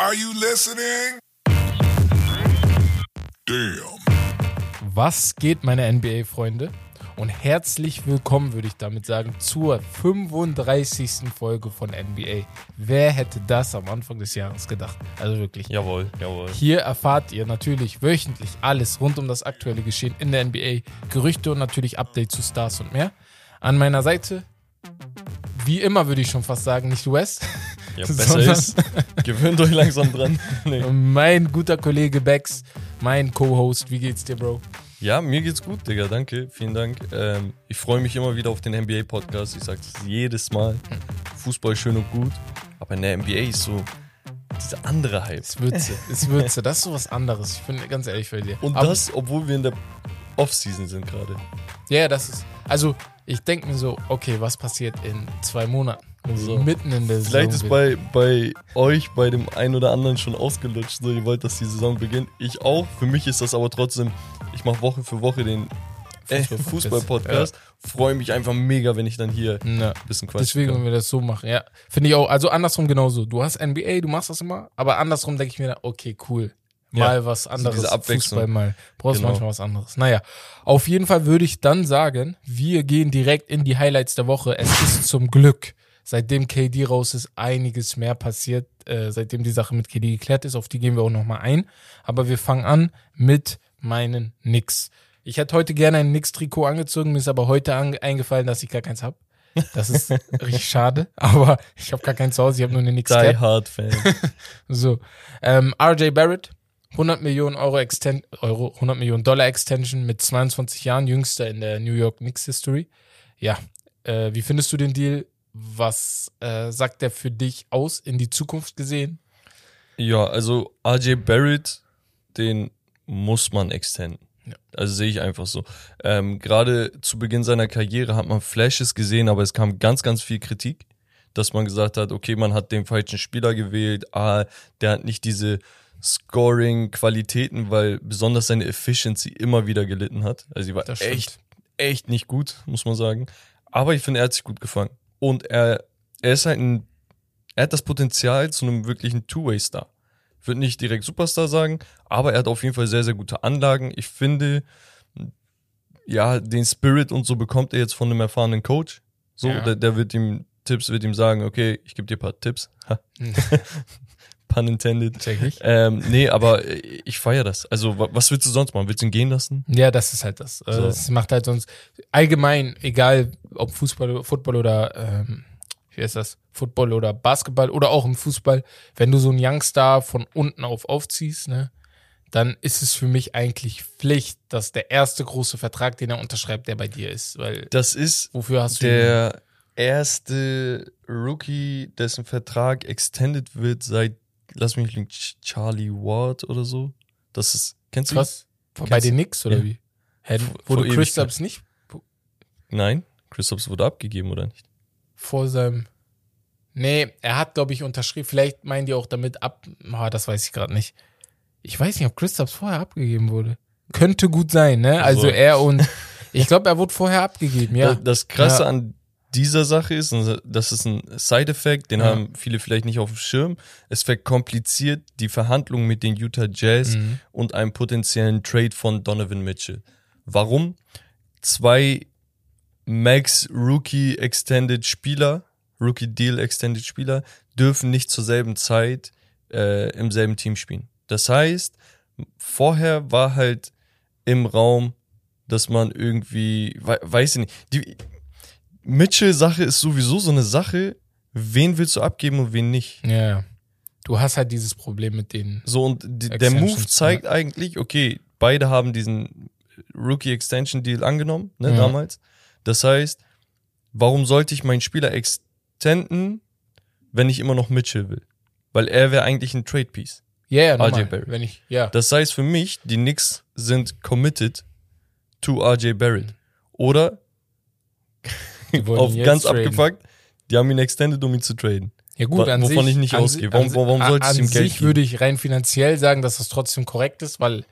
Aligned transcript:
Are 0.00 0.14
you 0.14 0.32
listening? 0.32 1.18
Damn. 3.46 3.98
Was 4.94 5.34
geht, 5.34 5.64
meine 5.64 5.92
NBA-Freunde? 5.92 6.70
Und 7.16 7.30
herzlich 7.30 8.06
willkommen, 8.06 8.52
würde 8.52 8.68
ich 8.68 8.76
damit 8.76 9.06
sagen, 9.06 9.34
zur 9.40 9.80
35. 9.80 11.30
Folge 11.36 11.72
von 11.72 11.90
NBA. 11.90 12.46
Wer 12.76 13.10
hätte 13.10 13.40
das 13.44 13.74
am 13.74 13.88
Anfang 13.88 14.20
des 14.20 14.36
Jahres 14.36 14.68
gedacht? 14.68 14.96
Also 15.18 15.36
wirklich. 15.38 15.66
Jawohl, 15.66 16.08
jawohl. 16.20 16.48
Hier 16.52 16.78
erfahrt 16.78 17.32
ihr 17.32 17.44
natürlich 17.44 18.00
wöchentlich 18.00 18.50
alles 18.60 19.00
rund 19.00 19.18
um 19.18 19.26
das 19.26 19.42
aktuelle 19.42 19.82
Geschehen 19.82 20.14
in 20.20 20.30
der 20.30 20.44
NBA, 20.44 20.82
Gerüchte 21.10 21.50
und 21.50 21.58
natürlich 21.58 21.98
Updates 21.98 22.36
zu 22.36 22.42
Stars 22.44 22.78
und 22.78 22.92
mehr. 22.92 23.10
An 23.58 23.76
meiner 23.76 24.04
Seite, 24.04 24.44
wie 25.64 25.80
immer 25.80 26.06
würde 26.06 26.20
ich 26.20 26.30
schon 26.30 26.44
fast 26.44 26.62
sagen, 26.62 26.88
nicht 26.88 27.10
Wes, 27.10 27.40
Ja, 27.98 28.06
besser 28.14 28.38
ist. 28.40 28.76
Gewöhnt 29.24 29.60
euch 29.60 29.70
langsam 29.72 30.12
dran. 30.12 30.38
Nee. 30.64 30.80
mein 30.90 31.50
guter 31.50 31.76
Kollege 31.76 32.20
Bex, 32.20 32.62
mein 33.00 33.32
Co-Host. 33.32 33.90
Wie 33.90 33.98
geht's 33.98 34.24
dir, 34.24 34.36
Bro? 34.36 34.60
Ja, 35.00 35.20
mir 35.20 35.40
geht's 35.42 35.62
gut, 35.62 35.86
Digga. 35.86 36.06
Danke. 36.08 36.48
Vielen 36.50 36.74
Dank. 36.74 36.98
Ähm, 37.12 37.52
ich 37.68 37.76
freue 37.76 38.00
mich 38.00 38.16
immer 38.16 38.34
wieder 38.36 38.50
auf 38.50 38.60
den 38.60 38.74
NBA-Podcast. 38.74 39.56
Ich 39.56 39.64
sag's 39.64 39.92
jedes 40.06 40.50
Mal. 40.52 40.74
Fußball 41.36 41.76
schön 41.76 41.96
und 41.96 42.10
gut. 42.10 42.32
Aber 42.80 42.94
in 42.94 43.02
der 43.02 43.16
NBA 43.16 43.48
ist 43.50 43.62
so 43.62 43.82
dieser 44.60 44.84
andere 44.84 45.24
Hype. 45.24 45.40
Es 45.40 45.60
Würze, 45.60 45.92
es 46.10 46.28
Würze. 46.28 46.62
Das 46.62 46.78
ist 46.78 46.84
so 46.84 46.92
was 46.92 47.06
anderes. 47.06 47.54
Ich 47.54 47.62
bin 47.62 47.78
ganz 47.88 48.06
ehrlich 48.08 48.28
bei 48.30 48.40
dir. 48.40 48.58
Und 48.60 48.76
Aber- 48.76 48.88
das, 48.88 49.12
obwohl 49.14 49.46
wir 49.46 49.54
in 49.54 49.62
der 49.62 49.72
Off-Season 50.36 50.88
sind 50.88 51.06
gerade. 51.06 51.36
Ja, 51.90 52.08
das 52.08 52.28
ist. 52.28 52.44
Also, 52.68 52.94
ich 53.24 53.40
denke 53.40 53.66
mir 53.68 53.74
so, 53.78 53.96
okay, 54.08 54.36
was 54.40 54.56
passiert 54.56 54.94
in 55.04 55.26
zwei 55.42 55.66
Monaten? 55.66 56.04
So. 56.36 56.58
Mitten 56.58 56.92
in 56.92 57.08
der 57.08 57.20
Vielleicht 57.20 57.52
Saison. 57.52 57.66
ist 57.66 57.70
bei, 57.70 57.96
bei 58.12 58.52
euch, 58.74 59.10
bei 59.14 59.30
dem 59.30 59.48
einen 59.56 59.74
oder 59.74 59.90
anderen 59.92 60.16
schon 60.18 60.34
ausgelutscht. 60.34 60.98
So, 61.02 61.10
ihr 61.10 61.24
wollt, 61.24 61.44
dass 61.44 61.58
die 61.58 61.64
Saison 61.64 61.96
beginnt. 61.98 62.28
Ich 62.38 62.60
auch. 62.62 62.86
Für 62.98 63.06
mich 63.06 63.26
ist 63.26 63.40
das 63.40 63.54
aber 63.54 63.70
trotzdem, 63.70 64.10
ich 64.54 64.64
mache 64.64 64.80
Woche 64.82 65.02
für 65.04 65.20
Woche 65.20 65.44
den 65.44 65.68
äh, 66.28 66.42
Fußball-Podcast. 66.42 66.68
Fußball-Podcast. 66.70 67.54
Freue 67.80 68.14
mich 68.14 68.32
einfach 68.32 68.52
mega, 68.52 68.96
wenn 68.96 69.06
ich 69.06 69.16
dann 69.16 69.30
hier 69.30 69.58
ein 69.64 69.80
Ja. 69.80 69.92
bisschen 70.06 70.28
quatschen 70.28 70.46
Deswegen, 70.46 70.74
wenn 70.74 70.84
wir 70.84 70.90
das 70.90 71.08
so 71.08 71.20
machen, 71.20 71.48
ja. 71.48 71.64
Finde 71.88 72.08
ich 72.10 72.14
auch. 72.14 72.28
Also 72.28 72.48
andersrum 72.50 72.86
genauso. 72.88 73.24
Du 73.24 73.42
hast 73.42 73.58
NBA, 73.60 74.00
du 74.00 74.08
machst 74.08 74.28
das 74.30 74.40
immer, 74.40 74.68
aber 74.76 74.98
andersrum 74.98 75.36
denke 75.38 75.52
ich 75.54 75.58
mir, 75.58 75.76
okay, 75.82 76.16
cool. 76.28 76.52
Mal 76.90 77.16
Ja, 77.18 77.24
was 77.26 77.46
anderes. 77.46 77.84
Abwechslung. 77.84 78.40
Fußball 78.40 78.46
mal. 78.46 78.74
Brauchst 78.96 79.18
Genau. 79.20 79.28
manchmal 79.30 79.50
was 79.50 79.60
anderes. 79.60 79.96
Naja, 79.98 80.22
auf 80.64 80.88
jeden 80.88 81.06
Fall 81.06 81.26
würde 81.26 81.44
ich 81.44 81.60
dann 81.60 81.84
sagen, 81.86 82.36
wir 82.44 82.82
gehen 82.82 83.10
direkt 83.10 83.50
in 83.50 83.62
die 83.64 83.76
Highlights 83.76 84.14
der 84.14 84.26
Woche. 84.26 84.56
Es 84.58 84.70
ist 84.80 85.06
zum 85.06 85.26
Glück, 85.30 85.74
seitdem 86.08 86.48
KD 86.48 86.86
raus 86.86 87.12
ist, 87.12 87.28
einiges 87.36 87.98
mehr 87.98 88.14
passiert. 88.14 88.66
Äh, 88.86 89.12
seitdem 89.12 89.42
die 89.42 89.50
Sache 89.50 89.74
mit 89.74 89.90
KD 89.90 90.12
geklärt 90.12 90.46
ist, 90.46 90.54
auf 90.54 90.66
die 90.66 90.78
gehen 90.78 90.96
wir 90.96 91.02
auch 91.02 91.10
nochmal 91.10 91.40
ein. 91.40 91.68
Aber 92.02 92.30
wir 92.30 92.38
fangen 92.38 92.64
an 92.64 92.90
mit 93.12 93.58
meinen 93.78 94.32
Knicks. 94.40 94.88
Ich 95.22 95.36
hätte 95.36 95.54
heute 95.54 95.74
gerne 95.74 95.98
ein 95.98 96.08
Knicks-Trikot 96.08 96.64
angezogen, 96.64 97.12
mir 97.12 97.18
ist 97.18 97.28
aber 97.28 97.46
heute 97.46 97.74
eingefallen, 97.74 98.46
dass 98.46 98.62
ich 98.62 98.70
gar 98.70 98.80
keins 98.80 99.02
habe. 99.02 99.18
Das 99.74 99.90
ist 99.90 100.10
richtig 100.40 100.66
schade, 100.66 101.08
aber 101.14 101.58
ich 101.76 101.92
habe 101.92 102.02
gar 102.02 102.14
keins 102.14 102.36
zu 102.36 102.42
Hause, 102.42 102.58
ich 102.58 102.62
habe 102.62 102.72
nur 102.72 102.80
eine 102.80 102.92
Knicks 102.92 103.12
Die. 103.12 103.36
Hard 103.36 103.68
Fan. 103.68 103.90
So, 104.68 105.00
ähm, 105.42 105.74
RJ 105.78 106.12
Barrett, 106.12 106.52
100 106.92 107.20
Millionen 107.20 107.54
Euro, 107.54 107.78
Exten 107.78 108.22
Euro, 108.40 108.72
100 108.76 108.96
Millionen 108.96 109.24
Dollar 109.24 109.46
Extension 109.46 110.06
mit 110.06 110.22
22 110.22 110.84
Jahren, 110.84 111.06
jüngster 111.06 111.50
in 111.50 111.60
der 111.60 111.80
New 111.80 111.92
York 111.92 112.16
Knicks 112.16 112.46
History. 112.46 112.88
Ja, 113.36 113.58
äh, 114.04 114.30
wie 114.32 114.42
findest 114.42 114.72
du 114.72 114.78
den 114.78 114.94
Deal? 114.94 115.26
Was 115.74 116.30
äh, 116.40 116.70
sagt 116.72 117.02
der 117.02 117.10
für 117.10 117.30
dich 117.30 117.66
aus 117.70 118.00
in 118.00 118.18
die 118.18 118.30
Zukunft 118.30 118.76
gesehen? 118.76 119.18
ja, 119.98 120.24
also 120.26 120.74
RJ 120.86 121.16
Barrett, 121.16 121.82
den 122.36 122.70
muss 123.06 123.52
man 123.52 123.70
extenden. 123.70 124.26
Ja. 124.46 124.54
Also 124.74 124.94
sehe 124.94 125.08
ich 125.08 125.20
einfach 125.20 125.46
so. 125.46 125.64
Ähm, 126.04 126.38
Gerade 126.38 126.92
zu 127.02 127.18
Beginn 127.18 127.44
seiner 127.44 127.66
Karriere 127.66 128.14
hat 128.14 128.26
man 128.26 128.40
Flashes 128.40 128.94
gesehen, 128.94 129.28
aber 129.28 129.42
es 129.42 129.52
kam 129.52 129.78
ganz, 129.78 130.02
ganz 130.02 130.22
viel 130.22 130.38
Kritik, 130.38 130.86
dass 131.34 131.52
man 131.52 131.64
gesagt 131.64 131.96
hat, 131.96 132.12
okay, 132.12 132.36
man 132.36 132.54
hat 132.54 132.72
den 132.72 132.86
falschen 132.86 133.18
Spieler 133.18 133.54
gewählt, 133.54 134.14
ah, 134.14 134.44
der 134.80 134.92
hat 134.92 135.04
nicht 135.04 135.24
diese 135.24 135.58
Scoring-Qualitäten, 136.00 137.70
weil 137.70 137.98
besonders 137.98 138.46
seine 138.46 138.66
Efficiency 138.66 139.30
immer 139.30 139.66
wieder 139.66 139.84
gelitten 139.84 140.22
hat. 140.22 140.46
Also 140.54 140.66
sie 140.66 140.74
war 140.76 140.88
echt, 140.88 141.38
echt 141.76 142.08
nicht 142.08 142.28
gut, 142.28 142.62
muss 142.66 142.84
man 142.84 142.94
sagen. 142.94 143.26
Aber 143.66 143.94
ich 143.94 144.02
finde, 144.02 144.20
er 144.20 144.24
hat 144.24 144.32
sich 144.32 144.44
gut 144.44 144.60
gefangen. 144.60 144.90
Und 145.18 145.44
er, 145.50 145.84
er 146.22 146.32
ist 146.32 146.46
halt 146.46 146.58
ein, 146.58 146.86
er 147.54 147.64
hat 147.64 147.72
das 147.72 147.82
Potenzial 147.82 148.50
zu 148.52 148.66
einem 148.66 148.86
wirklichen 148.86 149.26
Two-Way-Star. 149.26 149.88
Ich 150.40 150.46
würde 150.46 150.60
nicht 150.60 150.80
direkt 150.80 151.04
Superstar 151.04 151.48
sagen, 151.48 151.80
aber 152.06 152.32
er 152.32 152.38
hat 152.40 152.48
auf 152.48 152.62
jeden 152.62 152.74
Fall 152.74 152.86
sehr, 152.86 153.02
sehr 153.04 153.14
gute 153.14 153.42
Anlagen. 153.42 153.92
Ich 153.96 154.06
finde, 154.08 154.62
ja, 156.06 156.40
den 156.40 156.64
Spirit 156.64 157.12
und 157.12 157.26
so 157.26 157.36
bekommt 157.36 157.72
er 157.72 157.80
jetzt 157.80 157.94
von 157.94 158.10
einem 158.10 158.20
erfahrenen 158.20 158.62
Coach. 158.62 159.02
So, 159.34 159.48
Ja. 159.50 159.60
der, 159.60 159.76
der 159.76 159.96
wird 159.96 160.14
ihm 160.14 160.46
Tipps, 160.64 160.88
wird 160.90 161.04
ihm 161.04 161.14
sagen, 161.14 161.42
okay, 161.42 161.80
ich 161.84 161.94
gebe 161.94 162.06
dir 162.06 162.16
ein 162.16 162.20
paar 162.20 162.38
Tipps. 162.38 162.70
Pun 164.48 164.66
intended. 164.66 165.18
Check 165.20 165.42
ich. 165.42 165.58
Ähm, 165.60 166.02
nee, 166.10 166.28
aber 166.28 166.62
ich 167.04 167.18
feiere 167.18 167.44
das. 167.44 167.66
Also, 167.66 167.98
wa- 167.98 168.08
was 168.12 168.30
willst 168.30 168.46
du 168.46 168.50
sonst 168.50 168.74
machen? 168.74 168.88
Willst 168.88 169.02
du 169.02 169.06
ihn 169.06 169.12
gehen 169.12 169.28
lassen? 169.30 169.64
Ja, 169.68 169.90
das 169.90 170.12
ist 170.14 170.24
halt 170.24 170.40
das. 170.40 170.62
Äh, 170.62 170.72
So. 170.72 170.86
Es 170.86 171.08
macht 171.10 171.30
halt 171.32 171.44
sonst 171.44 171.68
allgemein, 172.10 172.74
egal 172.82 173.30
ob 173.54 173.70
Fußball, 173.72 174.24
Football 174.24 174.56
oder 174.56 174.94
ähm, 174.96 175.44
wie 175.94 176.02
heißt 176.02 176.16
das? 176.16 176.38
Football 176.52 176.92
oder 176.92 177.12
Basketball 177.12 177.70
oder 177.70 177.90
auch 177.90 178.04
im 178.04 178.14
Fußball, 178.16 178.64
wenn 178.96 179.12
du 179.12 179.18
so 179.18 179.30
einen 179.30 179.38
Youngstar 179.38 180.02
von 180.02 180.26
unten 180.34 180.64
auf 180.64 180.88
aufziehst, 180.88 181.46
ne, 181.48 181.70
dann 182.30 182.56
ist 182.62 182.82
es 182.82 182.94
für 182.94 183.06
mich 183.06 183.34
eigentlich 183.34 183.84
Pflicht, 183.84 184.38
dass 184.48 184.72
der 184.72 184.90
erste 184.90 185.24
große 185.24 185.56
Vertrag, 185.58 185.96
den 185.98 186.10
er 186.10 186.18
unterschreibt, 186.20 186.66
der 186.68 186.74
bei 186.74 186.88
dir 186.88 187.10
ist. 187.10 187.38
Weil 187.38 187.66
Das 187.70 187.94
ist 187.94 188.30
wofür 188.32 188.62
hast 188.62 188.82
du 188.82 188.86
der 188.86 189.42
erste 189.76 190.92
Rookie, 191.08 191.92
dessen 191.98 192.24
Vertrag 192.24 192.84
extended 192.84 193.54
wird 193.56 193.82
seit, 193.82 194.16
lass 194.58 194.76
mich 194.76 194.92
lügen, 194.94 195.08
Ch- 195.08 195.36
Charlie 195.42 195.90
Ward 195.90 196.44
oder 196.48 196.64
so. 196.64 196.92
Das 197.32 197.54
ist, 197.54 197.76
kennst 197.92 198.12
du? 198.12 198.16
Was? 198.16 198.46
Bei 198.74 198.84
Kennst 198.86 199.06
den 199.06 199.16
du- 199.16 199.22
Knicks 199.22 199.46
oder 199.46 199.58
Ja. 199.58 199.64
wie? 199.64 199.78
Hä, 200.22 200.38
Vor- 200.38 200.54
wurde 200.78 200.88
Chris. 200.90 201.10
Stubbs 201.10 201.40
nicht 201.40 201.62
Nein, 202.70 203.04
Christophs 203.30 203.68
wurde 203.68 203.84
abgegeben, 203.86 204.30
oder 204.30 204.46
nicht? 204.46 204.66
vor 205.14 205.48
seinem. 205.48 205.86
Nee, 206.74 207.12
er 207.22 207.38
hat, 207.38 207.54
glaube 207.54 207.72
ich, 207.72 207.82
unterschrieben. 207.82 208.26
Vielleicht 208.28 208.64
meinen 208.64 208.86
die 208.86 208.94
auch 208.94 209.06
damit 209.06 209.42
ab. 209.42 209.66
Ah, 209.90 210.10
das 210.10 210.28
weiß 210.28 210.44
ich 210.46 210.52
gerade 210.52 210.72
nicht. 210.72 210.94
Ich 211.62 211.78
weiß 211.80 211.98
nicht, 211.98 212.06
ob 212.06 212.14
Christophs 212.14 212.52
vorher 212.52 212.78
abgegeben 212.78 213.30
wurde. 213.30 213.56
Könnte 213.92 214.28
gut 214.28 214.50
sein, 214.52 214.80
ne? 214.82 215.02
Also 215.02 215.22
Also- 215.28 215.34
er 215.34 215.60
und. 215.60 215.82
Ich 216.32 216.46
glaube, 216.46 216.68
er 216.68 216.76
wurde 216.78 216.92
vorher 216.92 217.22
abgegeben, 217.22 217.74
ja. 217.74 217.94
Das, 217.94 218.04
das 218.04 218.28
Krasse 218.28 218.62
Ja. 218.64 218.68
an 218.68 218.94
dieser 219.34 219.64
Sache 219.64 219.94
ist, 219.94 220.12
und 220.12 220.40
das 220.44 220.72
ist 220.72 220.86
ein 220.86 221.02
Side-Effekt, 221.16 221.90
den 221.90 222.00
Ja. 222.00 222.06
haben 222.06 222.32
viele 222.34 222.58
vielleicht 222.58 222.84
nicht 222.86 222.98
auf 222.98 223.10
dem 223.10 223.16
Schirm. 223.18 223.56
Es 223.88 224.02
verkompliziert 224.02 225.02
die 225.20 225.28
Verhandlungen 225.28 225.86
mit 225.86 226.02
den 226.02 226.16
Utah 226.16 226.46
Jazz 226.50 226.96
Mhm. 226.96 227.20
und 227.32 227.54
einem 227.54 227.72
potenziellen 227.72 228.42
Trade 228.42 228.74
von 228.74 229.04
Donovan 229.04 229.42
Mitchell. 229.42 229.82
Warum? 230.24 230.76
Zwei 231.42 232.06
Max 232.86 233.48
Rookie 233.52 234.16
Extended 234.18 234.84
Spieler, 234.86 235.44
Rookie 235.80 236.08
Deal 236.08 236.38
Extended 236.38 236.84
Spieler, 236.84 237.22
dürfen 237.58 237.90
nicht 237.90 238.10
zur 238.10 238.24
selben 238.24 238.56
Zeit 238.56 239.12
äh, 239.52 239.90
im 239.96 240.10
selben 240.10 240.36
Team 240.36 240.56
spielen. 240.56 240.88
Das 241.06 241.28
heißt, 241.28 241.74
vorher 242.36 243.10
war 243.10 243.34
halt 243.34 243.72
im 244.24 244.44
Raum, 244.46 244.94
dass 245.46 245.68
man 245.68 245.90
irgendwie, 245.90 246.76
wei- 246.82 246.98
weiß 247.02 247.36
ich 247.36 247.40
nicht, 247.40 247.52
die 247.72 247.96
Mitchell-Sache 248.88 249.64
ist 249.64 249.80
sowieso 249.80 250.18
so 250.18 250.30
eine 250.30 250.42
Sache, 250.42 250.96
wen 251.34 251.76
willst 251.76 251.94
du 251.96 252.00
abgeben 252.00 252.38
und 252.40 252.52
wen 252.52 252.70
nicht. 252.70 253.04
ja, 253.06 253.28
ja. 253.28 253.44
Du 254.04 254.18
hast 254.18 254.38
halt 254.38 254.50
dieses 254.52 254.74
Problem 254.74 255.14
mit 255.16 255.34
denen. 255.34 255.60
So, 255.66 255.84
und 255.84 256.02
der 256.02 256.50
Move 256.50 256.86
zeigt 256.86 257.26
eigentlich, 257.26 257.76
okay, 257.78 258.18
beide 258.38 258.70
haben 258.70 258.94
diesen 258.94 259.50
Rookie 259.94 260.32
Extension 260.32 260.82
Deal 260.82 261.04
angenommen, 261.04 261.50
ne, 261.58 261.70
Ja. 261.70 261.76
damals. 261.76 262.18
Das 262.64 262.82
heißt, 262.84 263.20
warum 263.92 264.24
sollte 264.24 264.54
ich 264.54 264.64
meinen 264.64 264.80
Spieler 264.80 265.12
extenden, 265.12 266.40
wenn 267.12 267.28
ich 267.28 267.38
immer 267.38 267.54
noch 267.54 267.68
Mitchell 267.68 268.08
will? 268.08 268.22
Weil 268.72 268.88
er 268.88 269.10
wäre 269.10 269.24
eigentlich 269.24 269.52
ein 269.52 269.66
Trade 269.66 269.86
Piece. 269.92 270.22
Ja, 270.48 270.62
ja, 270.62 270.74
RJ. 270.76 271.04
Barrett. 271.04 271.28
Wenn 271.28 271.42
ich, 271.42 271.62
ja. 271.68 271.88
Das 271.88 272.10
heißt 272.10 272.32
für 272.32 272.42
mich, 272.42 272.80
die 272.84 272.96
Knicks 272.96 273.44
sind 273.56 274.00
committed 274.00 274.64
to 275.42 275.60
RJ 275.62 275.92
Barrett. 275.92 276.32
Oder 276.72 277.20
auf 278.86 279.14
ganz 279.16 279.42
traden. 279.42 279.64
abgefuckt, 279.66 280.02
die 280.50 280.56
haben 280.56 280.70
ihn 280.70 280.78
extended, 280.78 281.22
um 281.24 281.34
ihn 281.34 281.42
zu 281.42 281.54
traden. 281.54 281.92
Ja 282.16 282.26
gut, 282.26 282.48
an 282.48 282.62
wovon 282.62 282.84
sich, 282.86 282.94
ich 282.94 282.96
nicht 282.98 283.14
an 283.14 283.22
ausgehe. 283.22 283.52
Warum- 283.52 283.68
an 283.68 283.74
warum 283.74 284.02
sollte 284.02 284.24
ich 284.26 284.30
an 284.30 284.36
ihm 284.44 284.50
Geld 284.50 284.64
sich 284.64 284.74
geben? 284.78 284.86
würde 284.86 285.00
ich 285.00 285.20
rein 285.20 285.36
finanziell 285.38 285.96
sagen, 285.98 286.20
dass 286.22 286.38
das 286.38 286.48
trotzdem 286.48 286.84
korrekt 286.84 287.22
ist, 287.22 287.38
weil 287.40 287.64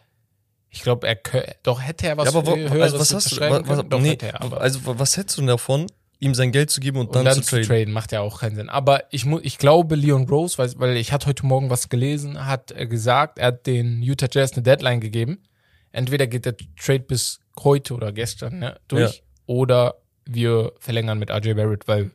ich 0.70 0.82
glaube, 0.82 1.06
er 1.08 1.18
doch 1.62 1.80
hätte 1.82 2.06
er 2.06 2.16
was 2.16 2.32
ja, 2.32 2.38
aber 2.38 2.52
also 2.82 2.98
was 2.98 3.12
hast 3.14 3.32
du, 3.32 3.36
unterschreiben 3.36 3.66
wa- 3.66 3.68
wa- 3.70 3.76
können. 3.76 3.88
Doch 3.90 4.00
nee, 4.00 4.18
er, 4.20 4.42
aber 4.42 4.60
also 4.60 4.84
wa- 4.86 4.94
was 4.98 5.16
hättest 5.16 5.38
du 5.38 5.42
denn 5.42 5.48
davon, 5.48 5.86
ihm 6.20 6.34
sein 6.34 6.52
Geld 6.52 6.70
zu 6.70 6.80
geben 6.80 6.98
und, 6.98 7.06
Und 7.08 7.14
dann, 7.16 7.24
dann, 7.24 7.34
zu 7.42 7.42
traden. 7.42 7.66
traden. 7.66 7.92
macht 7.92 8.12
ja 8.12 8.20
auch 8.20 8.40
keinen 8.40 8.56
Sinn. 8.56 8.68
Aber 8.68 9.04
ich, 9.10 9.24
mu 9.24 9.38
ich 9.42 9.58
glaube, 9.58 9.96
Leon 9.96 10.28
Rose, 10.28 10.58
weil, 10.58 10.70
weil 10.76 10.96
ich 10.96 11.12
hatte 11.12 11.26
heute 11.26 11.44
Morgen 11.46 11.68
was 11.70 11.88
gelesen, 11.88 12.46
hat 12.46 12.72
äh, 12.72 12.86
gesagt, 12.86 13.38
er 13.38 13.48
hat 13.48 13.66
den 13.66 14.00
Utah 14.02 14.28
Jazz 14.30 14.52
eine 14.52 14.62
Deadline 14.62 15.00
gegeben. 15.00 15.42
Entweder 15.92 16.26
geht 16.26 16.44
der 16.44 16.54
Trade 16.78 17.00
bis 17.00 17.40
heute 17.62 17.94
oder 17.94 18.12
gestern 18.12 18.58
ne, 18.60 18.76
durch 18.88 19.22
oder 19.46 19.96
wir 20.26 20.72
verlängern 20.78 21.18
mit 21.18 21.30
RJ 21.30 21.54
Barrett, 21.54 21.88
weil 21.88 22.10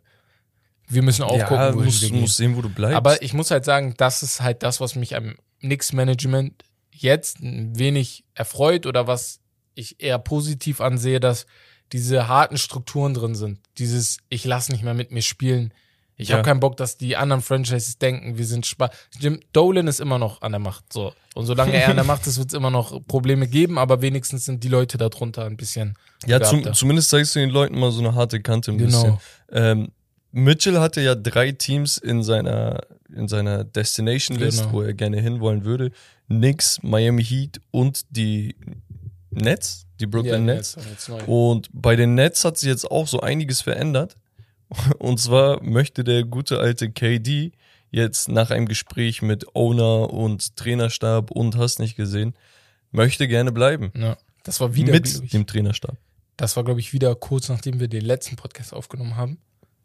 wir 0.87 1.01
müssen 1.01 1.23
auch 1.23 1.37
ja, 1.37 1.45
gucken, 1.45 1.75
wohin 1.75 1.85
musst, 1.85 2.11
musst 2.11 2.37
sehen, 2.37 2.55
wo 2.55 2.61
du 2.61 2.69
bleibst. 2.69 2.95
Aber 2.95 3.21
ich 3.21 3.33
muss 3.33 3.49
halt 3.49 3.65
sagen, 3.65 3.93
das 3.97 4.23
ist 4.23 4.41
halt 4.41 4.61
das, 4.63 4.81
was 4.81 4.95
mich 4.95 5.15
am 5.15 5.35
Knicks-Management 5.61 6.63
jetzt 6.91 7.39
ein 7.39 7.77
wenig 7.79 8.25
erfreut 8.33 8.85
oder 8.85 9.07
was 9.07 9.39
ich 9.73 10.01
eher 10.01 10.19
positiv 10.19 10.81
ansehe, 10.81 11.19
dass 11.19 11.45
diese 11.93 12.27
harten 12.27 12.57
Strukturen 12.57 13.13
drin 13.13 13.35
sind. 13.35 13.59
Dieses, 13.77 14.17
ich 14.29 14.45
lass 14.45 14.69
nicht 14.69 14.83
mehr 14.83 14.93
mit 14.93 15.11
mir 15.11 15.21
spielen. 15.21 15.73
Ich 16.21 16.29
Ja. 16.29 16.35
habe 16.37 16.45
keinen 16.45 16.59
Bock, 16.59 16.77
dass 16.77 16.97
die 16.97 17.17
anderen 17.17 17.41
Franchises 17.41 17.97
denken, 17.97 18.37
wir 18.37 18.45
sind 18.45 18.65
Spaß. 18.65 18.91
Jim 19.19 19.39
Dolan 19.53 19.87
ist 19.87 19.99
immer 19.99 20.19
noch 20.19 20.41
an 20.41 20.51
der 20.51 20.59
Macht. 20.59 20.91
So. 20.93 21.13
Und 21.33 21.45
solange 21.45 21.73
er 21.73 21.89
an 21.89 21.95
der 21.95 22.05
Macht 22.05 22.27
ist, 22.27 22.37
wird 22.37 22.49
es 22.49 22.53
immer 22.53 22.69
noch 22.71 22.99
Probleme 23.07 23.47
geben, 23.47 23.77
aber 23.79 24.01
wenigstens 24.01 24.45
sind 24.45 24.63
die 24.63 24.67
Leute 24.67 24.97
darunter 24.97 25.45
ein 25.45 25.57
bisschen. 25.57 25.95
ja, 26.27 26.39
zum, 26.41 26.73
zumindest 26.73 27.09
zeigst 27.09 27.35
du 27.35 27.39
den 27.39 27.49
Leuten 27.49 27.79
mal 27.79 27.91
so 27.91 27.99
eine 28.01 28.13
harte 28.13 28.39
Kante 28.41 28.71
ein 28.71 28.77
bisschen. 28.77 29.03
Genau. 29.03 29.21
Ähm, 29.51 29.91
Mitchell 30.33 30.79
hatte 30.79 31.01
ja 31.01 31.15
drei 31.15 31.51
Teams 31.51 31.97
in 31.97 32.21
seiner, 32.23 32.81
in 33.13 33.27
seiner 33.27 33.63
Destination 33.63 34.37
List, 34.37 34.59
Genau. 34.61 34.73
wo 34.73 34.81
er 34.83 34.93
gerne 34.93 35.19
hinwollen 35.19 35.65
würde. 35.65 35.91
Knicks, 36.27 36.79
Miami 36.83 37.23
Heat 37.25 37.59
und 37.71 38.03
die 38.11 38.55
Nets, 39.31 39.85
die 39.99 40.05
Brooklyn 40.07 40.47
Ja, 40.47 40.55
Nets. 40.55 40.77
neu. 41.07 41.21
Und 41.25 41.69
bei 41.73 41.95
den 41.95 42.15
Nets 42.15 42.45
hat 42.45 42.57
sich 42.57 42.69
jetzt 42.69 42.89
auch 42.89 43.07
so 43.07 43.19
einiges 43.21 43.61
verändert. 43.61 44.15
Und 44.99 45.19
zwar 45.19 45.61
möchte 45.63 46.03
der 46.03 46.23
gute 46.23 46.59
alte 46.59 46.91
KD 46.91 47.51
jetzt 47.89 48.29
nach 48.29 48.51
einem 48.51 48.67
Gespräch 48.67 49.21
mit 49.21 49.55
Owner 49.55 50.11
und 50.11 50.55
Trainerstab 50.55 51.31
und 51.31 51.57
hast 51.57 51.79
nicht 51.79 51.95
gesehen, 51.95 52.33
möchte 52.91 53.27
gerne 53.27 53.51
bleiben. 53.51 53.91
Ja. 53.95 54.17
Das 54.43 54.59
war 54.59 54.73
wieder, 54.73 54.93
mit 54.93 55.07
ich, 55.07 55.31
dem 55.31 55.45
Trainerstab. 55.45 55.97
Das 56.37 56.55
war, 56.55 56.63
glaube 56.63 56.79
ich, 56.79 56.93
wieder 56.93 57.13
kurz 57.15 57.49
nachdem 57.49 57.79
wir 57.79 57.87
den 57.87 58.03
letzten 58.03 58.35
Podcast 58.35 58.73
aufgenommen 58.73 59.15
haben. 59.15 59.37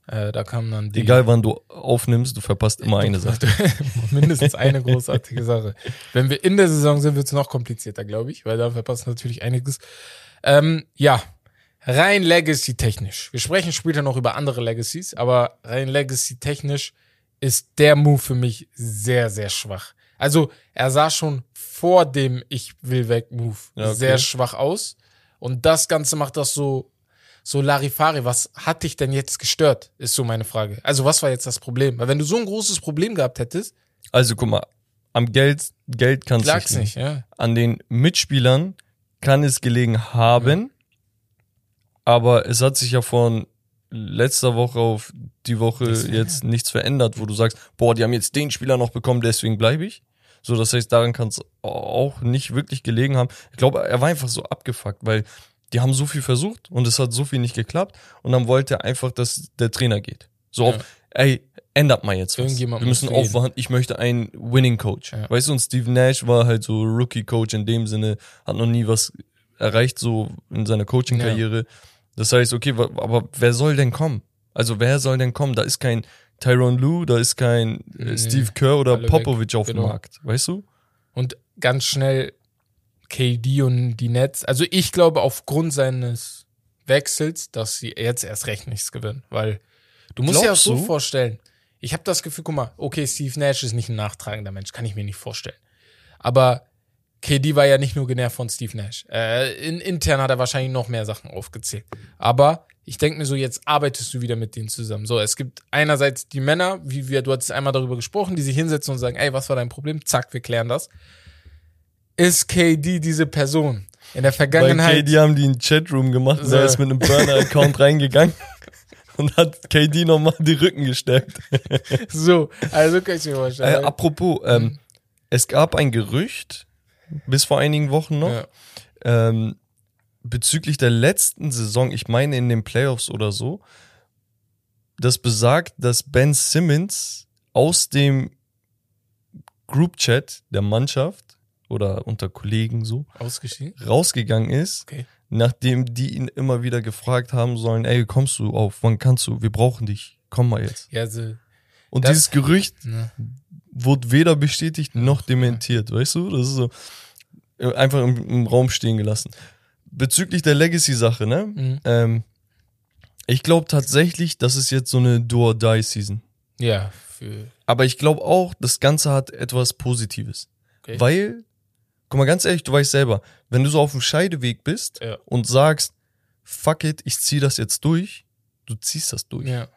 Äh, 0.06 0.30
da 0.30 0.44
kam 0.44 0.70
dann 0.70 0.92
die. 0.92 1.00
Egal 1.00 1.26
wann 1.26 1.42
du 1.42 1.60
aufnimmst, 1.68 2.36
du 2.36 2.40
verpasst 2.40 2.80
immer 2.80 3.00
eine 3.00 3.18
Sache. 3.18 3.48
Mindestens 4.12 4.54
eine 4.54 4.80
großartige 4.82 5.42
Sache. 5.42 5.74
Wenn 6.12 6.30
wir 6.30 6.42
in 6.44 6.56
der 6.56 6.68
Saison 6.68 7.00
sind, 7.00 7.16
wird 7.16 7.26
es 7.26 7.32
noch 7.32 7.48
komplizierter, 7.48 8.04
glaube 8.04 8.30
ich, 8.30 8.46
weil 8.46 8.56
da 8.56 8.70
verpassen 8.70 9.10
natürlich 9.10 9.42
einiges. 9.42 9.78
Ähm, 10.44 10.84
ja, 10.94 11.20
rein 11.86 12.22
Legacy-technisch. 12.22 13.32
Wir 13.32 13.40
sprechen 13.40 13.72
später 13.72 14.02
noch 14.02 14.16
über 14.16 14.34
andere 14.34 14.60
Legacies, 14.60 15.14
aber 15.14 15.58
rein 15.64 15.88
Legacy-technisch 15.88 16.92
ist 17.40 17.68
der 17.78 17.96
Move 17.96 18.18
für 18.18 18.34
mich 18.34 18.68
sehr, 18.74 19.30
sehr 19.30 19.48
schwach. 19.48 19.94
Also, 20.18 20.50
er 20.72 20.90
sah 20.90 21.10
schon 21.10 21.42
vor 21.52 22.06
dem 22.06 22.42
Ich 22.48 22.72
will 22.80 23.08
weg 23.08 23.30
Move 23.30 23.56
Ja, 23.74 23.86
okay. 23.86 23.94
sehr 23.94 24.18
schwach 24.18 24.54
aus. 24.54 24.96
Und 25.38 25.66
das 25.66 25.88
Ganze 25.88 26.16
macht 26.16 26.36
das 26.38 26.54
so, 26.54 26.90
so 27.42 27.60
Larifari. 27.60 28.24
Was 28.24 28.50
hat 28.54 28.82
dich 28.82 28.96
denn 28.96 29.12
jetzt 29.12 29.38
gestört? 29.38 29.92
Ist 29.98 30.14
so 30.14 30.24
meine 30.24 30.44
Frage. 30.44 30.78
Also, 30.82 31.04
was 31.04 31.22
war 31.22 31.28
jetzt 31.30 31.46
das 31.46 31.58
Problem? 31.60 31.98
Weil 31.98 32.08
wenn 32.08 32.18
du 32.18 32.24
so 32.24 32.36
ein 32.38 32.46
großes 32.46 32.80
Problem 32.80 33.14
gehabt 33.14 33.38
hättest, 33.38 33.74
Also 34.12 34.34
guck 34.34 34.48
mal, 34.48 34.66
am 35.12 35.30
Geld, 35.30 35.70
Geld 35.86 36.24
kann 36.24 36.40
es 36.40 36.46
lag's 36.46 36.70
nicht. 36.70 36.96
nicht, 36.96 36.96
ja. 36.96 37.24
An 37.36 37.54
den 37.54 37.78
Mitspielern 37.88 38.74
kann 39.20 39.44
es 39.44 39.60
gelegen 39.60 40.14
haben, 40.14 40.70
aber 42.06 42.48
es 42.48 42.62
hat 42.62 42.78
sich 42.78 42.92
ja 42.92 43.02
von 43.02 43.46
letzter 43.90 44.54
Woche 44.54 44.78
auf 44.78 45.12
die 45.46 45.58
Woche 45.58 45.90
jetzt 45.90 46.44
nichts 46.44 46.70
verändert, 46.70 47.18
wo 47.20 47.26
du 47.26 47.34
sagst, 47.34 47.58
boah, 47.76 47.94
die 47.94 48.02
haben 48.02 48.12
jetzt 48.12 48.34
den 48.34 48.50
Spieler 48.50 48.78
noch 48.78 48.90
bekommen, 48.90 49.20
deswegen 49.20 49.58
bleibe 49.58 49.84
ich. 49.84 50.02
So, 50.42 50.54
das 50.56 50.72
heißt, 50.72 50.90
daran 50.90 51.12
kann 51.12 51.28
es 51.28 51.40
auch 51.62 52.20
nicht 52.20 52.54
wirklich 52.54 52.82
gelegen 52.82 53.16
haben. 53.16 53.28
Ich 53.50 53.56
glaube, 53.56 53.80
er 53.86 54.00
war 54.00 54.08
einfach 54.08 54.28
so 54.28 54.44
abgefuckt, 54.44 55.00
weil 55.02 55.24
die 55.72 55.80
haben 55.80 55.92
so 55.92 56.06
viel 56.06 56.22
versucht 56.22 56.70
und 56.70 56.86
es 56.86 56.98
hat 57.00 57.12
so 57.12 57.24
viel 57.24 57.40
nicht 57.40 57.54
geklappt 57.56 57.96
und 58.22 58.32
dann 58.32 58.46
wollte 58.46 58.74
er 58.74 58.84
einfach, 58.84 59.10
dass 59.10 59.50
der 59.58 59.72
Trainer 59.72 60.00
geht. 60.00 60.28
So, 60.52 60.66
Ja. 60.66 60.76
auf, 60.76 60.84
ey, 61.10 61.42
ändert 61.74 62.04
mal 62.04 62.14
jetzt 62.16 62.38
was. 62.38 62.44
Irgendjemand 62.46 62.82
Wir 62.82 62.88
müssen 62.88 63.08
aufwachen, 63.08 63.50
ich 63.56 63.68
möchte 63.68 63.98
einen 63.98 64.30
Winning 64.32 64.76
Coach. 64.78 65.12
Ja. 65.12 65.28
Weißt 65.28 65.48
du, 65.48 65.52
und 65.52 65.58
Steve 65.58 65.90
Nash 65.90 66.24
war 66.26 66.46
halt 66.46 66.62
so 66.62 66.82
Rookie 66.84 67.24
Coach 67.24 67.52
in 67.54 67.66
dem 67.66 67.88
Sinne, 67.88 68.16
hat 68.44 68.54
noch 68.56 68.66
nie 68.66 68.86
was 68.86 69.12
erreicht 69.58 69.98
so 69.98 70.28
in 70.50 70.66
seiner 70.66 70.84
Coaching-Karriere. 70.84 71.66
Das 72.16 72.32
heißt, 72.32 72.52
okay, 72.54 72.74
aber 72.76 73.28
wer 73.38 73.52
soll 73.52 73.76
denn 73.76 73.90
kommen? 73.90 74.22
Also 74.54 74.80
wer 74.80 74.98
soll 74.98 75.18
denn 75.18 75.34
kommen? 75.34 75.54
Da 75.54 75.62
ist 75.62 75.78
kein 75.78 76.06
Tyron 76.40 76.78
Lue, 76.78 77.06
da 77.06 77.18
ist 77.18 77.36
kein 77.36 77.80
äh, 77.98 78.04
Nee, 78.04 78.18
Steve 78.18 78.52
Kerr 78.54 78.78
oder 78.78 79.00
weg, 79.02 79.12
auf 79.54 79.66
dem 79.66 79.76
genau. 79.76 79.88
Markt, 79.88 80.20
weißt 80.22 80.48
du? 80.48 80.64
Und 81.12 81.36
ganz 81.60 81.84
schnell 81.84 82.32
KD 83.08 83.62
und 83.62 83.96
die 83.96 84.08
Nets. 84.08 84.44
Also 84.44 84.64
ich 84.70 84.92
glaube 84.92 85.20
aufgrund 85.20 85.72
seines 85.72 86.46
Wechsels, 86.86 87.50
dass 87.50 87.78
sie 87.78 87.94
jetzt 87.96 88.24
erst 88.24 88.46
recht 88.46 88.66
nichts 88.66 88.92
gewinnen. 88.92 89.22
Weil 89.30 89.60
du 90.14 90.22
musst 90.22 90.36
dir 90.36 90.40
auch 90.40 90.44
Glaubst 90.44 90.64
so 90.64 90.74
du? 90.74 90.84
vorstellen. 90.84 91.38
Ich 91.78 91.92
habe 91.92 92.02
das 92.04 92.22
Gefühl, 92.22 92.44
guck 92.44 92.54
mal, 92.54 92.72
okay, 92.76 93.06
Steve 93.06 93.38
Nash 93.38 93.62
ist 93.62 93.72
nicht 93.72 93.88
ein 93.88 93.96
nachtragender 93.96 94.50
Mensch, 94.50 94.72
kann 94.72 94.84
ich 94.84 94.94
mir 94.94 95.04
nicht 95.04 95.16
vorstellen. 95.16 95.56
Aber 96.18 96.66
KD 97.22 97.54
war 97.56 97.66
ja 97.66 97.78
nicht 97.78 97.96
nur 97.96 98.06
genervt 98.06 98.36
von 98.36 98.48
Steve 98.48 98.76
Nash. 98.76 99.04
Äh, 99.10 99.54
in, 99.66 99.80
intern 99.80 100.20
hat 100.20 100.30
er 100.30 100.38
wahrscheinlich 100.38 100.72
noch 100.72 100.88
mehr 100.88 101.04
Sachen 101.06 101.30
aufgezählt. 101.30 101.84
Aber 102.18 102.66
ich 102.84 102.98
denke 102.98 103.18
mir 103.18 103.26
so, 103.26 103.34
jetzt 103.34 103.62
arbeitest 103.64 104.14
du 104.14 104.20
wieder 104.20 104.36
mit 104.36 104.54
denen 104.54 104.68
zusammen. 104.68 105.06
So, 105.06 105.18
es 105.18 105.34
gibt 105.34 105.62
einerseits 105.72 106.28
die 106.28 106.40
Männer, 106.40 106.78
wie 106.84 107.08
wir, 107.08 107.22
du 107.22 107.32
hattest 107.32 107.50
einmal 107.50 107.72
darüber 107.72 107.96
gesprochen, 107.96 108.36
die 108.36 108.42
sich 108.42 108.54
hinsetzen 108.54 108.92
und 108.92 108.98
sagen, 108.98 109.16
ey, 109.16 109.32
was 109.32 109.48
war 109.48 109.56
dein 109.56 109.68
Problem? 109.68 110.04
Zack, 110.04 110.32
wir 110.32 110.40
klären 110.40 110.68
das. 110.68 110.88
Ist 112.16 112.48
KD 112.48 113.00
diese 113.00 113.26
Person? 113.26 113.86
In 114.14 114.22
der 114.22 114.32
Vergangenheit. 114.32 115.04
KD 115.06 115.18
haben 115.18 115.34
die 115.34 115.44
einen 115.44 115.58
Chatroom 115.58 116.12
gemacht, 116.12 116.40
So. 116.44 116.52
der 116.56 116.64
ist 116.64 116.78
mit 116.78 116.88
einem 116.88 116.98
Burner-Account 117.00 117.80
reingegangen 117.80 118.32
und 119.16 119.36
hat 119.36 119.68
KD 119.68 120.04
nochmal 120.04 120.34
die 120.38 120.52
Rücken 120.54 120.84
gestärkt. 120.84 121.38
So, 122.08 122.50
also 122.70 123.00
kann 123.02 123.16
ich 123.16 123.24
mir 123.24 123.32
Äh, 123.32 123.34
vorstellen. 123.34 123.84
apropos, 123.84 124.38
ähm, 124.44 124.78
es 125.28 125.48
gab 125.48 125.74
ein 125.74 125.90
Gerücht, 125.90 126.65
bis 127.26 127.44
vor 127.44 127.58
einigen 127.58 127.90
Wochen 127.90 128.18
noch, 128.18 128.30
ja. 128.30 128.46
ähm, 129.04 129.56
bezüglich 130.22 130.76
der 130.76 130.90
letzten 130.90 131.52
Saison, 131.52 131.92
ich 131.92 132.08
meine 132.08 132.36
in 132.36 132.48
den 132.48 132.64
Playoffs 132.64 133.10
oder 133.10 133.30
so, 133.32 133.60
das 134.98 135.18
besagt, 135.18 135.74
dass 135.78 136.02
Ben 136.02 136.34
Simmons 136.34 137.26
aus 137.52 137.88
dem 137.88 138.30
Group-Chat 139.66 140.42
der 140.50 140.62
Mannschaft 140.62 141.38
oder 141.68 142.06
unter 142.06 142.28
Kollegen 142.28 142.84
so 142.84 143.06
rausgegangen 143.84 144.50
ist, 144.50 144.82
Okay. 144.82 145.06
nachdem 145.28 145.84
die 145.86 146.14
ihn 146.16 146.28
immer 146.28 146.62
wieder 146.62 146.80
gefragt 146.82 147.32
haben 147.32 147.56
sollen, 147.56 147.84
ey, 147.84 148.06
kommst 148.06 148.38
du 148.38 148.50
auf, 148.50 148.78
wann 148.82 148.98
kannst 148.98 149.26
du, 149.26 149.42
wir 149.42 149.50
brauchen 149.50 149.86
dich, 149.86 150.20
komm 150.30 150.48
mal 150.50 150.62
jetzt. 150.62 150.90
Ja, 150.92 151.06
so, 151.06 151.34
Und 151.90 152.04
Das- 152.04 152.12
dieses 152.12 152.30
Gerücht 152.30 152.84
ne. 152.84 153.10
Wurde 153.78 154.10
weder 154.10 154.36
bestätigt 154.36 154.94
noch 154.94 155.22
dementiert, 155.22 155.90
weißt 155.90 156.14
du? 156.16 156.30
Das 156.30 156.48
ist 156.48 156.54
so 156.54 156.70
äh, 157.58 157.72
einfach 157.74 158.00
im, 158.02 158.16
im 158.28 158.46
Raum 158.46 158.70
stehen 158.70 158.96
gelassen. 158.96 159.30
Bezüglich 159.84 160.42
der 160.42 160.54
Legacy-Sache, 160.54 161.26
ne? 161.26 161.46
Mhm. 161.46 161.80
Ähm, 161.84 162.24
ich 163.26 163.42
glaube 163.42 163.66
tatsächlich, 163.66 164.38
das 164.38 164.56
ist 164.56 164.70
jetzt 164.70 164.90
so 164.90 164.98
eine 164.98 165.20
Do-or-Die-Season. 165.20 166.22
Ja, 166.60 166.90
für. 167.08 167.48
Aber 167.66 167.84
ich 167.84 167.98
glaube 167.98 168.22
auch, 168.22 168.54
das 168.60 168.80
Ganze 168.80 169.10
hat 169.10 169.30
etwas 169.30 169.72
Positives. 169.72 170.48
Okay. 170.82 171.00
Weil, 171.00 171.44
guck 172.08 172.18
mal, 172.18 172.24
ganz 172.24 172.44
ehrlich, 172.44 172.62
du 172.62 172.72
weißt 172.72 172.90
selber, 172.92 173.20
wenn 173.50 173.64
du 173.64 173.70
so 173.70 173.80
auf 173.80 173.92
dem 173.92 174.00
Scheideweg 174.00 174.64
bist 174.64 175.00
Ja. 175.02 175.18
und 175.24 175.46
sagst, 175.46 175.92
fuck 176.44 176.84
it, 176.84 177.00
ich 177.04 177.18
zieh 177.18 177.40
das 177.40 177.56
jetzt 177.56 177.84
durch, 177.84 178.24
du 178.66 178.74
ziehst 178.74 179.12
das 179.12 179.26
durch. 179.28 179.48
Ja. 179.48 179.68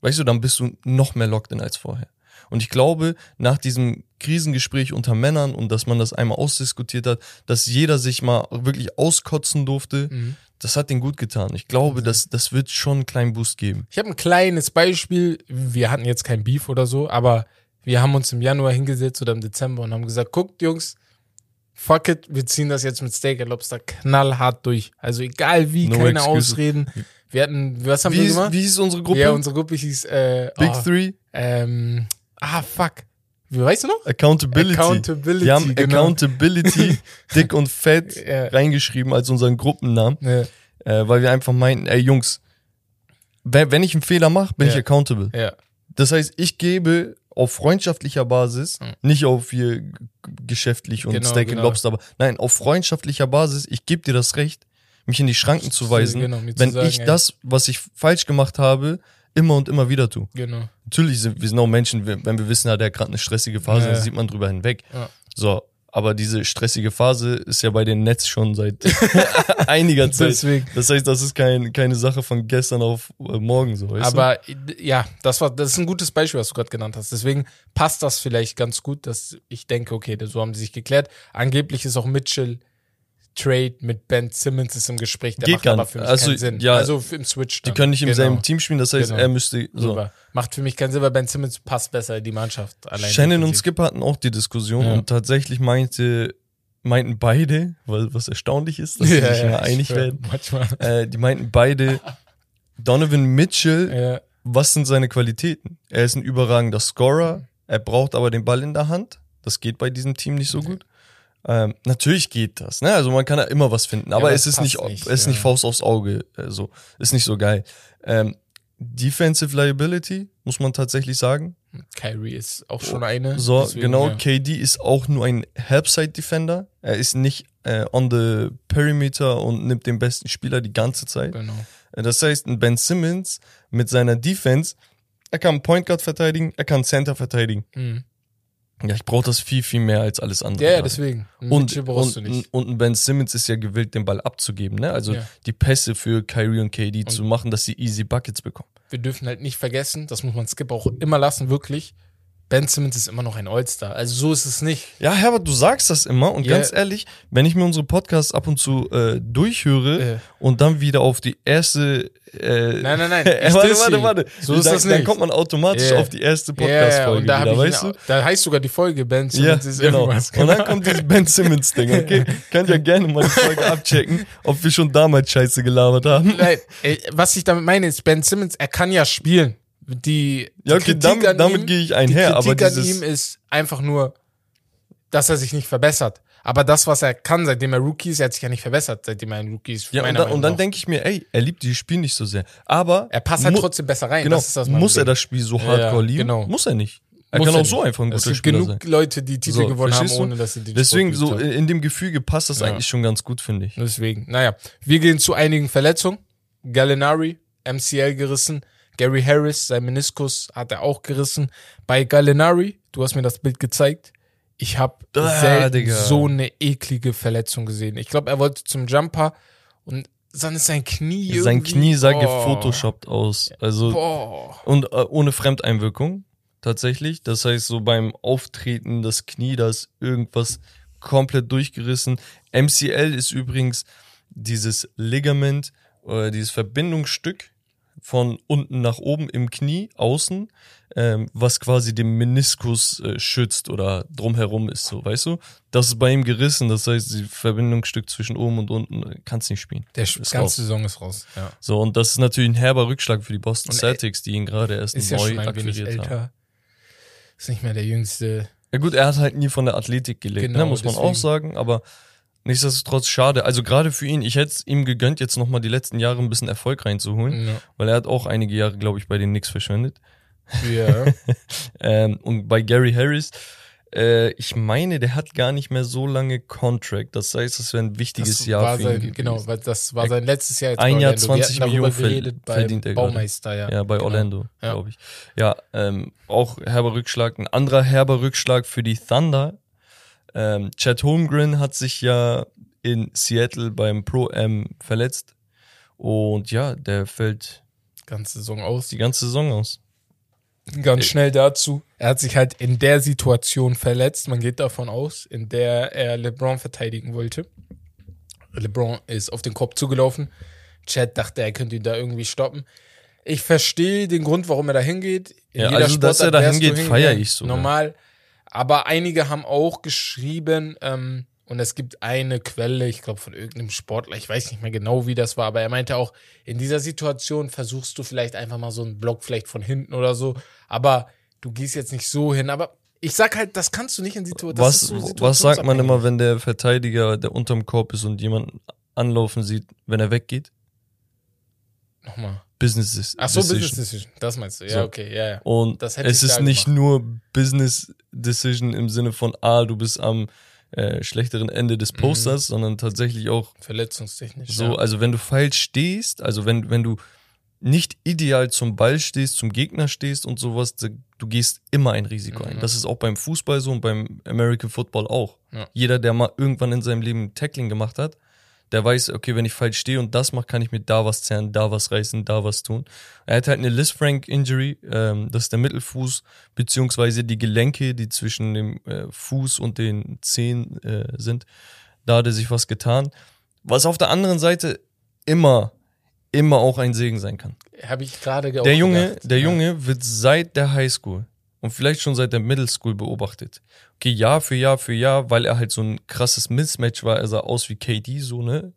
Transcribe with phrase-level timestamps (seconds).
[0.00, 2.08] Weißt du, dann bist du noch mehr locked in als vorher.
[2.50, 7.20] Und ich glaube, nach diesem Krisengespräch unter Männern und dass man das einmal ausdiskutiert hat,
[7.46, 10.36] dass jeder sich mal wirklich auskotzen durfte, Mhm.
[10.58, 11.50] das hat den gut getan.
[11.54, 13.86] Ich glaube, das, das wird schon einen kleinen Boost geben.
[13.90, 15.38] Ich habe ein kleines Beispiel.
[15.48, 17.44] Wir hatten jetzt kein Beef oder so, aber
[17.82, 20.94] wir haben uns im Januar hingesetzt oder im Dezember und haben gesagt, guckt Jungs,
[21.74, 24.90] fuck it, wir ziehen das jetzt mit Steak and Lobster knallhart durch.
[24.98, 26.52] Also egal wie, No keine excuses.
[26.52, 26.86] Ausreden.
[27.28, 28.52] Wir hatten, was haben Wie wir hieß, gemacht?
[28.52, 29.18] wie hieß unsere Gruppe?
[29.18, 31.12] Ja, unsere Gruppe hieß äh, Big oh, Three?
[31.32, 32.06] ähm,
[32.44, 32.92] ah fuck.
[33.50, 34.04] Wie weißt du noch?
[34.06, 34.74] Accountability.
[34.78, 35.96] Accountability, Wir haben genau.
[36.02, 36.98] Accountability
[37.34, 38.48] dick und fett Ja.
[38.48, 40.40] reingeschrieben als unseren Gruppennamen, Ja.
[40.84, 42.40] äh, weil wir einfach meinten, ey Jungs,
[43.44, 44.72] wenn, wenn ich einen Fehler mache, bin Ja.
[44.74, 45.30] ich accountable.
[45.34, 45.52] Ja.
[45.94, 48.86] Das heißt, ich gebe auf freundschaftlicher Basis, Mhm.
[49.02, 49.82] nicht auf hier
[50.46, 51.60] geschäftlich und Genau, Steak genau.
[51.60, 54.66] and Lobster, aber nein, auf freundschaftlicher Basis, ich gebe dir das Recht,
[55.06, 57.06] mich in die Schranken zu weisen, Genau, mir zu wenn sagen, ich ey.
[57.06, 58.98] das, was ich falsch gemacht habe,
[59.34, 60.28] immer und immer wieder tue.
[60.34, 60.68] Genau.
[60.84, 63.86] Natürlich sind wir sind auch Menschen, wenn wir wissen, hat er gerade eine stressige Phase,
[63.86, 63.92] Ja.
[63.92, 64.82] dann sieht man drüber hinweg.
[64.92, 65.08] Ja.
[65.34, 68.84] So, aber diese stressige Phase ist ja bei den Nets schon seit
[69.68, 70.30] einiger Zeit.
[70.30, 70.66] Deswegen.
[70.74, 74.48] Das heißt, das ist kein, keine Sache von gestern auf äh, morgen so, weißt Aber
[74.48, 77.12] äh, ja, das war das ist ein gutes Beispiel, was du gerade genannt hast.
[77.12, 81.08] Deswegen passt das vielleicht ganz gut, dass ich denke, okay, so haben sie sich geklärt.
[81.32, 82.58] Angeblich ist auch Mitchell
[83.34, 85.36] Trade mit Ben Simmons ist im Gespräch.
[85.36, 86.60] Der Geht macht aber für mich Also, keinen Sinn.
[86.60, 87.62] ja, also im Switch.
[87.62, 87.74] Die dann.
[87.74, 88.16] können nicht im Genau.
[88.16, 89.20] selben Team spielen, das heißt, Genau.
[89.20, 89.88] er müsste so.
[89.88, 90.12] Super.
[90.32, 92.76] Macht für mich keinen Sinn, weil Ben Simmons passt besser in die Mannschaft.
[92.90, 93.56] Allein Shannon und.
[93.56, 94.92] Skip hatten auch die Diskussion Ja.
[94.94, 96.34] und tatsächlich meinte,
[96.82, 100.68] meinten beide, weil was erstaunlich ist, dass sie Ja, sich ja, einig werden, Manchmal.
[100.78, 102.00] äh, die meinten beide,
[102.78, 105.78] Donovan Mitchell, was sind seine Qualitäten?
[105.90, 109.18] Er ist ein überragender Scorer, er braucht aber den Ball in der Hand.
[109.42, 110.84] Das geht bei diesem Team nicht so gut.
[111.46, 112.94] Ähm, natürlich geht das, ne?
[112.94, 115.26] Also man kann ja immer was finden, aber aber es ist nicht, nicht, es ist
[115.26, 115.42] nicht ja.
[115.42, 117.64] Faust aufs Auge, äh, so ist nicht so geil.
[118.04, 118.36] Ähm,
[118.78, 121.56] Defensive Liability muss man tatsächlich sagen.
[121.96, 123.38] Kyrie ist auch schon eine.
[123.38, 124.08] So, deswegen, genau.
[124.08, 124.14] ja.
[124.14, 126.66] KD ist auch nur ein Helpside-Defender.
[126.82, 131.32] Er ist nicht äh, on the perimeter und nimmt den besten Spieler die ganze Zeit.
[131.32, 131.54] Genau.
[131.92, 134.76] Äh, Das heißt, ein Ben Simmons mit seiner Defense,
[135.30, 137.64] er kann Point Guard verteidigen, er kann Center verteidigen.
[137.74, 138.04] Mhm.
[138.82, 140.64] Ja, ich brauche das viel, viel mehr als alles andere.
[140.64, 141.26] Ja, ja, deswegen.
[141.40, 144.78] Und, und, und ein Ben Simmons ist ja gewillt, den Ball abzugeben.
[144.78, 144.92] Ne?
[144.92, 145.26] Also Ja.
[145.46, 148.68] die Pässe für Kyrie und KD zu machen, dass sie easy Buckets bekommen.
[148.90, 151.94] wir dürfen halt nicht vergessen, das muss man Skip auch immer lassen, wirklich.
[152.50, 153.96] Ben Simmons ist immer noch ein All-Star.
[153.96, 154.84] Also so ist es nicht.
[155.00, 156.56] Ja, Herbert, du sagst das immer und Ja.
[156.56, 160.18] ganz ehrlich, wenn ich mir unsere Podcasts ab und zu äh, durchhöre Äh.
[160.38, 163.24] und dann wieder auf die erste äh, Nein, nein, nein.
[163.54, 164.02] warte, warte, sie.
[164.02, 164.24] warte.
[164.40, 165.04] So ist dann, das Dann nicht.
[165.04, 165.96] kommt man automatisch Ja.
[165.98, 167.96] auf die erste Podcast-Folge wieder, hab weißt ich, du?
[168.08, 170.00] da heißt sogar die Folge Ben Simmons ist genau.
[170.02, 170.30] irgendwas.
[170.36, 172.24] Und dann kommt dieses Ben Simmons-Ding, okay?
[172.50, 176.34] Könnt ihr gerne mal die Folge abchecken, ob wir schon damals Scheiße gelabert haben.
[176.36, 179.54] Nein, ey, was ich damit meine, ist Ben Simmons, er kann ja spielen.
[179.86, 182.66] Die, die Ja, okay, Kritik damit- an damit ihm, gehe ich einher, Die aber Kritik
[182.66, 184.14] an dieses- ihm ist einfach nur,
[185.10, 186.20] dass er sich nicht verbessert.
[186.46, 189.06] Aber das, was er kann, seitdem er Rookie ist, er hat sich ja nicht verbessert,
[189.06, 189.92] seitdem er ein Rookie ist.
[189.92, 192.26] Ja, und, Meinung und dann denke ich mir, ey, er liebt dieses Spiel nicht so
[192.26, 192.44] sehr.
[192.66, 194.24] Aber er passt halt trotzdem besser rein.
[194.24, 195.06] Genau, das das muss er Ding.
[195.12, 196.18] das Spiel so hardcore ja, lieben?
[196.18, 196.46] genau.
[196.46, 197.00] Muss er nicht.
[197.30, 197.86] Er Muss kann er auch so nicht.
[197.86, 198.90] einfach ein Es guter gibt Spieler genug sein.
[198.90, 202.20] Leute, die Titel So, gewonnen haben, ohne dass sie den Deswegen, so in dem Gefüge
[202.20, 202.66] passt das Ja.
[202.66, 203.74] eigentlich schon ganz gut, finde ich.
[203.76, 204.54] Deswegen, naja.
[204.82, 206.18] Wir gehen zu einigen Verletzungen.
[206.70, 208.60] Gallinari, MCL gerissen.
[208.96, 211.50] Gary Harris, sein Meniskus hat er auch gerissen.
[211.86, 214.12] Bei Gallinari, du hast mir das Bild gezeigt,
[214.56, 215.68] ich habe Ah,
[216.06, 217.96] so eine eklige Verletzung gesehen.
[217.96, 219.34] Ich glaube, er wollte zum Jumper
[219.84, 222.20] und dann ist sein Knie Sein irgendwie- Knie sah Boah.
[222.20, 223.50] gefotoshoppt aus.
[223.60, 224.60] Also, Boah.
[224.64, 226.24] und äh, ohne Fremdeinwirkung,
[226.60, 227.22] tatsächlich.
[227.22, 230.60] Das heißt, so beim Auftreten, das Knie, da ist irgendwas
[231.00, 232.18] komplett durchgerissen.
[232.52, 233.84] MCL ist übrigens
[234.30, 235.72] dieses Ligament,
[236.06, 237.50] äh, dieses Verbindungsstück
[238.06, 240.52] von unten nach oben im Knie, außen,
[240.94, 245.38] ähm, was quasi den Meniskus äh, schützt oder drumherum ist, so, weißt du?
[245.70, 249.48] Das ist bei ihm gerissen, das heißt, die Verbindungsstück zwischen oben und unten äh, kannst
[249.48, 249.86] nicht spielen.
[249.96, 250.56] Der Ist ganze raus.
[250.56, 251.26] Saison ist raus.
[251.34, 251.50] Ja.
[251.60, 254.44] So, und das ist natürlich ein herber Rückschlag für die Boston Und, Celtics, die ihn
[254.44, 256.10] gerade erst Ist ja neu schon ein wenig akquiriert haben.
[256.12, 256.32] älter.
[257.38, 258.50] Ist nicht mehr der jüngste.
[258.70, 261.08] Ja gut, er hat halt nie von der Athletik gelebt, Genau, ne, muss man deswegen.
[261.10, 261.80] auch sagen, aber
[262.44, 263.44] nichtsdestotrotz schade.
[263.44, 266.28] Also gerade für ihn, ich hätte es ihm gegönnt, jetzt nochmal die letzten Jahre ein
[266.28, 267.52] bisschen Erfolg reinzuholen, Ja.
[267.76, 269.98] weil er hat auch einige Jahre, glaube ich, bei den Knicks verschwendet.
[270.74, 271.06] ja.
[271.80, 273.30] Ähm, und bei Gary Harris,
[273.94, 277.14] äh, ich meine, der hat gar nicht mehr so lange Contract.
[277.16, 279.14] Das heißt, das wäre ein wichtiges Das Jahr war für ihn sein, gewesen.
[279.14, 281.20] genau, weil das war sein letztes Jahr jetzt Ein Jahr Orlando.
[281.36, 282.94] Wir 20 hatten darüber Millionen geredet bei verdient er.
[282.94, 283.70] Baumeister, ja.
[283.70, 284.04] Ja, bei Genau.
[284.06, 284.72] Orlando, Ja.
[284.72, 284.96] glaube ich.
[285.36, 287.38] Ja, ähm, auch herber Rückschlag.
[287.38, 289.58] Ein anderer herber Rückschlag für die Thunder.
[290.34, 292.46] Ähm, Chad Holmgren hat sich ja
[292.82, 295.34] in Seattle beim Pro-Am verletzt.
[295.96, 297.62] Und ja, der fällt
[298.06, 298.88] Ganze Saison aus.
[298.88, 299.80] die ganze Saison aus.
[300.82, 301.82] Ganz schnell dazu.
[301.98, 304.28] Er hat sich halt in der Situation verletzt.
[304.28, 307.46] Man geht davon aus, in der er LeBron verteidigen wollte.
[308.52, 310.30] LeBron ist auf den Kopf zugelaufen.
[310.86, 312.64] Chad dachte, er könnte ihn da irgendwie stoppen.
[313.24, 315.34] Ich verstehe den Grund, warum er da hingeht.
[315.52, 316.90] In Ja, jeder also, dass er Sportart da hingeht, hingegangen.
[316.90, 317.56] feier ich sogar.
[317.56, 317.94] Normal.
[318.54, 323.68] Aber einige haben auch geschrieben, ähm, und es gibt eine Quelle, ich glaube von irgendeinem
[323.68, 326.12] Sportler, ich weiß nicht mehr genau, wie das war, aber er meinte auch,
[326.44, 330.14] in dieser Situation versuchst du vielleicht einfach mal so einen Block vielleicht von hinten oder
[330.14, 330.34] so,
[330.68, 331.08] aber
[331.40, 332.48] du gehst jetzt nicht so hin.
[332.48, 335.02] Aber ich sag halt, das kannst du nicht in Situationen.
[335.02, 338.60] Was, was sagt man immer, wenn der Verteidiger, der unterm Korb ist und jemanden
[338.94, 340.52] anlaufen sieht, wenn er weggeht?
[342.04, 342.42] Nochmal.
[342.58, 343.60] Business Ach so, Decision.
[343.60, 344.12] Business Decision.
[344.20, 344.64] Das meinst du.
[344.64, 344.80] Ja, So.
[344.84, 345.40] okay, ja, ja.
[345.42, 346.76] Und Das hätte es ist nicht gemacht.
[346.78, 350.28] nur Business Decision im Sinne von, ah, du bist am
[350.70, 354.50] äh, schlechteren Ende des Posters, sondern tatsächlich auch Verletzungstechnisch.
[354.50, 354.70] so, Mhm.
[354.72, 354.78] ja.
[354.78, 356.96] also wenn du falsch stehst, also wenn, wenn du
[357.60, 362.44] nicht ideal zum Ball stehst, zum Gegner stehst und sowas, du gehst immer ein Risiko
[362.44, 362.56] ein.
[362.56, 362.60] Mhm.
[362.60, 365.38] Das ist auch beim Fußball so und beim American Football auch.
[365.52, 365.68] Ja.
[365.72, 368.18] Jeder, der mal irgendwann in seinem Leben Tackling gemacht hat,
[368.74, 371.22] der weiß, okay, wenn ich falsch stehe und das mache, kann ich mir da was
[371.22, 372.84] zerren, da was reißen, da was tun.
[373.24, 376.22] Er hat halt eine Liz Frank Injury, ähm, das ist der Mittelfuß,
[376.54, 381.46] beziehungsweise die Gelenke, die zwischen dem äh, Fuß und den Zehen äh, sind.
[382.04, 383.10] Da hat er sich was getan.
[383.62, 384.80] Was auf der anderen Seite
[385.24, 385.72] immer,
[386.32, 387.56] immer auch ein Segen sein kann.
[387.86, 389.30] Habe ich gerade ge- Der Junge, gedacht.
[389.30, 389.44] der Ja.
[389.44, 391.24] Junge wird seit der Highschool
[391.64, 393.62] und vielleicht schon seit der Middle School beobachtet.
[393.94, 397.16] Okay, Jahr für Jahr für Jahr, weil er halt so ein krasses Mismatch war.
[397.16, 398.74] Er sah aus wie KD, so, ne?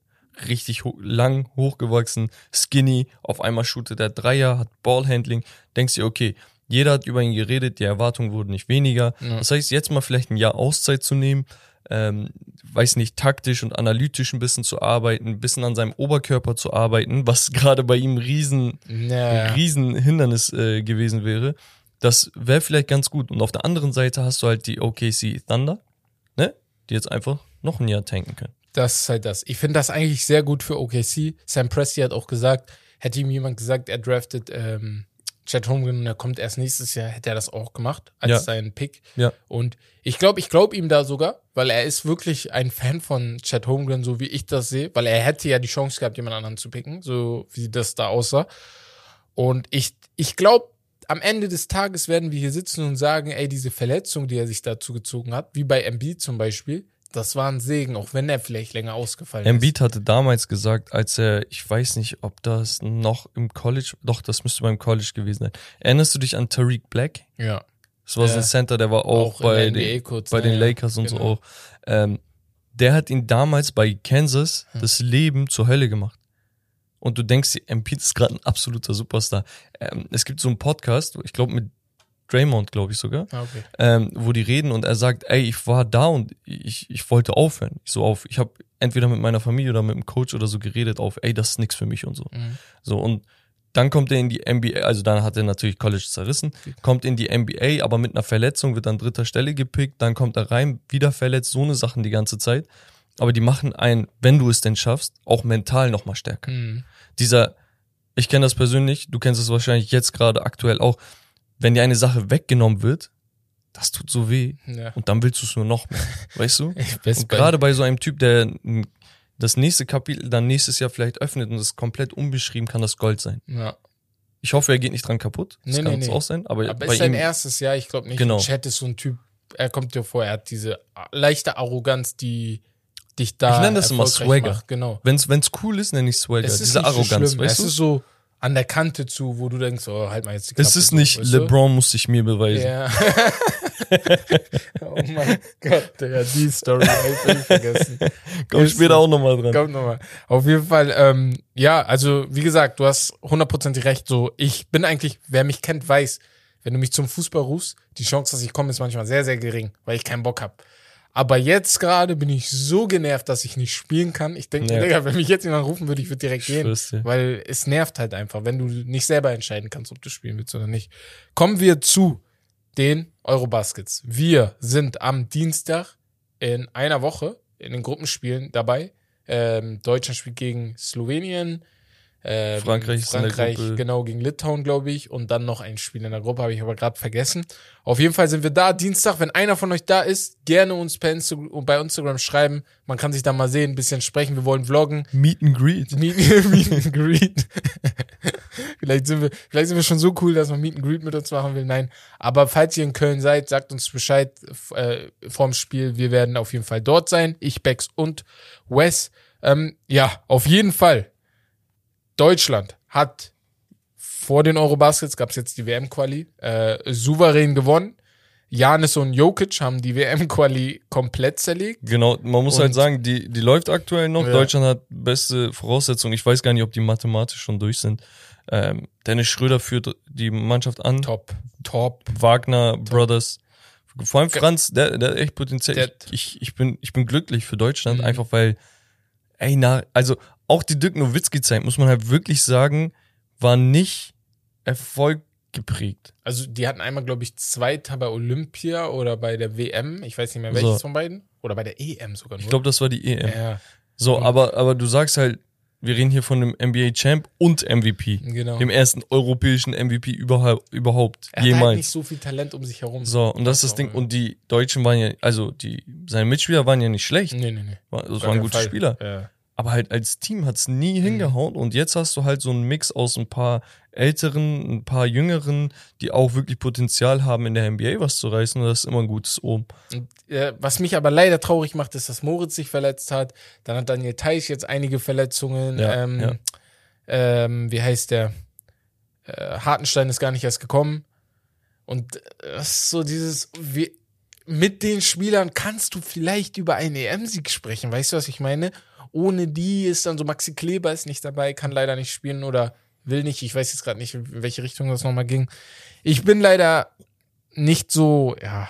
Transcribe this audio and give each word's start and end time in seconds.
Richtig 0.47 0.85
ho 0.85 0.97
lang, 1.01 1.49
hochgewachsen, 1.57 2.29
skinny. 2.55 3.07
Auf 3.23 3.41
einmal 3.41 3.65
shootet 3.65 3.99
er 3.99 4.09
Dreier, 4.09 4.57
hat 4.57 4.69
Ballhandling. 4.83 5.43
Denkst 5.75 5.95
dir, 5.95 6.05
okay, 6.05 6.35
jeder 6.69 6.93
hat 6.93 7.05
über 7.05 7.21
ihn 7.21 7.35
geredet, 7.35 7.79
die 7.79 7.83
Erwartungen 7.83 8.31
wurden 8.31 8.51
nicht 8.51 8.69
weniger. 8.69 9.13
Ja. 9.19 9.39
Das 9.39 9.51
heißt, 9.51 9.69
jetzt 9.69 9.91
mal 9.91 9.99
vielleicht 9.99 10.31
ein 10.31 10.37
Jahr 10.37 10.55
Auszeit 10.55 11.03
zu 11.03 11.13
nehmen, 11.13 11.45
ähm, 11.89 12.29
weiß 12.71 12.95
nicht, 12.95 13.17
taktisch 13.17 13.63
und 13.63 13.77
analytisch 13.77 14.31
ein 14.31 14.39
bisschen 14.39 14.63
zu 14.63 14.81
arbeiten, 14.81 15.27
ein 15.27 15.39
bisschen 15.41 15.65
an 15.65 15.75
seinem 15.75 15.91
Oberkörper 15.97 16.55
zu 16.55 16.71
arbeiten, 16.71 17.27
was 17.27 17.51
gerade 17.51 17.83
bei 17.83 17.97
ihm 17.97 18.15
riesen 18.15 18.79
Ja, 18.87 19.33
ja. 19.33 19.45
riesen 19.55 19.93
Hindernis 19.93 20.53
äh, 20.53 20.83
gewesen 20.83 21.25
wäre. 21.25 21.53
Das 21.99 22.31
wäre 22.35 22.61
vielleicht 22.61 22.87
ganz 22.87 23.09
gut. 23.09 23.31
Und 23.31 23.41
auf 23.41 23.51
der 23.51 23.65
anderen 23.65 23.91
Seite 23.93 24.23
hast 24.23 24.41
du 24.43 24.47
halt 24.47 24.67
die 24.67 24.79
OKC 24.81 25.41
Thunder, 25.47 25.79
ne? 26.35 26.53
Die 26.89 26.93
jetzt 26.93 27.11
einfach 27.11 27.39
noch 27.61 27.79
ein 27.79 27.87
Jahr 27.87 28.05
tanken 28.05 28.35
können. 28.35 28.53
Das 28.73 29.01
ist 29.01 29.09
halt 29.09 29.25
das. 29.25 29.43
Ich 29.47 29.57
finde 29.57 29.73
das 29.79 29.89
eigentlich 29.89 30.25
sehr 30.25 30.43
gut 30.43 30.61
für 30.61 30.79
OKC. 30.79 31.33
Sam 31.45 31.69
Presti 31.69 32.01
hat 32.01 32.11
auch 32.13 32.27
gesagt, 32.27 32.71
hätte 32.99 33.19
ihm 33.19 33.31
jemand 33.31 33.57
gesagt, 33.57 33.89
er 33.89 33.97
draftet 33.97 34.49
ähm, 34.53 35.05
Chad 35.47 35.67
Holmgren 35.67 35.99
und 35.99 36.05
er 36.05 36.13
kommt 36.13 36.37
erst 36.39 36.57
nächstes 36.59 36.93
Jahr, 36.93 37.07
hätte 37.07 37.29
er 37.29 37.35
das 37.35 37.49
auch 37.51 37.73
gemacht 37.73 38.11
als 38.19 38.31
Ja. 38.31 38.39
seinen 38.39 38.73
Pick. 38.73 39.01
Ja. 39.15 39.31
Und 39.47 39.77
ich 40.03 40.19
glaube, 40.19 40.39
ich 40.39 40.49
glaube 40.49 40.75
ihm 40.75 40.89
da 40.89 41.03
sogar, 41.05 41.41
weil 41.55 41.69
er 41.71 41.83
ist 41.85 42.05
wirklich 42.05 42.53
ein 42.53 42.69
Fan 42.69 43.01
von 43.01 43.37
Chad 43.41 43.65
Holmgren, 43.65 44.03
so 44.03 44.19
wie 44.19 44.27
ich 44.27 44.45
das 44.45 44.69
sehe, 44.69 44.91
weil 44.93 45.07
er 45.07 45.21
hätte 45.21 45.49
ja 45.49 45.57
die 45.57 45.67
Chance 45.67 45.99
gehabt, 45.99 46.17
jemand 46.17 46.35
anderen 46.35 46.57
zu 46.57 46.69
picken, 46.69 47.01
so 47.01 47.47
wie 47.53 47.69
das 47.69 47.95
da 47.95 48.07
aussah. 48.07 48.45
Und 49.35 49.67
ich, 49.71 49.95
ich 50.17 50.35
glaube, 50.35 50.69
am 51.07 51.21
Ende 51.21 51.47
des 51.47 51.67
Tages 51.67 52.07
werden 52.07 52.31
wir 52.31 52.39
hier 52.39 52.51
sitzen 52.51 52.83
und 52.85 52.95
sagen, 52.97 53.31
ey, 53.31 53.47
diese 53.47 53.71
Verletzung, 53.71 54.27
die 54.27 54.37
er 54.37 54.47
sich 54.47 54.61
dazu 54.61 54.93
gezogen 54.93 55.33
hat, 55.33 55.49
wie 55.53 55.63
bei 55.63 55.83
MB 55.83 56.19
zum 56.19 56.37
Beispiel, 56.37 56.85
das 57.13 57.35
war 57.37 57.49
ein 57.49 57.59
Segen, 57.61 57.95
auch 57.95 58.13
wenn 58.13 58.27
er 58.27 58.39
vielleicht 58.39 58.73
länger 58.73 58.93
ausgefallen 58.93 59.45
ist. 59.45 59.49
Embiid 59.49 59.79
hatte 59.79 60.01
damals 60.01 60.47
gesagt, 60.49 60.91
als 60.93 61.17
er, 61.17 61.49
ich 61.49 61.67
weiß 61.67 61.95
nicht, 61.95 62.17
ob 62.21 62.43
das 62.43 62.81
noch 62.81 63.27
im 63.35 63.49
College, 63.49 63.93
doch, 64.03 64.21
das 64.21 64.43
müsste 64.43 64.63
beim 64.63 64.77
College 64.77 65.11
gewesen 65.15 65.45
sein. 65.45 65.51
Erinnerst 65.79 66.13
du 66.13 66.19
dich 66.19 66.35
an 66.35 66.49
Tariq 66.49 66.89
Black? 66.89 67.21
Ja. 67.37 67.63
Das 68.05 68.17
war 68.17 68.27
so 68.27 68.37
ein 68.37 68.43
Center, 68.43 68.77
der 68.77 68.91
war 68.91 69.05
auch, 69.05 69.35
Auch 69.35 69.41
bei, 69.41 69.69
den, 69.69 70.03
kurz, 70.03 70.29
bei 70.29 70.39
ne, 70.39 70.51
den. 70.51 70.59
Lakers 70.59 70.97
und 70.97 71.09
so 71.09 71.15
Genau. 71.17 71.31
auch. 71.33 71.41
Ähm, 71.87 72.19
der 72.73 72.93
hat 72.93 73.09
ihn 73.09 73.25
damals 73.27 73.71
bei 73.71 73.93
Kansas 73.95 74.65
Hm. 74.71 74.81
das 74.81 74.99
Leben 74.99 75.49
zur 75.49 75.67
Hölle 75.67 75.89
gemacht. 75.89 76.19
Und 77.07 77.17
du 77.17 77.23
denkst, 77.23 77.55
Embiid 77.67 77.99
ist 77.99 78.13
gerade 78.15 78.35
ein 78.35 78.43
absoluter 78.43 78.93
Superstar. 78.93 79.45
Ähm, 79.79 80.07
es 80.11 80.25
gibt 80.25 80.41
so 80.41 80.49
einen 80.49 80.57
Podcast, 80.59 81.17
ich 81.23 81.31
glaube 81.31 81.53
mit 81.53 81.69
Draymond, 82.27 82.73
glaube 82.73 82.91
ich 82.91 82.97
sogar, 82.97 83.25
Ah, 83.31 83.43
okay. 83.43 83.63
ähm, 83.79 84.11
wo 84.13 84.33
die 84.33 84.41
reden 84.41 84.73
und 84.73 84.83
er 84.83 84.95
sagt, 84.95 85.23
ey, 85.27 85.41
ich 85.43 85.65
war 85.65 85.85
da 85.85 86.07
und 86.07 86.35
ich, 86.43 86.89
ich 86.89 87.09
wollte 87.09 87.31
aufhören. 87.37 87.77
Ich 87.85 87.93
so 87.93 88.03
auf, 88.03 88.25
ich 88.29 88.37
habe 88.39 88.51
entweder 88.81 89.07
mit 89.07 89.21
meiner 89.21 89.39
Familie 89.39 89.71
oder 89.71 89.81
mit 89.81 89.95
dem 89.95 90.05
Coach 90.05 90.33
oder 90.33 90.47
so 90.47 90.59
geredet 90.59 90.99
auf, 90.99 91.17
ey, 91.21 91.33
das 91.33 91.51
ist 91.51 91.59
nix 91.59 91.75
für 91.75 91.85
mich 91.85 92.05
und 92.05 92.15
so. 92.15 92.25
Mhm. 92.33 92.57
So 92.83 92.99
und 92.99 93.25
dann 93.71 93.89
kommt 93.89 94.11
er 94.11 94.19
in 94.19 94.27
die 94.27 94.41
NBA, 94.45 94.81
also 94.81 95.01
dann 95.03 95.23
hat 95.23 95.37
er 95.37 95.43
natürlich 95.43 95.79
College 95.79 96.03
zerrissen, 96.09 96.51
kommt 96.81 97.05
in 97.05 97.15
die 97.15 97.29
NBA, 97.29 97.81
aber 97.83 97.97
mit 97.97 98.11
einer 98.15 98.23
Verletzung 98.23 98.75
wird 98.75 98.87
an 98.87 98.97
dritter 98.97 99.23
Stelle 99.23 99.53
gepickt, 99.53 100.01
dann 100.01 100.13
kommt 100.13 100.35
er 100.35 100.51
rein, 100.51 100.81
wieder 100.89 101.13
verletzt, 101.13 101.51
so 101.51 101.63
eine 101.63 101.75
Sachen 101.75 102.03
die 102.03 102.09
ganze 102.09 102.37
Zeit. 102.37 102.67
Aber 103.19 103.31
die 103.33 103.41
machen 103.41 103.73
einen, 103.73 104.07
wenn 104.19 104.37
du 104.37 104.49
es 104.49 104.61
denn 104.61 104.75
schaffst, 104.75 105.13
auch 105.25 105.43
mental 105.43 105.89
nochmal 105.91 106.15
stärker. 106.15 106.51
Mhm. 106.51 106.83
Dieser, 107.19 107.55
ich 108.15 108.29
kenne 108.29 108.45
das 108.45 108.55
persönlich, 108.55 109.07
du 109.09 109.19
kennst 109.19 109.41
es 109.41 109.49
wahrscheinlich 109.49 109.91
jetzt 109.91 110.13
gerade 110.13 110.45
aktuell 110.45 110.79
auch, 110.79 110.97
wenn 111.59 111.73
dir 111.73 111.83
eine 111.83 111.95
Sache 111.95 112.29
weggenommen 112.29 112.81
wird, 112.81 113.11
das 113.73 113.91
tut 113.91 114.09
so 114.09 114.29
weh. 114.29 114.55
Ja. 114.65 114.91
Und 114.93 115.07
dann 115.09 115.21
willst 115.21 115.41
du 115.41 115.45
es 115.45 115.55
nur 115.55 115.65
noch 115.65 115.89
mehr. 115.89 115.99
Weißt 116.35 116.59
du? 116.59 116.73
Und 117.05 117.29
gerade 117.29 117.59
bei 117.59 117.73
so 117.73 117.83
einem 117.83 117.99
Typ, 117.99 118.19
der 118.19 118.51
das 119.37 119.55
nächste 119.55 119.85
Kapitel 119.85 120.29
dann 120.29 120.47
nächstes 120.47 120.79
Jahr 120.79 120.89
vielleicht 120.89 121.21
öffnet 121.21 121.51
und 121.51 121.57
es 121.57 121.75
komplett 121.75 122.11
unbeschrieben, 122.11 122.67
kann 122.67 122.81
das 122.81 122.97
Gold 122.97 123.21
sein. 123.21 123.41
Ja. 123.45 123.77
Ich 124.41 124.53
hoffe, 124.53 124.71
er 124.71 124.79
geht 124.79 124.91
nicht 124.91 125.07
dran 125.07 125.19
kaputt. 125.19 125.59
Das 125.63 125.77
Nee, 125.77 125.83
kann 125.83 125.93
nee, 125.93 126.01
es 126.01 126.07
nee. 126.07 126.13
auch 126.13 126.21
sein. 126.21 126.47
Aber, 126.47 126.63
Aber 126.63 126.73
bei 126.73 126.93
ist 126.93 126.97
sein 126.97 127.13
ihm, 127.13 127.19
erstes 127.19 127.59
Jahr, 127.59 127.75
ich 127.75 127.87
glaube 127.87 128.07
nicht. 128.07 128.17
Genau. 128.17 128.39
Chad 128.39 128.65
ist 128.65 128.77
so 128.77 128.85
ein 128.85 128.95
Typ, 128.95 129.17
er 129.55 129.69
kommt 129.69 129.93
dir 129.93 130.03
vor, 130.03 130.25
er 130.25 130.33
hat 130.33 130.49
diese 130.49 130.79
leichte 131.11 131.57
Arroganz, 131.57 132.15
die 132.15 132.61
dich 133.19 133.37
da. 133.37 133.55
Ich 133.55 133.61
nenne 133.61 133.75
das 133.75 133.91
immer 133.91 134.07
Swagger. 134.07 134.53
Macht. 134.53 134.67
Genau. 134.67 134.99
wenn 135.03 135.15
es 135.15 135.51
cool 135.63 135.79
ist, 135.79 135.93
nenne 135.93 136.09
ich 136.09 136.17
Swagger. 136.17 136.47
Es 136.47 136.53
ist 136.53 136.61
Diese 136.61 136.73
so 136.73 136.79
Arroganz, 136.81 137.31
schlimm. 137.31 137.45
weißt 137.45 137.59
es 137.59 137.65
du? 137.65 137.67
ist 137.67 137.75
so 137.75 138.03
an 138.39 138.53
der 138.53 138.65
Kante 138.65 139.05
zu, 139.05 139.39
wo 139.39 139.49
du 139.49 139.57
denkst, 139.57 139.87
oh, 139.87 140.09
halt 140.09 140.25
mal 140.25 140.33
jetzt 140.33 140.51
die 140.51 140.55
es 140.61 140.71
Klappe 140.71 140.79
ist 140.79 140.89
so, 140.89 140.95
nicht, 140.95 141.19
weißt 141.19 141.33
du? 141.33 141.37
LeBron 141.39 141.73
muss 141.73 141.91
sich 141.91 142.07
mir 142.07 142.23
beweisen. 142.23 142.63
Ja. 142.67 142.89
oh 144.81 145.01
mein 145.07 145.39
Gott, 145.59 145.93
Digga, 145.99 146.23
die 146.23 146.51
Story 146.51 146.85
hab 146.85 147.35
ich 147.35 147.37
vergessen. 147.39 147.99
Komm 148.51 148.63
Ist 148.63 148.73
später 148.73 148.93
so. 148.95 148.99
auch 149.01 149.07
nochmal 149.07 149.41
dran. 149.41 149.53
Kommt 149.53 149.71
nochmal. 149.73 149.99
Auf 150.27 150.45
jeden 150.45 150.67
Fall, 150.67 150.93
ähm, 150.95 151.35
ja, 151.55 151.81
also 151.81 152.25
wie 152.29 152.41
gesagt, 152.41 152.79
du 152.79 152.85
hast 152.85 153.13
hundertprozentig 153.23 153.85
recht. 153.85 154.07
So, 154.07 154.31
ich 154.37 154.67
bin 154.69 154.85
eigentlich, 154.85 155.19
wer 155.27 155.43
mich 155.43 155.61
kennt, 155.63 155.87
weiß, 155.87 156.19
wenn 156.63 156.73
du 156.73 156.79
mich 156.79 156.91
zum 156.91 157.07
Fußball 157.07 157.41
rufst, 157.41 157.75
die 157.97 158.03
Chance, 158.03 158.35
dass 158.35 158.43
ich 158.43 158.53
komme, 158.53 158.69
ist 158.69 158.79
manchmal 158.79 159.07
sehr, 159.07 159.25
sehr 159.25 159.37
gering, 159.37 159.71
weil 159.85 159.95
ich 159.95 160.03
keinen 160.03 160.21
Bock 160.23 160.41
hab. 160.41 160.63
Aber 161.17 161.35
jetzt 161.35 161.79
gerade 161.79 162.15
bin 162.15 162.29
ich 162.29 162.47
so 162.47 162.85
genervt, 162.85 163.27
dass 163.27 163.43
ich 163.43 163.57
nicht 163.57 163.73
spielen 163.73 164.13
kann. 164.13 164.35
Ich 164.35 164.51
denke, 164.51 164.71
Ja. 164.71 164.81
Digga, 164.81 165.03
wenn 165.03 165.15
mich 165.15 165.27
jetzt 165.27 165.45
jemand 165.45 165.65
rufen 165.65 165.87
würde, 165.87 165.99
ich 165.99 166.09
würde 166.09 166.19
direkt 166.19 166.45
gehen. 166.45 166.67
Weil 167.03 167.43
es 167.47 167.65
nervt 167.65 167.97
halt 167.97 168.13
einfach, 168.13 168.45
wenn 168.45 168.59
du 168.59 168.65
nicht 168.65 169.07
selber 169.07 169.31
entscheiden 169.31 169.71
kannst, 169.71 169.91
ob 169.91 169.99
du 169.99 170.11
spielen 170.11 170.37
willst 170.37 170.53
oder 170.53 170.67
nicht. 170.67 170.91
Kommen 171.33 171.59
wir 171.59 171.81
zu 171.81 172.21
den 172.77 173.11
Eurobaskets. 173.23 174.03
Wir 174.05 174.57
sind 174.59 175.01
am 175.01 175.27
Dienstag 175.27 175.97
in 176.37 176.67
einer 176.73 177.01
Woche 177.01 177.39
in 177.57 177.71
den 177.71 177.81
Gruppenspielen 177.81 178.51
dabei. 178.51 178.93
Ähm, 179.27 179.81
Deutschland 179.81 180.17
spielt 180.17 180.35
gegen 180.35 180.77
Slowenien. 180.77 181.65
Ähm, 182.23 182.61
Frankreich 182.61 183.05
Frankreich 183.05 183.57
genau 183.75 184.03
gegen 184.03 184.19
Litauen, 184.19 184.63
glaube 184.63 184.91
ich. 184.91 185.11
Und 185.11 185.31
dann 185.31 185.45
noch 185.45 185.61
ein 185.61 185.77
Spiel 185.77 186.03
in 186.03 186.11
der 186.11 186.21
Gruppe, 186.21 186.41
habe 186.41 186.53
ich 186.53 186.61
aber 186.61 186.75
gerade 186.75 186.99
vergessen. 186.99 187.45
Auf 187.83 187.99
jeden 187.99 188.13
Fall 188.13 188.27
sind 188.27 188.43
wir 188.43 188.49
da 188.49 188.73
Dienstag. 188.73 189.19
Wenn 189.19 189.31
einer 189.31 189.55
von 189.55 189.71
euch 189.71 189.85
da 189.85 190.01
ist, 190.01 190.37
gerne 190.45 190.73
uns 190.73 190.97
per 190.97 191.11
Insta 191.11 191.37
bei 191.37 191.79
Instagram 191.79 192.17
schreiben. 192.17 192.63
Man 192.85 192.97
kann 192.97 193.13
sich 193.13 193.23
da 193.23 193.33
mal 193.33 193.47
sehen, 193.47 193.71
ein 193.71 193.75
bisschen 193.75 194.01
sprechen. 194.01 194.35
Wir 194.35 194.45
wollen 194.45 194.65
vloggen. 194.65 195.07
Meet 195.11 195.41
and 195.41 195.57
Greet. 195.57 195.97
Meet, 195.97 196.17
Meet 196.49 196.71
and 196.71 196.93
Greet. 196.93 197.47
vielleicht, 198.79 199.07
sind 199.07 199.21
wir, 199.21 199.29
vielleicht 199.49 199.67
sind 199.69 199.77
wir 199.77 199.83
schon 199.83 199.99
so 199.99 200.13
cool, 200.21 200.33
dass 200.33 200.49
man 200.49 200.59
Meet 200.59 200.75
and 200.75 200.83
Greet 200.83 201.03
mit 201.03 201.15
uns 201.15 201.31
machen 201.31 201.55
will. 201.55 201.65
Nein. 201.65 201.89
Aber 202.19 202.47
falls 202.47 202.75
ihr 202.77 202.83
in 202.83 202.93
Köln 202.93 203.21
seid, 203.21 203.47
sagt 203.47 203.71
uns 203.71 203.89
Bescheid 203.89 204.33
äh, 204.75 205.07
vorm 205.29 205.53
Spiel. 205.53 205.97
Wir 205.97 206.11
werden 206.11 206.35
auf 206.35 206.51
jeden 206.51 206.65
Fall 206.65 206.81
dort 206.81 207.09
sein. 207.09 207.35
Ich, 207.39 207.63
Bex 207.63 207.89
und 207.95 208.25
Wes. 208.67 209.11
Ähm, 209.41 209.77
ja, 209.87 210.23
auf 210.27 210.47
jeden 210.47 210.73
Fall. 210.73 211.11
Deutschland 212.17 212.77
hat 212.89 213.31
vor 213.95 214.43
den 214.43 214.57
Eurobaskets, 214.57 215.15
gab 215.15 215.29
es 215.29 215.35
jetzt 215.35 215.57
die 215.57 215.65
WM-Quali, 215.65 216.27
äh, 216.37 216.77
souverän 216.93 217.55
gewonnen. 217.55 217.95
Janis 218.49 218.95
und 218.95 219.13
Jokic 219.13 219.59
haben 219.59 219.81
die 219.81 219.93
WM-Quali 219.95 220.81
komplett 220.89 221.39
zerlegt. 221.39 221.79
Genau, 221.83 222.17
man 222.21 222.43
muss 222.45 222.55
Und- 222.55 222.61
halt 222.61 222.73
sagen, 222.73 223.03
die, 223.03 223.27
die 223.29 223.41
läuft 223.41 223.69
aktuell 223.69 224.07
noch. 224.07 224.25
Ja. 224.25 224.31
Deutschland 224.31 224.65
hat 224.65 224.81
beste 224.89 225.51
Voraussetzungen. 225.51 226.13
Ich 226.13 226.25
weiß 226.25 226.41
gar 226.43 226.53
nicht, 226.53 226.63
ob 226.63 226.71
die 226.71 226.79
mathematisch 226.79 227.41
schon 227.41 227.59
durch 227.59 227.79
sind. 227.79 228.01
Ähm, 228.49 228.87
Dennis 229.05 229.27
Schröder 229.27 229.59
führt 229.59 229.93
die 230.09 230.31
Mannschaft 230.31 230.83
an. 230.85 231.01
Top, 231.01 231.33
top. 231.63 232.05
Wagner 232.17 232.77
Brothers. 232.77 233.39
Vor 234.03 234.21
allem 234.21 234.29
Franz, 234.29 234.67
der, 234.69 234.97
der 234.97 235.17
echt 235.17 235.35
Potenzial. 235.35 235.75
Der- 235.75 235.91
ich, 236.11 236.35
ich, 236.37 236.41
ich, 236.41 236.55
bin, 236.55 236.77
ich 236.81 236.93
bin 236.93 237.05
glücklich 237.05 237.45
für 237.45 237.57
Deutschland, 237.57 237.99
Mhm. 237.99 238.05
einfach 238.05 238.27
weil, 238.31 238.55
ey, 239.39 239.57
na, 239.57 239.83
also 239.93 240.15
auch 240.47 240.63
die 240.63 240.79
Dirk 240.79 240.95
Nowitzki-Zeit, 240.95 241.63
muss 241.63 241.77
man 241.77 241.87
halt 241.87 242.09
wirklich 242.09 242.41
sagen, 242.41 242.93
war 243.39 243.57
nicht 243.57 244.13
Erfolg 244.63 245.21
geprägt. 245.51 246.13
Also 246.23 246.45
die 246.45 246.67
hatten 246.67 246.81
einmal, 246.81 247.03
glaube 247.03 247.23
ich, 247.23 247.35
Zweiter 247.37 247.97
bei 247.97 248.07
Olympia 248.07 248.87
oder 248.87 249.17
bei 249.17 249.37
der 249.37 249.57
WM. 249.57 250.03
Ich 250.03 250.17
weiß 250.17 250.35
nicht 250.35 250.41
mehr 250.41 250.53
welches 250.53 250.73
So. 250.73 250.79
von 250.79 250.93
beiden. 250.93 251.23
Oder 251.41 251.55
bei 251.55 251.63
der 251.63 251.79
EM 251.79 252.15
sogar 252.15 252.37
nur. 252.37 252.43
Ich 252.43 252.49
glaube, 252.49 252.63
das 252.63 252.81
war 252.81 252.89
die 252.89 253.05
EM. 253.05 253.27
ja, 253.33 253.61
So, 253.95 254.21
aber, 254.21 254.55
aber 254.55 254.75
du 254.75 254.85
sagst 254.85 255.17
halt, 255.17 255.39
wir 255.79 255.95
reden 255.95 256.09
hier 256.09 256.23
von 256.23 256.41
einem 256.41 256.55
NBA 256.61 256.91
Champ 256.91 257.29
und 257.37 257.63
MVP. 257.69 258.17
genau. 258.17 258.57
Dem 258.57 258.69
ersten 258.69 259.03
europäischen 259.11 259.73
MVP 259.73 260.11
überhaupt, 260.11 260.73
überhaupt 260.73 261.29
er 261.31 261.43
hat 261.43 261.43
halt 261.43 261.45
nicht 261.45 261.59
jemals. 261.59 261.91
so 261.91 262.03
viel 262.03 262.17
Talent 262.17 262.53
um 262.55 262.65
sich 262.65 262.81
herum. 262.81 263.05
So, 263.05 263.31
und 263.33 263.45
das 263.45 263.57
ist 263.63 263.71
das 263.71 263.75
Ding. 263.75 263.91
Und 263.91 264.11
die 264.11 264.37
Deutschen 264.47 264.83
waren 264.83 264.97
ja, 264.97 265.11
also 265.21 265.51
die, 265.51 265.83
seine 266.09 266.25
Mitspieler 266.25 266.65
waren 266.65 266.81
ja 266.81 266.89
nicht 266.89 267.05
schlecht. 267.05 267.33
Nee, 267.33 267.51
nee, 267.51 267.61
nee. 267.63 267.77
War- 267.91 268.03
Das 268.03 268.21
Gar 268.21 268.29
waren 268.31 268.39
gute 268.41 268.53
Fall. 268.53 268.63
Spieler. 268.65 268.97
Ja. 269.01 269.29
Aber 269.59 269.71
halt 269.71 269.91
als 269.91 270.19
Team 270.19 270.45
hat's 270.45 270.67
Mhm. 270.67 270.79
nie 270.79 271.01
hingehauen. 271.01 271.55
Und 271.55 271.73
jetzt 271.73 271.95
hast 271.95 272.15
du 272.15 272.23
halt 272.23 272.41
so 272.41 272.51
einen 272.51 272.63
Mix 272.63 272.91
aus 272.91 273.17
ein 273.17 273.27
paar 273.27 273.61
älteren, 273.91 274.61
ein 274.71 274.85
paar 274.85 275.07
jüngeren, 275.07 275.73
die 275.99 276.11
auch 276.11 276.35
wirklich 276.35 276.59
Potenzial 276.59 277.25
haben, 277.25 277.47
in 277.47 277.55
der 277.55 277.65
NBA 277.71 277.99
was 277.99 278.17
zu 278.17 278.27
reißen. 278.27 278.61
Und 278.61 278.67
das 278.67 278.79
ist 278.79 278.85
immer 278.85 278.99
ein 278.99 279.07
gutes. 279.07 279.39
Und, 279.39 279.65
äh, 280.27 280.53
was 280.59 280.79
mich 280.79 280.95
aber 280.95 281.09
leider 281.09 281.39
traurig 281.39 281.73
macht, 281.73 281.95
ist, 281.95 282.07
dass 282.07 282.21
Moritz 282.21 282.55
sich 282.55 282.69
verletzt 282.69 283.09
hat. 283.11 283.33
Dann 283.63 283.75
hat 283.77 283.89
Daniel 283.89 284.13
Teich 284.13 284.47
jetzt 284.47 284.69
einige 284.69 284.99
Verletzungen. 284.99 285.79
Ja, 285.79 286.03
ähm, 286.03 286.19
ja. 286.19 286.31
Ähm, 287.07 287.71
wie 287.71 287.81
heißt 287.81 288.11
der? 288.11 288.33
Äh, 289.23 289.57
Hartenstein 289.59 290.07
ist 290.09 290.19
gar 290.19 290.31
nicht 290.31 290.43
erst 290.43 290.59
gekommen. 290.59 291.03
Und 291.85 292.17
äh, 292.17 292.19
das 292.55 292.69
ist 292.69 292.89
so 292.91 293.01
dieses, 293.01 293.49
wie, 293.59 293.97
mit 294.45 294.83
den 294.83 295.01
Spielern 295.01 295.53
kannst 295.53 295.95
du 295.95 296.01
vielleicht 296.01 296.57
über 296.57 296.75
einen 296.75 296.95
EM-Sieg 296.95 297.49
sprechen. 297.49 297.91
Weißt 297.91 298.11
du, 298.13 298.17
was 298.17 298.27
ich 298.27 298.39
meine? 298.39 298.71
Ohne 299.11 299.47
die 299.47 299.85
ist 299.85 300.05
dann 300.05 300.17
so, 300.17 300.23
Maxi 300.23 300.53
Kleber 300.53 300.91
ist 300.91 301.05
nicht 301.05 301.23
dabei, 301.25 301.53
kann 301.53 301.71
leider 301.71 301.95
nicht 301.95 302.11
spielen 302.11 302.43
oder 302.43 302.73
will 303.03 303.23
nicht. 303.23 303.41
Ich 303.41 303.55
weiß 303.55 303.71
jetzt 303.71 303.83
gerade 303.83 303.99
nicht, 303.99 304.13
in 304.13 304.43
welche 304.43 304.63
Richtung 304.63 304.89
das 304.89 305.03
nochmal 305.03 305.25
ging. 305.25 305.49
Ich 306.03 306.23
bin 306.23 306.41
leider 306.41 306.91
nicht 307.53 307.91
so, 307.91 308.35
ja. 308.41 308.69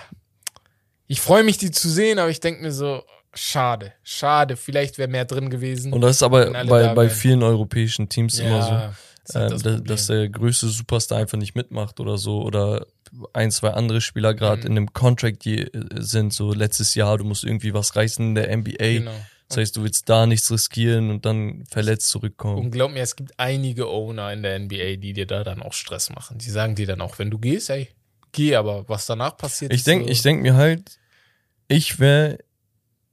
Ich 1.06 1.20
freue 1.20 1.44
mich, 1.44 1.58
die 1.58 1.70
zu 1.70 1.88
sehen, 1.88 2.18
aber 2.18 2.30
ich 2.30 2.40
denke 2.40 2.62
mir 2.62 2.72
so, 2.72 3.02
schade, 3.34 3.92
schade. 4.02 4.56
Vielleicht 4.56 4.98
wäre 4.98 5.08
mehr 5.08 5.24
drin 5.24 5.50
gewesen. 5.50 5.92
Und 5.92 6.00
das 6.02 6.16
ist 6.16 6.22
aber 6.22 6.50
bei, 6.64 6.94
bei 6.94 7.08
vielen 7.08 7.42
europäischen 7.42 8.08
Teams 8.08 8.38
immer 8.38 8.62
so. 8.62 8.70
das 9.24 9.34
halt 9.34 9.52
äh, 9.52 9.72
das 9.72 9.82
dass, 9.84 10.06
der 10.06 10.28
größte 10.28 10.68
Superstar 10.68 11.18
einfach 11.18 11.38
nicht 11.38 11.54
mitmacht 11.54 12.00
oder 12.00 12.18
so 12.18 12.42
oder 12.42 12.86
ein, 13.32 13.50
zwei 13.50 13.70
andere 13.70 14.00
Spieler 14.00 14.34
gerade 14.34 14.60
Mhm. 14.62 14.66
in 14.66 14.72
einem 14.72 14.92
Contract 14.92 15.44
die, 15.44 15.60
äh, 15.62 15.70
sind, 15.96 16.32
so 16.32 16.52
letztes 16.52 16.94
Jahr, 16.94 17.16
du 17.18 17.24
musst 17.24 17.44
irgendwie 17.44 17.72
was 17.74 17.96
reißen 17.96 18.24
in 18.24 18.34
der 18.34 18.50
NBA. 18.56 18.98
genau. 18.98 19.10
Das 19.48 19.56
heißt, 19.56 19.76
du 19.76 19.82
willst 19.82 20.08
da 20.08 20.26
nichts 20.26 20.50
riskieren 20.50 21.10
und 21.10 21.24
dann 21.24 21.64
verletzt 21.70 22.10
zurückkommen. 22.10 22.58
Und 22.58 22.70
glaub 22.70 22.92
mir, 22.92 23.00
es 23.00 23.16
gibt 23.16 23.32
einige 23.38 23.88
Owner 23.88 24.32
in 24.32 24.42
der 24.42 24.58
NBA, 24.58 24.96
die 24.96 25.14
dir 25.14 25.26
da 25.26 25.42
dann 25.42 25.62
auch 25.62 25.72
Stress 25.72 26.10
machen. 26.10 26.36
Die 26.38 26.50
sagen 26.50 26.74
dir 26.74 26.86
dann 26.86 27.00
auch, 27.00 27.18
wenn 27.18 27.30
du 27.30 27.38
gehst, 27.38 27.70
ey, 27.70 27.88
geh, 28.32 28.56
aber 28.56 28.88
was 28.88 29.06
danach 29.06 29.36
passiert 29.36 29.72
Ich 29.72 29.84
denke 29.84 30.04
so, 30.04 30.10
ich 30.10 30.20
denk 30.20 30.42
mir 30.42 30.54
halt, 30.54 30.98
ich 31.66 31.98
wäre 31.98 32.38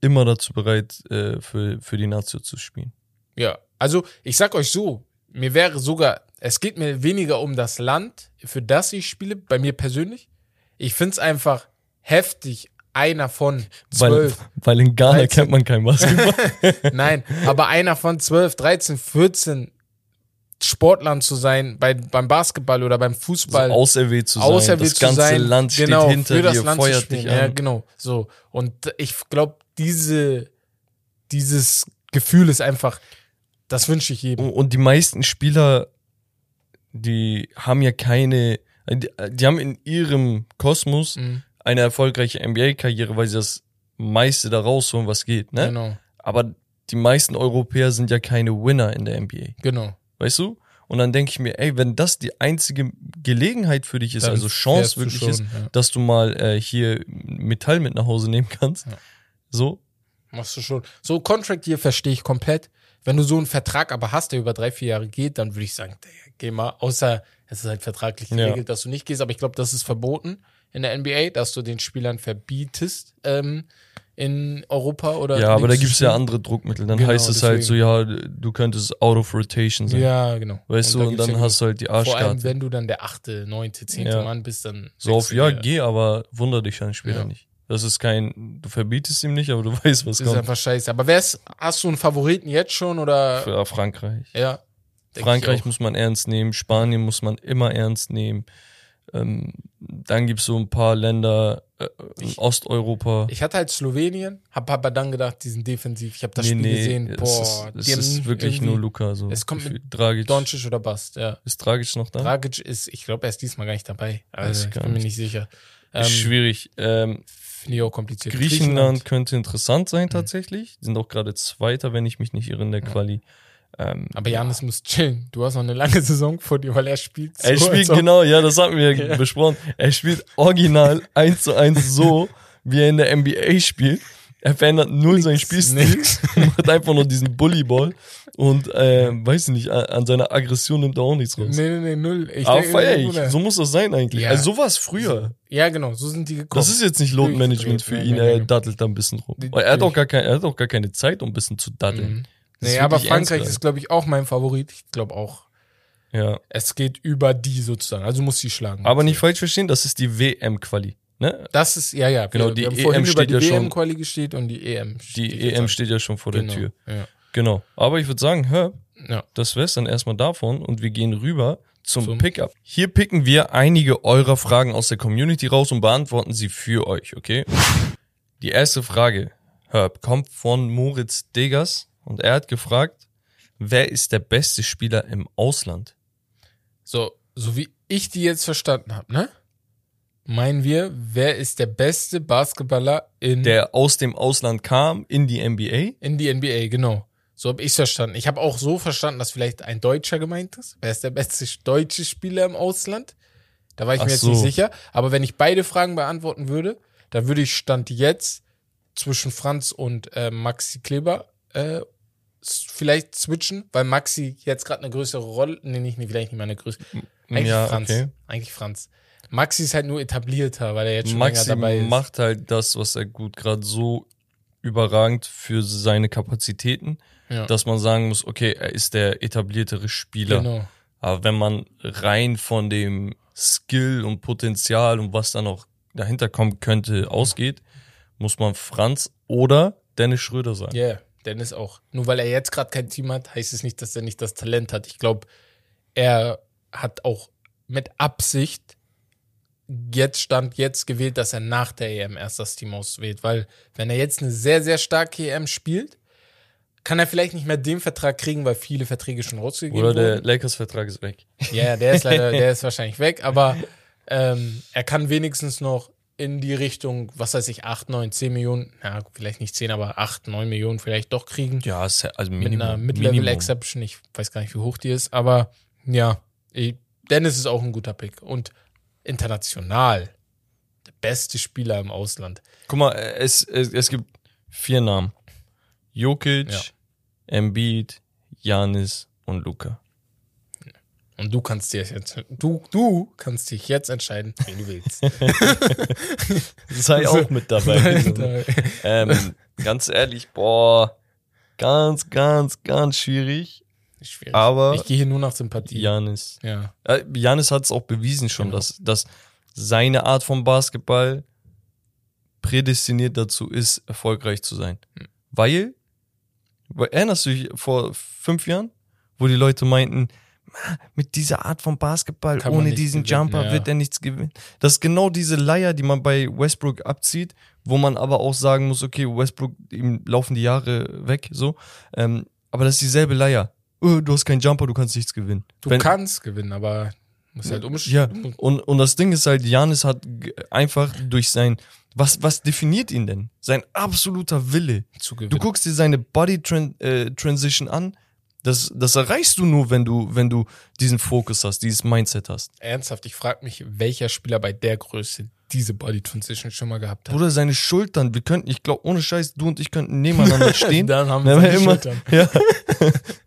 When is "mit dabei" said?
297.30-298.44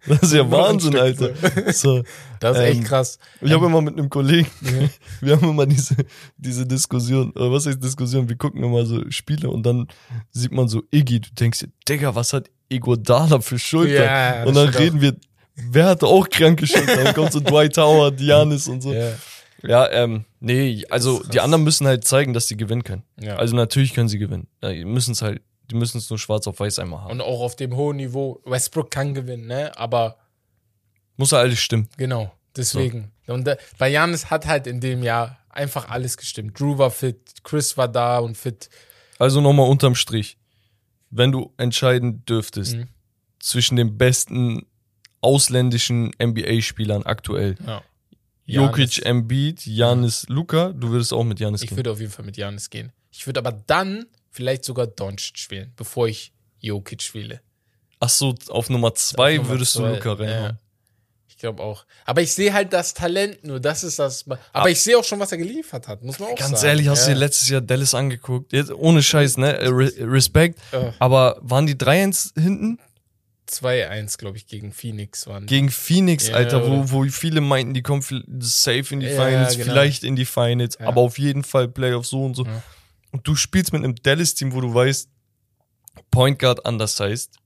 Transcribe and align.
das 0.06 0.22
ist 0.24 0.34
ja 0.34 0.52
Wahnsinn, 0.52 0.98
Alter. 0.98 1.32
So. 1.74 2.04
Das 2.42 2.58
ist 2.58 2.64
echt 2.64 2.78
Ähm, 2.80 2.84
krass. 2.84 3.20
Ich 3.42 3.52
habe 3.52 3.66
immer 3.66 3.82
mit 3.82 3.98
einem 3.98 4.10
Kollegen, 4.10 4.50
wir 5.22 5.36
haben 5.38 5.50
immer 5.50 5.66
diese, 5.66 5.96
diese 6.38 6.66
Diskussion, 6.66 7.32
oder 7.32 7.52
was 7.52 7.66
heißt 7.66 7.82
Diskussion? 7.82 8.28
Wir 8.28 8.36
gucken 8.38 8.64
immer 8.64 8.86
so 8.86 9.10
Spiele 9.12 9.50
und 9.50 9.64
dann 9.64 9.88
sieht 10.32 10.52
man 10.52 10.68
so 10.68 10.84
Iggy, 10.92 11.22
du 11.22 11.30
denkst 11.34 11.60
dir, 11.60 11.70
Digga, 11.88 12.16
was 12.16 12.34
hat 12.34 12.50
Iguodala 12.70 13.40
für 13.42 13.60
Schultern? 13.60 14.06
Ja, 14.06 14.44
und 14.46 14.56
dann 14.56 14.70
reden 14.70 15.02
wir, 15.02 15.16
wer 15.56 15.88
hatte 15.88 16.06
auch 16.08 16.30
kranke 16.30 16.66
Schultern? 16.68 17.04
Dann 17.04 17.14
kommt 17.14 17.32
so 17.34 17.40
Dwight 17.40 17.78
Howard, 17.78 18.18
Giannis 18.18 18.68
und 18.68 18.82
so. 18.82 18.94
Ja. 18.94 19.12
Ja, 19.62 19.92
ähm, 19.92 20.24
nee, 20.40 20.86
also 20.90 21.22
die 21.24 21.42
anderen 21.42 21.66
müssen 21.66 21.86
halt 21.86 22.06
zeigen, 22.06 22.34
dass 22.34 22.46
die 22.46 22.56
gewinnen 22.56 22.84
können. 22.86 23.04
Ja. 23.20 23.36
Also 23.36 23.58
natürlich 23.58 23.94
können 23.94 24.08
sie 24.08 24.18
gewinnen. 24.18 24.48
Ja, 24.64 24.72
Die 24.72 24.86
müssen 24.86 25.12
es 25.12 25.22
halt, 25.22 25.42
die 25.70 25.76
müssen 25.76 25.98
es 25.98 26.10
nur 26.10 26.18
schwarz 26.18 26.48
auf 26.48 26.62
weiß 26.62 26.80
einmal 26.80 27.02
haben. 27.02 27.12
Und 27.12 27.22
auch 27.22 27.42
auf 27.42 27.58
dem 27.58 27.76
hohen 27.76 27.98
Niveau. 27.98 28.40
Westbrook 28.46 28.90
kann 28.90 29.14
gewinnen, 29.14 29.48
ne? 29.48 29.78
Aber 29.78 30.16
Muss 31.18 31.32
ja 31.32 31.40
alles 31.40 31.60
stimmen. 31.60 31.90
genau, 31.98 32.32
deswegen. 32.56 33.12
Und 33.28 33.46
da, 33.46 33.58
bei 33.78 33.90
Janis 33.90 34.30
hat 34.32 34.46
halt 34.48 34.66
in 34.66 34.80
dem 34.80 35.04
Jahr 35.04 35.38
einfach 35.50 35.90
alles 35.90 36.16
gestimmt. 36.16 36.58
Drew 36.58 36.78
war 36.78 36.90
fit, 36.90 37.20
Chris 37.44 37.76
war 37.76 37.90
da 37.90 38.20
und 38.20 38.38
fit. 38.38 38.70
Also 39.18 39.42
nochmal 39.42 39.68
unterm 39.68 39.96
Strich. 39.96 40.38
Wenn 41.10 41.32
du 41.32 41.54
entscheiden 41.58 42.24
dürftest 42.26 42.76
Mhm. 42.76 42.88
zwischen 43.40 43.76
den 43.78 43.98
besten 43.98 44.66
ausländischen 45.22 46.12
NBA-Spielern 46.20 47.04
aktuell, 47.04 47.56
Ja. 47.66 47.84
Jokic, 48.46 48.90
Giannis. 48.92 48.98
Embiid, 49.00 49.66
Janis, 49.66 50.26
Luca, 50.28 50.70
du 50.74 50.90
würdest 50.90 51.14
auch 51.14 51.24
mit 51.24 51.40
Janis 51.40 51.62
Ich 51.62 51.70
gehen. 51.70 51.78
würde 51.78 51.92
auf 51.92 52.00
jeden 52.00 52.12
Fall 52.12 52.26
mit 52.26 52.36
Janis 52.38 52.70
gehen. 52.70 52.92
Ich 53.12 53.28
würde 53.28 53.40
aber 53.40 53.52
dann 53.52 54.06
vielleicht 54.32 54.66
sogar 54.66 54.88
Doncic 54.88 55.52
wählen, 55.52 55.72
bevor 55.76 56.08
ich 56.08 56.32
Jokic 56.60 57.14
wähle. 57.14 57.42
Ach 58.00 58.10
so, 58.10 58.34
auf 58.48 58.70
Nummer 58.70 58.96
zwei 58.96 59.36
Nummer 59.36 59.50
würdest 59.50 59.74
zwei, 59.74 59.90
du 59.90 59.96
Luca 59.96 60.14
reinhauen. 60.14 60.44
ja. 60.56 60.58
Ich 61.40 61.42
glaube 61.42 61.64
auch. 61.64 61.86
Aber 62.04 62.22
ich 62.22 62.34
sehe 62.34 62.52
halt 62.52 62.74
das 62.74 62.94
Talent 62.94 63.46
nur, 63.46 63.62
das 63.62 63.86
ist 63.86 63.98
das. 63.98 64.26
Aber 64.52 64.70
ich 64.70 64.82
sehe 64.82 64.98
auch 64.98 65.06
schon, 65.06 65.22
was 65.22 65.32
er 65.32 65.38
geliefert 65.38 65.88
hat, 65.88 66.04
muss 66.04 66.20
man 66.20 66.34
auch 66.34 66.38
sagen. 66.38 66.52
Ganz 66.52 66.64
ehrlich, 66.64 66.90
hast 66.90 67.06
du 67.06 67.12
ja. 67.12 67.16
dir 67.16 67.20
letztes 67.22 67.48
Jahr 67.48 67.62
Dallas 67.62 67.94
angeguckt? 67.94 68.52
Jetzt 68.52 68.74
ohne 68.74 69.02
Scheiß, 69.02 69.38
ne? 69.38 69.58
Äh, 69.58 69.68
Re 69.70 69.90
Respekt. 70.00 70.60
Ja. 70.74 70.94
Aber 71.00 71.38
waren 71.40 71.66
die 71.66 71.76
3-1 71.76 72.38
hinten? 72.38 72.78
2-1, 73.50 74.18
glaube 74.18 74.36
ich, 74.36 74.48
gegen 74.48 74.74
Phoenix 74.74 75.28
waren. 75.28 75.46
Gegen 75.46 75.70
Phoenix, 75.70 76.28
Ja, 76.28 76.36
Alter, 76.36 76.68
wo, 76.68 76.92
wo 76.92 77.04
viele 77.06 77.40
meinten, 77.40 77.74
die 77.74 77.84
kommen 77.84 78.02
safe 78.42 78.94
in 78.94 79.00
die 79.00 79.08
Ja, 79.08 79.24
Finals, 79.26 79.54
genau. 79.54 79.72
vielleicht 79.72 80.04
in 80.04 80.18
die 80.18 80.26
Finals, 80.26 80.78
Ja. 80.78 80.88
aber 80.90 81.00
auf 81.00 81.18
jeden 81.20 81.46
Fall 81.46 81.70
Playoffs 81.70 82.10
so 82.10 82.26
und 82.26 82.36
so. 82.36 82.46
Und 83.12 83.26
du 83.26 83.38
spielst 83.38 83.72
mit 83.72 83.82
einem 83.82 83.96
Dallas-Team, 83.96 84.52
wo 84.52 84.60
du 84.60 84.74
weißt, 84.74 85.08
Point 86.12 86.38
Guard 86.38 86.66
anders 86.66 87.00
heißt. 87.00 87.39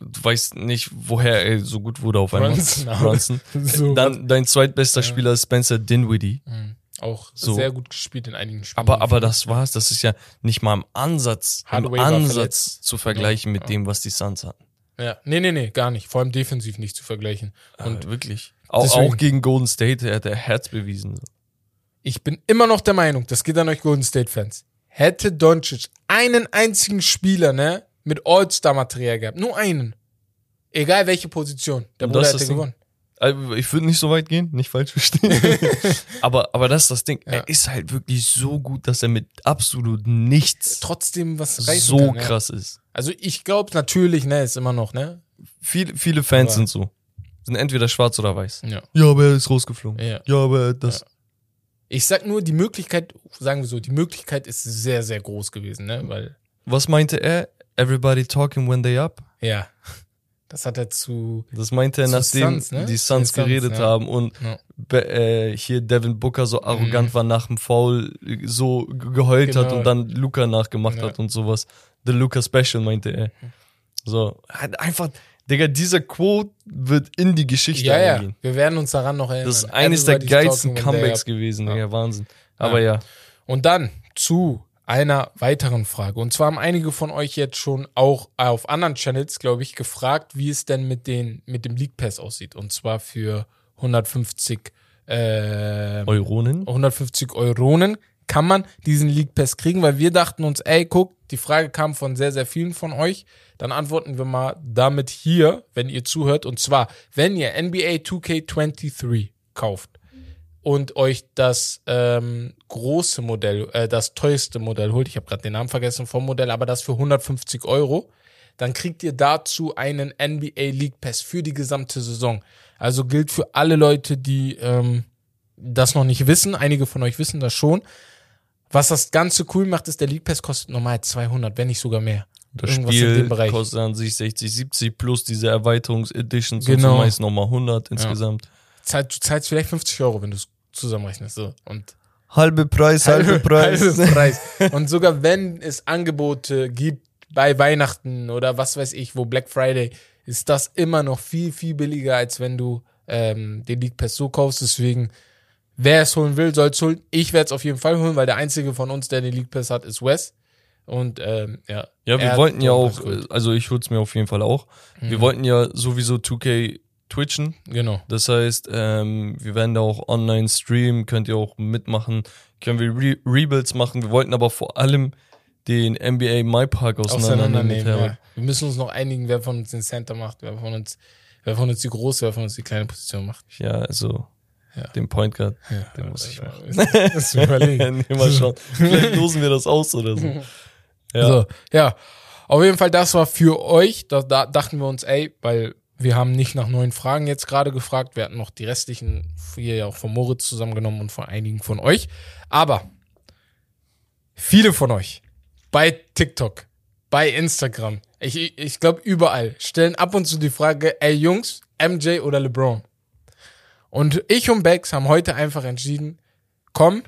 Du 0.00 0.22
weißt 0.24 0.56
nicht, 0.56 0.90
woher 0.92 1.44
er 1.44 1.60
so 1.60 1.80
gut 1.80 2.02
wurde 2.02 2.18
auf 2.20 2.34
einmal. 2.34 2.50
Brunson, 2.52 2.86
Brunson. 2.86 3.40
So, 3.64 3.94
Dann 3.94 4.26
dein 4.28 4.46
zweitbester 4.46 5.00
Ja. 5.00 5.06
Spieler 5.06 5.32
ist 5.32 5.42
Spencer 5.44 5.78
Dinwiddie. 5.78 6.42
Mhm. 6.46 6.76
Auch 7.00 7.32
So. 7.34 7.54
sehr 7.54 7.70
gut 7.72 7.90
gespielt 7.90 8.28
in 8.28 8.34
einigen 8.34 8.64
Spielen. 8.64 8.78
Aber, 8.86 9.02
aber 9.02 9.20
das 9.20 9.46
war's. 9.46 9.72
Das 9.72 9.90
ist 9.90 10.02
ja 10.02 10.14
nicht 10.42 10.62
mal 10.62 10.74
im 10.74 10.84
Ansatz, 10.92 11.62
im 11.66 11.72
Hardaway 11.72 11.98
Ansatz 12.00 12.80
zu 12.80 12.96
vergleichen 12.98 13.52
mit 13.52 13.62
Ja. 13.62 13.66
dem, 13.68 13.86
was 13.86 14.00
die 14.00 14.10
Suns 14.10 14.44
hatten. 14.44 14.64
Ja, 14.98 15.16
nee, 15.24 15.40
nee, 15.40 15.50
nee, 15.52 15.70
gar 15.70 15.90
nicht. 15.90 16.06
Vor 16.06 16.20
allem 16.20 16.30
defensiv 16.32 16.78
nicht 16.78 16.94
zu 16.96 17.02
vergleichen. 17.02 17.52
Und 17.78 17.86
Und 17.86 18.08
wirklich. 18.08 18.54
Auch, 18.68 18.84
deswegen- 18.84 19.12
auch 19.12 19.16
gegen 19.16 19.42
Golden 19.42 19.66
State, 19.66 20.08
er 20.08 20.16
hat 20.16 20.24
der 20.24 20.36
Herz 20.36 20.68
bewiesen. 20.68 21.16
ich 22.02 22.22
bin 22.22 22.38
immer 22.46 22.66
noch 22.66 22.80
der 22.82 22.94
Meinung, 22.94 23.26
das 23.26 23.42
geht 23.44 23.56
an 23.58 23.68
euch 23.68 23.80
Golden 23.80 24.02
State 24.02 24.30
Fans. 24.30 24.64
Hätte 24.88 25.32
Doncic 25.32 25.86
einen 26.06 26.46
einzigen 26.52 27.02
Spieler, 27.02 27.52
ne, 27.52 27.82
mit 28.04 28.20
All-Star-Material 28.24 29.18
gehabt, 29.18 29.38
nur 29.38 29.56
einen. 29.56 29.94
Egal 30.70 31.06
welche 31.06 31.28
Position, 31.28 31.86
der 32.00 32.08
Bruder 32.08 32.26
hätte 32.26 32.46
gewonnen. 32.46 32.74
Also 33.20 33.54
ich 33.54 33.72
würde 33.72 33.86
nicht 33.86 33.98
so 33.98 34.10
weit 34.10 34.28
gehen, 34.28 34.50
nicht 34.52 34.68
falsch 34.68 34.90
verstehen. 34.92 35.32
aber, 36.20 36.52
aber 36.52 36.68
das 36.68 36.82
ist 36.82 36.90
das 36.90 37.04
Ding. 37.04 37.20
Ja. 37.26 37.32
Er 37.34 37.48
ist 37.48 37.68
halt 37.68 37.92
wirklich 37.92 38.26
so 38.26 38.58
gut, 38.58 38.88
dass 38.88 39.02
er 39.02 39.08
mit 39.08 39.28
absolut 39.44 40.06
nichts 40.06 40.80
Trotzdem 40.80 41.38
was 41.38 41.56
so 41.56 41.96
kann, 41.96 42.16
ja. 42.16 42.22
krass 42.22 42.50
ist. 42.50 42.80
Also 42.92 43.12
ich 43.18 43.44
glaube 43.44 43.70
natürlich, 43.72 44.24
ne, 44.24 44.42
ist 44.42 44.56
immer 44.56 44.72
noch, 44.72 44.92
ne, 44.92 45.22
Viele, 45.60 45.96
viele 45.96 46.22
Fans 46.22 46.50
Aber- 46.50 46.56
sind 46.56 46.68
so. 46.68 46.90
Sind 47.44 47.56
entweder 47.56 47.88
schwarz 47.88 48.18
oder 48.18 48.34
weiß. 48.34 48.62
Ja. 48.66 48.82
Ja, 48.94 49.04
aber 49.10 49.24
er 49.24 49.32
ist 49.34 49.50
rausgeflogen. 49.50 50.04
Ja. 50.04 50.20
Ja, 50.26 50.36
aber 50.36 50.72
das. 50.72 51.04
Ich 51.88 52.06
sag 52.06 52.26
nur, 52.26 52.40
die 52.42 52.52
Möglichkeit, 52.52 53.12
sagen 53.38 53.60
wir 53.60 53.68
so, 53.68 53.80
die 53.80 53.90
Möglichkeit 53.90 54.46
ist 54.46 54.62
sehr, 54.62 55.02
sehr 55.02 55.20
groß 55.20 55.52
gewesen, 55.52 55.84
ne? 55.86 56.02
Weil, 56.06 56.36
Was 56.64 56.88
meinte 56.88 57.22
er? 57.22 57.50
Everybody 57.76 58.24
talking 58.24 58.68
when 58.68 58.82
they 58.82 58.98
up? 58.98 59.22
ja, 59.40 59.66
das 60.48 60.66
hat 60.66 60.78
er 60.78 60.88
zu. 60.88 61.44
Das 61.52 61.72
meinte 61.72 62.02
er, 62.02 62.08
nachdem 62.08 62.60
Suns, 62.60 62.70
ne? 62.70 62.84
die 62.86 62.96
Suns 62.96 63.32
geredet 63.32 63.72
ja. 63.72 63.78
haben 63.80 64.06
und 64.08 64.32
Ja. 64.40 64.58
be- 64.76 65.08
äh, 65.08 65.56
hier 65.56 65.80
Devin 65.80 66.20
Booker 66.20 66.46
so 66.46 66.62
arrogant 66.62 67.12
war 67.14 67.24
nach 67.24 67.48
dem 67.48 67.58
Foul, 67.58 68.14
so 68.44 68.86
ge- 68.86 69.10
geheult 69.12 69.56
hat 69.56 69.64
Genau. 69.68 69.78
und 69.78 69.84
dann 69.84 70.08
Luca 70.10 70.46
nachgemacht 70.46 70.98
Ja. 70.98 71.04
hat 71.04 71.18
und 71.18 71.30
sowas. 71.32 71.66
The 72.06 72.12
Luca 72.12 72.40
Special 72.40 72.82
meinte 72.84 73.10
er. 73.10 73.30
So, 74.04 74.40
hat 74.48 74.78
einfach, 74.78 75.08
Digga, 75.50 75.66
dieser 75.66 76.00
Quote 76.00 76.50
wird 76.66 77.10
in 77.16 77.34
die 77.34 77.46
Geschichte 77.46 77.86
Ja, 77.86 77.98
ja, 77.98 78.14
eingehen. 78.14 78.36
wir 78.40 78.54
werden 78.54 78.78
uns 78.78 78.92
daran 78.92 79.16
noch 79.16 79.30
erinnern. 79.30 79.48
Das 79.48 79.58
ist 79.64 79.64
eines 79.72 80.04
der 80.04 80.16
Everybody's 80.16 80.30
geilsten 80.30 80.70
when 80.70 80.74
they 80.76 80.84
Comebacks 80.84 81.24
gewesen, 81.24 81.66
Ja. 81.66 81.74
Digga, 81.74 81.90
Wahnsinn. 81.92 82.26
Aber 82.58 82.80
ja. 82.80 83.00
Und 83.46 83.66
dann 83.66 83.90
zu 84.14 84.62
einer 84.86 85.30
weiteren 85.36 85.84
Frage. 85.84 86.20
Und 86.20 86.32
zwar 86.32 86.48
haben 86.48 86.58
einige 86.58 86.92
von 86.92 87.10
euch 87.10 87.36
jetzt 87.36 87.56
schon 87.56 87.88
auch 87.94 88.28
auf 88.36 88.68
anderen 88.68 88.94
Channels, 88.94 89.38
glaube 89.38 89.62
ich, 89.62 89.74
gefragt, 89.74 90.36
wie 90.36 90.50
es 90.50 90.64
denn 90.64 90.86
mit, 90.86 91.06
den, 91.06 91.42
mit 91.46 91.64
dem 91.64 91.76
League 91.76 91.96
Pass 91.96 92.18
aussieht. 92.18 92.54
Und 92.54 92.72
zwar 92.72 93.00
für 93.00 93.46
150, 93.76 94.72
äh, 95.06 96.04
Euronen? 96.06 96.60
150 96.60 97.32
Euronen 97.32 97.96
kann 98.26 98.46
man 98.46 98.64
diesen 98.86 99.08
League 99.08 99.34
Pass 99.34 99.56
kriegen, 99.56 99.82
weil 99.82 99.98
wir 99.98 100.10
dachten 100.10 100.44
uns, 100.44 100.60
ey, 100.60 100.86
guck, 100.86 101.14
die 101.28 101.36
Frage 101.36 101.70
kam 101.70 101.94
von 101.94 102.16
sehr, 102.16 102.32
sehr 102.32 102.46
vielen 102.46 102.74
von 102.74 102.92
euch. 102.92 103.26
Dann 103.58 103.72
antworten 103.72 104.18
wir 104.18 104.24
mal 104.24 104.56
damit 104.62 105.10
hier, 105.10 105.64
wenn 105.74 105.88
ihr 105.88 106.04
zuhört. 106.04 106.46
Und 106.46 106.58
zwar, 106.58 106.88
wenn 107.14 107.36
ihr 107.36 107.52
NBA 107.60 108.02
2K23 108.02 109.30
kauft 109.54 109.90
und 110.64 110.96
euch 110.96 111.24
das 111.36 111.80
ähm, 111.86 112.54
große 112.68 113.22
Modell, 113.22 113.68
äh, 113.72 113.86
das 113.86 114.14
teuerste 114.14 114.58
Modell 114.58 114.90
holt, 114.92 115.06
ich 115.06 115.14
habe 115.16 115.26
gerade 115.26 115.42
den 115.42 115.52
Namen 115.52 115.68
vergessen 115.68 116.06
vom 116.08 116.24
Modell, 116.26 116.50
aber 116.50 116.66
das 116.66 116.82
für 116.82 116.92
150 116.92 117.64
Euro, 117.64 118.08
dann 118.56 118.72
kriegt 118.72 119.02
ihr 119.04 119.12
dazu 119.12 119.74
einen 119.76 120.12
NBA 120.20 120.70
League 120.72 121.00
Pass 121.00 121.20
für 121.20 121.42
die 121.42 121.54
gesamte 121.54 122.00
Saison. 122.00 122.42
Also 122.78 123.04
gilt 123.04 123.30
für 123.30 123.54
alle 123.54 123.76
Leute, 123.76 124.16
die 124.16 124.56
ähm, 124.56 125.04
das 125.56 125.94
noch 125.94 126.04
nicht 126.04 126.26
wissen. 126.26 126.54
Einige 126.54 126.86
von 126.86 127.02
euch 127.04 127.18
wissen 127.18 127.38
das 127.40 127.52
schon. 127.52 127.82
Was 128.70 128.88
das 128.88 129.10
Ganze 129.12 129.44
cool 129.54 129.66
macht, 129.66 129.86
ist, 129.88 130.00
der 130.00 130.08
League 130.08 130.24
Pass 130.24 130.42
kostet 130.42 130.70
normal 130.70 131.00
200, 131.00 131.56
wenn 131.56 131.68
nicht 131.68 131.78
sogar 131.78 132.00
mehr. 132.00 132.26
Das 132.52 132.70
Irgendwas 132.70 132.94
in 132.94 133.00
Spiel 133.00 133.16
dem 133.16 133.28
Bereich. 133.28 133.50
kostet 133.50 133.80
an 133.80 133.94
sich 133.94 134.14
60, 134.16 134.52
70 134.52 134.98
plus 134.98 135.24
diese 135.24 135.48
Erweiterungs-Editions 135.48 136.64
Genau. 136.64 136.92
und 136.92 136.96
so 136.98 137.02
meist 137.04 137.20
nochmal 137.20 137.44
100 137.46 137.88
insgesamt. 137.90 138.48
Zahl- 138.82 139.04
Du 139.04 139.18
zahlst 139.18 139.48
vielleicht 139.48 139.68
50 139.70 140.00
Euro, 140.02 140.22
wenn 140.22 140.30
du 140.30 140.36
es 140.36 140.46
zusammenrechnest. 140.74 141.36
So. 141.36 141.54
Und 141.64 141.96
Halbe 142.34 142.66
Preis, 142.66 143.06
halbe 143.06 143.38
Preis. 143.38 143.80
halbes 143.80 144.10
Preis. 144.12 144.40
Und 144.72 144.88
sogar 144.88 145.22
wenn 145.22 145.62
es 145.62 145.86
Angebote 145.86 146.68
gibt 146.68 147.06
bei 147.32 147.58
Weihnachten 147.58 148.28
oder 148.30 148.58
was 148.58 148.76
weiß 148.76 148.92
ich, 148.94 149.14
wo 149.14 149.24
Black 149.24 149.48
Friday, 149.48 149.90
ist 150.26 150.48
das 150.48 150.70
immer 150.74 151.02
noch 151.02 151.20
viel, 151.20 151.52
viel 151.52 151.74
billiger, 151.74 152.16
als 152.16 152.40
wenn 152.40 152.58
du 152.58 152.82
ähm, 153.06 153.64
den 153.66 153.80
League 153.80 153.96
Pass 153.96 154.16
so 154.16 154.28
kaufst. 154.28 154.62
Deswegen, 154.62 155.10
wer 155.76 156.02
es 156.02 156.16
holen 156.16 156.36
will, 156.36 156.54
soll 156.54 156.70
es 156.70 156.82
holen. 156.82 157.02
Ich 157.10 157.32
werde 157.32 157.46
es 157.46 157.52
auf 157.52 157.64
jeden 157.64 157.78
Fall 157.78 157.98
holen, 157.98 158.16
weil 158.16 158.26
der 158.26 158.36
einzige 158.36 158.74
von 158.74 158.90
uns, 158.90 159.08
der 159.08 159.20
den 159.20 159.32
League 159.32 159.50
Pass 159.50 159.70
hat, 159.70 159.84
ist 159.84 160.02
Wes. 160.02 160.34
Und 160.86 161.20
ähm, 161.22 161.60
ja. 161.68 161.86
Ja, 162.04 162.20
wir 162.20 162.36
wollten 162.36 162.60
ja 162.60 162.72
auch, 162.72 163.00
also 163.30 163.52
ich 163.52 163.70
hol's 163.70 163.90
mir 163.90 164.00
auf 164.00 164.14
jeden 164.14 164.26
Fall 164.26 164.42
auch. 164.42 164.66
Wir 165.00 165.20
wollten 165.20 165.44
ja 165.44 165.68
sowieso 165.72 166.16
2K 166.16 166.80
twitchen. 167.08 167.54
Genau. 167.68 168.00
Das 168.08 168.28
heißt, 168.28 168.68
ähm, 168.72 169.36
wir 169.38 169.54
werden 169.54 169.74
da 169.74 169.80
auch 169.80 170.08
online 170.08 170.48
streamen, 170.48 171.06
könnt 171.06 171.28
ihr 171.28 171.36
auch 171.36 171.56
mitmachen, 171.58 172.22
können 172.60 172.78
wir 172.78 172.90
Re 172.96 173.16
Rebuilds 173.26 173.74
machen. 173.74 174.02
Wir 174.02 174.10
wollten 174.10 174.34
aber 174.34 174.50
vor 174.50 174.76
allem 174.78 175.12
den 175.68 175.94
NBA 175.94 176.42
My 176.44 176.66
Park 176.66 176.98
auseinandernehmen. 176.98 177.84
Herbert. 177.86 178.10
Ja. 178.12 178.18
Wir 178.34 178.42
müssen 178.44 178.68
uns 178.68 178.76
noch 178.76 178.88
einigen, 178.90 179.28
wer 179.28 179.40
von 179.40 179.58
uns 179.58 179.70
den 179.70 179.82
Center 179.82 180.14
macht, 180.14 180.38
wer 180.40 180.58
von 180.58 180.74
uns, 180.74 180.98
wer 181.44 181.56
von 181.56 181.68
uns 181.70 181.80
die 181.80 181.88
große, 181.88 182.22
wer 182.26 182.32
von 182.32 182.42
uns 182.44 182.54
die 182.54 182.62
kleine 182.62 182.86
Position 182.86 183.26
macht. 183.26 183.44
Ja, 183.58 183.70
also 183.72 184.26
Ja. 184.76 184.88
den 184.88 185.08
Point 185.08 185.34
Guard. 185.36 185.56
Ja, 185.70 185.86
Den 185.96 186.10
muss 186.10 186.28
ich 186.28 186.42
machen. 186.42 186.64
Das 186.74 187.14
ist 187.14 187.34
überlegen. 187.34 188.04
nee, 188.08 188.16
mal 188.16 188.30
schauen. 188.30 188.54
Vielleicht 188.72 189.14
losen 189.16 189.40
wir 189.40 189.50
das 189.50 189.66
aus 189.66 189.94
oder 189.94 190.16
so. 190.16 190.26
Ja. 190.26 190.42
So, 191.14 191.46
ja. 191.72 191.94
Auf 192.48 192.64
jeden 192.64 192.76
Fall, 192.76 192.90
das 192.90 193.14
war 193.14 193.24
für 193.24 193.62
euch. 193.64 194.08
Da, 194.08 194.20
da 194.22 194.46
dachten 194.46 194.78
wir 194.78 194.88
uns, 194.88 195.04
ey, 195.04 195.32
weil 195.42 195.76
wir 195.98 196.16
haben 196.16 196.32
nicht 196.32 196.54
nach 196.54 196.68
neuen 196.68 196.92
Fragen 196.92 197.26
jetzt 197.26 197.46
gerade 197.46 197.72
gefragt. 197.72 198.16
Wir 198.16 198.24
hatten 198.24 198.36
noch 198.36 198.50
die 198.50 198.64
restlichen 198.64 199.32
hier 199.54 199.76
ja 199.76 199.86
auch 199.86 199.96
von 199.96 200.12
Moritz 200.12 200.48
zusammengenommen 200.48 201.00
und 201.00 201.12
von 201.12 201.24
einigen 201.24 201.60
von 201.60 201.78
euch. 201.78 202.08
Aber 202.48 202.90
viele 204.34 204.72
von 204.72 204.90
euch 204.90 205.22
bei 205.70 206.00
TikTok, 206.14 206.66
bei 207.10 207.28
Instagram, 207.30 208.00
ich, 208.18 208.36
ich, 208.36 208.58
ich 208.58 208.80
glaube 208.80 209.02
überall, 209.04 209.54
stellen 209.58 209.94
ab 209.94 210.14
und 210.14 210.26
zu 210.26 210.38
die 210.38 210.50
Frage, 210.50 211.00
ey 211.00 211.14
Jungs, 211.14 211.60
MJ 211.80 212.20
oder 212.20 212.40
LeBron? 212.40 212.82
Und 213.90 214.24
ich 214.28 214.50
und 214.50 214.64
Bex 214.64 214.92
haben 214.92 215.06
heute 215.06 215.36
einfach 215.36 215.64
entschieden, 215.64 216.18
komm, 216.72 217.04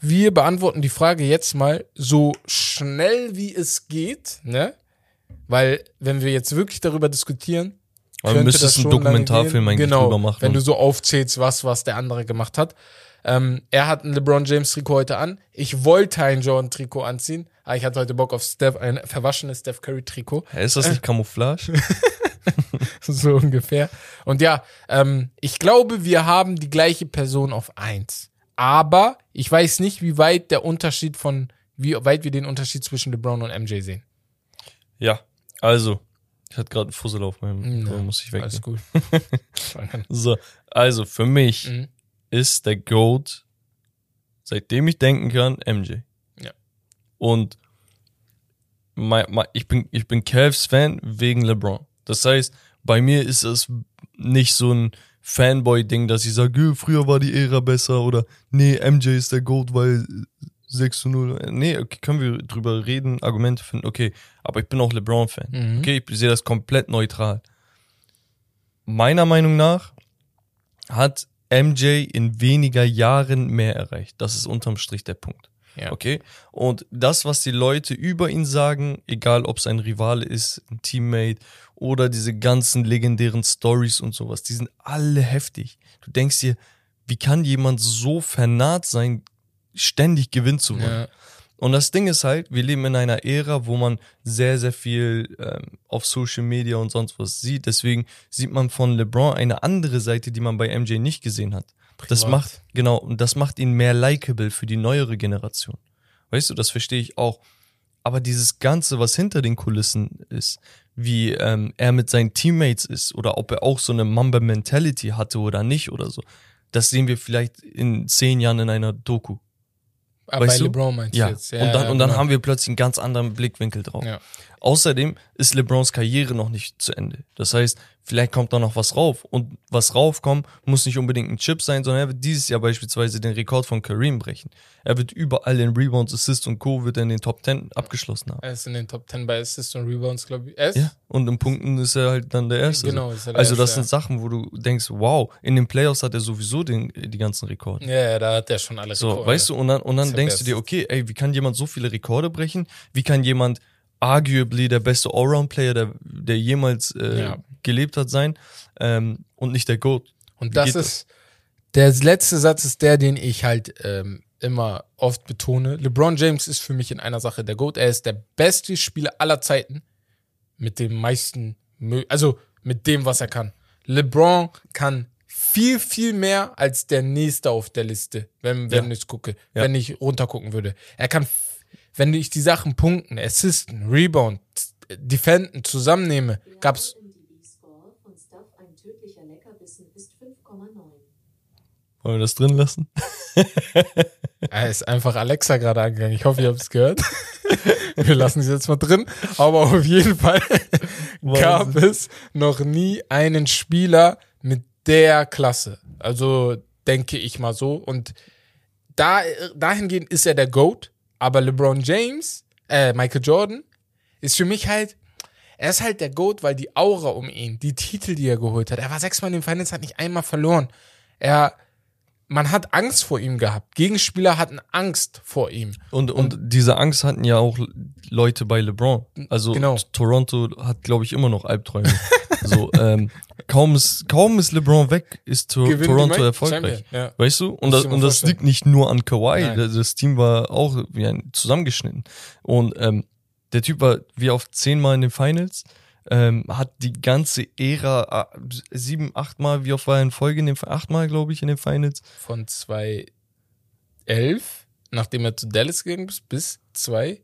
wir 0.00 0.32
beantworten 0.32 0.82
die 0.82 0.88
Frage 0.88 1.24
jetzt 1.24 1.54
mal 1.54 1.84
so 1.94 2.32
schnell 2.46 3.34
wie 3.36 3.54
es 3.54 3.88
geht, 3.88 4.40
ne? 4.44 4.74
Weil, 5.48 5.84
wenn 6.00 6.20
wir 6.22 6.32
jetzt 6.32 6.54
wirklich 6.56 6.80
darüber 6.80 7.08
diskutieren, 7.08 7.78
könnte 8.22 8.44
müsstest 8.44 8.78
das 8.78 8.84
einen 8.84 8.90
Dokumentarfilm 8.90 9.68
eigentlich 9.68 9.86
genau, 9.86 10.04
drüber 10.04 10.18
machen. 10.18 10.38
Wenn 10.40 10.52
du 10.52 10.60
so 10.60 10.76
aufzählst, 10.76 11.38
was, 11.38 11.64
was 11.64 11.84
der 11.84 11.96
andere 11.96 12.24
gemacht 12.24 12.58
hat. 12.58 12.74
Ähm, 13.26 13.62
er 13.70 13.86
hat 13.86 14.04
ein 14.04 14.12
LeBron 14.12 14.44
James 14.44 14.72
Trikot 14.72 14.94
heute 14.94 15.16
an. 15.16 15.40
Ich 15.52 15.84
wollte 15.84 16.22
ein 16.22 16.42
Jordan 16.42 16.70
Trikot 16.70 17.02
anziehen, 17.02 17.48
aber 17.64 17.76
ich 17.76 17.84
hatte 17.84 18.00
heute 18.00 18.14
Bock 18.14 18.34
auf 18.34 18.42
Steph, 18.42 18.76
ein 18.76 19.00
verwaschenes 19.04 19.60
Steph 19.60 19.80
Curry 19.80 20.02
Trikot. 20.02 20.44
Ist 20.54 20.76
das 20.76 20.88
nicht 20.88 21.02
Camouflage? 21.02 21.72
so 23.00 23.36
ungefähr. 23.36 23.88
Und 24.26 24.42
ja, 24.42 24.62
ähm, 24.88 25.30
ich 25.40 25.58
glaube, 25.58 26.04
wir 26.04 26.26
haben 26.26 26.56
die 26.56 26.68
gleiche 26.68 27.06
Person 27.06 27.52
auf 27.52 27.76
eins. 27.78 28.30
Aber 28.56 29.18
ich 29.32 29.50
weiß 29.50 29.80
nicht, 29.80 30.02
wie 30.02 30.18
weit 30.18 30.50
der 30.50 30.64
Unterschied 30.64 31.16
von, 31.16 31.48
wie 31.76 31.94
weit 31.98 32.24
wir 32.24 32.30
den 32.30 32.44
Unterschied 32.44 32.84
zwischen 32.84 33.10
LeBron 33.12 33.42
und 33.42 33.58
MJ 33.58 33.80
sehen. 33.80 34.02
ja, 34.98 35.20
also. 35.64 36.00
Ich 36.50 36.56
hatte 36.58 36.68
gerade 36.70 36.86
einen 36.88 36.92
Fussel 36.92 37.22
auf 37.24 37.40
meinem, 37.40 37.86
Ja, 37.86 37.96
muss 37.98 38.22
ich 38.22 38.32
weg. 38.32 38.42
Alles 38.42 38.60
gut. 38.62 38.78
So, 40.08 40.36
also 40.70 41.04
für 41.04 41.26
mich 41.26 41.68
Mhm. 41.68 41.88
ist 42.30 42.66
der 42.66 42.76
GOAT, 42.76 43.44
seitdem 44.44 44.86
ich 44.88 44.98
denken 44.98 45.30
kann, 45.30 45.58
MJ. 45.66 45.96
Ja. 46.40 46.52
Und 47.18 47.58
mein, 48.94 49.24
mein, 49.30 49.46
ich 49.52 49.66
bin, 49.66 49.88
ich 49.90 50.06
bin 50.06 50.22
Cavs-Fan 50.22 51.00
wegen 51.02 51.42
LeBron. 51.42 51.84
Das 52.04 52.24
heißt, 52.24 52.54
bei 52.84 53.00
mir 53.00 53.22
ist 53.22 53.42
es 53.42 53.66
nicht 54.16 54.54
so 54.54 54.72
ein 54.72 54.92
Fanboy-Ding, 55.22 56.06
dass 56.06 56.24
ich 56.26 56.34
sage, 56.34 56.70
"Äh, 56.70 56.74
früher 56.74 57.06
war 57.06 57.18
die 57.18 57.32
Ära 57.34 57.60
besser 57.60 58.00
oder 58.02 58.24
nee, 58.50 58.78
MJ 58.78 59.08
ist 59.16 59.32
der 59.32 59.40
GOAT, 59.40 59.72
weil 59.74 60.06
6 60.78 61.00
zu 61.00 61.08
0. 61.08 61.50
Nee, 61.50 61.78
okay, 61.78 61.98
können 62.00 62.20
wir 62.20 62.38
drüber 62.38 62.86
reden, 62.86 63.22
Argumente 63.22 63.64
finden, 63.64 63.86
okay. 63.86 64.12
Aber 64.42 64.60
ich 64.60 64.68
bin 64.68 64.80
auch 64.80 64.92
LeBron-Fan. 64.92 65.48
Mhm. 65.50 65.78
Okay, 65.78 66.02
ich 66.08 66.18
sehe 66.18 66.28
das 66.28 66.44
komplett 66.44 66.88
neutral. 66.88 67.42
Meiner 68.84 69.24
Meinung 69.24 69.56
nach 69.56 69.92
hat 70.88 71.26
MJ 71.50 72.04
in 72.12 72.40
weniger 72.40 72.84
Jahren 72.84 73.46
mehr 73.46 73.76
erreicht. 73.76 74.16
Das 74.18 74.34
ist 74.34 74.46
unterm 74.46 74.76
Strich 74.76 75.04
der 75.04 75.14
Punkt. 75.14 75.50
Ja. 75.76 75.92
Okay? 75.92 76.20
Und 76.52 76.86
das, 76.90 77.24
was 77.24 77.42
die 77.42 77.50
Leute 77.50 77.94
über 77.94 78.30
ihn 78.30 78.44
sagen, 78.44 79.02
egal 79.06 79.44
ob 79.44 79.58
es 79.58 79.66
ein 79.66 79.78
Rivale 79.78 80.24
ist, 80.24 80.62
ein 80.70 80.80
Teammate 80.82 81.40
oder 81.74 82.08
diese 82.08 82.36
ganzen 82.36 82.84
legendären 82.84 83.42
Stories 83.42 84.00
und 84.00 84.14
sowas, 84.14 84.42
die 84.42 84.54
sind 84.54 84.70
alle 84.78 85.20
heftig. 85.20 85.78
Du 86.00 86.10
denkst 86.10 86.40
dir, 86.40 86.56
wie 87.06 87.16
kann 87.16 87.44
jemand 87.44 87.80
so 87.80 88.20
vernarrt 88.20 88.86
sein, 88.86 89.22
ständig 89.74 90.30
gewinnen 90.30 90.58
zu 90.58 90.74
wollen? 90.74 91.02
Ja. 91.02 91.08
Und 91.56 91.72
das 91.72 91.90
Ding 91.90 92.08
ist 92.08 92.24
halt, 92.24 92.50
wir 92.50 92.62
leben 92.62 92.84
in 92.84 92.96
einer 92.96 93.24
Ära, 93.24 93.64
wo 93.66 93.76
man 93.76 93.98
sehr, 94.22 94.58
sehr 94.58 94.72
viel 94.72 95.34
ähm, 95.38 95.78
auf 95.88 96.04
Social 96.04 96.42
Media 96.42 96.76
und 96.76 96.90
sonst 96.90 97.18
was 97.18 97.40
sieht. 97.40 97.66
Deswegen 97.66 98.06
sieht 98.28 98.50
man 98.50 98.70
von 98.70 98.96
LeBron 98.96 99.34
eine 99.34 99.62
andere 99.62 100.00
Seite, 100.00 100.32
die 100.32 100.40
man 100.40 100.56
bei 100.56 100.76
MJ 100.78 100.98
nicht 100.98 101.22
gesehen 101.22 101.54
hat. 101.54 101.66
Das 102.08 102.22
Privat. 102.22 102.30
macht, 102.30 102.62
genau, 102.74 102.96
und 102.96 103.20
das 103.20 103.36
macht 103.36 103.58
ihn 103.58 103.72
mehr 103.72 103.94
likable 103.94 104.50
für 104.50 104.66
die 104.66 104.76
neuere 104.76 105.16
Generation. 105.16 105.78
Weißt 106.30 106.50
du, 106.50 106.54
das 106.54 106.70
verstehe 106.70 107.00
ich 107.00 107.16
auch. 107.16 107.40
Aber 108.02 108.20
dieses 108.20 108.58
Ganze, 108.58 108.98
was 108.98 109.16
hinter 109.16 109.40
den 109.40 109.56
Kulissen 109.56 110.18
ist, 110.28 110.58
wie 110.94 111.32
ähm, 111.32 111.72
er 111.76 111.92
mit 111.92 112.10
seinen 112.10 112.34
Teammates 112.34 112.84
ist 112.84 113.14
oder 113.14 113.38
ob 113.38 113.50
er 113.52 113.62
auch 113.62 113.78
so 113.78 113.92
eine 113.92 114.04
Mamba-Mentality 114.04 115.08
hatte 115.10 115.38
oder 115.38 115.62
nicht 115.62 115.90
oder 115.90 116.10
so, 116.10 116.22
das 116.72 116.90
sehen 116.90 117.06
wir 117.06 117.16
vielleicht 117.16 117.60
in 117.60 118.08
zehn 118.08 118.40
Jahren 118.40 118.58
in 118.58 118.68
einer 118.68 118.92
Doku. 118.92 119.38
Aber 120.26 120.46
weißt 120.46 120.58
bei? 120.58 120.64
LeBron 120.64 120.96
meinst 120.96 121.14
ja. 121.14 121.26
du 121.26 121.32
jetzt. 121.32 121.52
und 121.52 121.60
dann, 121.60 121.68
ja, 121.68 121.90
und 121.90 121.98
dann 121.98 122.08
genau. 122.08 122.18
haben 122.18 122.28
wir 122.28 122.38
plötzlich 122.38 122.68
einen 122.68 122.76
ganz 122.76 122.98
anderen 122.98 123.34
Blickwinkel 123.34 123.82
drauf. 123.82 124.04
Ja. 124.04 124.20
Außerdem 124.64 125.14
ist 125.34 125.54
LeBrons 125.54 125.92
Karriere 125.92 126.34
noch 126.34 126.48
nicht 126.48 126.80
zu 126.80 126.96
Ende. 126.96 127.18
Das 127.34 127.52
heißt, 127.52 127.78
vielleicht 128.02 128.32
kommt 128.32 128.50
da 128.50 128.58
noch 128.58 128.76
was 128.76 128.96
rauf. 128.96 129.26
Und 129.26 129.58
was 129.68 129.94
raufkommt, 129.94 130.46
muss 130.64 130.86
nicht 130.86 130.96
unbedingt 130.96 131.30
ein 131.30 131.36
Chip 131.36 131.60
sein, 131.60 131.84
sondern 131.84 132.04
er 132.04 132.08
wird 132.08 132.24
dieses 132.24 132.48
Jahr 132.48 132.60
beispielsweise 132.60 133.20
den 133.20 133.34
Rekord 133.34 133.66
von 133.66 133.82
Kareem 133.82 134.18
brechen. 134.18 134.50
Er 134.82 134.96
wird 134.96 135.12
überall 135.12 135.60
in 135.60 135.76
Rebounds, 135.76 136.14
Assists 136.14 136.46
und 136.46 136.60
Co. 136.60 136.82
wird 136.82 136.96
er 136.96 137.02
in 137.02 137.10
den 137.10 137.20
Top 137.20 137.44
10 137.44 137.72
abgeschlossen 137.74 138.30
haben. 138.30 138.40
Er 138.40 138.52
ist 138.52 138.66
in 138.66 138.72
den 138.72 138.88
Top 138.88 139.06
10 139.06 139.26
bei 139.26 139.38
Assists 139.38 139.74
und 139.74 139.86
Rebounds, 139.86 140.26
glaube 140.26 140.48
ich. 140.48 140.56
Ist? 140.56 140.76
Ja, 140.78 140.92
und 141.08 141.28
in 141.28 141.38
Punkten 141.38 141.76
ist 141.76 141.94
er 141.96 142.08
halt 142.08 142.32
dann 142.32 142.48
der 142.48 142.60
Erste. 142.60 142.86
Genau, 142.86 143.10
ist 143.10 143.26
er 143.26 143.34
der 143.34 143.40
also 143.40 143.56
das 143.56 143.68
Erste, 143.68 143.82
sind 143.82 143.88
Sachen, 143.88 144.22
wo 144.22 144.30
du 144.30 144.48
denkst, 144.56 144.86
wow, 144.88 145.30
in 145.42 145.56
den 145.56 145.66
Playoffs 145.66 146.02
hat 146.02 146.14
er 146.14 146.20
sowieso 146.20 146.62
den, 146.62 146.90
die 146.96 147.18
ganzen 147.18 147.48
Rekorde. 147.48 147.84
Ja, 147.84 148.12
ja, 148.12 148.18
da 148.18 148.36
hat 148.36 148.48
er 148.48 148.58
schon 148.58 148.78
alles. 148.78 148.98
So, 148.98 149.26
weißt 149.26 149.50
du, 149.50 149.56
und 149.56 149.68
dann, 149.68 149.82
und 149.82 149.98
dann 149.98 150.14
denkst 150.14 150.38
du 150.38 150.44
dir, 150.44 150.56
okay, 150.56 150.86
ey, 150.88 151.06
wie 151.06 151.14
kann 151.14 151.34
jemand 151.34 151.54
so 151.54 151.66
viele 151.66 151.92
Rekorde 151.92 152.30
brechen? 152.30 152.66
Wie 152.94 153.02
kann 153.02 153.24
jemand 153.24 153.60
arguably 154.04 154.68
der 154.68 154.80
beste 154.80 155.08
Allround-Player, 155.12 155.74
der, 155.74 155.94
der 156.00 156.38
jemals 156.38 156.92
äh, 156.92 157.20
Ja. 157.20 157.38
gelebt 157.62 157.96
hat, 157.96 158.10
sein 158.10 158.38
ähm, 158.80 159.24
und 159.36 159.52
nicht 159.52 159.68
der 159.68 159.78
GOAT? 159.78 160.12
Und 160.36 160.50
Wie 160.50 160.54
das 160.54 160.74
ist, 160.74 161.06
der 161.74 161.92
letzte 161.92 162.38
Satz 162.38 162.64
ist 162.64 162.82
der, 162.82 162.98
den 162.98 163.16
ich 163.16 163.44
halt 163.44 163.74
ähm, 163.82 164.22
immer 164.40 164.84
oft 164.96 165.26
betone. 165.26 165.76
LeBron 165.76 166.16
James 166.16 166.48
ist 166.48 166.60
für 166.60 166.74
mich 166.74 166.90
in 166.90 167.00
einer 167.00 167.20
Sache 167.20 167.44
der 167.44 167.56
GOAT. 167.56 167.76
Er 167.78 167.88
ist 167.88 168.04
der 168.06 168.22
beste 168.36 168.76
Spieler 168.76 169.12
aller 169.18 169.40
Zeiten 169.40 169.82
mit 170.58 170.78
dem 170.78 170.94
meisten, 170.94 171.56
also 172.08 172.38
mit 172.62 172.86
dem, 172.86 173.04
was 173.04 173.20
er 173.20 173.28
kann. 173.28 173.52
LeBron 173.86 174.50
kann 174.72 175.06
viel, 175.26 175.78
viel 175.80 176.12
mehr 176.12 176.58
als 176.58 176.86
der 176.86 177.02
nächste 177.02 177.50
auf 177.50 177.70
der 177.70 177.84
Liste, 177.84 178.28
wenn, 178.42 178.70
wenn 178.70 178.86
Ja. 178.86 178.90
ich 178.92 179.06
gucke, 179.06 179.32
Ja. 179.54 179.62
wenn 179.62 179.74
ich 179.74 180.00
runtergucken 180.00 180.52
würde. 180.52 180.74
Er 180.96 181.08
kann, 181.08 181.26
wenn 181.94 182.14
ich 182.14 182.30
die 182.30 182.40
Sachen 182.40 182.74
punkten, 182.76 183.18
assisten, 183.18 183.88
rebound, 183.88 184.40
defenden 184.90 185.64
zusammennehme, 185.64 186.40
gab's 186.60 186.96
MDB-Score 187.00 187.94
von 188.02 188.16
Stuff 188.16 188.46
ein 188.58 188.74
tödlicher 188.76 189.24
Leckerbissen 189.24 189.86
ist 189.94 190.12
5,9. 190.20 190.34
Wollen 192.02 192.16
wir 192.16 192.18
das 192.18 192.34
drin 192.34 192.56
lassen? 192.56 192.88
Er 194.50 194.68
ist 194.70 194.86
einfach 194.86 195.16
Alexa 195.16 195.56
gerade 195.56 195.80
angegangen. 195.82 196.14
Ich 196.14 196.24
hoffe, 196.24 196.42
ihr 196.42 196.48
habt 196.48 196.60
es 196.60 196.70
gehört. 196.70 197.00
Wir 197.96 198.14
lassen 198.14 198.40
es 198.40 198.48
jetzt 198.48 198.68
mal 198.68 198.76
drin. 198.76 199.06
Aber 199.38 199.62
auf 199.62 199.84
jeden 199.84 200.16
Fall 200.16 200.42
gab 201.22 201.76
es 201.76 202.08
noch 202.32 202.60
nie 202.60 203.02
einen 203.08 203.46
Spieler 203.46 204.18
mit 204.42 204.64
der 204.86 205.26
Klasse. 205.26 205.78
Also 205.98 206.56
denke 206.86 207.16
ich 207.18 207.38
mal 207.38 207.54
so. 207.54 207.74
Und 207.74 208.14
da, 208.96 209.22
dahingehend 209.54 210.10
ist 210.10 210.26
er 210.26 210.34
der 210.34 210.48
GOAT. 210.48 210.90
Aber 211.24 211.40
LeBron 211.40 211.80
James, 211.80 212.44
äh, 212.68 212.92
Michael 212.92 213.22
Jordan, 213.24 213.64
ist 214.20 214.36
für 214.36 214.44
mich 214.44 214.68
halt, 214.68 214.94
er 215.56 215.70
ist 215.70 215.80
halt 215.80 216.02
der 216.02 216.10
GOAT, 216.10 216.42
weil 216.42 216.54
die 216.54 216.76
Aura 216.76 217.08
um 217.08 217.30
ihn, 217.30 217.58
die 217.58 217.74
Titel, 217.74 218.14
die 218.14 218.28
er 218.28 218.36
geholt 218.36 218.70
hat. 218.70 218.78
Er 218.78 218.90
war 218.90 219.00
sechsmal 219.00 219.30
in 219.30 219.38
den 219.38 219.42
Finals, 219.42 219.72
hat 219.72 219.80
nicht 219.80 219.98
einmal 219.98 220.22
verloren. 220.22 220.68
Er, 221.18 221.54
man 222.34 222.50
hat 222.50 222.74
Angst 222.74 223.04
vor 223.04 223.20
ihm 223.20 223.38
gehabt. 223.38 223.76
Gegenspieler 223.76 224.36
hatten 224.38 224.58
Angst 224.72 225.20
vor 225.24 225.52
ihm. 225.52 225.72
Und, 225.92 226.10
und 226.10 226.36
diese 226.40 226.76
Angst 226.76 227.04
hatten 227.04 227.22
ja 227.22 227.38
auch 227.38 227.56
Leute 228.10 228.44
bei 228.44 228.60
LeBron. 228.60 229.06
Also 229.30 229.52
Genau. 229.52 229.76
Toronto 229.92 230.48
hat, 230.58 230.82
glaube 230.82 231.04
ich, 231.04 231.12
immer 231.12 231.28
noch 231.28 231.44
Albträume. 231.44 231.94
so, 232.42 232.72
ähm, 232.72 233.10
kaum, 233.46 233.76
ist, 233.76 234.08
kaum 234.08 234.40
ist 234.40 234.50
LeBron 234.50 234.90
weg, 234.90 235.20
ist 235.24 235.52
to 235.52 235.62
Gewinnen 235.62 235.82
die 235.82 235.86
Toronto 235.86 236.24
erfolgreich. 236.24 236.78
Champion, 236.78 237.02
ja. 237.04 237.12
Weißt 237.18 237.38
du? 237.38 237.50
Und 237.50 237.70
das, 237.70 237.84
und 237.84 238.00
das 238.00 238.22
liegt 238.22 238.42
nicht 238.42 238.66
nur 238.66 238.90
an 238.90 239.04
Kawhi. 239.04 239.54
Das, 239.54 239.72
das 239.72 239.94
Team 239.94 240.16
war 240.16 240.50
auch 240.50 240.76
wie 240.90 241.06
ein 241.06 241.30
zusammengeschnitten. 241.32 242.02
Und 242.42 242.74
ähm, 242.78 243.04
der 243.52 243.62
Typ 243.62 243.80
war 243.80 243.98
wie 244.16 244.30
oft 244.30 244.52
zehnmal 244.52 244.96
in 244.96 245.02
den 245.02 245.10
Finals. 245.10 245.62
Ähm, 246.10 246.44
hat 246.48 246.74
die 246.78 246.92
ganze 246.92 247.46
Ära 247.58 248.28
äh, 248.32 248.38
sieben, 248.70 249.12
achtmal, 249.14 249.64
wie 249.64 249.72
oft 249.72 249.86
war 249.86 249.96
er 249.96 250.02
in 250.02 250.10
Folge 250.10 250.40
in 250.40 250.46
den 250.46 250.56
achtmal, 250.62 251.08
glaube 251.08 251.32
ich, 251.32 251.40
in 251.40 251.48
den 251.48 251.56
Finals. 251.56 252.02
Von 252.18 252.46
2011, 252.46 253.06
nachdem 254.90 255.24
er 255.24 255.36
zu 255.36 255.46
Dallas 255.46 255.82
gegangen 255.84 256.08
ist, 256.08 256.28
bis 256.28 256.60
2, 256.74 257.22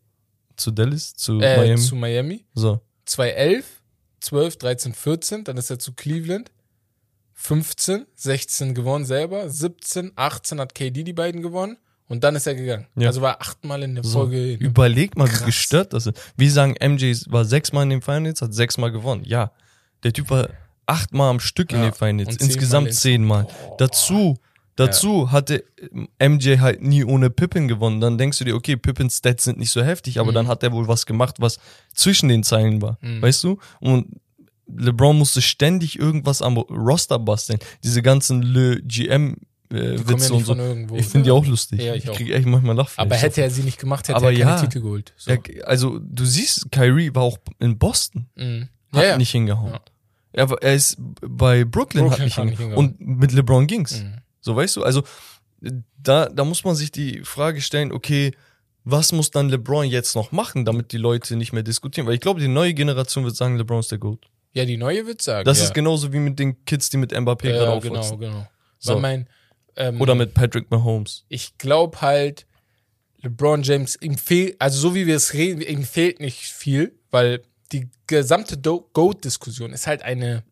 Zu 0.57 0.70
Dallas, 0.70 1.14
zu 1.14 1.41
äh, 1.41 1.57
Miami. 1.59 1.81
zu 1.81 1.95
Miami. 1.95 2.47
so. 2.55 2.81
2011, 3.05 3.83
12, 4.20 4.57
13, 4.57 4.95
14, 4.95 5.45
dann 5.45 5.57
ist 5.57 5.70
er 5.70 5.78
zu 5.78 5.93
Cleveland. 5.93 6.51
15, 7.35 8.07
16 8.16 8.74
gewonnen 8.74 9.05
selber, 9.07 9.49
17, 9.49 10.12
18 10.14 10.61
hat 10.61 10.74
KD 10.74 11.05
die 11.05 11.14
beiden 11.14 11.41
gewonnen 11.43 11.78
und 12.11 12.23
dann 12.23 12.37
ist 12.37 12.47
er 12.47 12.55
gegangen. 12.55 12.87
Ja. 12.97 13.07
Also 13.09 13.23
war 13.23 13.41
achtmal 13.41 13.83
in 13.83 13.95
der 13.95 14.05
So, 14.05 14.19
Folge. 14.21 14.53
in- 14.53 14.61
überleg 14.61 15.17
mal, 15.17 15.27
Krass. 15.27 15.41
wie 15.41 15.45
gestört 15.47 15.95
das 15.95 16.07
ist. 16.07 16.21
Wir 16.37 16.51
sagen, 16.53 16.75
MJ 16.79 17.15
war 17.29 17.47
sechsmal 17.47 17.85
in 17.85 17.91
den 17.91 18.03
Finals, 18.03 18.43
hat 18.43 18.53
sechsmal 18.53 18.93
gewonnen. 18.93 19.23
Ja, 19.25 19.53
der 20.05 20.13
Typ 20.13 20.29
war 20.29 20.51
achtmal 20.85 21.31
am 21.31 21.41
Stück 21.41 21.73
in 21.73 21.79
Ja, 21.79 21.85
den 21.91 21.95
Finals, 21.95 22.29
zehnmal 22.37 22.47
insgesamt 22.51 22.87
in- 22.89 22.93
zehnmal. 22.93 23.47
Dazu, 23.79 24.37
dazu 24.77 25.31
hatte 25.33 25.65
MJ 26.19 26.59
halt 26.59 26.83
nie 26.83 27.05
ohne 27.05 27.31
Pippin 27.31 27.69
gewonnen. 27.69 28.01
Dann 28.01 28.19
denkst 28.19 28.39
du 28.39 28.45
dir, 28.45 28.55
okay, 28.57 28.77
Pippins 28.77 29.17
Stats 29.19 29.45
sind 29.45 29.59
nicht 29.59 29.71
so 29.71 29.83
heftig, 29.83 30.17
Mhm. 30.17 30.21
aber 30.23 30.33
dann 30.33 30.49
hat 30.49 30.63
er 30.63 30.73
wohl 30.73 30.89
was 30.89 31.07
gemacht, 31.07 31.37
was 31.39 31.59
zwischen 31.95 32.29
den 32.29 32.43
Zeilen 32.43 32.83
war. 32.83 32.99
Weißt 33.03 33.45
du? 33.45 33.59
Und 33.81 34.21
LeBron 34.73 35.19
musste 35.19 35.43
ständig 35.43 35.99
irgendwas 35.99 36.43
am 36.43 36.57
Roster 36.57 37.19
basteln. 37.19 37.59
Diese 37.83 38.03
ganzen 38.03 38.43
Le 38.43 38.81
GM 38.83 39.37
äh, 39.71 39.75
Die 39.75 39.81
ja 40.03 40.09
Witze 40.09 40.14
nicht 40.14 40.31
und 40.33 40.45
so. 40.45 40.55
irgendwo. 40.55 40.97
Ich 40.97 41.07
finde 41.07 41.25
die 41.27 41.31
auch 41.31 41.47
lustig. 41.47 41.81
Ja, 41.83 41.95
ich 41.95 42.09
auch. 42.11 42.16
krieg 42.16 42.31
echt 42.31 42.47
manchmal 42.47 42.77
Lachfleisch. 42.77 43.05
Aber 43.07 43.16
hätte 43.16 43.43
er 43.43 43.51
sie 43.51 43.62
nicht 43.62 43.79
gemacht, 43.79 44.09
hätte 44.09 44.16
Aber 44.16 44.33
er 44.33 44.39
keine 44.39 44.51
ja. 44.53 44.61
Titel 44.61 44.81
geholt. 44.81 45.12
So. 45.16 45.31
Ja, 45.31 45.39
also 45.64 45.99
du 46.01 46.25
siehst, 46.25 46.71
Kyrie 46.73 47.14
war 47.14 47.23
auch 47.23 47.39
in 47.59 47.79
Boston, 47.79 48.27
Mhm. 48.37 48.68
hat 48.93 49.03
Ja, 49.03 49.09
ja. 49.11 49.18
nicht 49.18 49.31
hingehauen. 49.31 49.73
Ja. 49.73 49.81
Er, 50.33 50.49
er 50.62 50.75
ist 50.75 50.97
bei 50.99 51.64
Brooklyn, 51.64 52.05
Brooklyn 52.05 52.11
hat 52.12 52.21
nicht 52.21 52.37
hingehauen. 52.39 52.75
Und 52.75 53.01
mit 53.01 53.33
LeBron 53.33 53.66
ging's. 53.66 54.01
Mhm. 54.03 54.14
So 54.41 54.55
weißt 54.57 54.77
du, 54.77 54.85
also 54.85 55.03
da, 56.03 56.27
da 56.29 56.45
muss 56.45 56.64
man 56.64 56.75
sich 56.75 56.91
die 56.93 57.23
Frage 57.25 57.61
stellen, 57.61 57.93
okay, 57.93 58.33
was 58.85 59.12
muss 59.12 59.31
dann 59.31 59.51
LeBron 59.51 59.87
jetzt 59.87 60.14
noch 60.14 60.33
machen, 60.33 60.64
damit 60.64 60.93
die 60.93 60.97
Leute 60.97 61.37
nicht 61.37 61.53
mehr 61.53 61.62
diskutieren? 61.62 62.07
Weil 62.07 62.14
ich 62.14 62.21
glaube, 62.21 62.41
die 62.41 62.49
neue 62.49 62.73
Generation 62.75 63.25
wird 63.25 63.37
sagen, 63.37 63.57
LeBron 63.57 63.81
ist 63.81 63.91
der 63.91 63.99
GOAT. 63.99 64.27
ja, 64.53 64.64
die 64.64 64.77
neue 64.79 65.07
wird 65.07 65.21
sagen. 65.21 65.45
Das 65.45 65.59
ja. 65.59 65.64
ist 65.64 65.75
genauso 65.75 66.12
wie 66.12 66.18
mit 66.18 66.39
den 66.39 66.64
Kids, 66.64 66.89
die 66.91 66.97
mit 66.97 67.12
Mbappé 67.12 67.51
ja, 67.51 67.57
gerade 67.64 67.81
genau, 67.81 68.01
aufwachsen. 68.01 68.18
genau. 68.21 68.47
So. 68.79 68.95
Weil 68.95 69.01
mein, 69.03 69.29
ähm, 69.81 70.01
Oder 70.01 70.14
mit 70.14 70.35
Patrick 70.35 70.70
Mahomes. 70.70 71.24
ich 71.28 71.57
glaube 71.59 72.01
halt, 72.03 72.47
LeBron 73.22 73.62
James, 73.62 73.97
ihm 74.01 74.16
fehlt, 74.18 74.61
also 74.61 74.78
so 74.78 74.95
wie 74.95 75.07
wir 75.07 75.16
es 75.16 75.33
reden, 75.35 75.61
ihm 75.62 75.85
fehlt 75.85 76.20
nicht 76.20 76.41
viel, 76.43 76.99
weil 77.11 77.43
die 77.72 77.89
gesamte 78.07 78.59
GOAT-Diskussion 78.59 79.72
ist 79.72 79.87
halt 79.87 80.03
eine, 80.03 80.45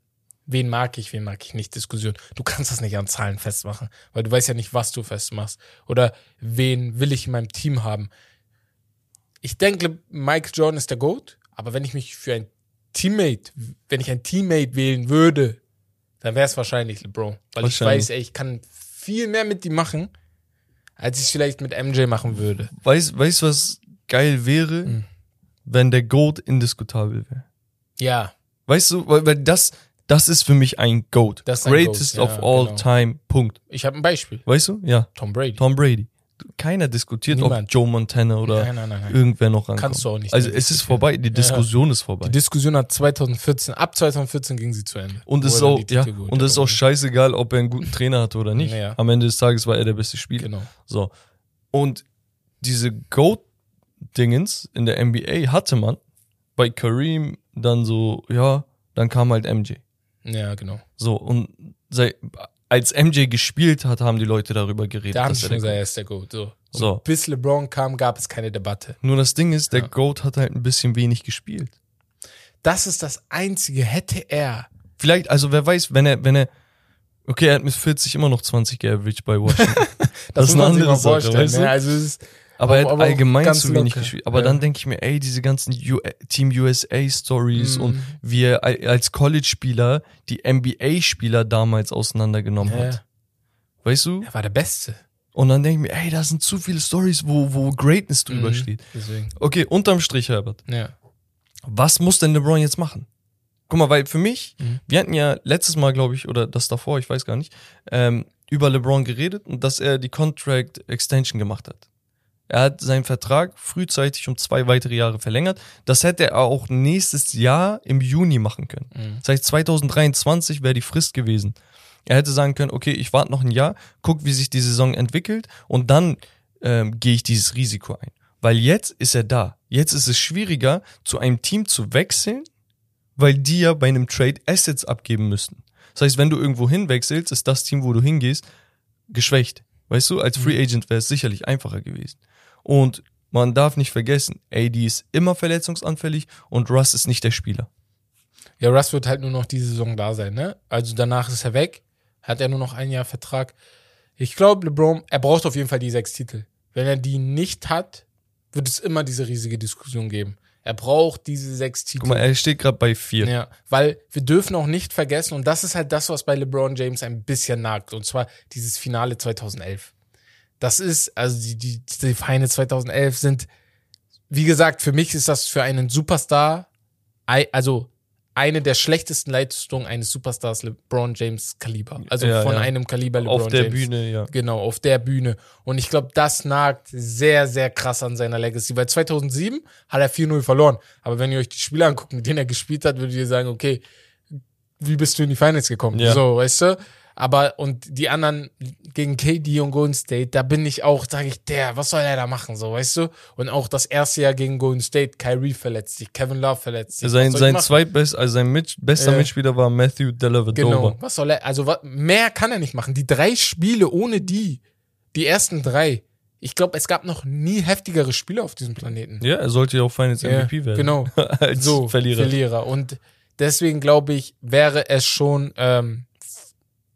wen 0.47 0.69
mag 0.69 0.97
ich, 0.99 1.13
wen 1.13 1.25
mag 1.25 1.45
ich 1.45 1.53
nicht 1.55 1.75
Diskussion. 1.75 2.15
Du 2.35 2.43
kannst 2.43 2.71
das 2.71 2.81
nicht 2.81 2.97
an 2.97 3.07
Zahlen 3.07 3.39
festmachen, 3.39 3.89
weil 4.13 4.23
du 4.23 4.31
weißt 4.31 4.49
ja 4.49 4.55
nicht, 4.55 4.73
was 4.73 4.93
du 4.93 5.03
festmachst. 5.03 5.59
Oder 5.87 6.15
wen 6.41 6.99
will 7.01 7.13
ich 7.13 7.27
in 7.27 7.33
meinem 7.33 7.49
Team 7.49 7.85
haben. 7.85 8.09
Ich 9.41 9.59
denke, 9.59 9.99
Mike 10.09 10.51
Jordan 10.55 10.79
ist 10.79 10.91
der 10.91 10.97
GOAT, 10.97 11.39
aber 11.53 11.73
wenn 11.75 11.85
ich 11.85 11.95
mich 11.95 12.17
für 12.17 12.35
ein 12.35 12.47
Teammate, 12.93 13.53
wenn 13.89 14.01
ich 14.01 14.11
ein 14.11 14.23
Teammate 14.23 14.75
wählen 14.75 15.09
würde, 15.09 15.61
dann 16.21 16.35
wäre 16.35 16.47
es 16.47 16.57
wahrscheinlich 16.57 17.03
LeBron. 17.03 17.37
Weil 17.55 17.65
ich 17.67 17.81
Wahrscheinlich. 17.81 18.05
weiß, 18.05 18.11
ey, 18.11 18.19
ich 18.21 18.33
kann 18.33 18.61
viel 18.99 19.29
mehr 19.29 19.45
mit 19.45 19.65
ihm 19.65 19.75
machen, 19.75 20.09
als 20.97 21.19
ich 21.19 21.27
es 21.27 21.31
vielleicht 21.31 21.61
mit 21.61 21.71
MJ 21.71 22.07
machen 22.07 22.37
würde. 22.39 22.69
Weißt 22.83 23.13
du, 23.43 23.47
was 23.47 23.81
geil 24.09 24.45
wäre, 24.45 24.85
Hm. 24.85 25.05
wenn 25.65 25.91
der 25.91 26.03
GOAT 26.03 26.41
indiskutabel 26.41 27.25
wäre? 27.31 27.45
Ja, 28.01 28.33
Weißt 28.67 28.91
du, 28.91 29.07
weil, 29.09 29.25
weil 29.25 29.37
das, 29.37 29.71
das 30.09 30.29
ist 30.29 30.43
für 30.43 30.53
mich 30.53 30.79
ein 30.79 31.07
GOAT. 31.11 31.41
Das 31.47 31.61
ist 31.61 31.67
ein 31.67 31.73
Greatest 31.73 32.17
Goat, 32.17 32.29
of 32.29 32.37
ja, 32.37 32.43
all 32.43 32.65
genau. 32.67 32.77
time, 32.77 33.19
Punkt. 33.29 33.61
ich 33.69 33.87
habe 33.87 33.97
ein 33.97 34.03
Beispiel. 34.03 34.43
Weißt 34.45 34.69
du? 34.69 34.81
Ja, 34.85 35.09
Tom 35.15 35.33
Brady. 35.33 35.55
Tom 35.55 35.75
Brady. 35.75 36.07
Keiner 36.57 36.89
diskutiert, 36.89 37.39
ob 37.39 37.51
Niemand. 37.51 37.73
Joe 37.73 37.87
Montana 37.87 38.37
oder 38.37 38.65
Nein, 38.65 38.75
nein, 38.75 38.89
nein, 38.89 39.01
nein. 39.03 39.15
irgendwer 39.15 39.51
noch 39.51 39.69
rankommt. 39.69 39.81
Kannst 39.81 40.05
du 40.05 40.11
auch 40.11 40.19
nicht 40.19 40.33
Also 40.33 40.51
es 40.51 40.71
ist 40.71 40.83
vorbei, 40.83 41.17
die 41.17 41.31
Diskussion 41.33 41.91
ist 41.91 42.03
vorbei. 42.03 42.27
Die 42.27 42.33
Diskussion 42.33 42.77
hat 42.77 42.93
2014, 42.93 43.75
ab 43.75 43.97
2014 43.97 44.57
ging 44.57 44.73
sie 44.73 44.85
zu 44.85 44.99
Ende. 44.99 45.21
und 45.25 45.45
es 45.45 45.55
ist 45.55 45.63
auch, 45.63 45.81
ja, 45.91 46.05
und 46.29 46.41
es 46.43 46.53
ist 46.53 46.59
auch 46.59 46.69
scheißegal, 46.69 47.35
ob 47.35 47.53
er 47.53 47.61
einen 47.61 47.71
guten 47.71 47.91
Trainer 47.91 48.23
hatte 48.23 48.39
oder 48.39 48.55
nicht. 48.55 48.73
Ja. 48.73 48.95
Am 48.97 49.09
Ende 49.09 49.27
des 49.27 49.37
Tages 49.37 49.67
war 49.67 49.77
er 49.77 49.85
der 49.85 49.95
beste 49.95 50.17
Spieler. 50.17 50.45
Genau. 50.45 50.63
So. 50.87 51.11
Und 51.71 52.05
diese 52.61 52.93
GOAT-Dingens 52.93 54.69
in 54.75 54.87
der 54.87 55.05
NBA 55.05 55.53
hatte 55.53 55.77
man 55.77 55.97
bei 56.57 56.71
Kareem 56.71 57.37
dann 57.55 57.85
so, 57.85 58.25
ja, 58.29 58.65
dann 58.95 59.09
kam 59.09 59.33
halt 59.33 59.45
MJ. 59.45 59.75
Ja, 60.25 60.55
genau. 60.55 60.81
So, 60.97 61.17
und 61.17 61.49
sei, 61.91 62.15
als 62.69 62.93
MJ 62.95 63.27
gespielt 63.27 63.85
hat, 63.85 64.01
haben 64.01 64.19
die 64.19 64.25
Leute 64.25 64.53
darüber 64.55 64.89
geredet. 64.89 65.17
Da 65.17 65.25
haben 65.25 65.35
sie 65.35 65.43
schon 65.47 65.57
gesagt, 65.57 65.73
er 65.75 65.83
ist 65.83 65.97
der 65.97 66.05
GOAT. 66.05 66.33
So. 66.33 66.53
So. 66.71 67.01
Bis 67.05 67.27
LeBron 67.27 67.71
kam, 67.71 67.97
gab 67.97 68.19
es 68.19 68.29
keine 68.29 68.53
Debatte. 68.53 68.97
Nur 69.01 69.17
das 69.17 69.35
Ding 69.35 69.53
ist, 69.53 69.73
der 69.73 69.81
Ja. 69.81 69.87
GOAT 69.87 70.25
hat 70.25 70.37
halt 70.37 70.55
ein 70.55 70.63
bisschen 70.63 70.95
wenig 70.97 71.23
gespielt. 71.23 71.71
Das 72.63 72.87
ist 72.87 73.03
das 73.03 73.23
Einzige. 73.31 73.85
Hätte 73.85 74.19
er. 74.29 74.67
Vielleicht, 74.99 75.31
also 75.31 75.53
wer 75.53 75.65
weiß, 75.65 75.95
wenn 75.95 76.07
er, 76.07 76.23
wenn 76.25 76.37
er, 76.37 76.49
Okay, 77.27 77.47
er 77.49 77.57
hat 77.57 77.63
mit 77.65 77.75
40 77.75 78.15
immer 78.15 78.31
noch 78.31 78.41
20 78.41 78.79
geaveraged 78.79 79.25
bei 79.25 79.39
Washington. 79.39 79.75
Das, 80.35 80.51
ist 80.51 80.57
muss 80.57 80.65
eine 80.65 80.75
andere 80.75 80.97
Sache, 80.97 81.21
vorstellen. 81.21 81.37
weißt 81.45 81.57
du? 81.57 81.61
ne? 81.61 81.71
Also 81.71 81.91
es 81.91 82.03
ist, 82.05 82.27
Aber 82.59 82.77
er 82.77 82.85
hat 82.85 82.93
aber 82.93 83.05
allgemein 83.05 83.55
zu 83.55 83.69
wenig 83.73 83.95
locker. 83.95 84.01
gespielt. 84.01 84.27
Aber 84.27 84.39
Ja. 84.41 84.45
dann 84.45 84.61
denke 84.61 84.79
ich 84.79 84.87
mir, 84.87 85.01
ey, 85.03 85.21
diese 85.21 85.41
ganzen 85.43 85.73
U 85.73 85.99
Team 86.29 86.51
USA 86.51 87.09
Stories 87.09 87.79
Mhm. 87.79 87.85
und 87.85 88.03
wie 88.21 88.43
er 88.45 88.65
al- 88.65 88.87
als 88.87 89.13
College-Spieler 89.13 90.03
die 90.29 90.45
NBA-Spieler 90.45 91.45
damals 91.45 91.93
auseinandergenommen 91.93 92.73
Ja. 92.77 92.85
hat. 92.87 93.05
Weißt 93.85 94.07
du? 94.07 94.23
er 94.23 94.35
war 94.35 94.43
der 94.43 94.49
Beste. 94.51 94.95
Und 95.33 95.49
dann 95.51 95.63
denke 95.63 95.87
ich 95.87 95.91
mir, 95.93 95.97
ey, 95.97 96.11
da 96.11 96.25
sind 96.25 96.43
zu 96.43 96.59
viele 96.59 96.81
Stories, 96.81 97.25
wo, 97.25 97.53
wo 97.55 97.71
Greatness 97.71 98.25
drüber 98.25 98.51
Mhm. 98.51 98.55
steht. 98.55 98.83
Deswegen. 98.93 99.29
Okay, 99.39 99.65
unterm 99.65 100.01
Strich, 100.01 100.29
Herbert. 100.29 100.65
Ja. 100.69 100.89
Was 101.63 102.01
muss 102.01 102.19
denn 102.19 102.33
LeBron 102.35 102.59
jetzt 102.61 102.77
machen? 102.79 103.07
Guck 103.69 103.79
mal, 103.79 103.89
weil 103.91 104.07
für 104.07 104.19
mich, 104.19 104.57
Mhm. 104.59 104.81
wir 104.89 104.99
hatten 104.99 105.13
ja 105.13 105.37
letztes 105.45 105.77
Mal, 105.77 105.93
glaube 105.93 106.15
ich, 106.15 106.27
oder 106.27 106.47
das 106.47 106.69
davor, 106.69 106.99
ich 106.99 107.09
weiß 107.09 107.25
gar 107.25 107.37
nicht, 107.37 107.55
ähm, 107.93 108.25
über 108.51 108.71
LeBron 108.71 109.05
geredet 109.05 109.47
und 109.47 109.63
dass 109.63 109.79
er 109.79 109.99
die 109.99 110.09
Contract 110.09 110.83
Extension 110.89 111.39
gemacht 111.39 111.69
hat. 111.69 111.88
Er 112.49 112.63
hat 112.63 112.81
seinen 112.81 113.05
Vertrag 113.05 113.53
frühzeitig 113.57 114.27
um 114.29 114.37
zwei 114.37 114.67
weitere 114.67 114.95
Jahre 114.95 115.19
verlängert. 115.19 115.61
Das 115.85 116.03
hätte 116.03 116.31
er 116.31 116.39
auch 116.39 116.69
nächstes 116.69 117.33
Jahr 117.35 117.81
im 117.85 118.01
Juni 118.01 118.39
machen 118.39 118.69
können. 118.69 118.91
Mhm. 118.95 119.19
Das 119.21 119.29
heißt, 119.29 119.45
2023 119.45 120.63
wäre 120.63 120.75
die 120.75 120.81
Frist 120.81 121.15
gewesen. 121.15 121.55
Er 122.07 122.17
hätte 122.17 122.33
sagen 122.33 122.55
können, 122.55 122.71
okay, 122.71 122.93
ich 122.93 123.13
warte 123.13 123.31
noch 123.31 123.43
ein 123.43 123.51
Jahr, 123.51 123.75
guck, 124.01 124.25
wie 124.25 124.33
sich 124.33 124.49
die 124.49 124.61
Saison 124.61 124.95
entwickelt 124.95 125.47
und 125.69 125.91
dann 125.91 126.17
ähm, 126.63 126.99
gehe 126.99 127.15
ich 127.15 127.23
dieses 127.23 127.55
Risiko 127.55 127.95
ein. 128.01 128.11
Weil 128.41 128.57
jetzt 128.57 128.93
ist 128.93 129.15
er 129.15 129.25
da. 129.25 129.57
Jetzt 129.69 129.93
ist 129.93 130.07
es 130.07 130.19
schwieriger, 130.19 130.83
zu 131.05 131.19
einem 131.19 131.43
Team 131.43 131.67
zu 131.67 131.93
wechseln, 131.93 132.45
weil 133.17 133.35
die 133.35 133.61
ja 133.61 133.75
bei 133.75 133.89
einem 133.89 134.07
Trade 134.07 134.41
Assets 134.47 134.85
abgeben 134.85 135.29
müssten. 135.29 135.63
Das 135.93 136.03
heißt, 136.03 136.19
wenn 136.19 136.31
du 136.31 136.39
irgendwo 136.39 136.71
hinwechselst, 136.71 137.33
ist 137.33 137.47
das 137.49 137.65
Team, 137.65 137.83
wo 137.83 137.93
du 137.93 138.01
hingehst, 138.01 138.47
geschwächt. 139.09 139.65
Weißt 139.89 140.09
du, 140.11 140.21
als 140.21 140.37
Free 140.39 140.61
Agent 140.63 140.89
wäre 140.91 140.99
es 140.99 141.09
sicherlich 141.09 141.49
einfacher 141.49 141.81
gewesen. 141.81 142.19
Und 142.69 143.03
man 143.31 143.55
darf 143.55 143.79
nicht 143.79 143.93
vergessen, 143.93 144.43
AD 144.53 144.85
ist 144.85 145.07
immer 145.11 145.35
verletzungsanfällig 145.35 146.27
und 146.51 146.69
Russ 146.69 146.93
ist 146.93 147.09
nicht 147.09 147.25
der 147.25 147.31
Spieler. 147.31 147.71
Ja, 148.59 148.69
Russ 148.69 148.93
wird 148.93 149.07
halt 149.07 149.23
nur 149.23 149.31
noch 149.31 149.47
diese 149.47 149.69
Saison 149.69 149.97
da 149.97 150.13
sein, 150.13 150.35
ne? 150.35 150.55
Also 150.69 150.95
danach 150.95 151.31
ist 151.31 151.47
er 151.47 151.55
weg, 151.55 151.83
hat 152.21 152.43
er 152.43 152.49
nur 152.49 152.59
noch 152.59 152.75
ein 152.75 152.91
Jahr 152.91 153.07
Vertrag. 153.07 153.55
Ich 154.17 154.37
glaube, 154.37 154.67
LeBron, 154.67 155.03
er 155.09 155.19
braucht 155.19 155.47
auf 155.47 155.57
jeden 155.57 155.67
Fall 155.69 155.79
die 155.79 155.91
sechs 155.91 156.13
Titel. 156.13 156.45
Wenn 156.75 156.87
er 156.87 156.99
die 156.99 157.17
nicht 157.17 157.71
hat, 157.71 158.05
wird 158.53 158.69
es 158.69 158.81
immer 158.81 159.03
diese 159.03 159.27
riesige 159.27 159.57
Diskussion 159.57 160.11
geben. 160.11 160.37
Er 160.63 160.75
braucht 160.75 161.27
diese 161.27 161.57
sechs 161.57 161.87
Titel. 161.87 162.01
Guck 162.01 162.11
mal, 162.11 162.19
er 162.19 162.35
steht 162.35 162.59
gerade 162.59 162.77
bei 162.77 162.95
vier. 162.95 163.27
Ja, 163.27 163.49
weil 163.71 163.99
wir 164.11 164.21
dürfen 164.21 164.55
auch 164.57 164.67
nicht 164.67 164.93
vergessen, 164.93 165.33
und 165.33 165.47
das 165.47 165.65
ist 165.65 165.75
halt 165.75 165.91
das, 165.91 166.11
was 166.11 166.23
bei 166.23 166.35
LeBron 166.35 166.77
James 166.77 167.03
ein 167.03 167.23
bisschen 167.23 167.63
nagt, 167.63 167.95
und 167.95 168.05
zwar 168.05 168.27
dieses 168.53 168.77
Finale 168.77 169.17
2011. 169.17 169.95
Das 170.59 170.81
ist, 170.81 171.17
also 171.17 171.41
die, 171.41 171.57
die, 171.57 171.83
die 172.03 172.15
Feinde 172.15 172.49
2011 172.49 173.19
sind, 173.19 173.49
wie 174.29 174.45
gesagt, 174.45 174.83
für 174.83 174.93
mich 174.93 175.15
ist 175.15 175.29
das 175.29 175.47
für 175.47 175.63
einen 175.63 175.89
Superstar, 175.89 176.69
also 177.53 177.91
eine 178.39 178.63
der 178.63 178.75
schlechtesten 178.75 179.33
Leistungen 179.33 179.87
eines 179.87 180.13
Superstars 180.13 180.63
LeBron 180.63 181.15
James 181.15 181.59
Kaliber. 181.59 182.01
Also 182.09 182.29
Ja, 182.29 182.43
von 182.43 182.53
ja. 182.53 182.61
einem 182.61 182.87
Kaliber 182.87 183.21
LeBron 183.21 183.41
Auf 183.41 183.49
der 183.49 183.65
James. 183.65 183.75
Bühne, 183.75 184.11
ja. 184.13 184.27
Genau, 184.31 184.61
auf 184.61 184.79
der 184.79 185.01
Bühne. 185.01 185.37
Und 185.65 185.79
ich 185.79 185.91
glaube, 185.91 186.11
das 186.15 186.45
nagt 186.45 186.87
sehr, 186.93 187.49
sehr 187.49 187.69
krass 187.69 188.05
an 188.05 188.17
seiner 188.17 188.39
Legacy. 188.39 188.77
Weil 188.77 188.89
2007 188.89 189.61
hat 189.89 190.01
er 190.01 190.09
4-0 190.09 190.43
verloren. 190.43 190.79
Aber 191.03 191.19
wenn 191.19 191.33
ihr 191.33 191.41
euch 191.41 191.49
die 191.49 191.59
Spiele 191.59 191.87
anguckt, 191.87 192.13
mit 192.13 192.27
denen 192.29 192.39
er 192.39 192.45
gespielt 192.45 192.85
hat, 192.85 192.99
würdet 192.99 193.17
ihr 193.17 193.27
sagen, 193.27 193.49
okay, 193.49 193.83
wie 194.79 194.97
bist 194.97 195.19
du 195.19 195.25
in 195.25 195.31
die 195.31 195.37
Finals 195.37 195.67
gekommen? 195.67 195.99
Ja. 195.99 196.13
So, 196.13 196.37
weißt 196.37 196.61
du? 196.61 196.79
Aber, 197.21 197.59
und 197.59 197.85
die 197.99 198.09
anderen 198.09 198.49
gegen 198.95 199.17
KD 199.17 199.59
und 199.59 199.73
Golden 199.73 199.93
State, 199.93 200.29
da 200.29 200.45
bin 200.45 200.65
ich 200.65 200.85
auch, 200.85 201.05
sage 201.11 201.27
ich, 201.27 201.43
der, 201.45 201.77
was 201.77 201.91
soll 201.91 202.01
er 202.03 202.15
da 202.15 202.29
machen? 202.29 202.55
So, 202.57 202.71
weißt 202.75 202.97
du? 202.99 203.09
Und 203.35 203.49
auch 203.49 203.67
das 203.67 203.87
erste 203.87 204.23
Jahr 204.23 204.35
gegen 204.35 204.59
Golden 204.59 204.81
State, 204.81 205.19
Kyrie 205.19 205.53
verletzt 205.53 205.99
sich, 205.99 206.13
Kevin 206.13 206.39
Love 206.41 206.61
verletzt 206.61 206.99
sich. 206.99 207.11
Sein, 207.11 207.33
Was 207.33 207.41
sein 207.41 207.59
zweitbest, 207.59 208.17
also 208.17 208.35
sein 208.35 208.47
mit, 208.53 208.77
bester 208.81 209.11
Ja. 209.11 209.19
Mitspieler 209.19 209.57
war 209.57 209.69
Matthew 209.69 210.13
Dellavedova. 210.13 210.77
Genau. 210.77 210.97
Was 211.01 211.17
soll 211.17 211.31
er? 211.31 211.45
Also 211.45 211.67
wa- 211.67 211.81
mehr 211.83 212.31
kann 212.31 212.53
er 212.53 212.61
nicht 212.61 212.75
machen. 212.75 212.95
Die 212.95 213.05
drei 213.07 213.35
Spiele 213.35 213.91
ohne 213.91 214.21
die, 214.21 214.61
die 215.17 215.27
ersten 215.27 215.61
drei. 215.65 216.05
Ich 216.39 216.55
glaube, 216.55 216.79
es 216.79 216.87
gab 216.87 217.03
noch 217.05 217.25
nie 217.25 217.63
heftigere 217.63 218.13
Spiele 218.13 218.45
auf 218.45 218.55
diesem 218.55 218.75
Planeten. 218.75 219.19
Ja, 219.25 219.35
er 219.39 219.51
sollte 219.51 219.77
ja 219.79 219.83
auch 219.83 219.89
Finals 219.91 220.23
Ja, 220.23 220.45
MVP 220.45 220.65
werden. 220.65 220.77
Genau. 220.77 221.07
Als 221.41 221.65
So 221.65 221.89
Verlierer. 221.89 222.23
Verlierer. 222.23 222.67
Und 222.69 222.97
deswegen 223.41 223.81
glaube 223.81 224.15
ich, 224.15 224.37
wäre 224.41 224.89
es 224.89 225.05
schon 225.05 225.53
ähm, 225.57 226.05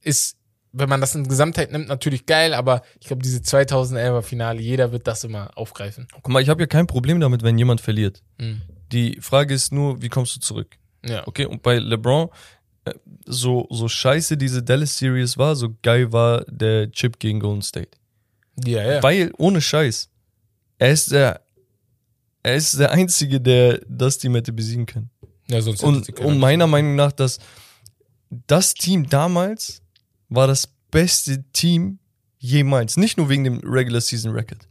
ist, 0.03 0.37
wenn 0.73 0.89
man 0.89 1.01
das 1.01 1.15
in 1.15 1.29
Gesamtheit 1.29 1.71
nimmt, 1.73 1.89
natürlich 1.89 2.27
geil. 2.27 2.55
Aber 2.55 2.83
ich 3.01 3.07
glaube, 3.07 3.23
diese 3.23 3.39
2011er 3.39 4.23
Finale, 4.23 4.61
jeder 4.61 4.93
wird 4.93 5.07
das 5.07 5.25
immer 5.25 5.51
aufgreifen. 5.57 6.09
Guck 6.13 6.29
mal, 6.29 6.43
ich 6.43 6.49
habe 6.49 6.63
ja 6.63 6.67
kein 6.67 6.87
Problem 6.87 7.21
damit, 7.21 7.43
wenn 7.43 7.59
jemand 7.59 7.81
verliert. 7.81 8.23
Mhm. 8.39 8.63
Die 8.91 9.19
Frage 9.21 9.55
ist 9.55 9.73
nur, 9.73 10.03
wie 10.03 10.09
kommst 10.09 10.37
du 10.37 10.41
zurück? 10.41 10.77
Ja. 11.05 11.27
Okay, 11.27 11.47
und 11.47 11.63
bei 11.63 11.79
LeBron, 11.79 12.29
äh, 12.85 12.95
so, 13.27 13.67
so 13.71 13.89
scheiße 13.89 14.37
diese 14.37 14.63
Dallas 14.63 14.99
Series 14.99 15.37
war, 15.39 15.57
so 15.57 15.75
geil 15.83 16.13
war 16.13 16.45
der 16.49 16.91
Chip 16.91 17.19
gegen 17.19 17.41
Golden 17.41 17.63
State. 17.63 17.91
Ja, 18.65 18.83
ja. 18.83 19.03
Weil, 19.03 19.33
ohne 19.39 19.61
Scheiß, 19.61 20.09
er 20.79 20.91
ist 20.91 21.11
der, 21.11 21.41
er 22.43 22.55
ist 22.55 22.79
der 22.79 22.91
Einzige, 22.91 23.41
der 23.41 23.81
das 23.89 24.19
Team 24.19 24.35
hätte 24.35 24.53
besiegen 24.53 24.87
können. 24.87 25.11
ja 25.49 25.61
sonst 25.61 25.83
Und, 25.83 26.19
und 26.21 26.39
meiner 26.39 26.67
Meinung 26.67 26.97
nach, 26.97 27.13
dass 27.13 27.39
das 28.47 28.75
Team 28.75 29.09
damals 29.09 29.82
war 30.35 30.47
das 30.47 30.69
beste 30.91 31.43
Team 31.53 31.99
jemals. 32.39 32.97
Nicht 32.97 33.17
nur 33.19 33.29
wegen 33.29 33.45
dem 33.45 33.59
Regular 33.65 34.01
Season 34.01 34.33
Record. 34.33 34.69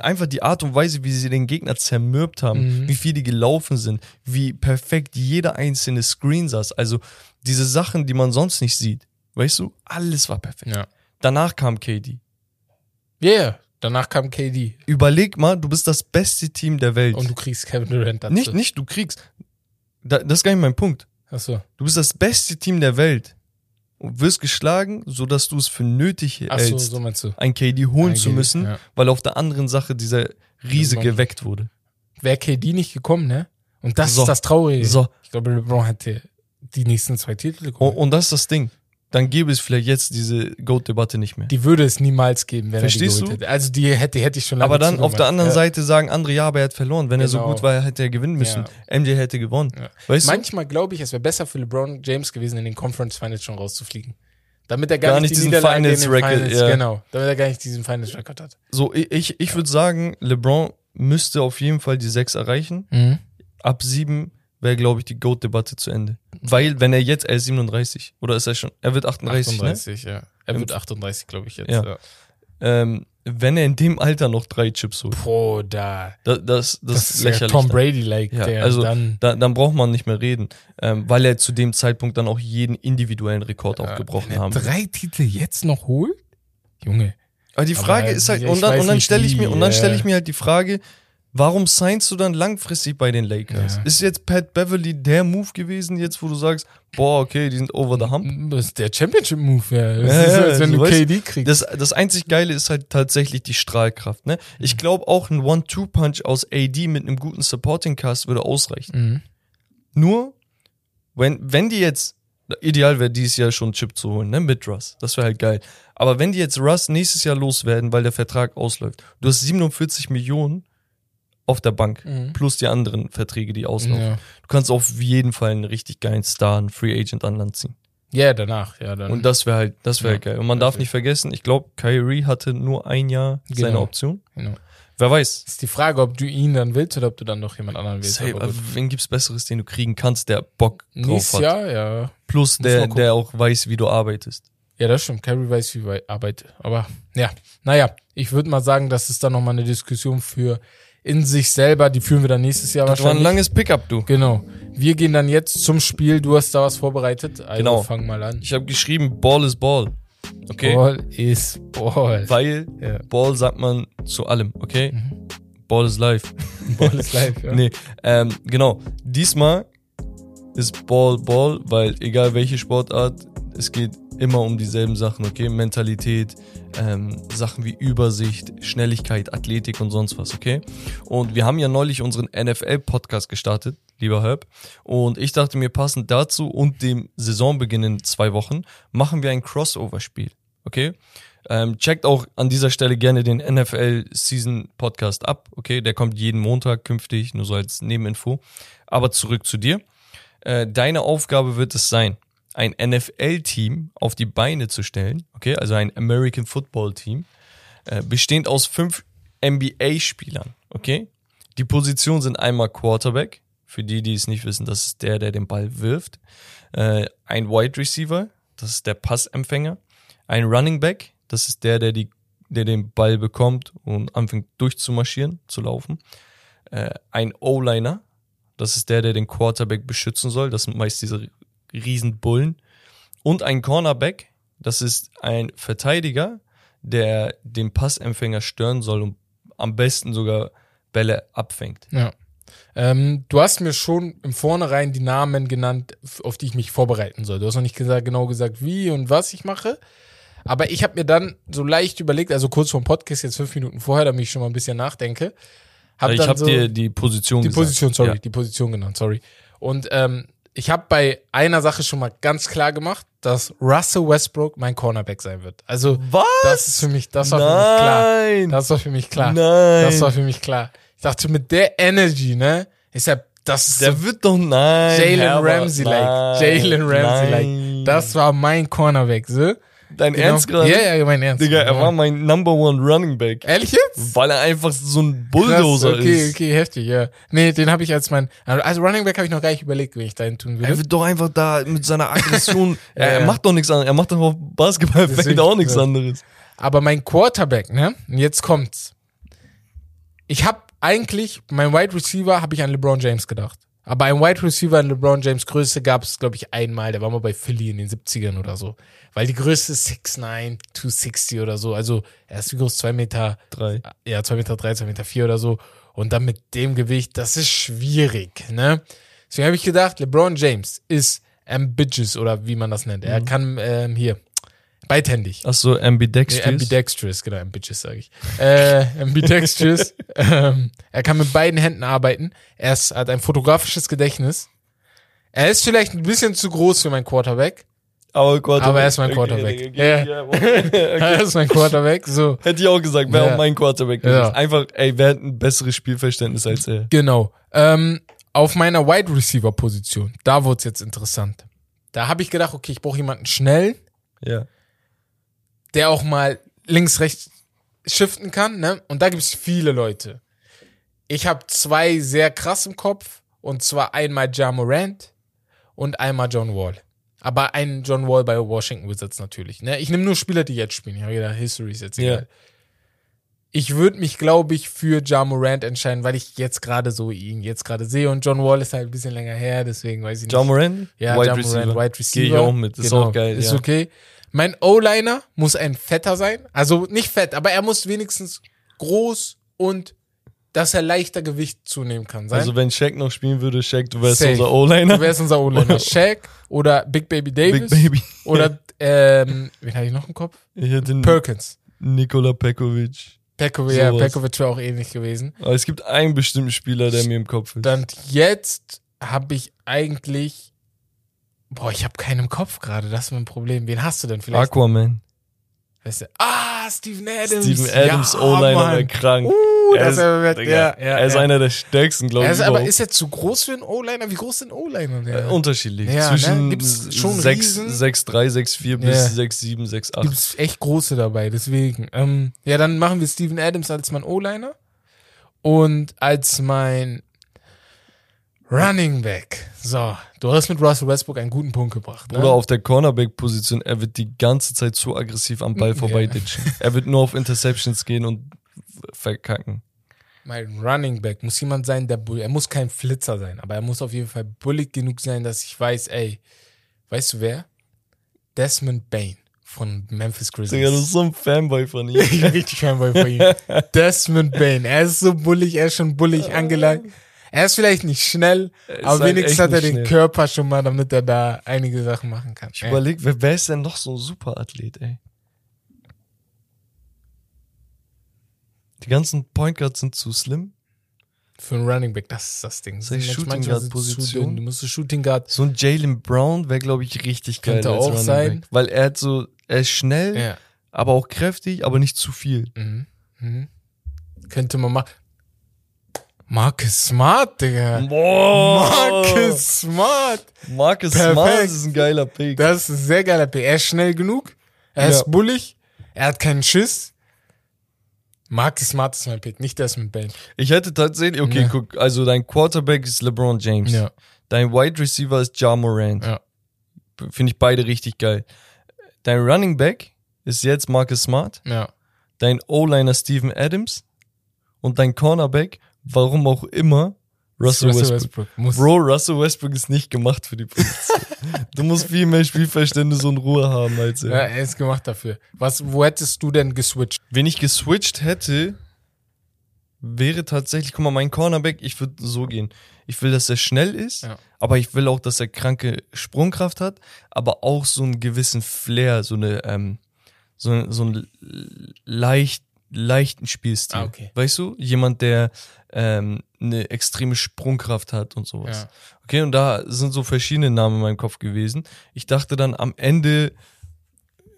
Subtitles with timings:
[0.00, 2.88] Einfach die Art und Weise, wie sie den Gegner zermürbt haben, Mhm.
[2.88, 6.72] wie viel die gelaufen sind, wie perfekt jeder einzelne Screen saß.
[6.72, 6.98] Also
[7.42, 9.06] diese Sachen, die man sonst nicht sieht.
[9.34, 10.74] Weißt du, alles war perfekt.
[10.74, 10.86] Ja.
[11.20, 12.18] Danach kam KD.
[13.22, 13.58] Yeah.
[13.80, 14.76] danach kam KD.
[14.86, 17.14] Überleg mal, du bist das beste Team der Welt.
[17.14, 18.34] Und du kriegst Kevin Durant dazu.
[18.34, 19.22] nicht, nicht, du kriegst.
[20.02, 21.06] Da, das ist gar nicht mein Punkt.
[21.30, 21.60] Achso.
[21.76, 23.35] Du bist das beste Team der Welt
[23.98, 27.32] und wirst geschlagen, sodass du es für nötig hältst, so meinst du.
[27.36, 28.78] ein KD holen Ein zu KD, müssen, ja.
[28.94, 30.28] weil auf der anderen Sache dieser
[30.62, 31.70] Riese geweckt wurde.
[32.20, 33.46] Wäre KD nicht gekommen, ne?
[33.82, 34.22] Und das So.
[34.22, 34.86] ist das Traurige.
[34.86, 35.08] So.
[35.22, 36.22] Ich glaube, LeBron hätte
[36.74, 37.96] die nächsten zwei Titel Und, geholt.
[37.96, 38.70] und das ist das Ding.
[39.12, 41.46] Dann gäbe es vielleicht jetzt diese GOAT-Debatte nicht mehr.
[41.46, 43.44] Die würde es niemals geben, wenn Verstehst er die geholt du?
[43.44, 43.50] hätte.
[43.52, 45.18] Also die hätte, hätte ich schon lange Aber dann auf zugemacht.
[45.20, 45.54] der anderen ja.
[45.54, 47.08] Seite sagen andere, ja, aber er hat verloren.
[47.08, 47.52] Wenn er so Genau.
[47.52, 48.64] gut war, hätte er gewinnen müssen.
[48.90, 49.70] MJ hätte gewonnen.
[49.78, 49.90] Ja.
[50.08, 53.44] Weißt Manchmal glaube ich, es wäre besser für LeBron James gewesen, in den Conference Finals
[53.44, 54.14] schon rauszufliegen.
[54.66, 56.68] Damit er gar, Gar nicht, nicht die diesen Finals, ja.
[56.68, 57.00] genau.
[57.12, 58.54] Damit er gar nicht diesen Finals-Record hat.
[58.72, 58.76] du?
[58.76, 62.88] So, ich, ich, würde sagen, LeBron müsste auf jeden Fall die sechs erreichen.
[62.90, 63.18] Mhm.
[63.62, 66.18] Ab sieben wäre, glaube ich, die GOAT-Debatte zu Ende.
[66.40, 68.14] Weil, wenn er jetzt, er ist 37.
[68.20, 68.70] Oder ist er schon?
[68.80, 70.22] Er wird 38, 38, ja.
[70.46, 71.70] Er wird 38, glaube ich jetzt.
[71.70, 71.82] Ja.
[71.82, 71.90] Ja.
[71.90, 71.98] ne?
[72.60, 75.20] Ähm, wenn er in dem Alter noch drei Chips holt.
[75.20, 76.14] Bruder.
[76.22, 77.52] Das, das, das, Das, ist ist ja lächerlich.
[77.52, 77.68] Tom.
[77.68, 78.32] Brady-like.
[78.32, 80.48] Ja, also dann da, dann braucht man nicht mehr reden,
[80.80, 84.42] ähm, weil er zu dem Zeitpunkt dann auch jeden individuellen Rekord auch gebrochen wenn er
[84.42, 84.52] haben.
[84.52, 86.16] drei Titel jetzt noch holt?
[86.84, 87.14] Junge.
[87.56, 89.72] Aber die Frage Aber ist halt, und dann, und dann stelle ich mir, und dann
[89.72, 89.76] ja.
[89.76, 90.78] stelle ich mir halt die Frage,
[91.38, 93.76] warum signst du dann langfristig bei den Lakers?
[93.76, 93.82] Ja.
[93.82, 96.66] Ist jetzt Pat Beverly der Move gewesen, jetzt wo du sagst,
[96.96, 98.50] boah, okay, die sind over the hump?
[98.50, 99.96] Das ist der Championship-Move, ja.
[100.02, 101.48] Das Ja, ist, ja, als wenn du weißt KD kriegst.
[101.48, 104.26] Das, das einzig Geile ist halt tatsächlich die Strahlkraft.
[104.26, 104.38] Ne?
[104.58, 108.92] Ich glaube auch ein One-Two-Punch aus AD mit einem guten Supporting-Cast würde ausreichen.
[108.94, 109.22] Mhm.
[109.94, 110.34] Nur,
[111.14, 112.16] wenn, wenn die jetzt
[112.60, 114.38] Ideal wäre dieses Jahr schon Chip zu holen, ne?
[114.38, 114.96] Mit Russ.
[115.00, 115.60] Das wäre halt geil.
[115.96, 120.10] Aber wenn die jetzt Russ nächstes Jahr loswerden, weil der Vertrag ausläuft, du hast 47
[120.10, 120.64] Millionen
[121.46, 124.02] auf der Bank, plus die anderen Verträge, die auslaufen.
[124.04, 124.14] Ja.
[124.42, 127.76] Du kannst auf jeden Fall einen richtig geilen Star, einen Free Agent an Land ziehen.
[128.12, 129.10] Ja, danach, ja, dann.
[129.12, 130.38] Und das wäre halt, das wäre Ja, geil.
[130.38, 133.82] Und man darf nicht vergessen, ich glaube, Kyrie hatte nur ein Jahr seine Genau.
[133.82, 134.22] Option.
[134.34, 134.54] genau.
[134.98, 135.44] Wer weiß.
[135.46, 137.98] Ist die Frage, ob du ihn dann willst oder ob du dann noch jemand anderen
[138.02, 138.14] willst.
[138.14, 138.56] Safe, aber gut.
[138.74, 141.42] wen gibt's Besseres, den du kriegen kannst, der Bock drauf Nächstes hat?
[141.42, 142.10] Jahr, ja.
[142.26, 144.50] Plus Muss der, der auch weiß, wie du arbeitest.
[144.78, 145.22] Ja, das stimmt.
[145.22, 146.54] Carrie weiß, wie weit arbeitet.
[146.60, 147.30] Aber ja,
[147.62, 150.60] naja, ich würde mal sagen, das ist dann nochmal eine Diskussion für
[151.06, 151.88] in sich selber.
[151.90, 153.24] Die führen wir dann nächstes Jahr Das war ein wahrscheinlich.
[153.24, 154.02] langes Pickup, du.
[154.02, 154.42] Genau.
[154.74, 156.20] Wir gehen dann jetzt zum Spiel.
[156.20, 157.40] Du hast da was vorbereitet.
[157.40, 157.82] Also Genau.
[157.82, 158.40] fang mal an.
[158.42, 159.86] Ich habe geschrieben, Ball is Ball.
[160.50, 160.74] Okay?
[160.74, 162.24] Ball ist Ball.
[162.28, 162.98] Weil Ja.
[163.08, 164.92] Ball sagt man zu allem, okay?
[165.68, 166.26] Ball is life.
[166.78, 167.52] Ball ist live, ja.
[167.54, 167.70] Nee,
[168.02, 168.80] ähm, genau.
[169.04, 169.64] Diesmal
[170.56, 173.26] ist Ball Ball, weil egal welche Sportart,
[173.56, 175.48] es geht immer um dieselben Sachen, okay?
[175.48, 176.34] Mentalität,
[176.78, 180.60] ähm, Sachen wie Übersicht, Schnelligkeit, Athletik und sonst was, okay?
[181.04, 184.46] Und wir haben ja neulich unseren NFL-Podcast gestartet, lieber Herb.
[184.84, 188.62] Und ich dachte mir, passend dazu und dem Saisonbeginn in zwei Wochen,
[188.92, 190.30] machen wir ein Crossover-Spiel,
[190.64, 190.92] okay?
[191.48, 195.48] Ähm, checkt auch an dieser Stelle gerne den NFL Season Podcast ab.
[195.54, 198.40] Okay, der kommt jeden Montag künftig, nur so als Nebeninfo.
[198.86, 199.80] Aber zurück zu dir.
[200.40, 202.16] Äh, deine Aufgabe wird es sein,
[202.56, 205.24] ein NFL-Team auf die Beine zu stellen.
[205.34, 207.26] Okay, also ein American Football Team,
[207.84, 209.04] äh, bestehend aus fünf
[209.44, 210.54] NBA-Spielern.
[210.70, 211.08] Okay,
[211.58, 213.42] die Positionen sind einmal Quarterback.
[213.66, 216.18] Für die, die es nicht wissen, das ist der, der den Ball wirft.
[216.72, 219.76] Äh, ein Wide Receiver, das ist der Passempfänger.
[220.26, 222.08] Ein Running Back, das ist der, der, die,
[222.48, 225.98] der den Ball bekommt und anfängt durchzumarschieren, zu laufen.
[226.70, 228.02] Äh, ein O-Liner,
[228.56, 230.48] das ist der, der den Quarterback beschützen soll.
[230.48, 231.28] Das sind meist diese
[231.76, 232.56] riesen Bullen.
[233.22, 236.40] Und ein Cornerback, das ist ein Verteidiger,
[236.82, 239.16] der den Passempfänger stören soll und
[239.56, 240.50] am besten sogar
[240.92, 241.88] Bälle abfängt.
[241.90, 242.12] Ja.
[242.74, 247.24] Ähm, du hast mir schon im Vornherein die Namen genannt, auf die ich mich vorbereiten
[247.24, 247.38] soll.
[247.38, 249.78] Du hast noch nicht gesagt, genau gesagt, wie und was ich mache.
[250.44, 253.52] Aber ich habe mir dann so leicht überlegt, also kurz vor dem Podcast, jetzt fünf
[253.56, 255.34] Minuten vorher, damit ich schon mal ein bisschen nachdenke.
[255.98, 257.64] Hab ich dann habe so dir die Position die gesagt.
[257.66, 258.14] Position, sorry, Ja.
[258.16, 259.20] die Position genannt, sorry.
[259.58, 260.26] Und ähm,
[260.58, 265.20] ich habe bei einer Sache schon mal ganz klar gemacht, dass Russell Westbrook mein Cornerback
[265.20, 265.62] sein wird.
[265.66, 266.24] Also Was?
[266.42, 268.02] das ist für mich, das war für mich klar.
[268.40, 268.50] Nein.
[268.50, 269.32] Das war für mich klar.
[269.32, 269.84] Nein.
[269.84, 270.70] Das war für mich klar.
[270.96, 272.66] Ich dachte, mit der Energy, ne?
[272.90, 274.98] Ist ja, das ist Der so wird doch nein.
[274.98, 276.02] Jalen Ramsey-like.
[276.40, 277.46] nein, Jalen Ramsey-like.
[277.46, 277.84] nein.
[277.84, 279.52] Das war mein Cornerback, so.
[279.96, 280.26] Dein Genau.
[280.26, 280.70] Ernst gerade?
[280.70, 281.42] Ja, ja, mein Ernst.
[281.42, 283.44] Digga, er war mein Number One Running Back.
[283.46, 284.14] Ehrlich jetzt?
[284.14, 286.34] Weil er einfach so ein Krass, Bulldozer okay, ist.
[286.34, 287.08] okay, heftig, ja.
[287.30, 289.96] Nee, den habe ich als mein, also Running Back habe ich noch gar nicht überlegt,
[289.96, 290.78] wie ich dahin tun Er würde.
[290.78, 292.78] wird doch einfach da mit seiner Aggression.
[292.96, 293.86] Ja, er, er macht doch nichts anderes.
[293.88, 296.22] Er macht doch auf Basketballfeld auch nichts anderes.
[296.56, 297.94] Aber mein Quarterback, ne?
[298.08, 298.92] Und jetzt kommt's.
[300.26, 303.58] Ich habe eigentlich, mein Wide Receiver habe ich an LeBron James gedacht.
[303.88, 306.90] Aber ein Wide Receiver in LeBron James Größe gab es, glaube ich, einmal.
[306.90, 308.74] Der war mal bei Philly in den 70ern oder so.
[309.14, 311.72] Weil die Größe ist 6'9, 260 oder so.
[311.72, 312.78] Also er ist wie groß?
[312.78, 313.80] 2 Meter, Drei.
[314.04, 315.58] ja, 2 Meter 3, 2 Meter 4 oder so.
[315.94, 318.82] Und dann mit dem Gewicht, das ist schwierig, ne?
[319.30, 323.04] Deswegen habe ich gedacht, LeBron James ist ambitious oder wie man das nennt.
[323.04, 324.18] Er kann ähm, hier
[324.88, 325.42] beidhändig.
[325.44, 326.46] Ach so, Nee, ambidextrous.
[326.46, 328.10] ambidextrous, genau, ambitious sage ich.
[328.38, 329.94] Äh, ambidextrous.
[330.16, 332.30] ähm, er kann mit beiden Händen arbeiten.
[332.56, 334.48] Er ist, hat ein fotografisches Gedächtnis.
[335.32, 337.66] Er ist vielleicht ein bisschen zu groß für mein Quarterback.
[338.12, 338.68] aber, Quarterback.
[338.68, 339.56] Aber er ist mein Quarterback.
[339.56, 340.70] okay, okay, ja, okay.
[340.72, 342.06] Er ist mein Quarterback.
[342.06, 343.32] So, Hätte ich auch gesagt, wäre Ja.
[343.34, 344.30] auch mein Quarterback Ja.
[344.30, 346.86] Einfach, ey, wer hat ein besseres Spielverständnis als er?
[346.90, 347.32] genau.
[347.52, 348.00] Ähm,
[348.32, 351.44] auf meiner Wide Receiver Position, da wurde es jetzt interessant.
[351.92, 353.76] Da habe ich gedacht, okay, ich brauche jemanden schnell,
[354.22, 354.46] Ja.
[355.76, 357.30] Der auch mal links, rechts
[357.86, 358.82] shiften kann, ne?
[358.88, 360.20] Und da gibt's viele Leute.
[361.06, 365.12] Ich habe zwei sehr krass im Kopf, und zwar einmal Ja Morant
[365.76, 366.74] und einmal John Wall.
[367.20, 369.62] Aber ein John Wall bei Washington Wizards natürlich.
[369.62, 369.78] Ne?
[369.78, 370.96] Ich nehme nur Spieler, die jetzt spielen.
[370.96, 372.26] Ich habe gedacht, History ist jetzt egal.
[373.52, 377.42] Ich würde mich, glaube ich, für Ja Morant entscheiden, weil ich jetzt gerade so ihn
[377.42, 378.10] jetzt gerade sehe.
[378.10, 380.32] Und John Wall ist halt ein bisschen länger her, deswegen weiß ich nicht.
[380.32, 380.88] John Moran?
[380.98, 381.66] Ja, Wide Ja Receiver.
[381.66, 382.22] Morant, Wide Receiver.
[382.22, 382.78] Gehe ich auch mit.
[382.78, 383.58] Ist auch geil, Ist ja.
[383.58, 383.88] okay.
[384.36, 386.40] Mein O-Liner muss ein fetter sein.
[386.52, 388.42] Also nicht fett, aber er muss wenigstens
[388.76, 389.94] groß und
[390.52, 392.28] dass er leichter Gewicht zunehmen kann.
[392.28, 392.40] Sein.
[392.40, 394.32] Also wenn Shaq noch spielen würde, Shaq, du wärst Safe.
[394.32, 394.96] unser O-Liner.
[394.96, 395.78] Du wärst unser O-Liner.
[395.78, 397.70] Shaq oder Big Baby Davis.
[397.70, 398.02] Big Baby.
[398.26, 400.36] Oder, ähm, wen hatte ich noch im Kopf?
[400.54, 401.58] Ich hätte Perkins.
[401.78, 403.18] Nikola Pekovic.
[403.38, 403.90] Pekovic, ja.
[403.90, 405.34] Pekovic wäre auch ähnlich gewesen.
[405.40, 407.64] Aber es gibt einen bestimmten Spieler, der mir im Kopf ist.
[407.64, 410.52] Dann jetzt habe ich eigentlich
[411.50, 413.66] Boah, ich habe keinen im Kopf gerade, das ist mein Problem.
[413.66, 414.50] Wen hast du denn vielleicht?
[414.50, 415.00] Aquaman.
[415.84, 416.06] Weißt du?
[416.18, 417.44] Ah, Steven Adams.
[417.44, 418.74] Steven Adams, ja, O-Liner, Mann.
[418.74, 419.26] der krank.
[419.28, 421.20] Uh, er ist, ist, Digga, ja, ja, er ist ja.
[421.20, 422.38] einer der stärksten, glaube Er ich.
[422.40, 424.10] ist aber ist er zu groß für einen O-Liner?
[424.10, 425.06] Wie groß sind O-Liner?
[425.06, 425.88] Äh, unterschiedlich.
[425.88, 426.50] Ja, Zwischen ne?
[426.56, 427.68] Gibt's schon 6, Riesen?
[427.68, 429.22] 6'3, 6'4 bis Ja.
[429.24, 430.02] 6'7, 6'8.
[430.02, 431.86] Gibt's echt große dabei, deswegen.
[431.92, 434.54] Ähm, ja, dann machen wir Steven Adams als mein O-Liner
[435.42, 437.02] und als mein
[438.50, 439.50] Running Back.
[439.60, 442.12] So, du hast mit Russell Westbrook einen guten Punkt gebracht.
[442.12, 442.18] Ne?
[442.18, 446.44] Oder auf der Cornerback-Position, er wird die ganze Zeit zu aggressiv am Ball vorbeiditschen.
[446.60, 448.30] Er wird nur auf Interceptions gehen und
[448.92, 449.62] verkacken.
[450.22, 452.20] Mein Running Back muss jemand sein, der bull.
[452.20, 455.42] Er muss kein Flitzer sein, aber er muss auf jeden Fall bullig genug sein, dass
[455.42, 456.20] ich weiß, ey,
[456.90, 457.46] weißt du wer?
[458.36, 460.50] Desmond Bain von Memphis Grizzlies.
[460.50, 462.00] Digga, du bist so ein Fanboy von ihm.
[462.00, 463.22] Ich bin richtig Fanboy von ihm.
[463.74, 464.64] Desmond Bain.
[464.64, 466.92] Er ist so bullig, er ist schon bullig angelangt.
[467.32, 469.84] Er ist vielleicht nicht schnell, ist aber halt wenigstens hat er den schnell.
[469.86, 472.50] Körper schon mal, damit er da einige Sachen machen kann.
[472.52, 474.98] Ich überleg, wer, wer ist denn noch so ein Superathlet, ey?
[478.82, 480.52] Die ganzen Point Guards sind zu slim.
[481.38, 482.80] Für einen Running Back, das ist das Ding.
[482.80, 484.36] Soll ich Manch- Shooting Guard Position?
[484.36, 485.30] Du musst so Shooting Guard.
[485.30, 487.56] So ein Jalen Brown wäre, glaube ich, richtig geil.
[487.56, 488.40] Könnte als auch Running sein.
[488.40, 488.48] Back.
[488.50, 490.38] Weil er hat so, er ist schnell, Ja.
[490.70, 492.50] aber auch kräftig, aber nicht zu viel.
[492.56, 492.86] Mhm.
[493.18, 493.48] Mhm.
[494.30, 494.90] Könnte man machen.
[496.28, 497.80] Marcus Smart, Digga.
[497.88, 498.68] Boah!
[498.68, 500.24] Marcus Smart.
[500.48, 501.12] Marcus Perfekt.
[501.14, 502.36] Smart ist ein geiler Pick.
[502.36, 503.44] Das ist ein sehr geiler Pick.
[503.44, 504.34] Er ist schnell genug.
[504.74, 504.90] Er Ja.
[504.90, 505.56] ist bullig.
[505.94, 506.92] Er hat keinen Schiss.
[508.28, 510.12] Marcus Smart ist mein Pick, nicht Desmond Bain.
[510.36, 511.48] Ich hätte tatsächlich, okay, Ja.
[511.48, 513.72] guck, also dein Quarterback ist LeBron James.
[513.72, 513.92] Ja.
[514.28, 516.04] Dein Wide Receiver ist Ja Morant.
[516.04, 516.20] Ja.
[517.10, 518.24] Finde ich beide richtig geil.
[519.04, 519.92] Dein Running Back
[520.24, 521.40] ist jetzt Marcus Smart.
[521.44, 521.68] Ja.
[522.18, 523.84] Dein O-Liner Steven Adams.
[524.60, 525.60] Und dein Cornerback,
[525.90, 526.94] warum auch immer,
[527.38, 528.28] Russell, Westbrook.
[528.36, 531.00] Muss, Bro, Russell Westbrook ist nicht gemacht für die Position.
[531.54, 534.10] du musst viel mehr Spielverständnis und Ruhe haben als er.
[534.10, 535.18] ja, er ist gemacht dafür.
[535.34, 537.00] Was, wo hättest du denn geswitcht?
[537.10, 538.54] Wenn ich geswitcht hätte,
[539.80, 542.48] wäre tatsächlich, guck mal, mein Cornerback, ich würde so gehen.
[542.86, 544.16] Ich will, dass er schnell ist, Ja.
[544.40, 546.80] aber ich will auch, dass er kranke Sprungkraft hat,
[547.10, 549.78] aber auch so einen gewissen Flair, so eine, ähm,
[550.38, 551.06] so, so einen
[551.84, 553.78] leicht, leichten Spielstil.
[553.80, 554.10] Ah, okay.
[554.14, 554.54] Weißt du?
[554.58, 555.30] Jemand, der
[555.78, 558.62] ähm, eine extreme Sprungkraft hat und sowas.
[558.62, 558.68] Ja.
[559.04, 561.64] Okay, und da sind so verschiedene Namen in meinem Kopf gewesen.
[561.92, 563.32] Ich dachte dann am Ende,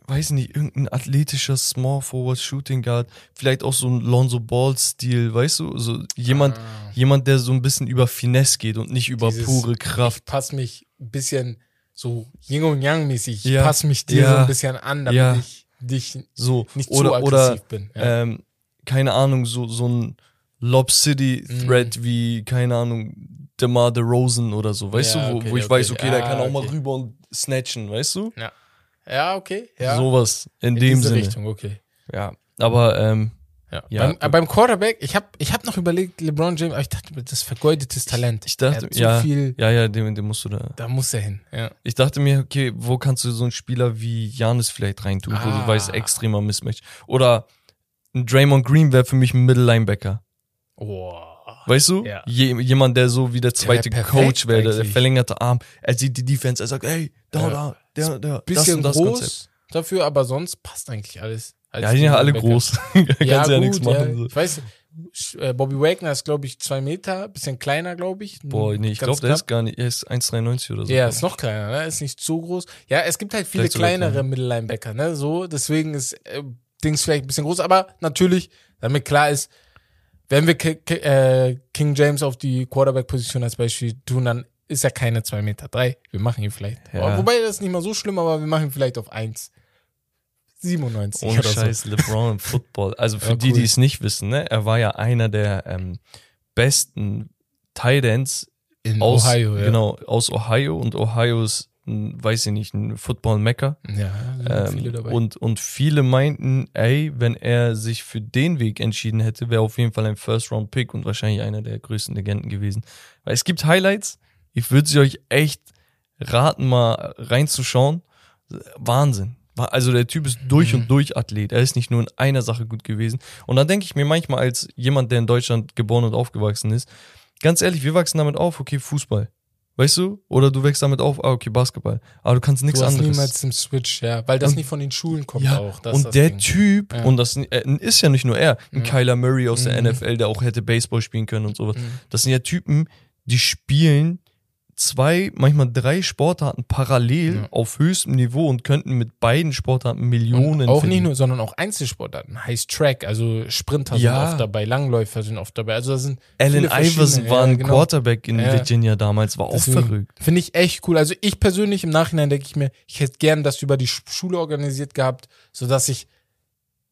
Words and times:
weiß 0.08 0.30
nicht, 0.30 0.56
irgendein 0.56 0.88
athletischer 0.92 1.56
Small 1.56 2.00
Forward 2.02 2.38
Shooting 2.38 2.82
Guard, 2.82 3.08
vielleicht 3.34 3.62
auch 3.62 3.72
so 3.74 3.88
ein 3.88 4.00
Lonzo 4.00 4.40
Ball 4.40 4.76
Stil, 4.78 5.32
weißt 5.32 5.60
du, 5.60 5.78
so 5.78 6.02
jemand, 6.16 6.56
Ah. 6.56 6.90
jemand, 6.94 7.26
der 7.28 7.38
so 7.38 7.52
ein 7.52 7.62
bisschen 7.62 7.86
über 7.86 8.06
Finesse 8.06 8.58
geht 8.58 8.76
und 8.78 8.90
nicht 8.90 9.08
über 9.08 9.28
Dieses- 9.28 9.44
pure 9.44 9.74
Kraft. 9.76 10.18
Ich 10.20 10.24
passe 10.24 10.56
mich 10.56 10.86
ein 10.98 11.10
bisschen 11.10 11.58
so 11.94 12.26
Yin 12.48 12.64
und 12.64 12.82
Yang 12.82 13.06
mäßig. 13.06 13.44
Ich 13.44 13.52
Ja. 13.52 13.62
passe 13.62 13.86
mich 13.86 14.06
dir 14.06 14.22
Ja. 14.22 14.32
so 14.32 14.36
ein 14.38 14.46
bisschen 14.46 14.76
an, 14.76 15.04
damit 15.04 15.16
Ja. 15.16 15.36
ich 15.36 15.66
dich 15.80 16.18
So 16.34 16.66
nicht 16.74 16.90
oder 16.90 17.10
zu 17.10 17.14
aggressiv 17.14 17.60
oder 17.60 17.68
bin. 17.68 17.90
Ähm, 17.94 18.42
keine 18.86 19.12
Ahnung, 19.12 19.44
so 19.46 19.68
so 19.68 19.86
ein 19.88 20.16
Lob 20.60 20.90
City 20.90 21.44
Mhm. 21.48 21.66
Thread 21.66 22.02
wie 22.02 22.44
keine 22.44 22.76
Ahnung 22.76 23.14
DeMar 23.60 23.90
DeRozan 23.92 24.52
oder 24.52 24.72
so, 24.74 24.92
weißt 24.92 25.14
Ja, 25.16 25.28
du, 25.28 25.34
wo, 25.34 25.36
okay, 25.38 25.50
wo 25.50 25.56
ich 25.56 25.64
okay. 25.64 25.70
weiß, 25.74 25.90
okay, 25.92 26.10
der 26.10 26.24
Ah, 26.24 26.28
kann 26.28 26.40
auch 26.40 26.50
mal 26.50 26.62
rüber 26.66 26.94
und 26.94 27.14
snatchen, 27.34 27.90
weißt 27.90 28.14
du? 28.16 28.32
ja, 29.06 29.36
okay. 29.36 29.68
Ja. 29.78 29.96
Sowas 29.96 30.48
in, 30.60 30.68
in 30.70 30.74
dem 30.76 30.96
diese 30.98 31.08
Sinne. 31.08 31.20
Richtung, 31.20 31.46
okay. 31.46 31.80
Ja, 32.12 32.32
aber 32.58 32.98
ähm, 32.98 33.32
Ja. 33.70 33.82
Ja, 33.90 34.06
beim, 34.06 34.16
äh, 34.20 34.28
beim 34.30 34.48
Quarterback, 34.48 34.96
ich 35.00 35.14
habe 35.14 35.26
ich 35.38 35.52
hab 35.52 35.64
noch 35.64 35.76
überlegt, 35.76 36.20
LeBron 36.22 36.56
James, 36.56 36.72
aber 36.72 36.80
ich 36.80 36.88
dachte, 36.88 37.12
das 37.22 37.32
ist 37.32 37.42
vergeudetes 37.42 38.04
Talent. 38.06 38.44
ich 38.46 38.56
dachte, 38.56 38.86
hat 38.86 38.94
so 38.94 39.00
ja, 39.00 39.20
viel, 39.20 39.54
ja, 39.58 39.70
ja, 39.70 39.88
dem, 39.88 40.14
dem 40.14 40.26
musst 40.26 40.44
du 40.44 40.48
da. 40.48 40.70
da 40.76 40.88
muss 40.88 41.12
er 41.12 41.20
hin. 41.20 41.40
Ja. 41.52 41.70
Ich 41.82 41.94
dachte 41.94 42.18
mir, 42.20 42.38
okay, 42.40 42.72
wo 42.74 42.96
kannst 42.96 43.24
du 43.24 43.30
so 43.30 43.44
einen 43.44 43.50
Spieler 43.50 44.00
wie 44.00 44.26
Janis 44.28 44.70
vielleicht 44.70 45.04
reintun, 45.04 45.34
wo 45.34 45.38
Ah. 45.48 45.60
du 45.62 45.66
weißt, 45.68 45.92
extremer 45.94 46.40
Mismatch. 46.40 46.78
Oder 47.06 47.46
ein 48.14 48.24
Draymond 48.24 48.64
Green 48.64 48.90
wäre 48.92 49.04
für 49.04 49.16
mich 49.16 49.34
ein 49.34 49.44
Middle 49.44 49.64
Linebacker. 49.64 50.22
Oh. 50.80 51.12
Weißt 51.66 51.88
du? 51.88 52.04
Ja. 52.04 52.22
Je, 52.26 52.54
jemand, 52.60 52.96
der 52.96 53.08
so 53.08 53.32
wie 53.32 53.40
der 53.40 53.52
zweite 53.54 53.90
perfekt 53.90 54.10
Coach 54.10 54.46
wäre, 54.46 54.62
der, 54.62 54.72
der 54.72 54.84
verlängerte 54.84 55.40
Arm. 55.40 55.58
Er 55.82 55.94
sieht 55.94 56.16
die 56.16 56.24
Defense, 56.24 56.62
er 56.62 56.66
sagt, 56.66 56.84
ey, 56.84 57.12
da, 57.30 57.40
Ja. 57.40 57.50
da, 57.50 57.76
der, 57.96 58.18
der, 58.18 58.32
das 58.36 58.44
Bisschen 58.44 58.76
und 58.76 58.82
das 58.84 58.96
groß 58.96 59.18
Konzept. 59.20 59.48
dafür, 59.70 60.04
aber 60.04 60.24
sonst 60.24 60.62
passt 60.62 60.88
eigentlich 60.90 61.20
alles. 61.20 61.54
Als 61.70 61.82
Ja, 61.82 61.90
die 61.92 61.96
sind 61.98 62.04
ja 62.06 62.14
alle 62.16 62.30
Linebacker. 62.30 62.48
groß. 62.48 62.72
Kannst 62.92 63.20
ja, 63.20 63.46
Ja, 63.50 63.58
nichts 63.60 63.78
gut, 63.80 63.86
machen. 63.92 64.18
ja. 64.18 64.26
Ich 64.26 64.36
weiß, 64.36 64.62
äh, 65.38 65.52
Bobby 65.52 65.78
Wagner 65.78 66.12
ist, 66.12 66.24
glaube 66.24 66.46
ich, 66.46 66.58
zwei 66.60 66.80
Meter, 66.80 67.28
bisschen 67.28 67.58
kleiner, 67.58 67.94
glaube 67.96 68.24
ich. 68.24 68.38
Boah, 68.42 68.74
nee, 68.76 68.90
ich 68.90 68.98
glaube, 68.98 69.20
der 69.20 69.34
ist 69.34 69.46
gar 69.46 69.62
nicht, 69.62 69.78
er 69.78 69.86
ist 69.88 70.08
1,93 70.10 70.72
oder 70.72 70.86
so. 70.86 70.92
Ja, 70.92 71.08
ist 71.08 71.22
noch 71.22 71.36
kleiner, 71.36 71.68
ne? 71.70 71.86
Ist 71.86 72.00
nicht 72.00 72.20
so 72.20 72.40
groß. 72.40 72.64
Ja, 72.88 73.00
es 73.00 73.18
gibt 73.18 73.34
halt 73.34 73.46
viele 73.46 73.68
kleinere 73.68 74.10
kleiner. 74.12 74.22
Mittellinebacker, 74.28 74.94
ne? 74.94 75.14
So, 75.16 75.46
deswegen 75.46 75.94
ist 75.94 76.14
äh, 76.26 76.42
Dings 76.82 77.02
vielleicht 77.04 77.24
ein 77.24 77.26
bisschen 77.26 77.44
groß, 77.44 77.60
aber 77.60 77.88
natürlich, 78.00 78.50
damit 78.80 79.04
klar 79.04 79.28
ist, 79.30 79.50
wenn 80.28 80.46
wir 80.46 80.54
Ki 80.56 80.74
Ki 80.76 80.94
äh, 80.94 81.58
King 81.72 81.94
James 81.94 82.22
auf 82.22 82.36
die 82.36 82.66
Quarterback-Position 82.66 83.42
als 83.42 83.56
Beispiel 83.56 83.94
tun, 84.04 84.26
dann 84.26 84.44
ist 84.68 84.84
er 84.84 84.90
keine 84.90 85.22
zwei 85.22 85.42
Meter 85.42 85.68
drei. 85.68 85.96
Wir 86.10 86.20
machen 86.20 86.44
ihn 86.44 86.50
vielleicht. 86.50 86.80
Ja. 86.92 87.16
Wobei 87.16 87.40
das 87.40 87.52
ist 87.56 87.62
nicht 87.62 87.70
mal 87.72 87.82
so 87.82 87.94
schlimm, 87.94 88.18
aber 88.18 88.38
wir 88.40 88.46
machen 88.46 88.64
ihn 88.64 88.70
vielleicht 88.70 88.98
auf 88.98 89.10
1,97 89.10 91.24
Ohne 91.24 91.38
oder 91.38 91.48
Scheiß, 91.48 91.84
LeBron 91.86 92.32
im 92.32 92.38
Football. 92.38 92.94
Also 92.94 93.18
für 93.18 93.30
Ja, 93.30 93.36
die, 93.36 93.48
cool. 93.52 93.58
die 93.58 93.64
es 93.64 93.76
nicht 93.76 94.02
wissen, 94.02 94.28
ne, 94.28 94.50
er 94.50 94.64
war 94.64 94.78
ja 94.78 94.90
einer 94.90 95.28
der 95.28 95.64
ähm, 95.66 95.98
besten 96.54 97.30
Tight 97.74 98.04
Ends 98.04 98.42
so. 98.42 98.48
In 98.92 99.02
aus, 99.02 99.24
Ohio, 99.26 99.56
ja. 99.56 99.64
genau, 99.64 99.96
aus 100.06 100.30
Ohio 100.30 100.78
und 100.78 100.94
Ohio 100.94 101.42
ist, 101.42 101.68
ein, 101.88 102.22
weiß 102.22 102.46
ich 102.46 102.52
nicht, 102.52 102.74
ein 102.74 102.96
Football-Mecker. 102.96 103.78
Ja, 103.88 104.12
sind 104.66 104.78
viele 104.78 104.88
Ähm, 104.90 104.92
dabei. 104.94 105.10
und, 105.10 105.36
und 105.36 105.58
viele 105.58 106.02
meinten, 106.02 106.68
ey, 106.74 107.12
wenn 107.16 107.34
er 107.34 107.74
sich 107.74 108.04
für 108.04 108.20
den 108.20 108.60
Weg 108.60 108.78
entschieden 108.80 109.20
hätte, 109.20 109.50
wäre 109.50 109.62
auf 109.62 109.78
jeden 109.78 109.92
Fall 109.92 110.06
ein 110.06 110.16
First-Round-Pick 110.16 110.94
und 110.94 111.04
wahrscheinlich 111.04 111.40
einer 111.42 111.62
der 111.62 111.78
größten 111.78 112.14
Legenden 112.14 112.48
gewesen. 112.50 112.82
Weil 113.24 113.34
es 113.34 113.44
gibt 113.44 113.64
Highlights, 113.64 114.18
ich 114.52 114.70
würde 114.70 114.88
sie 114.88 114.98
euch 115.00 115.20
echt 115.28 115.62
raten, 116.20 116.66
mal 116.68 117.14
reinzuschauen. 117.18 118.02
Wahnsinn. 118.76 119.36
Also 119.56 119.92
der 119.92 120.06
Typ 120.06 120.26
ist 120.26 120.38
durch 120.46 120.72
Mhm. 120.72 120.80
und 120.82 120.90
durch 120.90 121.16
Athlet. 121.16 121.52
Er 121.52 121.60
ist 121.60 121.74
nicht 121.74 121.90
nur 121.90 122.00
in 122.02 122.08
einer 122.16 122.42
Sache 122.42 122.64
gut 122.66 122.84
gewesen. 122.84 123.18
Und 123.46 123.56
dann 123.56 123.66
denke 123.66 123.84
ich 123.84 123.96
mir 123.96 124.04
manchmal 124.04 124.38
als 124.40 124.68
jemand, 124.76 125.10
der 125.10 125.18
in 125.18 125.26
Deutschland 125.26 125.74
geboren 125.74 126.04
und 126.04 126.14
aufgewachsen 126.14 126.70
ist, 126.70 126.88
ganz 127.42 127.60
ehrlich, 127.60 127.82
wir 127.82 127.94
wachsen 127.94 128.18
damit 128.18 128.36
auf, 128.36 128.60
okay, 128.60 128.78
Fußball. 128.78 129.28
Weißt 129.78 129.96
du? 129.96 130.20
Oder 130.28 130.50
du 130.50 130.64
wächst 130.64 130.82
damit 130.82 131.00
auf, 131.00 131.24
ah, 131.24 131.30
okay, 131.30 131.50
Basketball. 131.50 132.00
Aber 132.24 132.34
du 132.34 132.40
kannst 132.40 132.64
nichts 132.64 132.80
du 132.80 132.84
hast 132.86 132.94
anderes. 132.96 133.12
niemals 133.16 133.40
den 133.40 133.52
Switch, 133.52 134.02
ja, 134.02 134.26
weil 134.26 134.38
das 134.40 134.50
Und- 134.50 134.56
nicht 134.56 134.66
von 134.68 134.80
den 134.80 134.90
Schulen 134.90 135.24
kommt 135.24 135.44
Ja, 135.44 135.58
auch. 135.58 135.80
Und 135.92 136.12
der 136.16 136.30
Ding. 136.30 136.38
Typ, 136.38 136.92
Ja. 136.92 137.04
und 137.04 137.16
das 137.16 137.36
äh, 137.36 137.46
ist 137.78 138.00
ja 138.00 138.08
nicht 138.08 138.24
nur 138.24 138.36
er, 138.36 138.58
ein 138.72 138.84
Ja. 138.84 138.90
Kyler 138.90 139.14
Murray 139.14 139.48
aus 139.48 139.62
der 139.64 139.80
Mhm. 139.80 139.86
NFL, 139.86 140.16
der 140.16 140.26
auch 140.26 140.42
hätte 140.42 140.62
Baseball 140.62 141.00
spielen 141.00 141.26
können 141.26 141.46
und 141.46 141.56
sowas. 141.56 141.76
Mhm. 141.76 142.00
Das 142.10 142.22
sind 142.22 142.32
ja 142.32 142.40
Typen, 142.40 142.88
die 143.24 143.38
spielen 143.38 144.18
zwei, 144.78 145.30
manchmal 145.34 145.70
drei 145.72 146.02
Sportarten 146.02 146.64
parallel 146.64 147.34
Ja. 147.36 147.48
auf 147.50 147.78
höchstem 147.78 148.12
Niveau 148.12 148.46
und 148.48 148.64
könnten 148.64 148.92
mit 148.94 149.18
beiden 149.20 149.52
Sportarten 149.52 150.02
Millionen 150.08 150.62
Und 150.62 150.68
auch 150.68 150.74
nicht 150.74 150.80
verdienen. 150.82 151.02
nur, 151.06 151.14
sondern 151.14 151.40
auch 151.40 151.52
Einzelsportarten. 151.56 152.44
Heißt 152.44 152.70
Track, 152.70 153.04
also 153.04 153.44
Sprinter 153.48 153.96
Ja. 153.96 154.20
sind 154.20 154.30
oft 154.32 154.40
dabei, 154.40 154.64
Langläufer 154.64 155.22
sind 155.22 155.36
oft 155.38 155.56
dabei. 155.58 155.74
Also 155.74 155.92
da 155.92 155.98
sind 155.98 156.20
Allen 156.38 156.64
Iverson 156.64 157.28
war 157.28 157.38
ja, 157.38 157.44
ein 157.44 157.58
genau. 157.58 157.68
Quarterback 157.74 158.28
in 158.28 158.38
Ja. 158.38 158.52
Virginia 158.52 158.96
damals, 158.96 159.36
war 159.36 159.46
auch 159.46 159.52
Deswegen 159.52 159.82
verrückt. 159.82 160.12
Finde 160.20 160.38
ich 160.40 160.54
echt 160.54 160.86
cool. 160.88 160.96
Also 160.96 161.14
ich 161.20 161.40
persönlich 161.40 161.82
im 161.84 161.90
Nachhinein 161.90 162.30
denke 162.30 162.46
ich 162.46 162.56
mir, 162.56 162.70
ich 162.86 163.00
hätte 163.00 163.18
gern 163.18 163.42
das 163.42 163.60
über 163.62 163.76
die 163.76 163.88
Sch- 163.88 164.02
Schule 164.08 164.38
organisiert 164.38 164.94
gehabt, 164.94 165.28
sodass 165.52 165.88
ich 165.88 166.06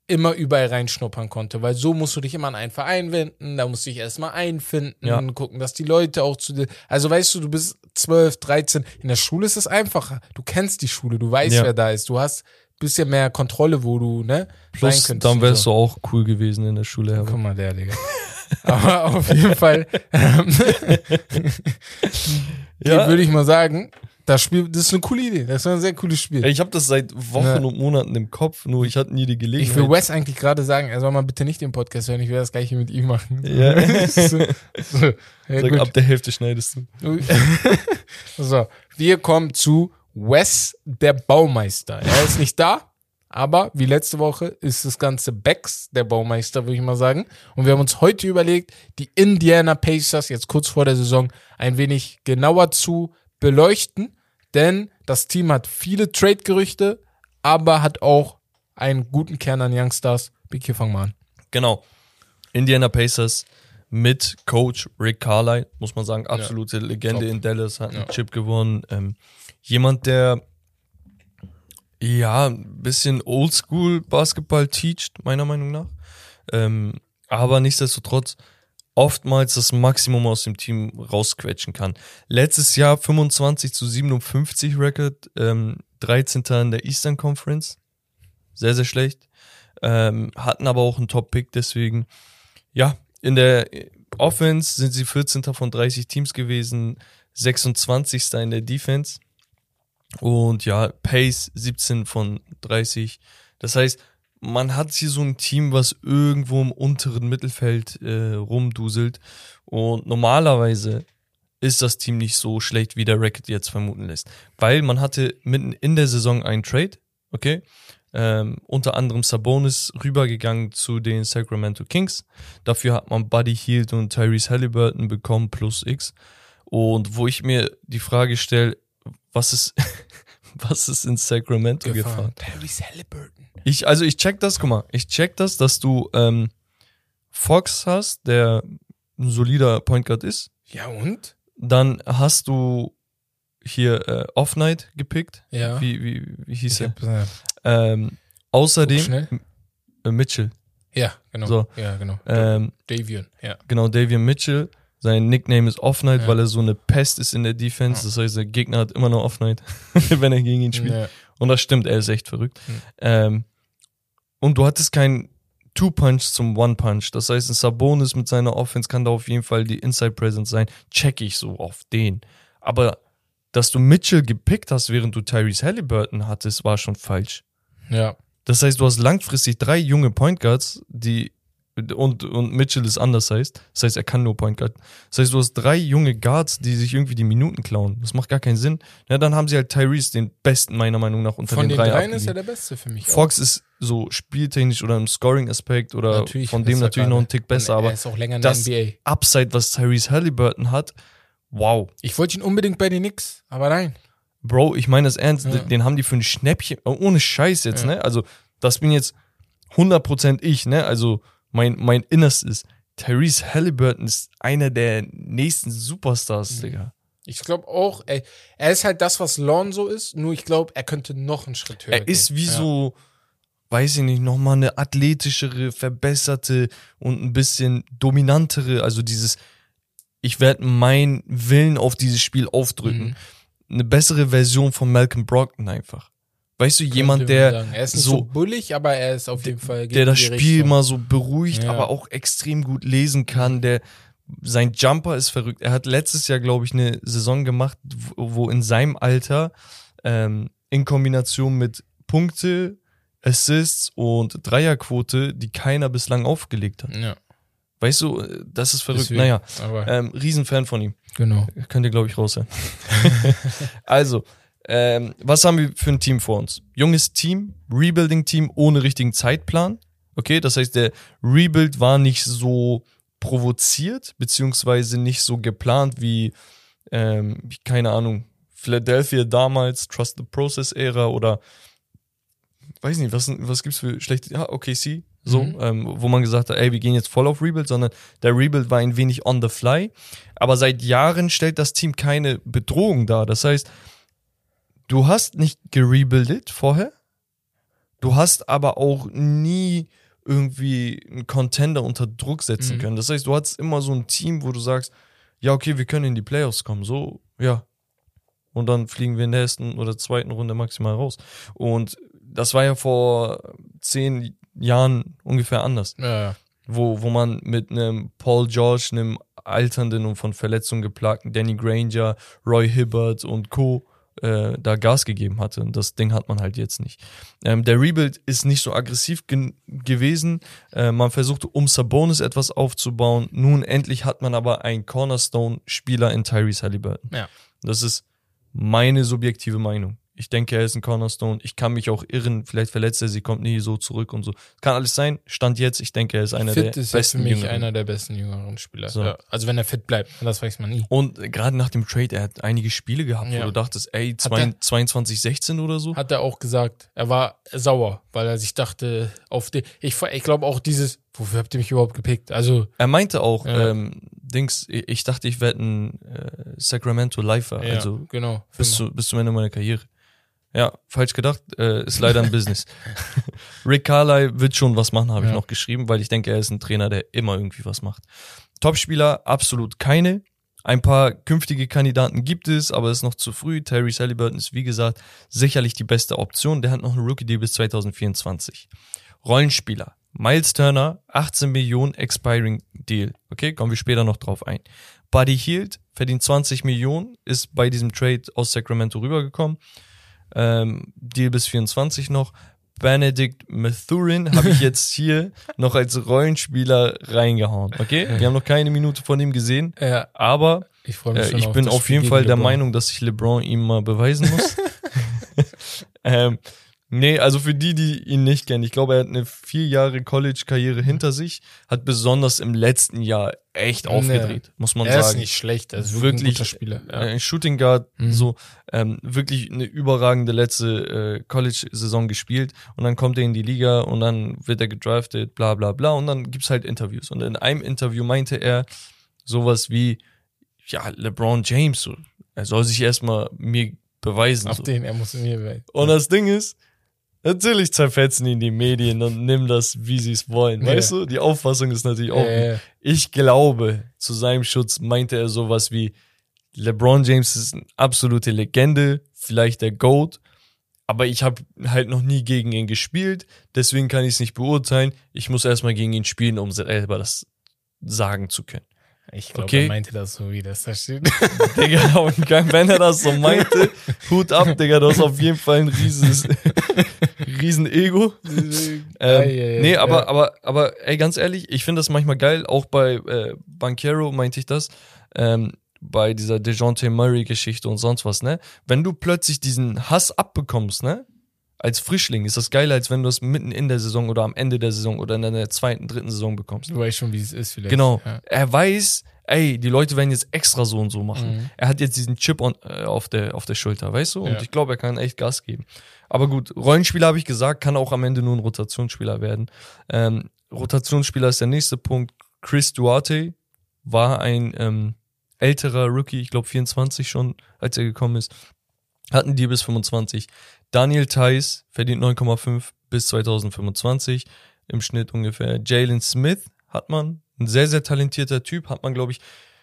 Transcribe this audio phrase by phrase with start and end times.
[0.09, 3.66] immer überall reinschnuppern konnte, weil so musst du dich immer an einen Verein wenden, da
[3.66, 5.20] musst du dich erstmal einfinden, Ja.
[5.32, 9.09] gucken, dass die Leute auch zu dir, also weißt du, du bist 12, 13, in
[9.09, 11.64] der Schule ist es einfacher, du kennst die Schule, du weißt, Ja.
[11.64, 12.44] wer da ist, du hast
[12.78, 15.70] bisschen mehr Kontrolle, wo du, ne, Plus, könntest dann wärst so.
[15.70, 17.16] du auch cool gewesen in der Schule.
[17.20, 17.38] Guck Aber.
[17.38, 17.94] mal, der, Digga.
[18.64, 20.46] Aber auf jeden Fall, ähm,
[22.84, 23.09] Ja.
[23.09, 23.90] würde ich mal sagen,
[24.26, 25.44] das Spiel, das ist eine coole Idee.
[25.44, 26.44] Das ist ein sehr cooles Spiel.
[26.44, 27.56] Ich habe das seit Wochen Ja.
[27.56, 29.76] und Monaten im Kopf, nur ich hatte nie die Ich Gelegenheit.
[29.76, 32.36] will Wes eigentlich gerade sagen, er soll mal bitte nicht den Podcast hören, ich will
[32.36, 33.40] das gleiche mit ihm machen.
[33.44, 33.80] Ja.
[34.08, 34.36] so, so,
[35.48, 37.18] ja, Sag, ab der Hälfte schneidest du.
[38.36, 38.66] so,
[38.96, 42.00] wir kommen zu Wes, der Baumeister.
[42.02, 42.90] Er ist nicht da,
[43.28, 47.26] aber wie letzte Woche ist das Ganze Becks, der Baumeister, würde ich mal sagen.
[47.54, 51.76] Und wir haben uns heute überlegt, die Indiana Pacers jetzt kurz vor der Saison ein
[51.76, 54.15] wenig genauer zu beleuchten,
[54.57, 57.00] denn das Team hat viele Trade-Gerüchte,
[57.42, 58.38] aber hat auch
[58.74, 60.32] einen guten Kern an Youngstars.
[60.78, 61.14] Mal an.
[61.50, 61.84] Genau.
[62.52, 63.44] Indiana Pacers
[63.90, 67.30] mit Coach Rick Carlisle, muss man sagen, absolute Legende Top.
[67.34, 68.07] in Dallas, hat einen Ja.
[68.07, 68.82] Chip gewonnen.
[68.90, 69.16] Ähm,
[69.62, 70.40] jemand, der
[72.02, 75.86] ja ein bisschen Oldschool Basketball teacht, meiner Meinung nach.
[76.52, 76.94] Ähm,
[77.28, 78.36] aber nichtsdestotrotz
[78.97, 81.94] oftmals das Maximum aus dem Team rausquetschen kann.
[82.28, 86.42] Letztes Jahr 25 zu 57 Record, ähm, 13.
[86.62, 87.78] in der Eastern Conference.
[88.55, 89.28] Sehr, sehr schlecht.
[89.82, 92.07] Ähm, hatten aber auch einen Top-Pick, deswegen,
[92.72, 93.68] ja, in der
[94.16, 95.42] Offense sind sie 14.
[95.53, 96.97] von 30 Teams gewesen,
[97.34, 98.32] 26.
[98.34, 99.20] in der Defense.
[100.20, 103.20] Und ja, Pace 17 von 30.
[103.59, 103.99] Das heißt,
[104.47, 109.18] man hat hier so ein Team, was irgendwo im unteren Mittelfeld äh, rumduselt.
[109.64, 111.05] Und normalerweise
[111.61, 114.30] ist das Team nicht so schlecht, wie der Racket jetzt vermuten lässt.
[114.57, 116.92] Weil man hatte mitten in der Saison einen Trade,
[117.32, 117.62] okay?
[118.12, 122.24] Ähm, unter anderem Sabonis rübergegangen zu den Sacramento Kings.
[122.64, 126.14] Dafür hat man Buddy Hield und Tyrese Halliburton bekommen plus X.
[126.64, 128.76] Und wo ich mir die Frage stelle,
[129.32, 129.74] was ist,
[130.55, 132.32] was ist in Sacramento gefahren?
[132.36, 133.36] Tyrese Halliburton.
[133.64, 136.48] Ich, also ich check das, guck mal, ich check das, dass du ähm,
[137.30, 138.62] Fox hast, der
[139.18, 140.50] ein solider Point Guard ist.
[140.66, 141.36] Ja, und?
[141.57, 142.94] Dann hast du
[143.64, 145.44] hier äh, Off Night gepickt.
[145.50, 145.80] Ja.
[145.80, 146.94] Wie, wie, wie hieß er?
[147.02, 147.24] äh,
[147.92, 148.18] Ähm,
[148.52, 149.28] außerdem
[150.04, 150.50] äh, Mitchell.
[150.94, 151.46] ja, genau.
[151.46, 151.66] So.
[151.76, 152.18] Ja, genau.
[152.26, 153.57] Ähm, Davion, ja.
[153.68, 154.70] genau, Davian Mitchell.
[154.98, 156.28] Sein Nickname ist Off Night, Ja.
[156.28, 158.00] weil er so eine Pest ist in der Defense.
[158.02, 158.07] Ja.
[158.09, 159.62] Das heißt, der Gegner hat immer nur Off Night,
[159.94, 160.92] wenn er gegen ihn spielt.
[160.94, 161.09] Ja.
[161.39, 162.61] Und das stimmt, er ist echt verrückt.
[162.66, 162.82] Hm.
[162.99, 163.45] Ähm,
[164.41, 165.28] und du hattest keinen
[165.74, 167.11] Two-Punch zum One-Punch.
[167.12, 170.66] Das heißt, ein Sabonis mit seiner Offense kann da auf jeden Fall die Inside-Presence sein.
[170.91, 172.20] Check ich so auf den.
[172.61, 172.99] Aber
[173.53, 177.45] dass du Mitchell gepickt hast, während du Tyrese Halliburton hattest, war schon falsch.
[177.91, 178.16] ja.
[178.45, 181.32] Das heißt, du hast langfristig drei junge Point Guards, die
[181.94, 183.60] und, und Mitchell ist anders heißt.
[183.74, 184.74] Das heißt, er kann nur Point Guard.
[185.10, 187.98] Das heißt, du hast drei junge Guards, die sich irgendwie die Minuten klauen.
[188.00, 188.78] Das macht gar keinen Sinn.
[189.08, 191.76] Ja, dann haben sie halt Tyrese, den besten meiner Meinung nach unter Von den den
[191.78, 193.06] drei dreien ist er der Beste für mich.
[193.08, 193.12] auch.
[193.12, 197.46] Fox ist so spieltechnisch oder im Scoring-Aspekt oder Natürlich von dem natürlich noch einen Tick
[197.46, 198.92] besser, aber er ist auch länger in das- NBA.
[199.04, 200.94] Upside, was Tyrese Halliburton hat,
[201.50, 201.90] wow.
[202.00, 203.94] Ich wollte ihn unbedingt bei den Knicks, aber nein.
[204.42, 205.56] Bro, ich meine das ernst, Ja.
[205.58, 207.96] den haben die für ein Schnäppchen, oh, ohne Scheiß jetzt, Ja.
[207.96, 208.04] ne?
[208.04, 208.22] Also,
[208.60, 209.12] das bin jetzt
[209.76, 210.84] 100% ich, ne?
[210.84, 211.20] Also,
[211.57, 212.62] mein, mein Innerstes.
[212.96, 216.61] Tyrese Halliburton ist einer der nächsten Superstars, Mhm.
[216.62, 216.92] Digga.
[217.28, 218.22] Ich glaube auch, ey,
[218.57, 221.86] er ist halt das, was Lonzo ist, nur ich glaube, er könnte noch einen Schritt
[221.86, 222.36] höher Er ist gehen.
[222.36, 222.52] wie ja.
[222.52, 222.94] so,
[223.70, 226.68] weiß ich nicht, nochmal eine athletischere, verbesserte
[227.00, 229.38] und ein bisschen dominantere, also dieses,
[230.20, 233.09] ich werde meinen Willen auf dieses Spiel aufdrücken.
[233.09, 233.16] Mhm.
[233.74, 236.11] Eine bessere Version von Malcolm Brogdon einfach.
[236.59, 237.66] Weißt du, jemand, der.
[237.72, 240.36] Er ist nicht so- so, bullig, aber er ist auf jeden Fall der das Spiel
[240.54, 240.68] Richtung.
[240.70, 241.70] mal so beruhigt, Ja.
[241.70, 243.80] aber auch extrem gut lesen kann, der
[244.42, 245.61] sein Jumper ist verrückt.
[245.62, 247.78] Er hat letztes Jahr, glaube ich, eine Saison gemacht,
[248.16, 249.52] wo wo in seinem Alter
[250.02, 252.78] ähm, in Kombination mit Punkte,
[253.22, 256.96] Assists und Dreierquote, die keiner bislang aufgelegt hat.
[256.96, 257.16] Ja,
[257.80, 259.02] Weißt du, das ist verrückt.
[259.11, 259.18] deswegen.
[259.20, 259.42] Naja,
[259.86, 260.94] ähm, Riesenfan von ihm.
[261.14, 261.46] genau.
[261.68, 262.46] Könnt ihr, glaube ich, raushören.
[263.84, 264.24] also,
[264.68, 266.62] ähm, was haben wir für ein Team vor uns?
[266.74, 269.78] Junges Team, Rebuilding-Team ohne richtigen Zeitplan.
[270.16, 270.92] Okay, das heißt, der
[271.22, 272.82] Rebuild war nicht so
[273.20, 276.32] provoziert, beziehungsweise nicht so geplant wie
[276.92, 281.40] ähm, keine Ahnung, Philadelphia damals, Trust the Process Ära oder
[282.82, 285.56] weiß nicht, was, was gibt's für schlechte, ja, OKC, so, Mhm.
[285.60, 287.90] ähm, wo man gesagt hat, ey, wir gehen jetzt voll auf Rebuild, sondern
[288.22, 289.90] der Rebuild war ein wenig on the fly.
[290.36, 293.26] Aber seit Jahren stellt das Team keine Bedrohung dar.
[293.26, 293.68] Das heißt,
[294.89, 296.93] du hast nicht gerebuildet vorher,
[298.01, 299.89] du hast aber auch nie
[300.24, 302.80] irgendwie einen Contender unter Druck setzen Mhm.
[302.80, 302.97] können.
[302.97, 304.93] Das heißt, du hattest immer so ein Team, wo du sagst,
[305.39, 307.64] ja, okay, wir können in die Playoffs kommen, so, ja.
[308.53, 311.18] Und dann fliegen wir in der ersten oder zweiten Runde maximal raus.
[311.55, 316.37] Und das war ja vor zehn Jahren ungefähr anders Ja, ja.
[316.66, 322.16] wo, wo man mit einem Paul George, einem alternden und von Verletzungen geplagten Danny Granger,
[322.47, 323.87] Roy Hibbert und Co.
[324.22, 325.60] Äh, da Gas gegeben hatte.
[325.60, 327.00] Und das Ding hat man halt jetzt nicht.
[327.44, 330.40] Ähm, der Rebuild ist nicht so aggressiv gen- gewesen.
[330.72, 333.28] Äh, man versuchte, um Sabonis etwas aufzubauen.
[333.30, 337.10] Nun endlich hat man aber einen Cornerstone-Spieler in Tyrese Halliburton.
[337.12, 337.28] Ja.
[337.62, 338.04] Das ist
[338.52, 339.98] meine subjektive Meinung.
[340.18, 341.38] Ich denke, er ist ein Cornerstone.
[341.42, 342.46] Ich kann mich auch irren.
[342.46, 344.32] Vielleicht verletzt er sich, kommt nie so zurück und so.
[344.62, 345.18] Kann alles sein.
[345.26, 345.80] Stand jetzt.
[345.80, 347.50] Ich denke, er ist einer Fit der ist ja für besten mich Jüngeren.
[347.50, 348.88] einer der besten jüngeren Spieler.
[348.88, 349.04] So.
[349.04, 349.18] Ja.
[349.28, 350.84] Also wenn er fit bleibt, das weiß man nie.
[350.88, 353.40] Und gerade nach dem Trade, er hat einige Spiele gehabt, Ja.
[353.42, 355.94] wo du dachtest, ey, Hat zwei, er- 22, 16 oder so.
[355.94, 360.22] Hat er auch gesagt, er war sauer, weil er sich dachte, auf die, ich, ich
[360.22, 362.32] glaube auch dieses, wofür habt ihr mich überhaupt gepickt?
[362.32, 363.68] Also, Er meinte auch, Ja.
[363.70, 368.44] ähm, Dings, ich ich dachte, ich werde ein äh, Sacramento Lifer, ja, also genau.
[368.58, 369.82] bis, zu, bis zum Ende meiner Karriere.
[370.57, 372.64] Ja, falsch gedacht, äh, ist leider ein Business.
[373.66, 375.34] Rick Carlisle wird schon was machen, habe ich Ja.
[375.36, 378.02] noch geschrieben, weil ich denke, er ist ein Trainer, der immer irgendwie was macht.
[378.61, 380.22] Topspieler, absolut keine.
[380.64, 383.62] Ein paar künftige Kandidaten gibt es, aber es ist noch zu früh.
[383.62, 386.62] Terry Halliburton ist, wie gesagt, sicherlich die beste Option.
[386.62, 388.68] Der hat noch einen Rookie-Deal bis 2024.
[389.24, 389.94] Rollenspieler.
[390.12, 393.12] Miles Turner, 18 Millionen Expiring Deal.
[393.30, 394.61] Okay, kommen wir später noch drauf ein.
[395.11, 399.59] Buddy Hield verdient 20 Millionen, ist bei diesem Trade aus Sacramento rübergekommen.
[400.34, 402.32] Ähm, Deal bis 24 noch.
[402.78, 407.72] Benedict Mathurin habe ich jetzt hier noch als Rollenspieler reingehauen.
[407.78, 411.68] Okay, wir haben noch keine Minute von ihm gesehen, Ja, aber ich äh, ich bin
[411.68, 412.42] auf jeden Fall der LeBron.
[412.42, 414.56] Meinung, dass sich LeBron ihm mal beweisen muss.
[416.04, 416.38] ähm,
[416.89, 420.03] nee, also für die, die ihn nicht kennen, ich glaube, er hat eine vier Jahre
[420.03, 425.18] College-Karriere hinter sich, hat besonders im letzten Jahr echt aufgedreht, muss man Er ist sagen.
[425.20, 426.82] nicht schlecht, er ist wirklich, ein guter Spieler.
[426.91, 426.99] Ja.
[426.99, 428.12] Ein Shooting Guard, Mhm.
[428.12, 428.37] so
[428.72, 433.80] ähm, wirklich eine überragende letzte äh, College-Saison gespielt und dann kommt er in die Liga
[433.80, 437.37] und dann wird er gedraftet, bla bla bla und dann gibt's halt Interviews und in
[437.37, 438.64] einem Interview meinte er
[439.24, 439.99] sowas wie,
[440.66, 441.97] ja, LeBron James, so,
[442.34, 444.49] er soll sich erstmal mir beweisen.
[444.49, 444.62] Auf So.
[444.62, 445.62] den, er muss mir bei.
[445.72, 446.57] Und das Ding ist,
[447.26, 450.62] natürlich zerfetzen ihn die Medien und nimm das, wie sie es wollen.
[450.64, 450.68] Ja.
[450.74, 451.06] Weißt du?
[451.06, 452.24] Die Auffassung ist natürlich auch.
[452.24, 455.92] Äh, Ich glaube, zu seinem Schutz meinte er sowas wie,
[456.54, 460.20] LeBron James ist eine absolute Legende, vielleicht der GOAT,
[460.86, 464.92] aber ich habe halt noch nie gegen ihn gespielt, deswegen kann ich es nicht beurteilen.
[465.12, 467.26] Ich muss erstmal gegen ihn spielen, um selber das
[467.82, 468.64] sagen zu können.
[469.12, 469.62] ich glaube, Okay.
[469.64, 471.02] er meinte das so, wie das da steht.
[471.56, 473.70] Digga, und wenn er das so meinte,
[474.10, 476.22] Hut ab, Digga, du hast auf jeden Fall ein rieses,
[477.26, 478.12] riesen Ego.
[479.00, 482.94] Ähm, nee, aber, aber, aber, ey, ganz ehrlich, ich finde das manchmal geil, auch bei
[482.94, 484.68] äh, Banquero meinte ich das,
[485.14, 488.38] ähm, bei dieser DeJounte Murray-Geschichte und sonst was, ne?
[488.66, 491.06] Wenn du plötzlich diesen Hass abbekommst, ne?
[491.58, 494.34] Als Frischling ist das geiler, als wenn du es mitten in der Saison oder am
[494.34, 496.70] Ende der Saison oder in der zweiten, dritten Saison bekommst.
[496.70, 497.70] Du weißt schon, wie es ist vielleicht.
[497.70, 498.00] Genau.
[498.04, 498.20] Ja.
[498.26, 501.36] Er weiß, ey, die Leute werden jetzt extra so und so machen.
[501.36, 501.50] Mhm.
[501.56, 504.24] Er hat jetzt diesen Chip on, äh, auf, der, auf der Schulter, weißt du?
[504.24, 504.42] Und Ja.
[504.42, 505.64] ich glaube, er kann echt Gas geben.
[506.09, 509.50] Aber gut, Rollenspieler habe ich gesagt, kann auch am Ende nur ein Rotationsspieler werden.
[509.88, 512.14] Ähm, Rotationsspieler ist der nächste Punkt.
[512.40, 513.34] Chris Duarte
[513.82, 514.94] war ein ähm,
[515.38, 518.34] älterer Rookie, ich glaube 24 schon, als er gekommen ist.
[519.12, 520.26] Hatten die bis 25.
[520.70, 524.26] Daniel Theiss verdient 9,5 bis 2025
[524.68, 525.61] im Schnitt ungefähr.
[525.64, 529.20] Jalen Smith hat man, ein sehr, sehr talentierter Typ, hat man, glaube ich,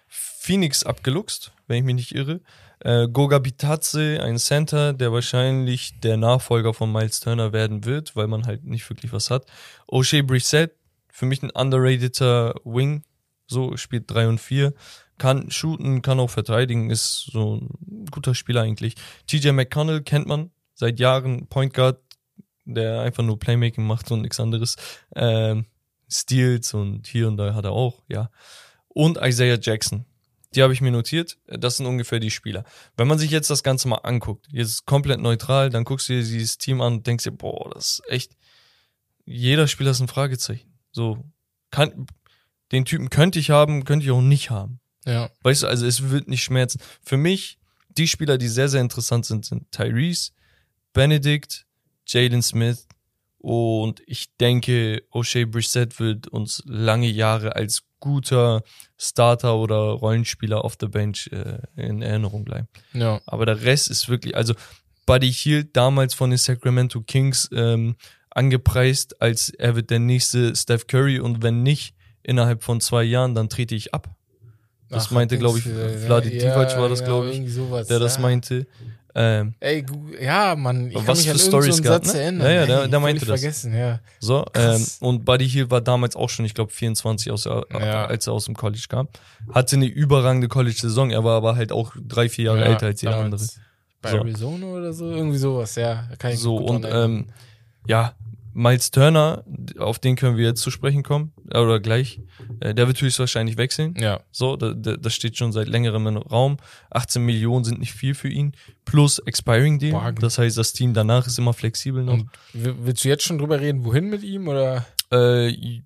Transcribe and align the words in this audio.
Phoenix 0.07 0.83
abgeluchst, 0.83 1.53
wenn 1.67 1.77
ich 1.77 1.83
mich 1.83 1.95
nicht 1.95 2.15
irre. 2.15 2.41
Äh, 2.83 3.07
Goga 3.07 3.39
Bitadze, 3.39 4.19
ein 4.21 4.37
Center, 4.37 4.93
der 4.93 5.13
wahrscheinlich 5.13 5.99
der 6.01 6.17
Nachfolger 6.17 6.73
von 6.73 6.91
Miles 6.91 7.21
Turner 7.21 7.53
werden 7.53 7.85
wird, 7.85 8.15
weil 8.15 8.27
man 8.27 8.45
halt 8.45 8.65
nicht 8.65 8.89
wirklich 8.89 9.13
was 9.13 9.31
hat. 9.31 9.45
O'Shea 9.87 10.21
Brissett, 10.21 10.75
für 11.09 11.25
mich 11.25 11.41
ein 11.41 11.49
underrateder 11.49 12.55
Wing, 12.65 13.03
so 13.47 13.77
spielt 13.77 14.11
3 14.11 14.27
und 14.27 14.41
4, 14.41 14.73
kann 15.17 15.49
shooten, 15.49 16.01
kann 16.01 16.19
auch 16.19 16.29
verteidigen, 16.29 16.89
ist 16.89 17.29
so 17.31 17.55
ein 17.55 18.05
guter 18.11 18.35
Spieler 18.35 18.61
eigentlich. 18.61 18.95
TJ 19.27 19.51
McConnell 19.51 20.01
kennt 20.01 20.27
man 20.27 20.51
seit 20.73 20.99
Jahren, 20.99 21.47
Point 21.47 21.73
Guard, 21.73 22.01
der 22.65 23.01
einfach 23.01 23.23
nur 23.23 23.39
Playmaking 23.39 23.85
macht 23.85 24.11
und 24.11 24.21
nichts 24.21 24.39
anderes. 24.39 24.75
Ähm, 25.15 25.65
Steals 26.09 26.73
und 26.73 27.07
hier 27.07 27.27
und 27.27 27.37
da 27.37 27.53
hat 27.53 27.65
er 27.65 27.71
auch, 27.71 28.03
ja. 28.07 28.29
Und 28.87 29.17
Isaiah 29.21 29.57
Jackson. 29.59 30.05
Die 30.55 30.63
habe 30.63 30.73
ich 30.73 30.81
mir 30.81 30.91
notiert. 30.91 31.37
Das 31.47 31.77
sind 31.77 31.85
ungefähr 31.85 32.19
die 32.19 32.31
Spieler. 32.31 32.63
Wenn 32.95 33.07
man 33.07 33.17
sich 33.17 33.31
jetzt 33.31 33.49
das 33.49 33.63
Ganze 33.63 33.87
mal 33.87 33.97
anguckt, 33.97 34.47
jetzt 34.51 34.85
komplett 34.85 35.19
neutral, 35.19 35.69
dann 35.69 35.83
guckst 35.83 36.09
du 36.09 36.13
dir 36.13 36.23
dieses 36.23 36.57
Team 36.57 36.81
an 36.81 36.93
und 36.93 37.07
denkst 37.07 37.23
dir, 37.23 37.31
boah, 37.31 37.71
das 37.73 37.99
ist 37.99 38.09
echt, 38.09 38.37
jeder 39.25 39.67
Spieler 39.67 39.91
ist 39.91 40.01
ein 40.01 40.07
Fragezeichen. 40.07 40.73
So, 40.91 41.23
kann, 41.71 42.07
den 42.71 42.85
Typen 42.85 43.09
könnte 43.09 43.39
ich 43.39 43.49
haben, 43.49 43.85
könnte 43.85 44.05
ich 44.05 44.11
auch 44.11 44.21
nicht 44.21 44.49
haben. 44.49 44.79
Ja. 45.05 45.29
Weißt 45.41 45.63
du, 45.63 45.67
also 45.67 45.85
es 45.85 46.09
wird 46.09 46.27
nicht 46.27 46.43
schmerzen. 46.43 46.79
Für 47.01 47.17
mich, 47.17 47.57
die 47.89 48.07
Spieler, 48.07 48.37
die 48.37 48.47
sehr, 48.47 48.69
sehr 48.69 48.81
interessant 48.81 49.25
sind, 49.25 49.45
sind 49.45 49.71
Tyrese, 49.71 50.31
Benedict, 50.93 51.65
Jalen 52.05 52.41
Smith 52.41 52.87
und 53.37 54.01
ich 54.05 54.35
denke, 54.37 55.03
O'Shea 55.11 55.45
Brissett 55.45 55.99
wird 55.99 56.27
uns 56.27 56.63
lange 56.65 57.07
Jahre 57.07 57.55
als 57.55 57.83
guter 58.03 58.63
Starter 58.97 59.55
oder 59.55 59.77
Rollenspieler 59.77 60.65
auf 60.65 60.75
der 60.75 60.87
Bench 60.87 61.29
äh, 61.31 61.59
in 61.77 62.01
Erinnerung 62.01 62.43
bleiben. 62.43 62.67
Ja. 62.91 63.21
Aber 63.25 63.45
der 63.45 63.61
Rest 63.61 63.89
ist 63.89 64.09
wirklich, 64.09 64.35
also 64.35 64.53
Buddy 65.05 65.31
Hield 65.31 65.77
damals 65.77 66.13
von 66.13 66.29
den 66.29 66.37
Sacramento 66.37 66.99
Kings 67.01 67.49
ähm, 67.53 67.95
angepreist, 68.29 69.21
als 69.21 69.49
er 69.51 69.77
wird 69.77 69.89
der 69.89 69.99
nächste 69.99 70.53
Steph 70.53 70.87
Curry 70.87 71.21
und 71.21 71.43
wenn 71.43 71.63
nicht, 71.63 71.95
innerhalb 72.23 72.63
von 72.63 72.81
zwei 72.81 73.03
Jahren, 73.03 73.35
dann 73.35 73.47
trete 73.47 73.75
ich 73.75 73.93
ab. 73.93 74.09
Das 74.89 75.07
Ach, 75.07 75.11
meinte, 75.11 75.37
glaube 75.37 75.59
ich, 75.59 75.65
äh, 75.65 75.97
Vladi 75.97 76.37
ja, 76.37 76.51
Divac 76.51 76.77
war 76.77 76.89
das, 76.89 76.99
ja, 76.99 77.05
glaube 77.05 77.31
ich, 77.31 77.53
sowas, 77.53 77.87
der 77.87 77.99
das 77.99 78.19
meinte. 78.19 78.67
Ähm, 79.15 79.53
Ey, 79.59 79.85
ja, 80.19 80.55
Mann, 80.55 80.87
ich 80.87 80.95
kann 80.95 81.07
Was 81.07 81.19
mich 81.19 81.29
für 81.31 81.37
Stories 81.39 81.83
gab, 81.83 82.03
Satz 82.03 82.13
ne? 82.15 82.21
erinnern. 82.21 82.47
Ja, 82.47 82.65
ja, 82.65 82.81
Ey, 82.83 82.89
der 82.89 82.99
meinte 82.99 83.25
das. 83.25 83.39
vergessen, 83.39 83.75
ja. 83.75 83.99
so, 84.19 84.43
ähm, 84.55 84.83
und 85.01 85.23
Buddy 85.23 85.47
Hield 85.47 85.69
war 85.69 85.81
damals 85.81 86.15
auch 86.15 86.29
schon, 86.29 86.45
ich 86.45 86.55
glaube, 86.55 86.71
24, 86.71 87.31
aus, 87.31 87.43
der- 87.43 87.63
Ja. 87.79 88.05
als 88.05 88.25
er 88.25 88.33
aus 88.33 88.45
dem 88.45 88.55
College 88.55 88.85
kam. 88.89 89.07
Hatte 89.53 89.75
eine 89.75 89.85
überragende 89.85 90.47
College-Saison, 90.47 91.11
er 91.11 91.23
war 91.23 91.37
aber 91.37 91.55
halt 91.55 91.71
auch 91.71 91.93
drei, 92.07 92.27
vier 92.27 92.45
Jahre 92.45 92.61
ja, 92.61 92.65
älter 92.65 92.87
als 92.87 93.01
jeder 93.03 93.17
andere. 93.17 93.41
Bei 94.01 94.09
So. 94.11 94.17
Arizona 94.17 94.65
oder 94.65 94.93
so, 94.93 95.11
irgendwie 95.11 95.37
sowas, 95.37 95.75
ja. 95.75 96.05
da 96.09 96.15
Kann 96.15 96.35
So, 96.35 96.57
und 96.57 96.83
ähm, 96.89 97.27
ja, 97.87 98.13
Miles 98.55 98.91
Turner, 98.91 99.43
auf 99.79 99.97
den 99.99 100.15
können 100.15 100.37
wir 100.37 100.45
jetzt 100.45 100.61
zu 100.61 100.69
sprechen 100.69 101.01
kommen, 101.03 101.33
äh, 101.51 101.57
oder 101.57 101.79
gleich. 101.79 102.21
Äh, 102.59 102.75
der 102.75 102.87
wird 102.87 103.01
höchstwahrscheinlich 103.01 103.57
wechseln. 103.57 103.95
ja, 103.99 104.19
So, 104.31 104.55
da- 104.57 104.73
da- 104.73 104.95
das 104.97 105.15
steht 105.15 105.37
schon 105.37 105.51
seit 105.51 105.67
längerem 105.67 106.05
im 106.07 106.17
Raum. 106.17 106.57
18 106.91 107.23
Millionen 107.25 107.65
sind 107.65 107.79
nicht 107.79 107.93
viel 107.93 108.13
für 108.13 108.29
ihn. 108.29 108.51
Plus 108.85 109.17
Expiring 109.19 109.79
Deal. 109.79 109.93
Wagen. 109.93 110.17
Das 110.21 110.37
heißt, 110.37 110.57
das 110.57 110.73
Team 110.73 110.93
danach 110.93 111.25
ist 111.27 111.39
immer 111.39 111.53
flexibel 111.53 112.03
noch. 112.03 112.13
und 112.13 112.29
w- 112.53 112.73
willst 112.81 113.03
du 113.03 113.07
jetzt 113.09 113.23
schon 113.23 113.39
drüber 113.39 113.59
reden, 113.59 113.83
wohin 113.85 114.09
mit 114.09 114.23
ihm 114.23 114.47
oder 114.47 114.85
Äh, 115.11 115.81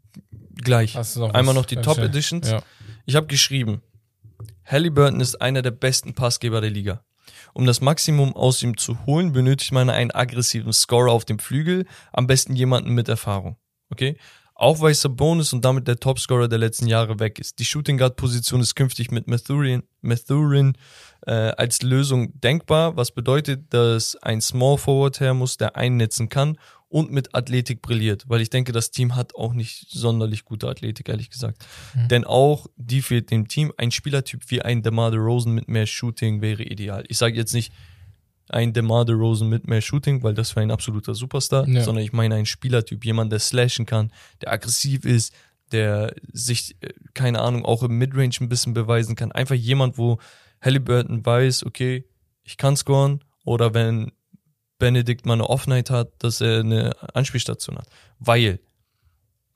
gleich. 0.56 0.96
hast 0.96 1.16
du 1.16 1.22
noch 1.22 1.34
Einmal 1.34 1.56
noch 1.56 1.66
die 1.66 1.78
Top. 1.78 1.98
Editions. 2.00 2.50
Ja. 2.50 2.62
Ich 3.06 3.16
habe 3.16 3.28
geschrieben, 3.28 3.82
Halliburton 4.66 5.22
ist 5.22 5.42
einer 5.42 5.62
der 5.62 5.72
besten 5.72 6.14
Passgeber 6.14 6.60
der 6.62 6.70
Liga. 6.72 7.02
Um 7.58 7.66
das 7.66 7.82
Maximum 7.82 8.36
aus 8.36 8.62
ihm 8.62 8.78
zu 8.78 9.04
holen, 9.08 9.32
benötigt 9.32 9.72
man 9.72 9.90
einen 9.90 10.12
aggressiven 10.12 10.72
Scorer 10.72 11.12
auf 11.12 11.26
dem 11.26 11.40
Flügel, 11.40 11.88
am 12.14 12.28
besten 12.28 12.56
jemanden 12.56 12.92
mit 12.92 13.10
Erfahrung. 13.10 13.58
Okay? 13.90 14.16
Auch 14.54 14.80
weil 14.80 14.94
Sabonis 14.94 15.54
und 15.54 15.66
damit 15.66 15.88
der 15.88 16.00
Topscorer 16.00 16.48
der 16.48 16.60
letzten 16.60 16.86
Jahre 16.86 17.20
weg 17.20 17.40
ist. 17.40 17.58
Die 17.58 17.66
Shooting 17.66 17.98
Guard 17.98 18.16
Position 18.16 18.62
ist 18.62 18.76
künftig 18.76 19.10
mit 19.10 19.28
Mathurin, 19.28 19.82
Mathurin 20.02 20.78
äh, 21.26 21.32
als 21.32 21.82
Lösung 21.82 22.40
denkbar, 22.40 22.96
was 22.96 23.10
bedeutet, 23.10 23.74
dass 23.74 24.16
ein 24.18 24.40
Small 24.40 24.78
Forward 24.78 25.20
her 25.20 25.34
muss, 25.34 25.58
der 25.58 25.76
einnetzen 25.76 26.30
kann 26.30 26.60
und 26.90 27.12
mit 27.12 27.36
Athletik 27.36 27.82
brilliert, 27.82 28.24
weil 28.28 28.40
ich 28.42 28.50
denke, 28.50 28.72
das 28.72 28.92
Team 28.92 29.16
hat 29.16 29.36
auch 29.36 29.54
nicht 29.54 29.88
sonderlich 29.90 30.46
gute 30.46 30.70
Athletik, 30.70 31.10
ehrlich 31.10 31.30
gesagt. 31.30 31.66
Denn 32.10 32.24
auch 32.24 32.68
die 32.78 33.02
fehlt 33.02 33.30
dem 33.30 33.48
Team. 33.50 33.74
Ein 33.78 33.92
Spielertyp 33.92 34.44
wie 34.50 34.62
ein 34.62 34.84
DeMar 34.84 35.12
DeRozan 35.12 35.54
mit 35.54 35.68
mehr 35.68 35.86
Shooting 35.86 36.42
wäre 36.42 36.64
ideal. 36.64 37.04
Ich 37.10 37.18
sage 37.18 37.36
jetzt 37.36 37.54
nicht 37.54 37.74
ein 38.50 38.72
DeMar 38.72 39.04
DeRozan 39.04 39.50
mit 39.50 39.68
mehr 39.68 39.82
Shooting, 39.82 40.24
weil 40.24 40.34
das 40.34 40.56
wäre 40.56 40.64
ein 40.66 40.72
absoluter 40.72 41.14
Superstar, 41.14 41.68
Ja. 41.68 41.82
sondern 41.84 42.06
ich 42.06 42.14
meine 42.14 42.36
ein 42.36 42.46
Spielertyp, 42.46 43.04
jemand, 43.04 43.34
der 43.34 43.40
slashen 43.40 43.86
kann, 43.86 44.14
der 44.42 44.54
aggressiv 44.54 45.04
ist, 45.04 45.34
der 45.74 46.16
sich, 46.32 46.78
äh, 46.80 46.94
keine 47.14 47.42
Ahnung, 47.42 47.66
auch 47.66 47.84
im 47.84 47.98
Midrange 47.98 48.36
ein 48.40 48.48
bisschen 48.48 48.74
beweisen 48.74 49.18
kann. 49.18 49.34
Einfach 49.34 49.56
jemand, 49.56 49.98
wo 49.98 50.20
Halliburton 50.62 51.26
weiß, 51.26 51.66
okay, 51.66 52.06
ich 52.44 52.56
kann 52.56 52.78
scoren 52.78 53.20
oder 53.44 53.74
wenn 53.74 54.14
Benedict 54.80 55.26
mal 55.26 55.34
eine 55.34 55.50
Offenheit 55.50 55.90
hat, 55.90 56.12
dass 56.20 56.42
er 56.42 56.60
eine 56.60 56.96
Anspielstation 57.14 57.78
hat. 57.78 57.88
Weil 58.20 58.60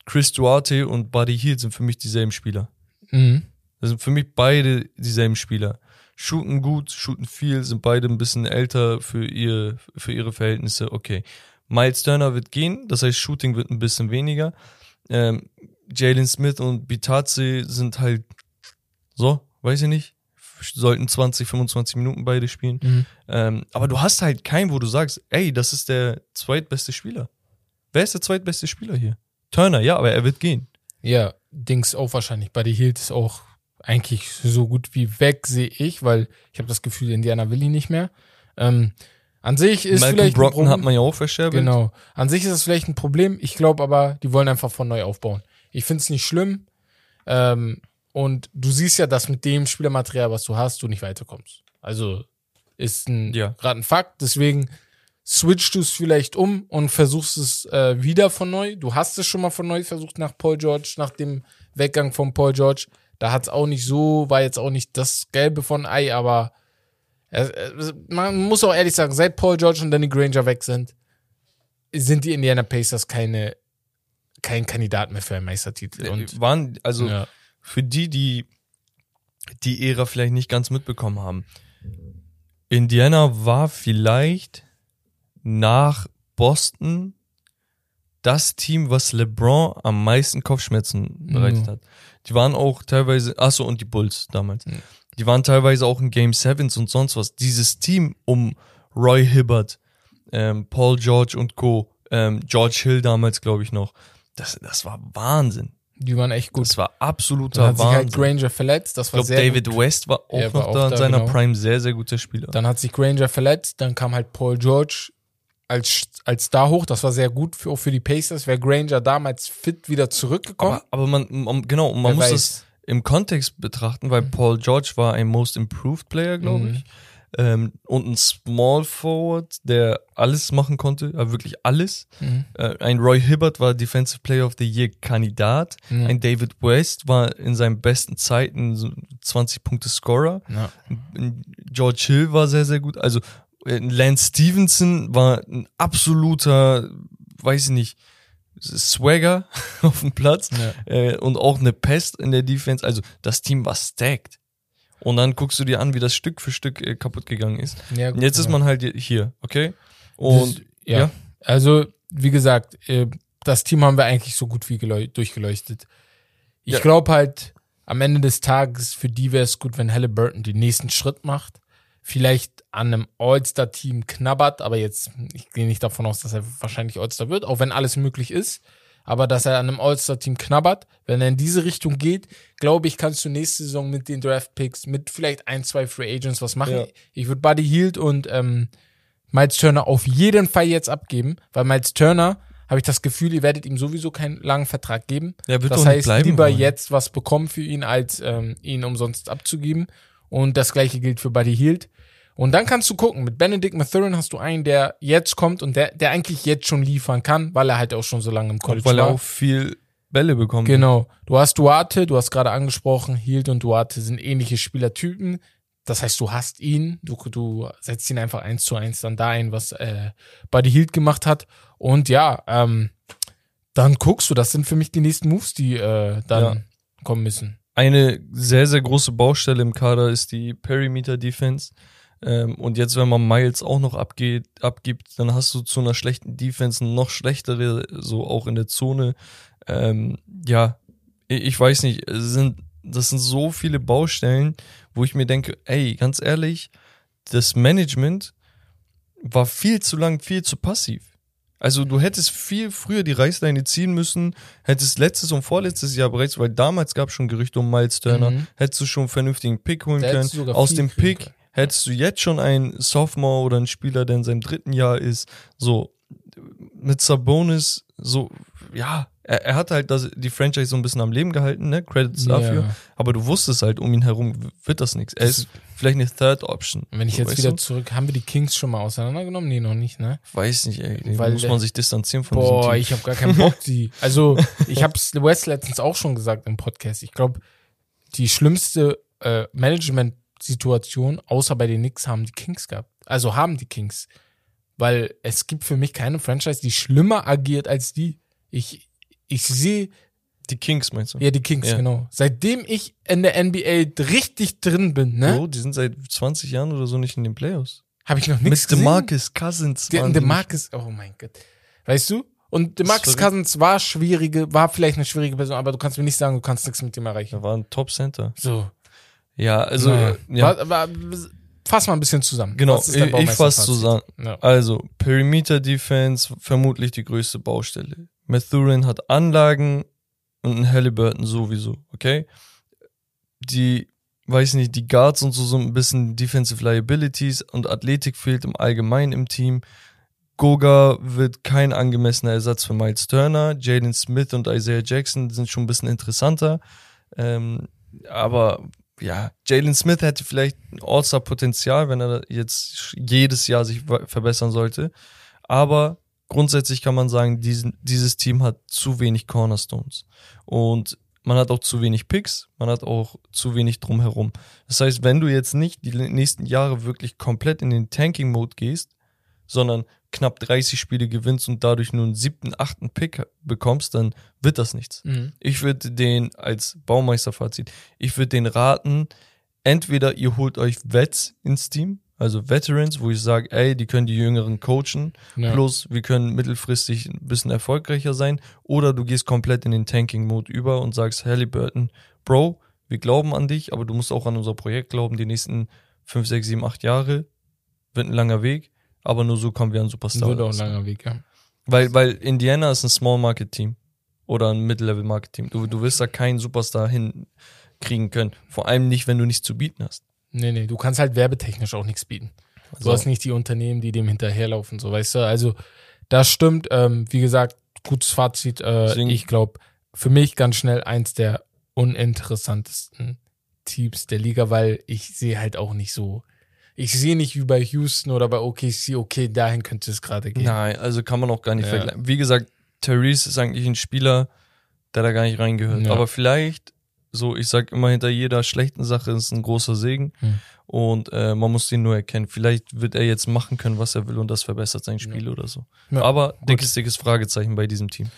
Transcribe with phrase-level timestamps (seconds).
[0.06, 2.70] Chris Duarte und Buddy Hield sind für mich dieselben Spieler.
[3.12, 3.44] Mhm.
[3.80, 5.80] Das sind für mich beide dieselben Spieler.
[6.16, 10.92] Shooten gut, shooten viel, sind beide ein bisschen älter für, ihr, für ihre Verhältnisse.
[10.92, 11.24] Okay.
[11.68, 14.54] Miles Turner wird gehen, das heißt, Shooting wird ein bisschen weniger.
[15.10, 15.50] Ähm,
[15.94, 18.24] Jalen Smith und Bitadze sind halt
[19.16, 20.16] so, weiß ich nicht,
[20.64, 22.80] sollten 20, 25 Minuten beide spielen.
[22.84, 23.06] Mhm.
[23.28, 27.30] Ähm, aber du hast halt keinen, wo du sagst, ey, das ist der zweitbeste Spieler.
[27.94, 29.18] Wer ist der zweitbeste Spieler hier?
[29.52, 30.68] Turner, ja, aber er wird gehen.
[31.02, 32.52] Ja, Dings auch wahrscheinlich.
[32.52, 33.42] Buddy Hield ist auch
[33.84, 37.72] eigentlich so gut wie weg, sehe ich, weil ich habe das Gefühl, Indiana will ihn
[37.72, 38.12] nicht mehr.
[38.56, 38.94] Ähm,
[39.42, 41.62] an sich ist Malcolm vielleicht Problem- hat man ja auch verscherbelt.
[41.64, 41.92] Genau.
[42.14, 43.40] An sich ist das vielleicht ein Problem.
[43.42, 45.42] Ich glaube aber, die wollen einfach von neu aufbauen.
[45.72, 46.68] Ich finde es nicht schlimm.
[47.26, 47.82] Ähm,
[48.12, 51.64] und du siehst ja, dass mit dem Spielermaterial, was du hast, du nicht weiterkommst.
[51.82, 52.24] Also
[52.78, 53.56] ist ein Ja.
[53.60, 54.22] gerade ein Fakt.
[54.22, 54.70] Deswegen
[55.26, 58.76] switchst du es vielleicht um und versuchst es äh, wieder von neu.
[58.76, 61.44] Du hast es schon mal von neu versucht nach Paul George, nach dem
[61.76, 62.88] Weggang von Paul George.
[63.20, 66.54] Da hat es auch nicht so, war jetzt auch nicht das Gelbe von Ei, aber
[67.30, 70.96] äh, äh, man muss auch ehrlich sagen, seit Paul George und Danny Granger weg sind,
[71.94, 73.56] sind die Indiana Pacers keine,
[74.42, 76.08] kein Kandidat mehr für einen Meistertitel.
[76.08, 77.28] Und waren, also ja,
[77.62, 78.46] für die, die
[79.64, 81.46] die Ära vielleicht nicht ganz mitbekommen haben.
[82.70, 84.64] Indiana war vielleicht
[85.44, 87.14] nach Boston
[88.22, 91.72] das Team, was LeBron am meisten Kopfschmerzen bereitet Mhm.
[91.72, 91.80] hat.
[92.28, 94.66] Die waren auch teilweise, achso, und die Bulls damals.
[94.66, 94.82] Mhm.
[95.18, 97.36] Die waren teilweise auch in Game Sevens und sonst was.
[97.36, 98.56] Dieses Team um
[98.96, 99.80] Roy Hibbert,
[100.32, 103.94] ähm, Paul George und Co., ähm, George Hill damals, glaube ich noch.
[104.36, 105.72] Das, das war Wahnsinn.
[106.04, 106.68] Die waren echt gut.
[106.70, 108.22] Das war Dann absoluter hat sich halt Wahnsinn.
[108.22, 108.98] Granger verletzt.
[108.98, 109.78] Das ich war glaube, sehr David gut.
[109.78, 111.32] West war auch Er noch war auch da in da, seiner genau.
[111.32, 112.48] Prime sehr, sehr guter Spieler.
[112.48, 113.80] Dann hat sich Granger verletzt.
[113.82, 115.12] Dann kam halt Paul George
[115.68, 116.86] als, als Star hoch.
[116.86, 118.48] Das war sehr gut für, auch für die Pacers.
[118.48, 120.74] Wäre Granger damals fit wieder zurückgekommen.
[120.74, 122.32] aber, aber man, man, genau, man Wer muss weiß.
[122.32, 126.74] das im Kontext betrachten, weil Paul George war ein Most Improved Player, glaube Mhm.
[126.76, 126.84] ich.
[127.38, 132.08] Ähm, und ein Small Forward, der alles machen konnte, äh, wirklich alles.
[132.20, 132.44] Mhm.
[132.56, 135.78] Äh, ein Roy Hibbert war Defensive Player of the Year Kandidat.
[135.90, 136.08] Mhm.
[136.08, 138.92] Ein David West war in seinen besten Zeiten so
[139.22, 140.42] 20 Punkte Scorer.
[140.50, 140.72] Ja.
[141.72, 142.98] George Hill war sehr, sehr gut.
[142.98, 143.22] Also
[143.66, 146.90] äh, Lance Stevenson war ein absoluter,
[147.42, 147.98] weiß ich nicht,
[148.60, 149.48] Swagger
[149.82, 150.74] auf dem Platz Ja.
[150.94, 152.86] äh, und auch eine Pest in der Defense.
[152.86, 154.38] Also das Team war stacked.
[155.02, 157.78] Und dann guckst du dir an, wie das Stück für Stück äh, kaputt gegangen ist.
[157.96, 158.52] Ja, Und gut, jetzt ist ja.
[158.52, 159.74] man halt hier, okay?
[160.16, 161.00] Und Das- ja.
[161.00, 161.12] ja.
[161.42, 163.08] Also, wie gesagt, äh,
[163.44, 165.86] das Team haben wir eigentlich so gut wie geleu- durchgeleuchtet.
[166.64, 166.80] Ich Ja.
[166.80, 167.54] glaube halt,
[167.88, 171.60] am Ende des Tages, für die wäre es gut, wenn Halliburton den nächsten Schritt macht.
[172.04, 177.00] Vielleicht an einem All-Star-Team knabbert, aber jetzt, ich gehe nicht davon aus, dass er wahrscheinlich
[177.00, 178.62] All-Star wird, auch wenn alles möglich ist.
[179.04, 182.98] Aber dass er an einem All-Star-Team knabbert, wenn er in diese Richtung geht, glaube ich,
[182.98, 186.76] kannst du nächste Saison mit den Draft-Picks, mit vielleicht ein, zwei Free Agents was machen.
[186.76, 186.86] Ja.
[187.14, 188.70] Ich würde Buddy Hield und ähm,
[189.32, 192.40] Miles Turner auf jeden Fall jetzt abgeben, weil Miles Turner
[192.72, 195.36] habe ich das Gefühl, ihr werdet ihm sowieso keinen langen Vertrag geben.
[195.48, 196.58] Ja, wird das heißt, bleiben lieber wollen.
[196.58, 199.88] jetzt was bekommen für ihn, als ähm, ihn umsonst abzugeben.
[200.30, 201.90] Und das gleiche gilt für Buddy Hield.
[202.42, 205.76] Und dann kannst du gucken, mit Benedict Mathurin hast du einen, der jetzt kommt und
[205.76, 208.58] der, der eigentlich jetzt schon liefern kann, weil er halt auch schon so lange im
[208.58, 209.12] College weil er war.
[209.12, 209.78] auch viel
[210.10, 210.68] Bälle bekommt.
[210.68, 211.08] Genau.
[211.28, 215.38] Du hast Duarte, du hast gerade angesprochen, Hield und Duarte sind ähnliche Spielertypen.
[215.86, 219.28] Das heißt, du hast ihn, du, du setzt ihn einfach eins zu eins dann da
[219.28, 220.10] ein, was äh,
[220.50, 221.46] Buddy Hield gemacht hat.
[221.78, 222.90] Und ja, ähm,
[223.76, 226.56] dann guckst du, das sind für mich die nächsten Moves, die äh, dann Ja.
[227.04, 227.60] kommen müssen.
[227.76, 231.76] Eine sehr, sehr große Baustelle im Kader ist die Perimeter Defense.
[232.24, 235.94] Ähm, und jetzt, wenn man Miles auch noch abgeht, abgibt, dann hast du zu einer
[235.94, 239.16] schlechten Defense noch schlechtere, so auch in der Zone.
[239.68, 240.18] Ähm,
[240.48, 240.78] ja,
[241.28, 244.56] ich, weiß nicht, sind, das sind so viele Baustellen,
[244.94, 246.70] wo ich mir denke, ey, ganz ehrlich,
[247.26, 248.34] das Management
[249.24, 251.04] war viel zu lang, viel zu passiv.
[251.60, 256.40] Also du hättest viel früher die Reißleine ziehen müssen, hättest letztes und vorletztes Jahr bereits,
[256.40, 258.48] weil damals gab es schon Gerüchte um Miles Turner, Mhm.
[258.56, 260.50] hättest du schon einen vernünftigen Pick holen können.
[260.50, 261.36] Aus dem Pick können.
[261.52, 265.28] Hättest du jetzt schon einen Sophomore oder einen Spieler, der in seinem dritten Jahr ist.
[265.58, 265.94] So,
[266.74, 268.30] mit Sabonis, so,
[268.74, 271.84] ja, er, er hat halt das, die Franchise so ein bisschen am Leben gehalten, ne?
[271.84, 272.40] Credits Ja.
[272.40, 272.76] dafür.
[272.96, 274.34] Aber du wusstest halt, um ihn herum
[274.66, 275.14] wird das nichts.
[275.14, 276.88] Er ist vielleicht eine Third Option.
[276.92, 277.56] Wenn ich So, jetzt wieder du?
[277.58, 279.48] zurück, haben wir die Kings schon mal auseinandergenommen?
[279.48, 280.20] Nee, noch nicht, ne?
[280.34, 281.00] Weiß nicht, ey.
[281.20, 283.92] Weil muss man sich distanzieren von Boah, ich habe gar keinen Bock, die.
[284.02, 284.38] Also,
[284.68, 287.04] ich habe es West letztens auch schon gesagt im Podcast.
[287.04, 287.40] Ich glaube,
[288.16, 289.46] die schlimmste äh,
[290.52, 292.90] Management-Situation, außer bei den Knicks, haben die Kings gehabt.
[293.06, 294.08] Also haben die Kings.
[294.78, 298.20] Weil es gibt für mich keine Franchise, die schlimmer agiert als die.
[298.50, 298.90] Ich,
[299.28, 299.90] ich sehe,
[300.50, 301.20] Die Kings meinst du?
[301.20, 301.78] ja, die Kings, Ja.
[301.78, 302.08] genau.
[302.12, 306.72] Seitdem ich in der NBA richtig drin bin, ne, Bro, die sind seit 20 Jahren
[306.72, 307.84] oder so nicht in den Playoffs.
[308.06, 308.84] habe ich noch Mit nichts gesehen.
[308.84, 309.88] DeMarcus Cousins.
[309.90, 310.36] Der, waren der die nicht.
[310.36, 311.32] Marcus, oh mein Gott.
[311.86, 312.26] Weißt du?
[312.50, 313.32] Und der Das ist Marcus verrückt.
[313.34, 316.42] Cousins war schwierige, war vielleicht eine schwierige Person, aber du kannst mir nicht sagen, du
[316.42, 317.36] kannst nichts mit ihm erreichen.
[317.36, 318.34] Der war ein Top Center.
[318.38, 318.70] So.
[319.42, 320.56] Ja, also, äh, ja.
[320.56, 320.88] War, war,
[321.68, 322.56] fass mal ein bisschen zusammen.
[322.58, 323.66] Genau, ich, ich Baumeisterfazit?
[323.66, 324.02] zusammen.
[324.24, 324.38] Ja.
[324.40, 328.08] Also, Perimeter Defense, vermutlich die größte Baustelle.
[328.28, 329.84] Mathurin hat Anlagen
[330.44, 332.28] und ein Halliburton sowieso, okay?
[333.40, 333.90] Die,
[334.28, 338.56] weiß nicht, die Guards und so, so ein bisschen Defensive Liabilities und Athletik fehlt im
[338.56, 339.62] Allgemeinen im Team.
[340.38, 343.56] Goga wird kein angemessener Ersatz für Miles Turner.
[343.60, 346.60] Jaden Smith und Isaiah Jackson sind schon ein bisschen interessanter.
[347.18, 347.68] Ähm,
[348.08, 348.70] aber
[349.02, 354.92] ja, Jalen Smith hätte vielleicht ein All-Star-Potenzial, wenn er jetzt jedes Jahr sich verbessern sollte.
[355.44, 355.98] Aber
[356.30, 360.06] grundsätzlich kann man sagen, diesen, dieses Team hat zu wenig Cornerstones.
[360.46, 364.32] Und man hat auch zu wenig Picks, man hat auch zu wenig drumherum.
[364.68, 368.96] Das heißt, wenn du jetzt nicht die nächsten Jahre wirklich komplett in den Tanking-Mode gehst,
[369.46, 374.58] sondern knapp 30 Spiele gewinnst und dadurch nur einen siebten, achten Pick bekommst, dann wird
[374.58, 375.04] das nichts.
[375.06, 375.32] Mhm.
[375.40, 379.08] Ich würde den als Baumeisterfazit, ich würde den raten,
[379.64, 384.06] entweder ihr holt euch Vets ins Team, also Veterans, wo ich sage, ey, die können
[384.06, 385.54] die Jüngeren coachen, Ja.
[385.54, 390.52] plus wir können mittelfristig ein bisschen erfolgreicher sein, oder du gehst komplett in den Tanking-Mode
[390.52, 391.90] über und sagst, Halliburton,
[392.26, 395.68] Bro, wir glauben an dich, aber du musst auch an unser Projekt glauben, die nächsten
[396.04, 397.26] 5, 6, 7, 8 Jahre
[397.94, 398.71] wird ein langer Weg,
[399.04, 400.30] aber nur so kommen wir an Superstar.
[400.30, 401.20] Wird auch ein langer Weg, ja.
[401.66, 403.76] Weil, weil Indiana ist ein Small Market Team
[404.26, 405.50] oder ein Mid-Level Market Team.
[405.50, 408.32] Du, du wirst da keinen Superstar hinkriegen können.
[408.50, 410.04] Vor allem nicht, wenn du nichts zu bieten hast.
[410.32, 412.32] Nee, nee, du kannst halt werbetechnisch auch nichts bieten.
[412.78, 412.92] Du So.
[412.94, 415.20] hast nicht die Unternehmen, die dem hinterherlaufen, so weißt du.
[415.20, 415.56] Also,
[416.10, 416.68] das stimmt.
[416.72, 418.62] Ähm, wie gesagt, gutes Fazit.
[418.62, 419.60] Äh, Deswegen- ich glaube,
[419.94, 423.18] für mich ganz schnell eins der uninteressantesten
[423.66, 426.24] Teams der Liga, weil ich sehe halt auch nicht so.
[426.76, 430.44] Ich sehe nicht wie bei Houston oder bei OKC, okay, dahin könnte es gerade gehen.
[430.44, 431.72] Nein, also kann man auch gar nicht Ja.
[431.72, 432.08] vergleichen.
[432.08, 432.48] Wie gesagt,
[432.82, 434.30] Therese ist eigentlich ein Spieler,
[434.96, 435.82] der da gar nicht reingehört.
[435.86, 435.92] Ja.
[435.92, 436.74] Aber vielleicht,
[437.12, 440.14] so, ich sag immer, hinter jeder schlechten Sache ist ein großer Segen.
[440.20, 440.40] Hm.
[440.66, 442.28] Und äh, man muss den nur erkennen.
[442.28, 445.46] Vielleicht wird er jetzt machen können, was er will und das verbessert sein Spiel oder
[445.48, 445.66] so.
[445.90, 446.50] Ja, Aber gut.
[446.50, 448.10] dickes, dickes Fragezeichen bei diesem Team.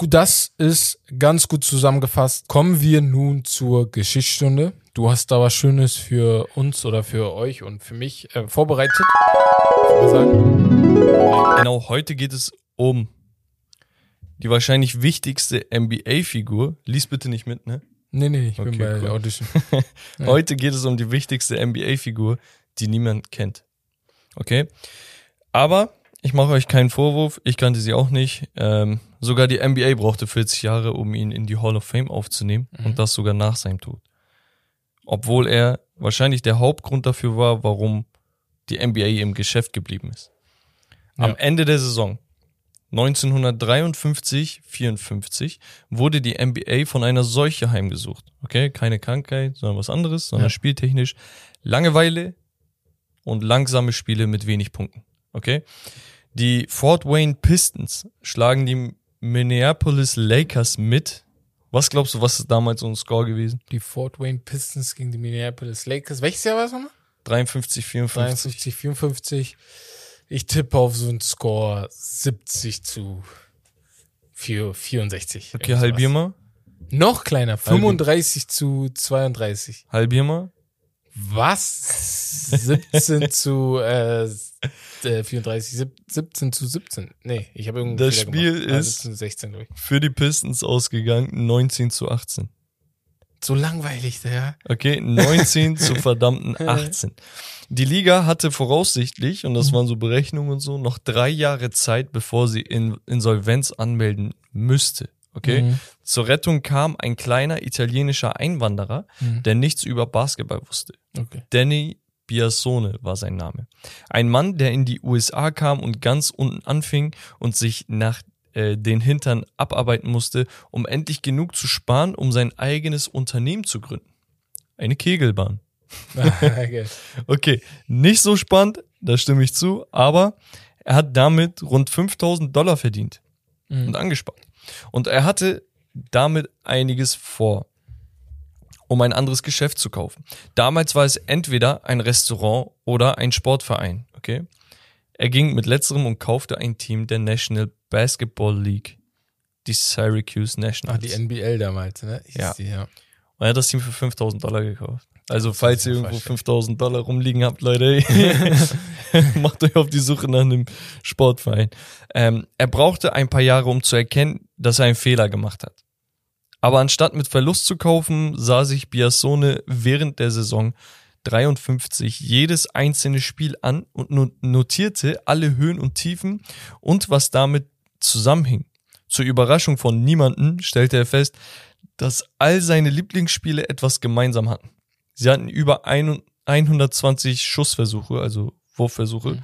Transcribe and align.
Gut, 0.00 0.14
das 0.14 0.54
ist 0.56 0.98
ganz 1.18 1.46
gut 1.46 1.62
zusammengefasst. 1.62 2.48
Kommen 2.48 2.80
wir 2.80 3.02
nun 3.02 3.44
zur 3.44 3.90
Geschichtsstunde. 3.90 4.72
Du 4.94 5.10
hast 5.10 5.30
da 5.30 5.38
was 5.42 5.52
Schönes 5.52 5.94
für 5.94 6.46
uns 6.54 6.86
oder 6.86 7.04
für 7.04 7.34
euch 7.34 7.62
und 7.62 7.84
für 7.84 7.92
mich 7.92 8.34
äh, 8.34 8.48
vorbereitet. 8.48 8.96
Genau, 11.58 11.84
heute 11.90 12.16
geht 12.16 12.32
es 12.32 12.50
um 12.76 13.08
die 14.38 14.48
wahrscheinlich 14.48 15.02
wichtigste 15.02 15.66
NBA-Figur. 15.70 16.78
Lies 16.86 17.06
bitte 17.06 17.28
nicht 17.28 17.46
mit, 17.46 17.66
ne? 17.66 17.82
Nee, 18.10 18.30
nee, 18.30 18.48
ich 18.48 18.56
bin 18.56 18.68
Okay, 18.68 18.78
bei 18.78 18.94
cool. 18.94 19.00
der 19.02 19.12
Audition. 19.12 19.46
Heute 20.24 20.56
geht 20.56 20.72
es 20.72 20.86
um 20.86 20.96
die 20.96 21.10
wichtigste 21.10 21.62
NBA-Figur, 21.66 22.38
die 22.78 22.88
niemand 22.88 23.30
kennt. 23.30 23.64
Okay? 24.34 24.66
Aber 25.52 25.92
ich 26.22 26.32
mache 26.32 26.52
euch 26.52 26.68
keinen 26.68 26.88
Vorwurf, 26.88 27.38
ich 27.44 27.58
kannte 27.58 27.80
sie 27.80 27.92
auch 27.92 28.08
nicht. 28.08 28.48
Ähm, 28.56 28.98
sogar 29.20 29.46
die 29.46 29.58
NBA 29.58 29.94
brauchte 29.94 30.26
40 30.26 30.62
Jahre, 30.62 30.92
um 30.94 31.14
ihn 31.14 31.30
in 31.30 31.46
die 31.46 31.56
Hall 31.58 31.76
of 31.76 31.84
Fame 31.84 32.10
aufzunehmen 32.10 32.68
Mhm. 32.78 32.86
und 32.86 32.98
das 32.98 33.12
sogar 33.14 33.34
nach 33.34 33.56
seinem 33.56 33.80
Tod. 33.80 34.00
Obwohl 35.06 35.46
er 35.48 35.80
wahrscheinlich 35.96 36.42
der 36.42 36.58
Hauptgrund 36.58 37.06
dafür 37.06 37.36
war, 37.36 37.62
warum 37.64 38.04
die 38.68 38.78
NBA 38.78 39.20
im 39.20 39.34
Geschäft 39.34 39.72
geblieben 39.72 40.10
ist. 40.10 40.30
Am 41.16 41.30
Ja. 41.30 41.36
Ende 41.36 41.64
der 41.64 41.78
Saison 41.78 42.18
1953-54 42.92 45.58
wurde 45.90 46.20
die 46.20 46.34
NBA 46.38 46.86
von 46.86 47.04
einer 47.04 47.22
Seuche 47.24 47.70
heimgesucht. 47.70 48.32
Okay, 48.42 48.70
keine 48.70 48.98
Krankheit, 48.98 49.56
sondern 49.56 49.78
was 49.78 49.90
anderes, 49.90 50.28
sondern 50.28 50.46
Ja. 50.46 50.50
spieltechnisch 50.50 51.14
Langeweile 51.62 52.34
und 53.24 53.42
langsame 53.44 53.92
Spiele 53.92 54.26
mit 54.26 54.46
wenig 54.46 54.72
Punkten. 54.72 55.04
Okay? 55.32 55.62
Die 56.32 56.66
Fort 56.68 57.04
Wayne 57.04 57.34
Pistons 57.34 58.08
schlagen 58.22 58.64
die 58.66 58.94
Minneapolis 59.20 60.16
Lakers 60.16 60.78
mit. 60.78 61.24
Was 61.70 61.88
glaubst 61.88 62.14
du, 62.14 62.20
was 62.20 62.40
ist 62.40 62.50
damals 62.50 62.80
so 62.80 62.88
ein 62.88 62.96
Score 62.96 63.26
gewesen? 63.26 63.60
Die 63.70 63.78
Fort 63.80 64.18
Wayne 64.18 64.40
Pistons 64.40 64.94
gegen 64.94 65.12
die 65.12 65.18
Minneapolis 65.18 65.86
Lakers. 65.86 66.20
Welches 66.20 66.42
Jahr 66.44 66.56
war 66.56 66.64
es 66.64 66.72
nochmal? 66.72 66.90
53, 67.24 67.84
54. 67.84 68.52
53, 68.52 68.74
54. 68.74 69.56
Ich 70.28 70.46
tippe 70.46 70.78
auf 70.78 70.96
so 70.96 71.08
einen 71.08 71.20
Score 71.20 71.88
70 71.90 72.82
zu 72.82 73.22
4, 74.32 74.74
64. 74.74 75.54
Okay, 75.54 75.76
halbier 75.76 76.08
mal. 76.08 76.34
Noch 76.90 77.24
kleiner, 77.24 77.56
35 77.56 78.48
zu 78.48 78.88
32. 78.88 79.86
Halbier 79.90 80.24
mal. 80.24 80.50
Was? 81.14 82.50
17 82.50 83.30
zu 83.30 83.78
äh, 83.78 84.28
äh, 85.04 85.24
34, 85.24 85.78
sieb- 85.78 85.96
17 86.10 86.52
zu 86.52 86.66
17. 86.66 87.10
Nee, 87.24 87.46
ich 87.54 87.68
habe 87.68 87.78
irgendwie 87.80 88.04
Das 88.04 88.18
Spiel 88.18 88.54
ist- 88.54 89.02
17 89.02 89.10
zu 89.12 89.16
16 89.18 89.52
durch. 89.52 89.68
Für 89.74 90.00
die 90.00 90.10
Pistons 90.10 90.62
ausgegangen 90.64 91.28
19 91.46 91.90
zu 91.90 92.08
18. 92.10 92.48
So 93.42 93.54
langweilig, 93.54 94.20
der. 94.20 94.56
Okay, 94.68 95.00
19 95.00 95.76
zu 95.78 95.94
verdammten 95.96 96.56
18. 96.60 97.12
Die 97.70 97.84
Liga 97.86 98.26
hatte 98.26 98.50
voraussichtlich, 98.50 99.46
und 99.46 99.54
das 99.54 99.72
waren 99.72 99.86
so 99.86 99.96
Berechnungen 99.96 100.50
und 100.52 100.60
so, 100.60 100.76
noch 100.76 100.98
drei 100.98 101.28
Jahre 101.28 101.70
Zeit, 101.70 102.12
bevor 102.12 102.48
sie 102.48 102.60
in 102.60 102.98
Insolvenz 103.06 103.70
anmelden 103.72 104.34
müsste. 104.52 105.08
Okay? 105.32 105.62
Mhm. 105.62 105.80
Zur 106.02 106.26
Rettung 106.26 106.62
kam 106.62 106.96
ein 106.98 107.14
kleiner 107.16 107.62
italienischer 107.62 108.38
Einwanderer, 108.40 109.06
Mhm. 109.20 109.42
der 109.44 109.54
nichts 109.54 109.84
über 109.84 110.04
Basketball 110.06 110.60
wusste. 110.68 110.94
Okay. 111.16 111.42
Danny 111.50 111.98
Biasone 112.30 112.96
war 113.02 113.16
sein 113.16 113.34
Name. 113.34 113.66
Ein 114.08 114.28
Mann, 114.28 114.56
der 114.56 114.70
in 114.70 114.84
die 114.84 115.00
USA 115.00 115.50
kam 115.50 115.80
und 115.80 116.00
ganz 116.00 116.30
unten 116.30 116.64
anfing 116.64 117.12
und 117.40 117.56
sich 117.56 117.86
nach 117.88 118.22
äh, 118.52 118.76
den 118.76 119.00
Hintern 119.00 119.44
abarbeiten 119.56 120.08
musste, 120.08 120.46
um 120.70 120.86
endlich 120.86 121.22
genug 121.22 121.56
zu 121.56 121.66
sparen, 121.66 122.14
um 122.14 122.30
sein 122.30 122.56
eigenes 122.56 123.08
Unternehmen 123.08 123.64
zu 123.64 123.80
gründen. 123.80 124.12
Eine 124.76 124.94
Kegelbahn. 124.94 125.58
okay. 126.16 126.84
Okay, 127.26 127.62
nicht 127.88 128.22
so 128.22 128.36
spannend, 128.36 128.84
da 129.00 129.16
stimme 129.16 129.42
ich 129.42 129.52
zu, 129.54 129.84
aber 129.90 130.36
er 130.84 130.94
hat 130.94 131.16
damit 131.16 131.64
rund 131.64 131.90
5000 131.90 132.54
Dollar 132.54 132.76
verdient 132.76 133.20
Mhm. 133.68 133.88
und 133.88 133.96
angespart. 133.96 134.40
Und 134.92 135.06
er 135.06 135.24
hatte 135.24 135.62
damit 135.94 136.48
einiges 136.64 137.14
vor, 137.14 137.66
um 138.90 139.00
ein 139.02 139.12
anderes 139.12 139.44
Geschäft 139.44 139.78
zu 139.78 139.88
kaufen. 139.88 140.24
Damals 140.56 140.96
war 140.96 141.04
es 141.04 141.14
entweder 141.14 141.84
ein 141.84 142.00
Restaurant 142.00 142.72
oder 142.84 143.18
ein 143.18 143.30
Sportverein, 143.30 144.06
okay? 144.16 144.42
Er 145.12 145.30
ging 145.30 145.54
mit 145.54 145.66
letzterem 145.66 146.06
und 146.06 146.18
kaufte 146.18 146.58
ein 146.58 146.76
Team 146.76 147.06
der 147.06 147.20
National 147.20 147.70
Basketball 147.88 148.60
League, 148.60 148.98
die 149.68 149.74
Syracuse 149.74 150.54
Ach, 150.58 150.62
Nationals. 150.62 151.02
die 151.02 151.12
NBL 151.12 151.58
damals, 151.58 152.02
ne? 152.02 152.20
Ja. 152.26 152.52
Die, 152.54 152.64
ja. 152.64 152.82
Und 152.82 152.88
er 153.38 153.50
hat 153.50 153.56
das 153.56 153.68
Team 153.68 153.78
für 153.78 153.92
5000 153.92 154.42
Dollar 154.42 154.62
gekauft. 154.62 155.06
Also, 155.28 155.52
falls 155.52 155.86
ihr 155.86 155.92
irgendwo 155.92 156.10
vorstellen. 156.10 156.38
5000 156.38 156.80
Dollar 156.80 157.00
rumliegen 157.02 157.44
habt, 157.44 157.62
Leute, 157.62 158.02
macht 159.36 159.62
euch 159.62 159.76
auf 159.76 159.88
die 159.88 160.00
Suche 160.00 160.28
nach 160.28 160.40
einem 160.40 160.64
Sportverein. 161.04 161.70
Ähm, 162.12 162.44
er 162.58 162.66
brauchte 162.66 163.12
ein 163.12 163.28
paar 163.28 163.40
Jahre, 163.40 163.68
um 163.70 163.84
zu 163.84 163.94
erkennen, 163.94 164.48
dass 164.56 164.80
er 164.80 164.86
einen 164.86 164.96
Fehler 164.96 165.28
gemacht 165.28 165.62
hat. 165.62 165.84
Aber 166.60 166.80
anstatt 166.80 167.14
mit 167.14 167.28
Verlust 167.28 167.66
zu 167.66 167.76
kaufen, 167.76 168.34
sah 168.36 168.64
sich 168.64 168.90
Biasone 168.90 169.62
während 169.66 170.18
der 170.18 170.30
Saison 170.30 170.74
53 171.24 172.20
jedes 172.20 172.66
einzelne 172.74 173.20
Spiel 173.20 173.56
an 173.62 173.86
und 173.92 174.10
no- 174.10 174.30
notierte 174.40 175.20
alle 175.26 175.56
Höhen 175.56 175.78
und 175.78 175.94
Tiefen 175.94 176.42
und 176.80 177.10
was 177.10 177.30
damit 177.30 177.68
zusammenhing. 178.00 178.64
Zur 179.08 179.24
Überraschung 179.24 179.76
von 179.76 180.02
niemanden 180.04 180.62
stellte 180.62 180.96
er 180.96 181.06
fest, 181.06 181.36
dass 181.96 182.24
all 182.38 182.60
seine 182.60 182.90
Lieblingsspiele 182.90 183.68
etwas 183.68 184.00
gemeinsam 184.00 184.48
hatten. 184.48 184.70
Sie 185.14 185.28
hatten 185.28 185.48
über 185.48 185.86
ein- 185.86 186.22
120 186.46 187.42
Schussversuche, 187.44 188.20
also 188.20 188.54
Wurfversuche, 188.74 189.42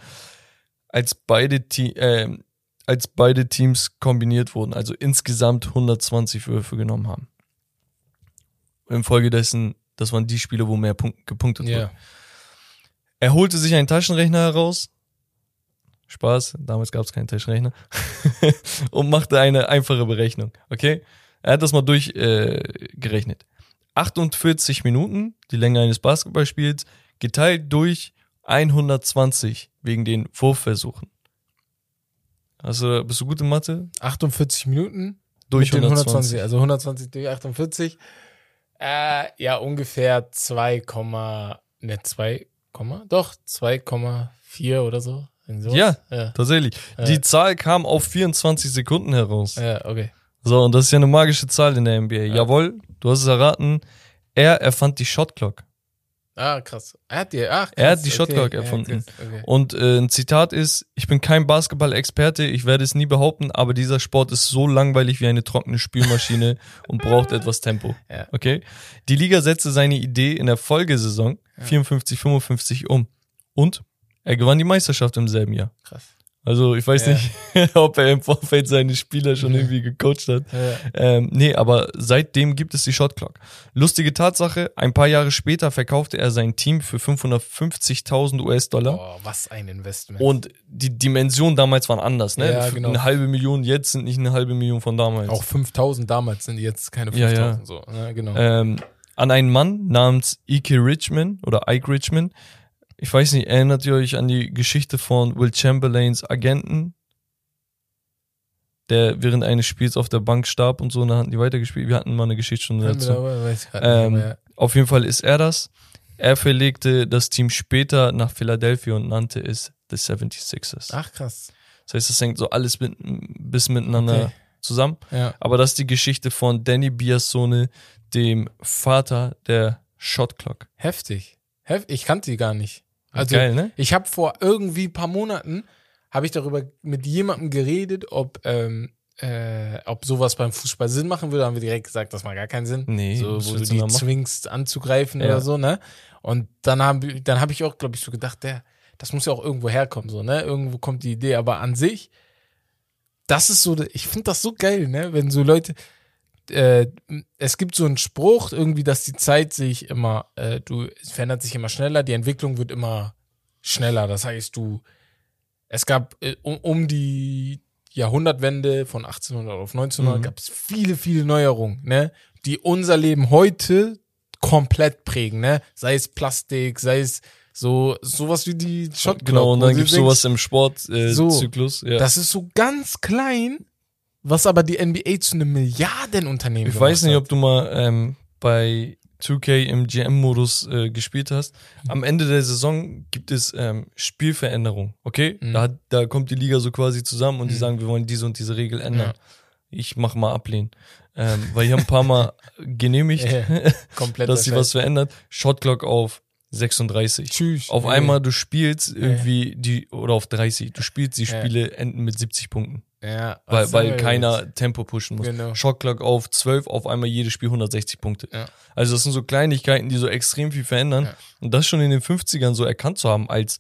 als 0.89 1.15
beide, 1.15 1.57
äh, 1.57 2.39
als 2.87 3.09
beide 3.09 3.49
Teams 3.49 3.99
kombiniert 3.99 4.55
wurden, 4.55 4.73
also 4.73 4.95
insgesamt 4.95 5.67
120 5.69 6.47
Würfe 6.47 6.77
genommen 6.77 7.09
haben. 7.09 7.29
Infolgedessen, 8.89 9.75
das 9.97 10.13
waren 10.13 10.27
die 10.27 10.39
Spiele, 10.39 10.69
wo 10.69 10.77
mehr 10.77 10.95
Punkt, 10.95 11.27
gepunktet 11.27 11.67
wurde. 11.67 11.79
Ja. 11.79 11.91
Er 13.19 13.35
holte 13.35 13.59
sich 13.59 13.75
einen 13.75 13.89
Taschenrechner 13.89 14.39
heraus. 14.39 14.89
Spaß, 16.07 16.57
damals 16.61 16.93
gab 16.93 17.05
es 17.05 17.13
keinen 17.13 17.27
Taschenrechner. 17.27 17.73
und 18.93 19.11
machte 19.11 19.41
eine 19.41 19.69
einfache 19.69 20.07
Berechnung. 20.07 20.53
Okay? 20.71 21.03
Er 21.43 21.55
hat 21.55 21.63
das 21.63 21.73
mal 21.73 21.83
durchgerechnet. 21.83 22.83
Äh, 22.83 22.89
gerechnet. 22.95 23.47
48 23.95 24.85
Minuten, 24.85 25.35
die 25.51 25.57
Länge 25.57 25.81
eines 25.81 25.99
Basketballspiels, 25.99 26.85
geteilt 27.19 27.73
durch 27.73 28.13
120 28.43 29.71
wegen 29.83 30.05
den 30.05 30.29
Wurfversuchen. 30.33 31.11
Also, 32.63 33.05
bist 33.05 33.21
du 33.21 33.27
gut 33.27 33.41
in 33.41 33.49
Mathe? 33.49 33.89
48 34.01 34.67
Minuten 34.67 35.21
Durch 35.51 35.73
mit 35.73 35.83
den 35.83 35.85
120. 35.85 36.41
120. 36.41 36.43
Also 36.43 36.57
120 36.57 37.11
durch 37.11 37.29
48. 37.29 37.99
Äh, 38.79 39.25
ja, 39.39 39.57
ungefähr 39.57 40.31
2, 40.31 40.83
ne, 41.81 41.99
2, 42.03 42.47
doch, 43.09 43.35
2,4 43.49 44.81
oder 44.81 45.01
so. 45.01 45.27
Ja. 45.47 45.97
Ja, 46.11 46.31
Tatsächlich. 46.31 46.75
Die 47.07 47.21
Zahl 47.21 47.55
kam 47.55 47.87
auf 47.87 48.05
24 48.05 48.73
Sekunden 48.73 49.13
heraus. 49.13 49.55
ja 49.55 49.85
okay. 49.85 50.11
So, 50.43 50.63
und 50.63 50.75
das 50.75 50.87
ist 50.87 50.91
ja 50.93 50.99
eine 50.99 51.07
magische 51.07 51.47
Zahl 51.49 51.77
in 51.77 51.85
der 51.85 52.01
NBA. 52.01 52.35
Jawohl, 52.35 52.79
du 53.01 53.11
hast 53.11 53.23
es 53.23 53.27
erraten. 53.27 53.81
Er 54.35 54.61
erfand 54.61 54.99
die 54.99 55.05
Shot 55.05 55.35
Clock. 55.35 55.65
Ah, 56.39 56.61
krass. 56.61 56.99
Er 57.09 57.21
hat 57.21 57.33
die, 57.33 57.49
ach, 57.49 57.71
krass, 57.71 57.73
Er 57.77 57.91
hat 57.93 58.05
die 58.05 58.11
Shot 58.11 58.29
Clock 58.29 58.53
ja, 58.53 58.61
erfunden. 58.61 59.03
krass, 59.05 59.15
okay. 59.27 59.43
Und 59.47 59.73
äh, 59.73 59.99
ein 59.99 60.11
Zitat 60.11 60.53
ist, 60.53 60.87
ich 60.95 61.07
bin 61.07 61.23
kein 61.23 61.47
Basketball-Experte, 61.47 62.45
ich 62.45 62.67
werde 62.67 62.85
es 62.85 62.95
nie 62.95 63.07
behaupten, 63.07 63.51
aber 63.51 63.73
dieser 63.73 63.99
Sport 64.01 64.33
ist 64.33 64.49
so 64.49 64.67
langweilig 64.67 65.21
wie 65.23 65.27
eine 65.27 65.45
trockene 65.45 65.79
Spülmaschine 65.79 66.59
und 66.89 67.01
braucht 67.01 67.33
etwas 67.33 67.63
Tempo. 67.63 67.97
Ja. 68.11 68.29
Okay? 68.33 68.61
Die 69.09 69.17
Liga 69.17 69.41
setzte 69.41 69.71
seine 69.71 69.97
Idee 69.97 70.35
in 70.35 70.45
der 70.47 70.59
Folgesaison 70.59 71.39
54, 71.59 72.19
55 72.19 72.91
um. 72.91 73.09
Und 73.55 73.83
er 74.23 74.37
gewann 74.37 74.59
die 74.59 74.65
Meisterschaft 74.65 75.17
im 75.17 75.29
selben 75.29 75.55
Jahr. 75.55 75.71
Krass. 75.85 76.16
Also 76.47 76.77
ich 76.77 76.87
weiß 76.87 77.07
Ja. 77.07 77.13
nicht, 77.13 77.31
ob 77.77 77.99
er 77.99 78.11
im 78.13 78.23
Vorfeld 78.23 78.69
seine 78.69 78.95
Spieler 78.97 79.35
schon 79.37 79.53
irgendwie 79.55 79.83
gecoacht 79.83 80.29
hat. 80.29 80.45
Ja. 80.53 80.77
Ähm, 80.95 81.29
nee, 81.33 81.55
aber 81.55 81.89
seitdem 81.95 82.55
gibt 82.57 82.73
es 82.73 82.85
die 82.85 82.93
Shot 82.93 83.17
Clock. 83.17 83.35
Lustige 83.75 84.15
Tatsache, 84.15 84.71
ein 84.77 84.95
paar 84.95 85.09
Jahre 85.09 85.33
später 85.33 85.71
verkaufte 85.73 86.17
er 86.19 86.31
sein 86.31 86.55
Team 86.57 86.81
für 86.81 86.99
550.000 86.99 88.41
US-Dollar. 88.41 88.95
Oh, 88.99 89.21
was 89.25 89.49
ein 89.51 89.69
Investment. 89.69 90.21
Und 90.21 90.49
die 90.69 90.97
Dimensionen 90.97 91.57
damals 91.57 91.89
waren 91.89 91.99
anders, 92.01 92.37
ne? 92.37 92.53
Ja, 92.53 92.71
genau. 92.71 92.89
Eine 92.91 93.03
halbe 93.03 93.27
Million 93.27 93.65
jetzt 93.65 93.93
sind 93.93 94.05
nicht 94.05 94.19
eine 94.19 94.33
halbe 94.33 94.55
Million 94.55 94.81
von 94.81 94.97
damals. 94.97 95.29
auch 95.29 95.43
5000 95.43 96.09
damals 96.09 96.45
sind 96.45 96.59
jetzt 96.59 96.93
keine 96.93 97.11
Ja, 97.17 97.29
5000 97.29 97.59
ja. 97.61 97.67
so. 97.67 97.83
Ja, 97.93 98.13
genau. 98.13 98.35
Ähm, 98.37 98.77
an 99.17 99.31
einen 99.31 99.51
Mann 99.51 99.89
namens 99.89 100.39
Ike 100.49 100.77
Richmond 100.77 101.45
oder 101.47 101.63
Ike 101.69 101.89
Richmond. 101.91 102.33
Ich 102.99 103.13
weiß 103.13 103.33
nicht, 103.33 103.47
erinnert 103.47 103.85
ihr 103.85 103.95
euch 103.95 104.17
an 104.17 104.27
die 104.29 104.53
Geschichte 104.53 104.97
von 104.99 105.37
Will 105.39 105.53
Chamberlains 105.55 106.29
Agenten? 106.29 106.95
Der 108.89 109.21
während 109.21 109.43
eines 109.43 109.67
Spiels 109.67 109.97
auf 109.97 110.09
der 110.09 110.21
Bank 110.21 110.47
starb 110.47 110.81
und 110.81 110.93
so, 110.93 111.03
und 111.03 111.09
dann 111.09 111.19
hatten 111.19 111.31
die 111.33 111.39
weitergespielt. 111.39 111.89
Wir 111.89 111.97
hatten 111.97 112.15
mal 112.15 112.23
eine 112.25 112.37
Geschichtsstunde 112.37 112.87
Können 112.87 113.01
wir 113.01 113.09
dazu. 113.09 113.49
nicht 113.49 113.69
Ähm, 113.75 114.35
auf 114.55 114.75
jeden 114.77 114.87
Fall 114.87 115.05
ist 115.05 115.23
er 115.25 115.39
das. 115.39 115.71
Er 116.19 116.37
verlegte 116.37 117.07
das 117.07 117.29
Team 117.29 117.51
später 117.51 118.13
nach 118.13 118.31
Philadelphia 118.31 118.95
und 118.95 119.09
nannte 119.09 119.41
es 119.41 119.73
The 119.91 119.97
76ers. 119.97 120.91
Ach, 120.93 121.13
krass. 121.13 121.53
Das 121.85 121.95
heißt, 121.95 122.11
es 122.11 122.21
hängt 122.21 122.39
so 122.39 122.49
alles 122.51 122.81
mit, 122.81 122.95
bis 122.99 123.69
miteinander 123.69 124.27
Okay. 124.27 124.33
zusammen. 124.61 124.97
Ja. 125.11 125.35
Aber 125.41 125.59
das 125.59 125.71
ist 125.71 125.79
die 125.79 125.87
Geschichte 125.87 126.31
von 126.31 126.65
Danny 126.65 126.91
Biasone, 126.91 127.69
dem 128.15 128.49
Vater 128.63 129.37
der 129.47 129.83
Shot 129.97 130.39
Clock. 130.39 130.69
Heftig. 130.77 131.39
Hef 131.63 131.85
ich 131.89 132.05
kannte 132.05 132.31
die 132.31 132.37
gar 132.37 132.55
nicht. 132.55 132.85
Also 133.19 133.37
Geil, 133.37 133.55
ne? 133.55 133.71
ich 133.77 133.93
habe 133.93 134.07
vor 134.07 134.35
irgendwie 134.41 134.85
ein 134.85 134.93
paar 134.93 135.07
Monaten 135.09 135.65
habe 136.11 136.27
ich 136.27 136.33
darüber 136.33 136.63
mit 136.83 137.07
jemandem 137.07 137.51
geredet, 137.51 138.11
ob 138.11 138.41
ähm, 138.45 138.93
äh, 139.19 139.79
ob 139.87 140.05
sowas 140.05 140.37
beim 140.37 140.53
Fußball 140.53 140.89
Sinn 140.89 141.09
machen 141.09 141.33
würde, 141.33 141.47
haben 141.47 141.55
wir 141.55 141.61
direkt 141.61 141.87
gesagt, 141.87 142.13
das 142.13 142.23
macht 142.25 142.35
gar 142.37 142.47
keinen 142.47 142.67
Sinn. 142.67 142.85
Nee, 142.87 143.17
so, 143.17 143.45
wo 143.47 143.57
du 143.57 143.65
die 143.65 143.87
zwingst 143.87 144.49
anzugreifen 144.49 145.21
Ja. 145.21 145.27
oder 145.27 145.41
so, 145.41 145.57
ne? 145.57 145.81
Und 146.23 146.49
dann 146.63 146.83
haben 146.83 147.25
dann 147.25 147.41
habe 147.41 147.53
ich 147.53 147.65
auch, 147.65 147.79
glaube 147.79 147.97
ich, 147.97 148.03
so 148.03 148.11
gedacht, 148.11 148.43
der, 148.43 148.63
das 148.99 149.13
muss 149.13 149.25
ja 149.27 149.33
auch 149.33 149.43
irgendwo 149.43 149.69
herkommen, 149.69 150.11
so, 150.11 150.23
ne? 150.23 150.43
Irgendwo 150.43 150.79
kommt 150.79 151.03
die 151.03 151.13
Idee, 151.13 151.37
aber 151.37 151.61
an 151.61 151.75
sich, 151.75 152.11
das 153.27 153.49
ist 153.51 153.63
so, 153.63 153.77
ich 153.93 154.07
finde 154.07 154.25
das 154.25 154.43
so 154.43 154.53
geil, 154.53 154.87
ne? 154.89 155.13
Wenn 155.13 155.31
so 155.31 155.43
Leute, 155.43 155.75
äh, 156.51 156.87
es 157.39 157.57
gibt 157.59 157.75
so 157.75 157.85
einen 157.85 157.97
Spruch, 157.97 158.53
irgendwie, 158.53 158.85
dass 158.85 159.05
die 159.05 159.13
Zeit 159.15 159.53
sich 159.53 159.89
immer, 159.91 160.27
äh, 160.37 160.61
du, 160.61 160.87
es 161.03 161.11
verändert 161.13 161.43
sich 161.43 161.55
immer 161.55 161.69
schneller, 161.69 162.03
die 162.03 162.13
Entwicklung 162.13 162.59
wird 162.59 162.71
immer 162.71 163.15
schneller. 163.63 164.07
Das 164.07 164.25
heißt, 164.25 164.55
du, 164.57 164.81
es 165.69 165.87
gab 165.87 166.17
äh, 166.21 166.37
um, 166.43 166.59
um 166.59 166.89
die 166.89 167.61
Jahrhundertwende 167.93 168.87
von 168.87 169.05
1800 169.05 169.55
auf 169.55 169.75
1900 169.75 170.19
Mhm. 170.21 170.23
gab 170.23 170.39
es 170.39 170.49
viele, 170.51 170.97
viele 170.97 171.25
Neuerungen, 171.25 171.81
ne? 171.85 172.13
Die 172.45 172.59
unser 172.59 172.97
Leben 172.97 173.31
heute 173.31 173.99
komplett 174.41 175.05
prägen, 175.05 175.41
ne? 175.41 175.63
Sei 175.75 175.95
es 175.95 176.09
Plastik, 176.09 176.79
sei 176.79 177.01
es 177.01 177.23
so, 177.53 177.97
sowas 178.03 178.47
wie 178.47 178.55
die 178.55 178.91
Shot 178.95 179.25
Genau, 179.25 179.55
und 179.55 179.61
dann 179.61 179.75
gibt's 179.75 179.93
denkst, 179.93 180.05
sowas 180.05 180.25
im 180.27 180.37
Sportzyklus. 180.37 181.17
So, 181.17 181.29
Äh, 181.29 181.31
Zyklus, 181.31 181.81
ja. 181.81 181.97
Das 181.97 182.19
ist 182.19 182.31
so 182.31 182.49
ganz 182.55 183.01
klein, 183.01 183.65
was 184.29 184.47
aber 184.47 184.63
die 184.63 184.79
NBA 184.85 185.21
zu 185.21 185.35
einem 185.37 185.53
Milliardenunternehmen 185.53 186.71
Ich 186.73 186.79
weiß 186.79 187.03
nicht, 187.03 187.15
hat. 187.15 187.23
ob 187.23 187.29
du 187.29 187.37
mal 187.37 187.71
ähm, 187.73 188.17
bei 188.41 188.99
2K 189.23 189.65
im 189.65 189.87
GM-Modus 189.87 190.67
äh, 190.71 190.91
gespielt 190.91 191.31
hast. 191.31 191.55
Am 191.89 192.05
Ende 192.05 192.27
der 192.27 192.43
Saison 192.43 193.07
gibt 193.11 193.31
es 193.31 193.53
ähm, 193.57 193.87
Spielveränderungen, 193.97 194.95
okay? 195.05 195.39
Mhm. 195.41 195.53
Da, 195.53 195.61
hat- 195.63 195.79
da 195.89 196.07
kommt 196.07 196.31
die 196.31 196.35
Liga 196.35 196.59
so 196.61 196.71
quasi 196.71 197.03
zusammen 197.03 197.41
und 197.41 197.49
die 197.49 197.55
Mhm. 197.55 197.59
sagen, 197.59 197.81
wir 197.81 197.87
wollen 197.87 198.07
diese 198.07 198.27
und 198.27 198.39
diese 198.39 198.57
Regel 198.57 198.81
ändern. 198.81 199.09
Ja. 199.09 199.15
Ich 199.71 199.97
mach 199.97 200.15
mal 200.15 200.33
ablehnen. 200.33 200.71
Ähm, 201.19 201.43
weil 201.55 201.65
ich 201.67 201.73
habe 201.73 201.81
ein 201.83 201.87
paar 201.87 202.03
Mal 202.03 202.33
genehmigt, 202.59 203.27
komplett 203.95 204.29
dass 204.29 204.45
sie 204.45 204.53
was 204.53 204.73
verändert. 204.73 205.13
Shotclock 205.31 205.83
auf 205.83 206.23
36. 206.51 207.31
Tschüss. 207.31 207.71
Auf 207.71 207.85
Ja. 207.85 207.91
einmal, 207.91 208.21
du 208.21 208.31
spielst 208.31 208.95
irgendwie 208.95 209.55
die, 209.57 209.89
oder 209.89 210.13
auf 210.15 210.27
30, 210.27 210.73
du 210.73 210.83
spielst 210.83 211.19
die. 211.19 211.27
Spiele 211.27 211.73
enden 211.73 212.03
mit 212.03 212.19
70 212.19 212.51
Punkten. 212.51 212.83
Ja, 213.07 213.41
Weil, 213.47 213.73
weil 213.73 213.97
keiner 213.97 214.53
Tempo 214.55 214.85
pushen 214.85 215.17
muss. 215.17 215.27
Genau. 215.27 215.55
Shotclock 215.55 216.01
auf 216.01 216.29
12, 216.29 216.67
auf 216.67 216.87
einmal 216.87 217.09
jedes 217.09 217.33
Spiel 217.33 217.49
160 217.49 218.01
Punkte. 218.01 218.29
Ja. 218.33 218.47
Also 218.75 218.95
das 218.95 219.03
sind 219.05 219.13
so 219.13 219.23
Kleinigkeiten, 219.23 219.89
die 219.89 219.97
so 219.97 220.09
extrem 220.09 220.51
viel 220.53 220.65
verändern. 220.65 221.05
Ja. 221.05 221.17
Und 221.41 221.55
das 221.55 221.67
schon 221.67 221.81
in 221.81 221.91
den 221.91 222.01
50ern 222.01 222.55
so 222.55 222.65
erkannt 222.65 222.99
zu 222.99 223.09
haben 223.09 223.31
als, 223.31 223.59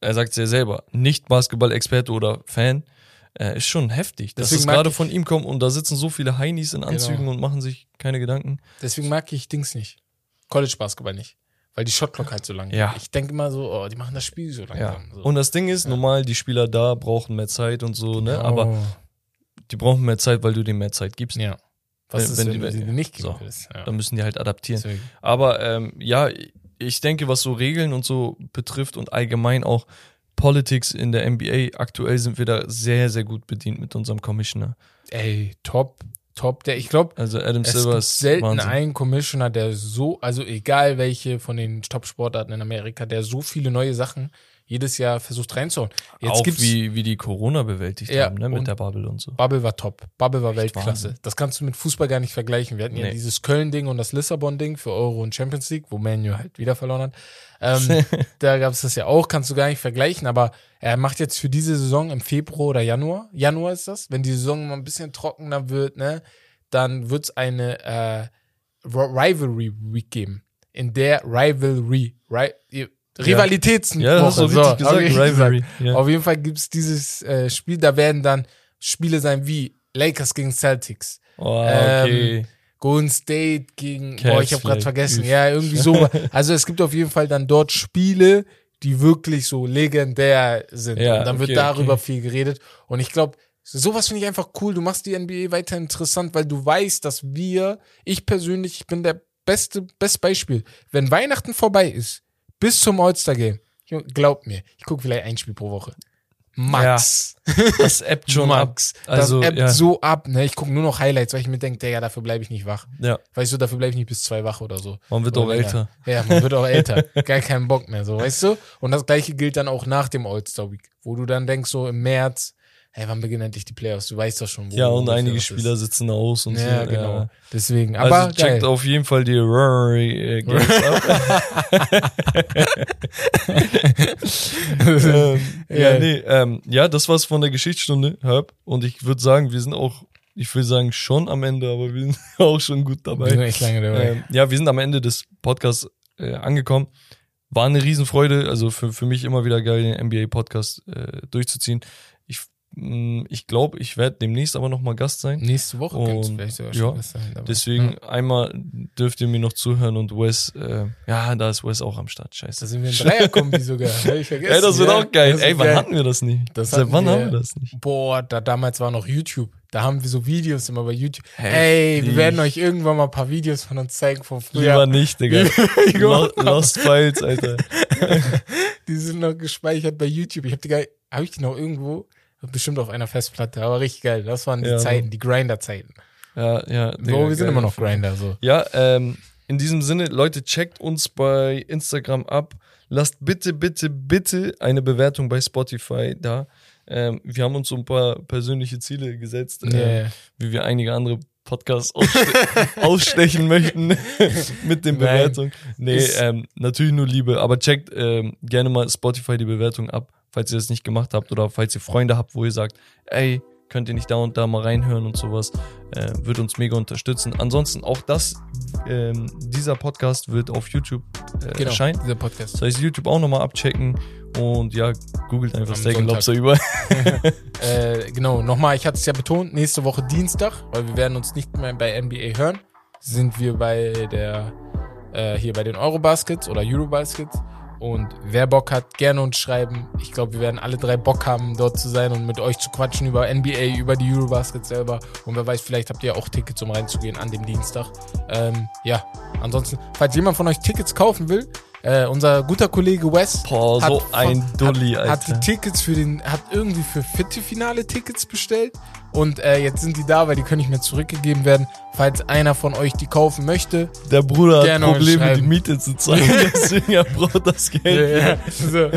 er 0.00 0.14
sagt 0.14 0.30
es 0.30 0.36
ja 0.36 0.46
selber, 0.46 0.84
nicht 0.92 1.28
Basketball-Experte 1.28 2.10
oder 2.12 2.40
Fan, 2.46 2.84
äh, 3.38 3.56
ist 3.56 3.66
schon 3.66 3.90
heftig. 3.90 4.34
Dass 4.34 4.52
es 4.52 4.66
gerade 4.66 4.90
von 4.90 5.10
ihm 5.10 5.24
kommt 5.24 5.44
und 5.46 5.60
da 5.60 5.68
sitzen 5.70 5.96
so 5.96 6.08
viele 6.08 6.38
Heinis 6.38 6.72
in 6.72 6.84
Anzügen 6.84 7.18
Genau. 7.18 7.32
und 7.32 7.40
machen 7.40 7.60
sich 7.60 7.88
keine 7.98 8.20
Gedanken. 8.20 8.58
Deswegen 8.80 9.08
mag 9.08 9.32
ich 9.32 9.48
Dings 9.48 9.74
nicht. 9.74 9.98
College 10.48 10.74
Basketball 10.78 11.14
nicht. 11.14 11.36
Weil 11.74 11.84
die 11.84 11.92
Shotclock 11.92 12.30
halt 12.30 12.46
so 12.46 12.52
lang 12.52 12.70
Ja. 12.72 12.92
geht. 12.92 13.02
Ich 13.02 13.10
denke 13.10 13.32
immer 13.32 13.50
so, 13.50 13.72
oh, 13.72 13.88
die 13.88 13.96
machen 13.96 14.14
das 14.14 14.24
Spiel 14.24 14.52
so 14.52 14.62
Ja. 14.62 14.74
langsam. 14.74 15.10
So. 15.12 15.22
Und 15.24 15.34
das 15.34 15.50
Ding 15.50 15.68
ist, 15.68 15.86
normal, 15.88 16.24
die 16.24 16.34
Spieler 16.36 16.68
da 16.68 16.94
brauchen 16.94 17.34
mehr 17.36 17.48
Zeit 17.48 17.82
und 17.82 17.94
so, 17.94 18.20
ne? 18.20 18.38
Oh. 18.40 18.46
Aber 18.46 18.78
die 19.70 19.76
brauchen 19.76 20.02
mehr 20.04 20.18
Zeit, 20.18 20.42
weil 20.42 20.52
du 20.52 20.62
denen 20.62 20.78
mehr 20.78 20.92
Zeit 20.92 21.16
gibst. 21.16 21.36
ja. 21.36 21.56
Was 22.10 22.22
Wenn- 22.24 22.30
ist, 22.32 22.38
wenn 22.38 22.46
wenn, 22.46 22.52
die- 22.52 22.58
du 22.60 22.72
sie 22.72 22.86
wenn- 22.86 22.94
nicht 22.94 23.14
geben 23.14 23.34
so. 23.50 23.68
Ja. 23.74 23.84
Dann 23.84 23.96
müssen 23.96 24.14
die 24.14 24.22
halt 24.22 24.38
adaptieren. 24.38 24.80
Deswegen. 24.84 25.02
Aber 25.22 25.58
ähm, 25.60 25.94
ja, 25.98 26.28
ich 26.78 27.00
denke, 27.00 27.26
was 27.28 27.40
so 27.40 27.52
Regeln 27.54 27.92
und 27.92 28.04
so 28.04 28.36
betrifft 28.52 28.96
und 28.96 29.12
allgemein 29.12 29.64
auch 29.64 29.86
Politics 30.36 30.90
in 30.92 31.12
der 31.12 31.24
NBA, 31.28 31.76
aktuell 31.78 32.18
sind 32.18 32.38
wir 32.38 32.44
da 32.44 32.64
sehr, 32.68 33.08
sehr 33.08 33.24
gut 33.24 33.46
bedient 33.46 33.80
mit 33.80 33.94
unserem 33.96 34.20
Commissioner. 34.20 34.76
Ey, 35.10 35.54
top, 35.62 36.00
top. 36.34 36.64
Der, 36.64 36.76
ich 36.76 36.88
glaube, 36.88 37.14
Also 37.16 37.38
Adam 37.40 37.62
es 37.62 37.72
Silver 37.72 37.90
gibt 37.92 37.98
ist 38.00 38.18
selten 38.18 38.42
Wahnsinn. 38.46 38.68
einen 38.68 38.94
Commissioner, 38.94 39.50
der 39.50 39.72
so, 39.74 40.20
also 40.20 40.42
egal 40.42 40.98
welche 40.98 41.38
von 41.38 41.56
den 41.56 41.82
Top-Sportarten 41.82 42.52
in 42.52 42.60
Amerika, 42.62 43.06
der 43.06 43.22
so 43.22 43.40
viele 43.42 43.70
neue 43.70 43.94
Sachen 43.94 44.30
jedes 44.66 44.96
Jahr 44.96 45.20
versucht 45.20 45.54
reinzuhauen. 45.56 45.90
Jetzt 46.20 46.30
auch 46.30 46.42
gibt's 46.42 46.62
wie, 46.62 46.94
wie 46.94 47.02
die 47.02 47.16
Corona 47.18 47.64
bewältigt 47.64 48.10
Ja, 48.10 48.24
haben, 48.24 48.36
ne, 48.36 48.48
mit 48.48 48.66
der 48.66 48.74
Bubble 48.74 49.06
und 49.06 49.20
so. 49.20 49.32
Bubble 49.32 49.62
war 49.62 49.76
top. 49.76 50.02
Bubble 50.16 50.42
war 50.42 50.56
Weltklasse. 50.56 50.88
Wahnsinn. 51.08 51.14
Das 51.20 51.36
kannst 51.36 51.60
du 51.60 51.66
mit 51.66 51.76
Fußball 51.76 52.08
gar 52.08 52.18
nicht 52.18 52.32
vergleichen. 52.32 52.78
Wir 52.78 52.86
hatten 52.86 52.96
ja 52.96 53.04
Nee. 53.06 53.12
dieses 53.12 53.42
Köln-Ding 53.42 53.88
und 53.88 53.98
das 53.98 54.12
Lissabon-Ding 54.12 54.78
für 54.78 54.90
Euro 54.90 55.22
und 55.22 55.34
Champions 55.34 55.68
League, 55.68 55.84
wo 55.90 55.98
Manu 55.98 56.38
halt 56.38 56.58
wieder 56.58 56.74
verloren 56.74 57.02
hat. 57.02 57.12
Ähm, 57.60 58.04
da 58.38 58.58
gab 58.58 58.72
es 58.72 58.82
das 58.82 58.94
ja 58.94 59.06
auch, 59.06 59.28
kannst 59.28 59.50
du 59.50 59.54
gar 59.54 59.68
nicht 59.68 59.78
vergleichen, 59.80 60.26
aber 60.26 60.52
er 60.80 60.96
macht 60.96 61.20
jetzt 61.20 61.38
für 61.38 61.48
diese 61.48 61.76
Saison 61.76 62.10
im 62.10 62.20
Februar 62.20 62.68
oder 62.68 62.80
Januar, 62.80 63.28
Januar 63.32 63.72
ist 63.72 63.88
das, 63.88 64.10
wenn 64.10 64.22
die 64.22 64.32
Saison 64.32 64.68
mal 64.68 64.74
ein 64.74 64.84
bisschen 64.84 65.12
trockener 65.12 65.68
wird, 65.68 65.96
ne, 65.96 66.22
dann 66.70 67.10
wird 67.10 67.24
es 67.24 67.36
eine 67.36 67.80
äh, 67.84 68.28
Rivalry 68.84 69.72
Week 69.80 70.10
geben. 70.10 70.42
In 70.72 70.92
der 70.92 71.22
Rivalry, 71.24 72.16
Ri 72.30 72.52
Rivalitätswoche. 73.18 74.02
Ja, 74.04 74.22
hast 74.22 74.38
du 74.38 74.42
richtig 74.44 74.62
hab 74.64 74.78
gesagt, 74.78 74.98
Rivalry. 74.98 75.60
gesagt. 75.60 75.80
Ja. 75.80 75.94
Auf 75.94 76.08
jeden 76.08 76.22
Fall 76.22 76.36
gibt's 76.36 76.68
dieses 76.68 77.22
äh, 77.22 77.48
Spiel, 77.48 77.78
da 77.78 77.96
werden 77.96 78.22
dann 78.22 78.46
Spiele 78.80 79.20
sein 79.20 79.46
wie 79.46 79.76
Lakers 79.94 80.34
gegen 80.34 80.52
Celtics, 80.52 81.20
Oh, 81.36 81.60
okay. 81.62 82.38
ähm, 82.38 82.46
Golden 82.84 83.08
State 83.08 83.68
gegen, 83.76 84.16
Cavs 84.16 84.34
boah, 84.34 84.42
ich 84.42 84.52
habe 84.52 84.62
gerade 84.62 84.82
vergessen, 84.82 85.24
ja, 85.24 85.48
irgendwie 85.48 85.78
so. 85.78 86.06
Also 86.30 86.52
es 86.52 86.66
gibt 86.66 86.82
auf 86.82 86.92
jeden 86.92 87.08
Fall 87.08 87.26
dann 87.26 87.46
dort 87.46 87.72
Spiele, 87.72 88.44
die 88.82 89.00
wirklich 89.00 89.46
so 89.46 89.64
legendär 89.64 90.66
sind. 90.70 90.98
Ja, 90.98 91.20
und 91.20 91.24
dann 91.24 91.38
wird 91.38 91.48
okay, 91.48 91.56
darüber 91.56 91.94
okay. 91.94 92.02
viel 92.02 92.20
geredet. 92.20 92.60
Und 92.86 93.00
ich 93.00 93.10
glaube, 93.10 93.38
sowas 93.62 94.08
finde 94.08 94.20
ich 94.20 94.26
einfach 94.26 94.50
cool. 94.60 94.74
Du 94.74 94.82
machst 94.82 95.06
die 95.06 95.18
NBA 95.18 95.50
weiter 95.50 95.78
interessant, 95.78 96.34
weil 96.34 96.44
du 96.44 96.62
weißt, 96.62 97.02
dass 97.06 97.22
wir, 97.24 97.78
ich 98.04 98.26
persönlich, 98.26 98.80
ich 98.80 98.86
bin 98.86 99.02
der 99.02 99.18
beste, 99.46 99.86
best 99.98 100.20
Beispiel. 100.20 100.62
Wenn 100.90 101.10
Weihnachten 101.10 101.54
vorbei 101.54 101.88
ist, 101.88 102.22
bis 102.60 102.80
zum 102.80 103.00
All-Star-Game, 103.00 103.60
glaub 104.12 104.46
mir, 104.46 104.62
ich 104.76 104.84
gucke 104.84 105.00
vielleicht 105.00 105.24
ein 105.24 105.38
Spiel 105.38 105.54
pro 105.54 105.70
Woche. 105.70 105.96
Max. 106.56 107.36
das 107.78 108.02
appt 108.02 108.30
schon 108.30 108.50
ab. 108.50 108.68
Max. 108.68 108.94
Also, 109.06 109.40
das 109.40 109.48
appt 109.50 109.58
ja. 109.58 109.68
so 109.68 110.00
ab, 110.00 110.28
ne? 110.28 110.44
Ich 110.44 110.54
gucke 110.54 110.72
nur 110.72 110.82
noch 110.82 110.98
Highlights, 110.98 111.32
weil 111.32 111.40
ich 111.40 111.48
mir 111.48 111.58
denke, 111.58 111.78
Digga, 111.78 112.00
dafür 112.00 112.22
bleibe 112.22 112.42
ich 112.42 112.50
nicht 112.50 112.64
wach. 112.66 112.86
Ja, 113.00 113.18
Weißt 113.34 113.52
du, 113.52 113.56
dafür 113.56 113.78
bleibe 113.78 113.90
ich 113.90 113.96
nicht 113.96 114.08
bis 114.08 114.22
zwei 114.22 114.44
wach 114.44 114.60
oder 114.60 114.78
so. 114.78 114.98
man 115.10 115.24
wird 115.24 115.36
Oder 115.36 115.46
auch 115.46 115.50
länger. 115.50 115.64
älter. 115.64 115.88
Ja, 116.06 116.22
man 116.26 116.42
wird 116.42 116.54
auch 116.54 116.66
älter. 116.66 117.02
Gar 117.24 117.40
keinen 117.40 117.68
Bock 117.68 117.88
mehr, 117.88 118.04
so, 118.04 118.18
weißt 118.18 118.42
du? 118.44 118.58
Und 118.80 118.92
das 118.92 119.04
gleiche 119.04 119.34
gilt 119.34 119.56
dann 119.56 119.68
auch 119.68 119.86
nach 119.86 120.08
dem 120.08 120.26
All-Star 120.26 120.70
Week, 120.70 120.90
wo 121.02 121.16
du 121.16 121.26
dann 121.26 121.46
denkst, 121.46 121.70
so 121.70 121.86
im 121.88 122.02
März, 122.02 122.54
hey, 122.96 123.08
wann 123.08 123.20
beginnen 123.20 123.42
endlich 123.42 123.64
die 123.64 123.72
Playoffs? 123.72 124.06
Du 124.06 124.16
weißt 124.16 124.40
doch 124.40 124.46
schon, 124.48 124.70
wo 124.70 124.76
Ja, 124.76 124.86
und 124.86 125.08
einige 125.10 125.40
Spieler 125.40 125.72
ist. 125.72 125.80
sitzen 125.80 126.08
aus 126.10 126.46
und 126.46 126.54
Ja, 126.56 126.84
so. 126.84 126.90
genau. 126.90 127.14
Ja. 127.18 127.28
Deswegen, 127.52 127.96
aber 127.96 128.14
also 128.16 128.36
checkt 128.36 128.60
geil. 128.60 128.64
auf 128.64 128.84
jeden 128.84 129.04
Fall 129.04 129.24
die 129.24 129.36
Rory 129.36 130.38
äh, 130.38 130.42
Games 130.42 130.70
ab. 130.70 132.12
ähm, 134.78 135.40
ja, 135.68 135.76
Ja. 135.76 135.98
nee, 135.98 136.22
ähm, 136.26 136.62
ja, 136.66 136.88
das 136.88 137.08
war's 137.08 137.24
von 137.24 137.40
der 137.40 137.50
Geschichtsstunde, 137.50 138.18
Herb. 138.22 138.52
Und 138.64 138.84
ich 138.84 139.04
würde 139.04 139.20
sagen, 139.20 139.52
wir 139.52 139.60
sind 139.60 139.74
auch, 139.74 140.04
ich 140.34 140.52
will 140.54 140.64
sagen 140.64 140.92
schon 140.92 141.28
am 141.28 141.42
Ende, 141.42 141.68
aber 141.70 141.92
wir 141.92 142.00
sind 142.02 142.18
auch 142.38 142.60
schon 142.60 142.84
gut 142.84 143.06
Wir 143.06 143.16
sind 143.16 143.20
dabei. 143.36 143.46
echt 143.46 143.60
lange 143.60 143.80
dabei. 143.82 144.04
Ähm, 144.10 144.24
ja, 144.30 144.50
wir 144.50 144.58
sind 144.58 144.68
am 144.68 144.78
Ende 144.78 145.00
des 145.00 145.24
Podcasts 145.42 145.88
äh, 146.18 146.34
angekommen. 146.34 146.88
War 147.50 147.66
eine 147.66 147.82
Riesenfreude, 147.82 148.48
also 148.48 148.70
für, 148.70 148.92
für 148.92 149.06
mich 149.06 149.22
immer 149.24 149.44
wieder 149.44 149.62
geil, 149.62 149.82
den 149.82 150.06
NBA-Podcast 150.08 150.82
äh, 150.88 151.20
durchzuziehen. 151.30 151.80
Ich, 152.76 152.82
mh, 152.82 153.24
ich 153.28 153.46
glaube, 153.46 153.78
ich 153.78 153.96
werde 153.96 154.16
demnächst 154.20 154.56
aber 154.56 154.68
nochmal 154.68 154.94
Gast 154.94 155.20
sein. 155.20 155.38
Nächste 155.40 155.78
Woche 155.78 155.96
Und, 155.96 156.24
vielleicht 156.24 156.56
sogar 156.56 156.72
ja, 156.72 156.78
schon 156.80 156.98
was 156.98 157.10
sein. 157.12 157.32
aber- 157.34 157.44
Deswegen 157.44 157.96
Ja. 158.02 158.08
einmal 158.08 158.52
dürft 158.98 159.20
ihr 159.20 159.28
mir 159.28 159.38
noch 159.40 159.52
zuhören 159.52 159.96
und 159.96 160.10
Wes, 160.12 160.52
äh, 160.56 160.86
ja, 161.06 161.34
da 161.34 161.50
ist 161.50 161.64
Wes 161.64 161.82
auch 161.82 161.98
am 161.98 162.08
Start. 162.08 162.34
Scheiße. 162.34 162.60
Da 162.60 162.66
sind 162.66 162.82
wir 162.82 162.90
ein 162.90 162.96
Dreierkombi 162.96 163.60
sogar. 163.60 163.88
Hab 163.90 164.14
ich 164.14 164.26
vergessen. 164.28 164.52
Ey, 164.54 164.60
das 164.60 164.78
wird 164.78 164.88
ja. 164.88 164.98
auch 164.98 165.10
geil. 165.12 165.38
Ey, 165.40 165.58
wann 165.58 165.66
geil. 165.66 165.76
hatten 165.76 165.94
wir 165.94 166.02
das 166.04 166.22
nicht? 166.22 166.42
Das 166.54 166.70
Seit 166.70 166.90
wann 166.90 167.04
wir- 167.04 167.12
haben 167.12 167.30
wir 167.32 167.38
das 167.38 167.54
nicht? 167.56 167.80
Boah, 167.80 168.22
da 168.22 168.40
damals 168.40 168.80
war 168.80 168.90
noch 168.90 169.06
YouTube. 169.06 169.50
Da 169.70 169.82
haben 169.82 170.00
wir 170.02 170.08
so 170.08 170.24
Videos 170.24 170.68
immer 170.68 170.84
bei 170.84 170.92
YouTube. 170.92 171.26
Heftig. 171.34 171.58
Ey, 171.58 172.02
wir 172.04 172.14
werden 172.16 172.38
euch 172.38 172.56
irgendwann 172.56 172.96
mal 172.96 173.04
ein 173.04 173.10
paar 173.10 173.28
Videos 173.28 173.64
von 173.64 173.76
uns 173.78 173.94
zeigen 173.94 174.22
von 174.22 174.38
Lieber 174.52 174.74
früher. 174.74 174.86
nicht, 174.86 175.18
Digga. 175.18 175.44
Lo 175.94 176.28
Lost 176.36 176.78
Files, 176.78 177.20
Alter. 177.24 177.56
Die 178.88 178.96
sind 178.96 179.18
noch 179.20 179.34
gespeichert 179.36 179.98
bei 179.98 180.04
YouTube. 180.06 180.44
Ich 180.46 180.52
habe 180.52 180.60
die 180.62 180.68
geil, 180.68 180.88
habe 181.10 181.24
ich 181.24 181.30
die 181.32 181.40
noch 181.40 181.56
irgendwo? 181.56 182.06
Bestimmt 182.52 182.78
auf 182.78 182.88
einer 182.88 183.06
Festplatte, 183.06 183.62
aber 183.62 183.80
richtig 183.80 184.02
geil. 184.02 184.22
Das 184.22 184.46
waren 184.46 184.62
die 184.62 184.70
Ja, 184.70 184.78
Zeiten, 184.78 185.10
die 185.10 185.18
Grinder-Zeiten. 185.18 185.94
Ja, 186.36 186.68
ja. 186.68 186.92
So, 186.92 187.02
Digga, 187.02 187.28
wir 187.28 187.36
sind 187.36 187.48
immer 187.48 187.60
noch 187.60 187.76
Grinder, 187.76 188.14
so. 188.16 188.36
Ja, 188.40 188.64
ähm, 188.72 189.16
in 189.46 189.58
diesem 189.58 189.82
Sinne, 189.82 190.06
Leute, 190.06 190.42
checkt 190.42 190.80
uns 190.80 191.08
bei 191.08 191.64
Instagram 191.68 192.24
ab. 192.26 192.54
Lasst 192.88 193.16
bitte, 193.20 193.52
bitte, 193.52 193.90
bitte 193.90 194.54
eine 194.60 194.82
Bewertung 194.82 195.28
bei 195.28 195.40
Spotify 195.40 196.14
da. 196.18 196.46
Ähm, 196.86 197.20
wir 197.24 197.44
haben 197.44 197.54
uns 197.54 197.68
so 197.68 197.76
ein 197.76 197.84
paar 197.84 198.20
persönliche 198.22 198.78
Ziele 198.78 199.16
gesetzt, 199.16 199.64
äh, 199.64 200.02
ja. 200.04 200.10
wie 200.38 200.52
wir 200.52 200.64
einige 200.64 200.92
andere 200.92 201.18
Podcasts 201.44 201.94
ausste 201.94 202.26
ausstechen 202.80 203.48
möchten 203.48 203.88
mit 204.64 204.84
den. 204.84 204.98
Bewertungen. 204.98 205.52
Nee, 205.76 205.98
ähm, 206.18 206.46
natürlich 206.54 206.92
nur 206.92 207.06
Liebe, 207.06 207.40
aber 207.40 207.58
checkt 207.58 207.90
ähm, 207.94 208.36
gerne 208.42 208.70
mal 208.70 208.88
Spotify 208.88 209.36
die 209.36 209.44
Bewertung 209.44 209.90
ab, 209.90 210.12
falls 210.34 210.50
ihr 210.50 210.58
das 210.58 210.68
nicht 210.68 210.84
gemacht 210.84 211.14
habt 211.14 211.30
oder 211.32 211.48
falls 211.48 211.74
ihr 211.74 211.80
Freunde 211.80 212.16
habt, 212.16 212.34
wo 212.34 212.44
ihr 212.44 212.50
sagt, 212.52 212.76
ey, 213.06 213.40
könnt 213.68 213.88
ihr 213.88 213.94
nicht 213.94 214.10
da 214.10 214.16
und 214.16 214.36
da 214.36 214.46
mal 214.46 214.62
reinhören 214.62 215.06
und 215.06 215.16
sowas, 215.16 215.52
äh, 215.96 216.12
wird 216.22 216.38
uns 216.38 216.58
mega 216.58 216.76
unterstützen. 216.76 217.34
Ansonsten 217.38 217.82
auch 217.82 218.00
das, 218.02 218.34
ähm, 218.86 219.26
dieser 219.40 219.74
Podcast 219.74 220.30
wird 220.30 220.50
auf 220.50 220.68
YouTube 220.68 221.02
äh, 221.42 221.52
Genau, 221.52 221.70
erscheinen. 221.70 221.98
dieser 222.02 222.14
Podcast. 222.16 222.54
Das 222.54 222.62
heißt, 222.62 222.80
YouTube 222.80 223.06
auch 223.06 223.18
nochmal 223.18 223.40
abchecken 223.40 223.98
und 224.38 224.74
ja, 224.74 224.92
googelt 225.28 225.54
einfach 225.54 225.76
Steak. 225.76 226.00
Lobster 226.00 226.32
über. 226.32 226.58
Äh, 227.62 228.10
genau, 228.12 228.42
nochmal, 228.42 228.76
ich 228.76 228.86
hatte 228.86 228.98
es 228.98 229.06
ja 229.06 229.14
betont, 229.14 229.54
nächste 229.54 229.84
Woche 229.84 230.02
Dienstag, 230.02 230.52
weil 230.72 230.86
wir 230.86 230.96
werden 230.98 231.16
uns 231.16 231.34
nicht 231.34 231.56
mehr 231.56 231.72
bei 231.72 231.98
NBA 231.98 232.36
hören, 232.36 232.58
sind 233.00 233.40
wir 233.40 233.54
bei 233.54 234.06
der, 234.12 234.52
äh, 235.14 235.38
hier 235.38 235.54
bei 235.54 235.64
den 235.64 235.74
Eurobaskets 235.74 236.46
oder 236.48 236.60
Eurobaskets. 236.62 237.38
Und 237.78 238.08
wer 238.22 238.46
Bock 238.46 238.72
hat, 238.72 238.96
gerne 238.96 239.20
uns 239.20 239.36
schreiben. 239.36 239.88
Ich 240.00 240.12
glaube, 240.12 240.34
wir 240.34 240.40
werden 240.40 240.58
alle 240.58 240.76
drei 240.76 240.96
Bock 240.96 241.26
haben, 241.26 241.56
dort 241.56 241.78
zu 241.78 241.88
sein 241.88 242.12
und 242.12 242.26
mit 242.26 242.40
euch 242.40 242.58
zu 242.58 242.70
quatschen 242.70 243.06
über 243.06 243.32
NBA, 243.32 243.76
über 243.76 243.96
die 243.96 244.12
Eurobaskets 244.12 244.68
selber. 244.68 245.00
Und 245.24 245.36
wer 245.36 245.46
weiß, 245.46 245.60
vielleicht 245.60 245.90
habt 245.90 246.02
ihr 246.02 246.16
auch 246.16 246.28
Tickets, 246.28 246.62
um 246.62 246.70
reinzugehen 246.70 247.16
an 247.16 247.30
dem 247.30 247.44
Dienstag. 247.44 247.86
Ähm, 248.28 248.68
ja, 248.84 249.04
ansonsten, 249.42 249.78
falls 249.98 250.14
jemand 250.14 250.36
von 250.36 250.48
euch 250.48 250.58
Tickets 250.60 250.94
kaufen 250.94 251.28
will, 251.28 251.48
äh, 251.84 252.06
unser 252.06 252.42
guter 252.42 252.68
Kollege 252.68 253.12
Wes 253.12 253.42
Boah, 253.42 253.80
so 253.80 254.02
ein 254.12 254.42
Dulli, 254.56 254.92
hat, 254.92 255.08
hat 255.08 255.28
die 255.28 255.32
Alter. 255.32 255.40
Tickets 255.40 255.82
für 255.82 255.92
den, 255.92 256.22
hat 256.22 256.40
irgendwie 256.50 256.82
für 256.82 257.02
Viertelfinale 257.02 257.86
Tickets 257.86 258.24
bestellt 258.26 258.72
und 259.12 259.38
äh, 259.38 259.58
jetzt 259.58 259.82
sind 259.82 259.96
die 259.96 260.04
da, 260.06 260.26
weil 260.26 260.34
die 260.34 260.42
können 260.42 260.58
nicht 260.58 260.70
mehr 260.70 260.80
zurückgegeben 260.80 261.44
werden. 261.44 261.66
Falls 261.92 262.28
einer 262.28 262.54
von 262.54 262.74
euch 262.74 262.92
die 262.94 263.06
kaufen 263.06 263.44
möchte, 263.44 263.88
Der 264.10 264.22
Bruder 264.22 264.62
hat 264.62 264.80
Probleme, 264.80 265.36
die. 265.36 265.42
Miete 265.42 265.78
zu 265.78 265.94
zahlen, 265.96 266.22
deswegen 266.54 266.92
er 266.92 267.04
braucht 267.04 267.46
das 267.46 267.70
Geld. 267.70 268.22
ja, 268.22 268.36
so. 268.50 268.90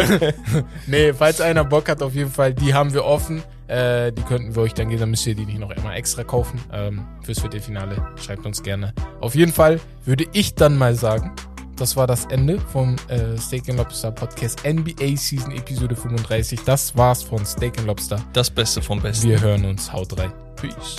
nee, 0.88 1.14
falls 1.14 1.42
einer 1.42 1.66
Bock 1.66 1.90
hat, 1.90 2.02
auf 2.02 2.16
jeden 2.16 2.32
Fall, 2.32 2.54
die 2.54 2.74
haben 2.74 2.94
wir 2.94 3.06
offen. 3.06 3.44
Äh, 3.68 4.14
die 4.14 4.22
könnten 4.22 4.56
wir 4.56 4.64
euch 4.64 4.74
dann 4.74 4.88
geben, 4.88 5.02
dann 5.02 5.10
müsst 5.10 5.28
ihr 5.28 5.36
die 5.36 5.46
nicht 5.46 5.60
noch 5.60 5.70
einmal 5.72 5.98
extra 5.98 6.24
kaufen 6.24 6.58
ähm, 6.72 7.06
fürs 7.22 7.42
Viertelfinale. 7.42 8.08
Schreibt 8.16 8.46
uns 8.46 8.64
gerne. 8.64 8.94
Auf 9.20 9.36
jeden 9.36 9.52
Fall 9.52 9.82
würde 10.06 10.24
ich 10.32 10.56
dann 10.56 10.78
mal 10.78 10.96
sagen, 10.96 11.34
das 11.78 11.96
war 11.96 12.08
das 12.08 12.26
Ende 12.26 12.60
vom 12.60 12.96
äh, 13.08 13.38
Steak 13.38 13.70
and 13.70 13.78
Lobster 13.78 14.12
Podcast 14.12 14.64
NBA 14.66 15.16
Season 15.16 15.52
Episode 15.52 15.96
35. 15.96 16.62
Das 16.66 16.96
war's 16.98 17.24
von 17.24 17.46
Steak 17.46 17.78
and 17.78 17.88
Lobster. 17.88 18.20
Das 18.34 18.50
Beste 18.50 18.82
vom 18.82 19.02
Besten. 19.02 19.30
Wir 19.30 19.40
hören 19.40 19.66
uns. 19.66 19.92
Haut 19.92 20.18
rein. 20.18 20.34
Peace. 20.56 20.98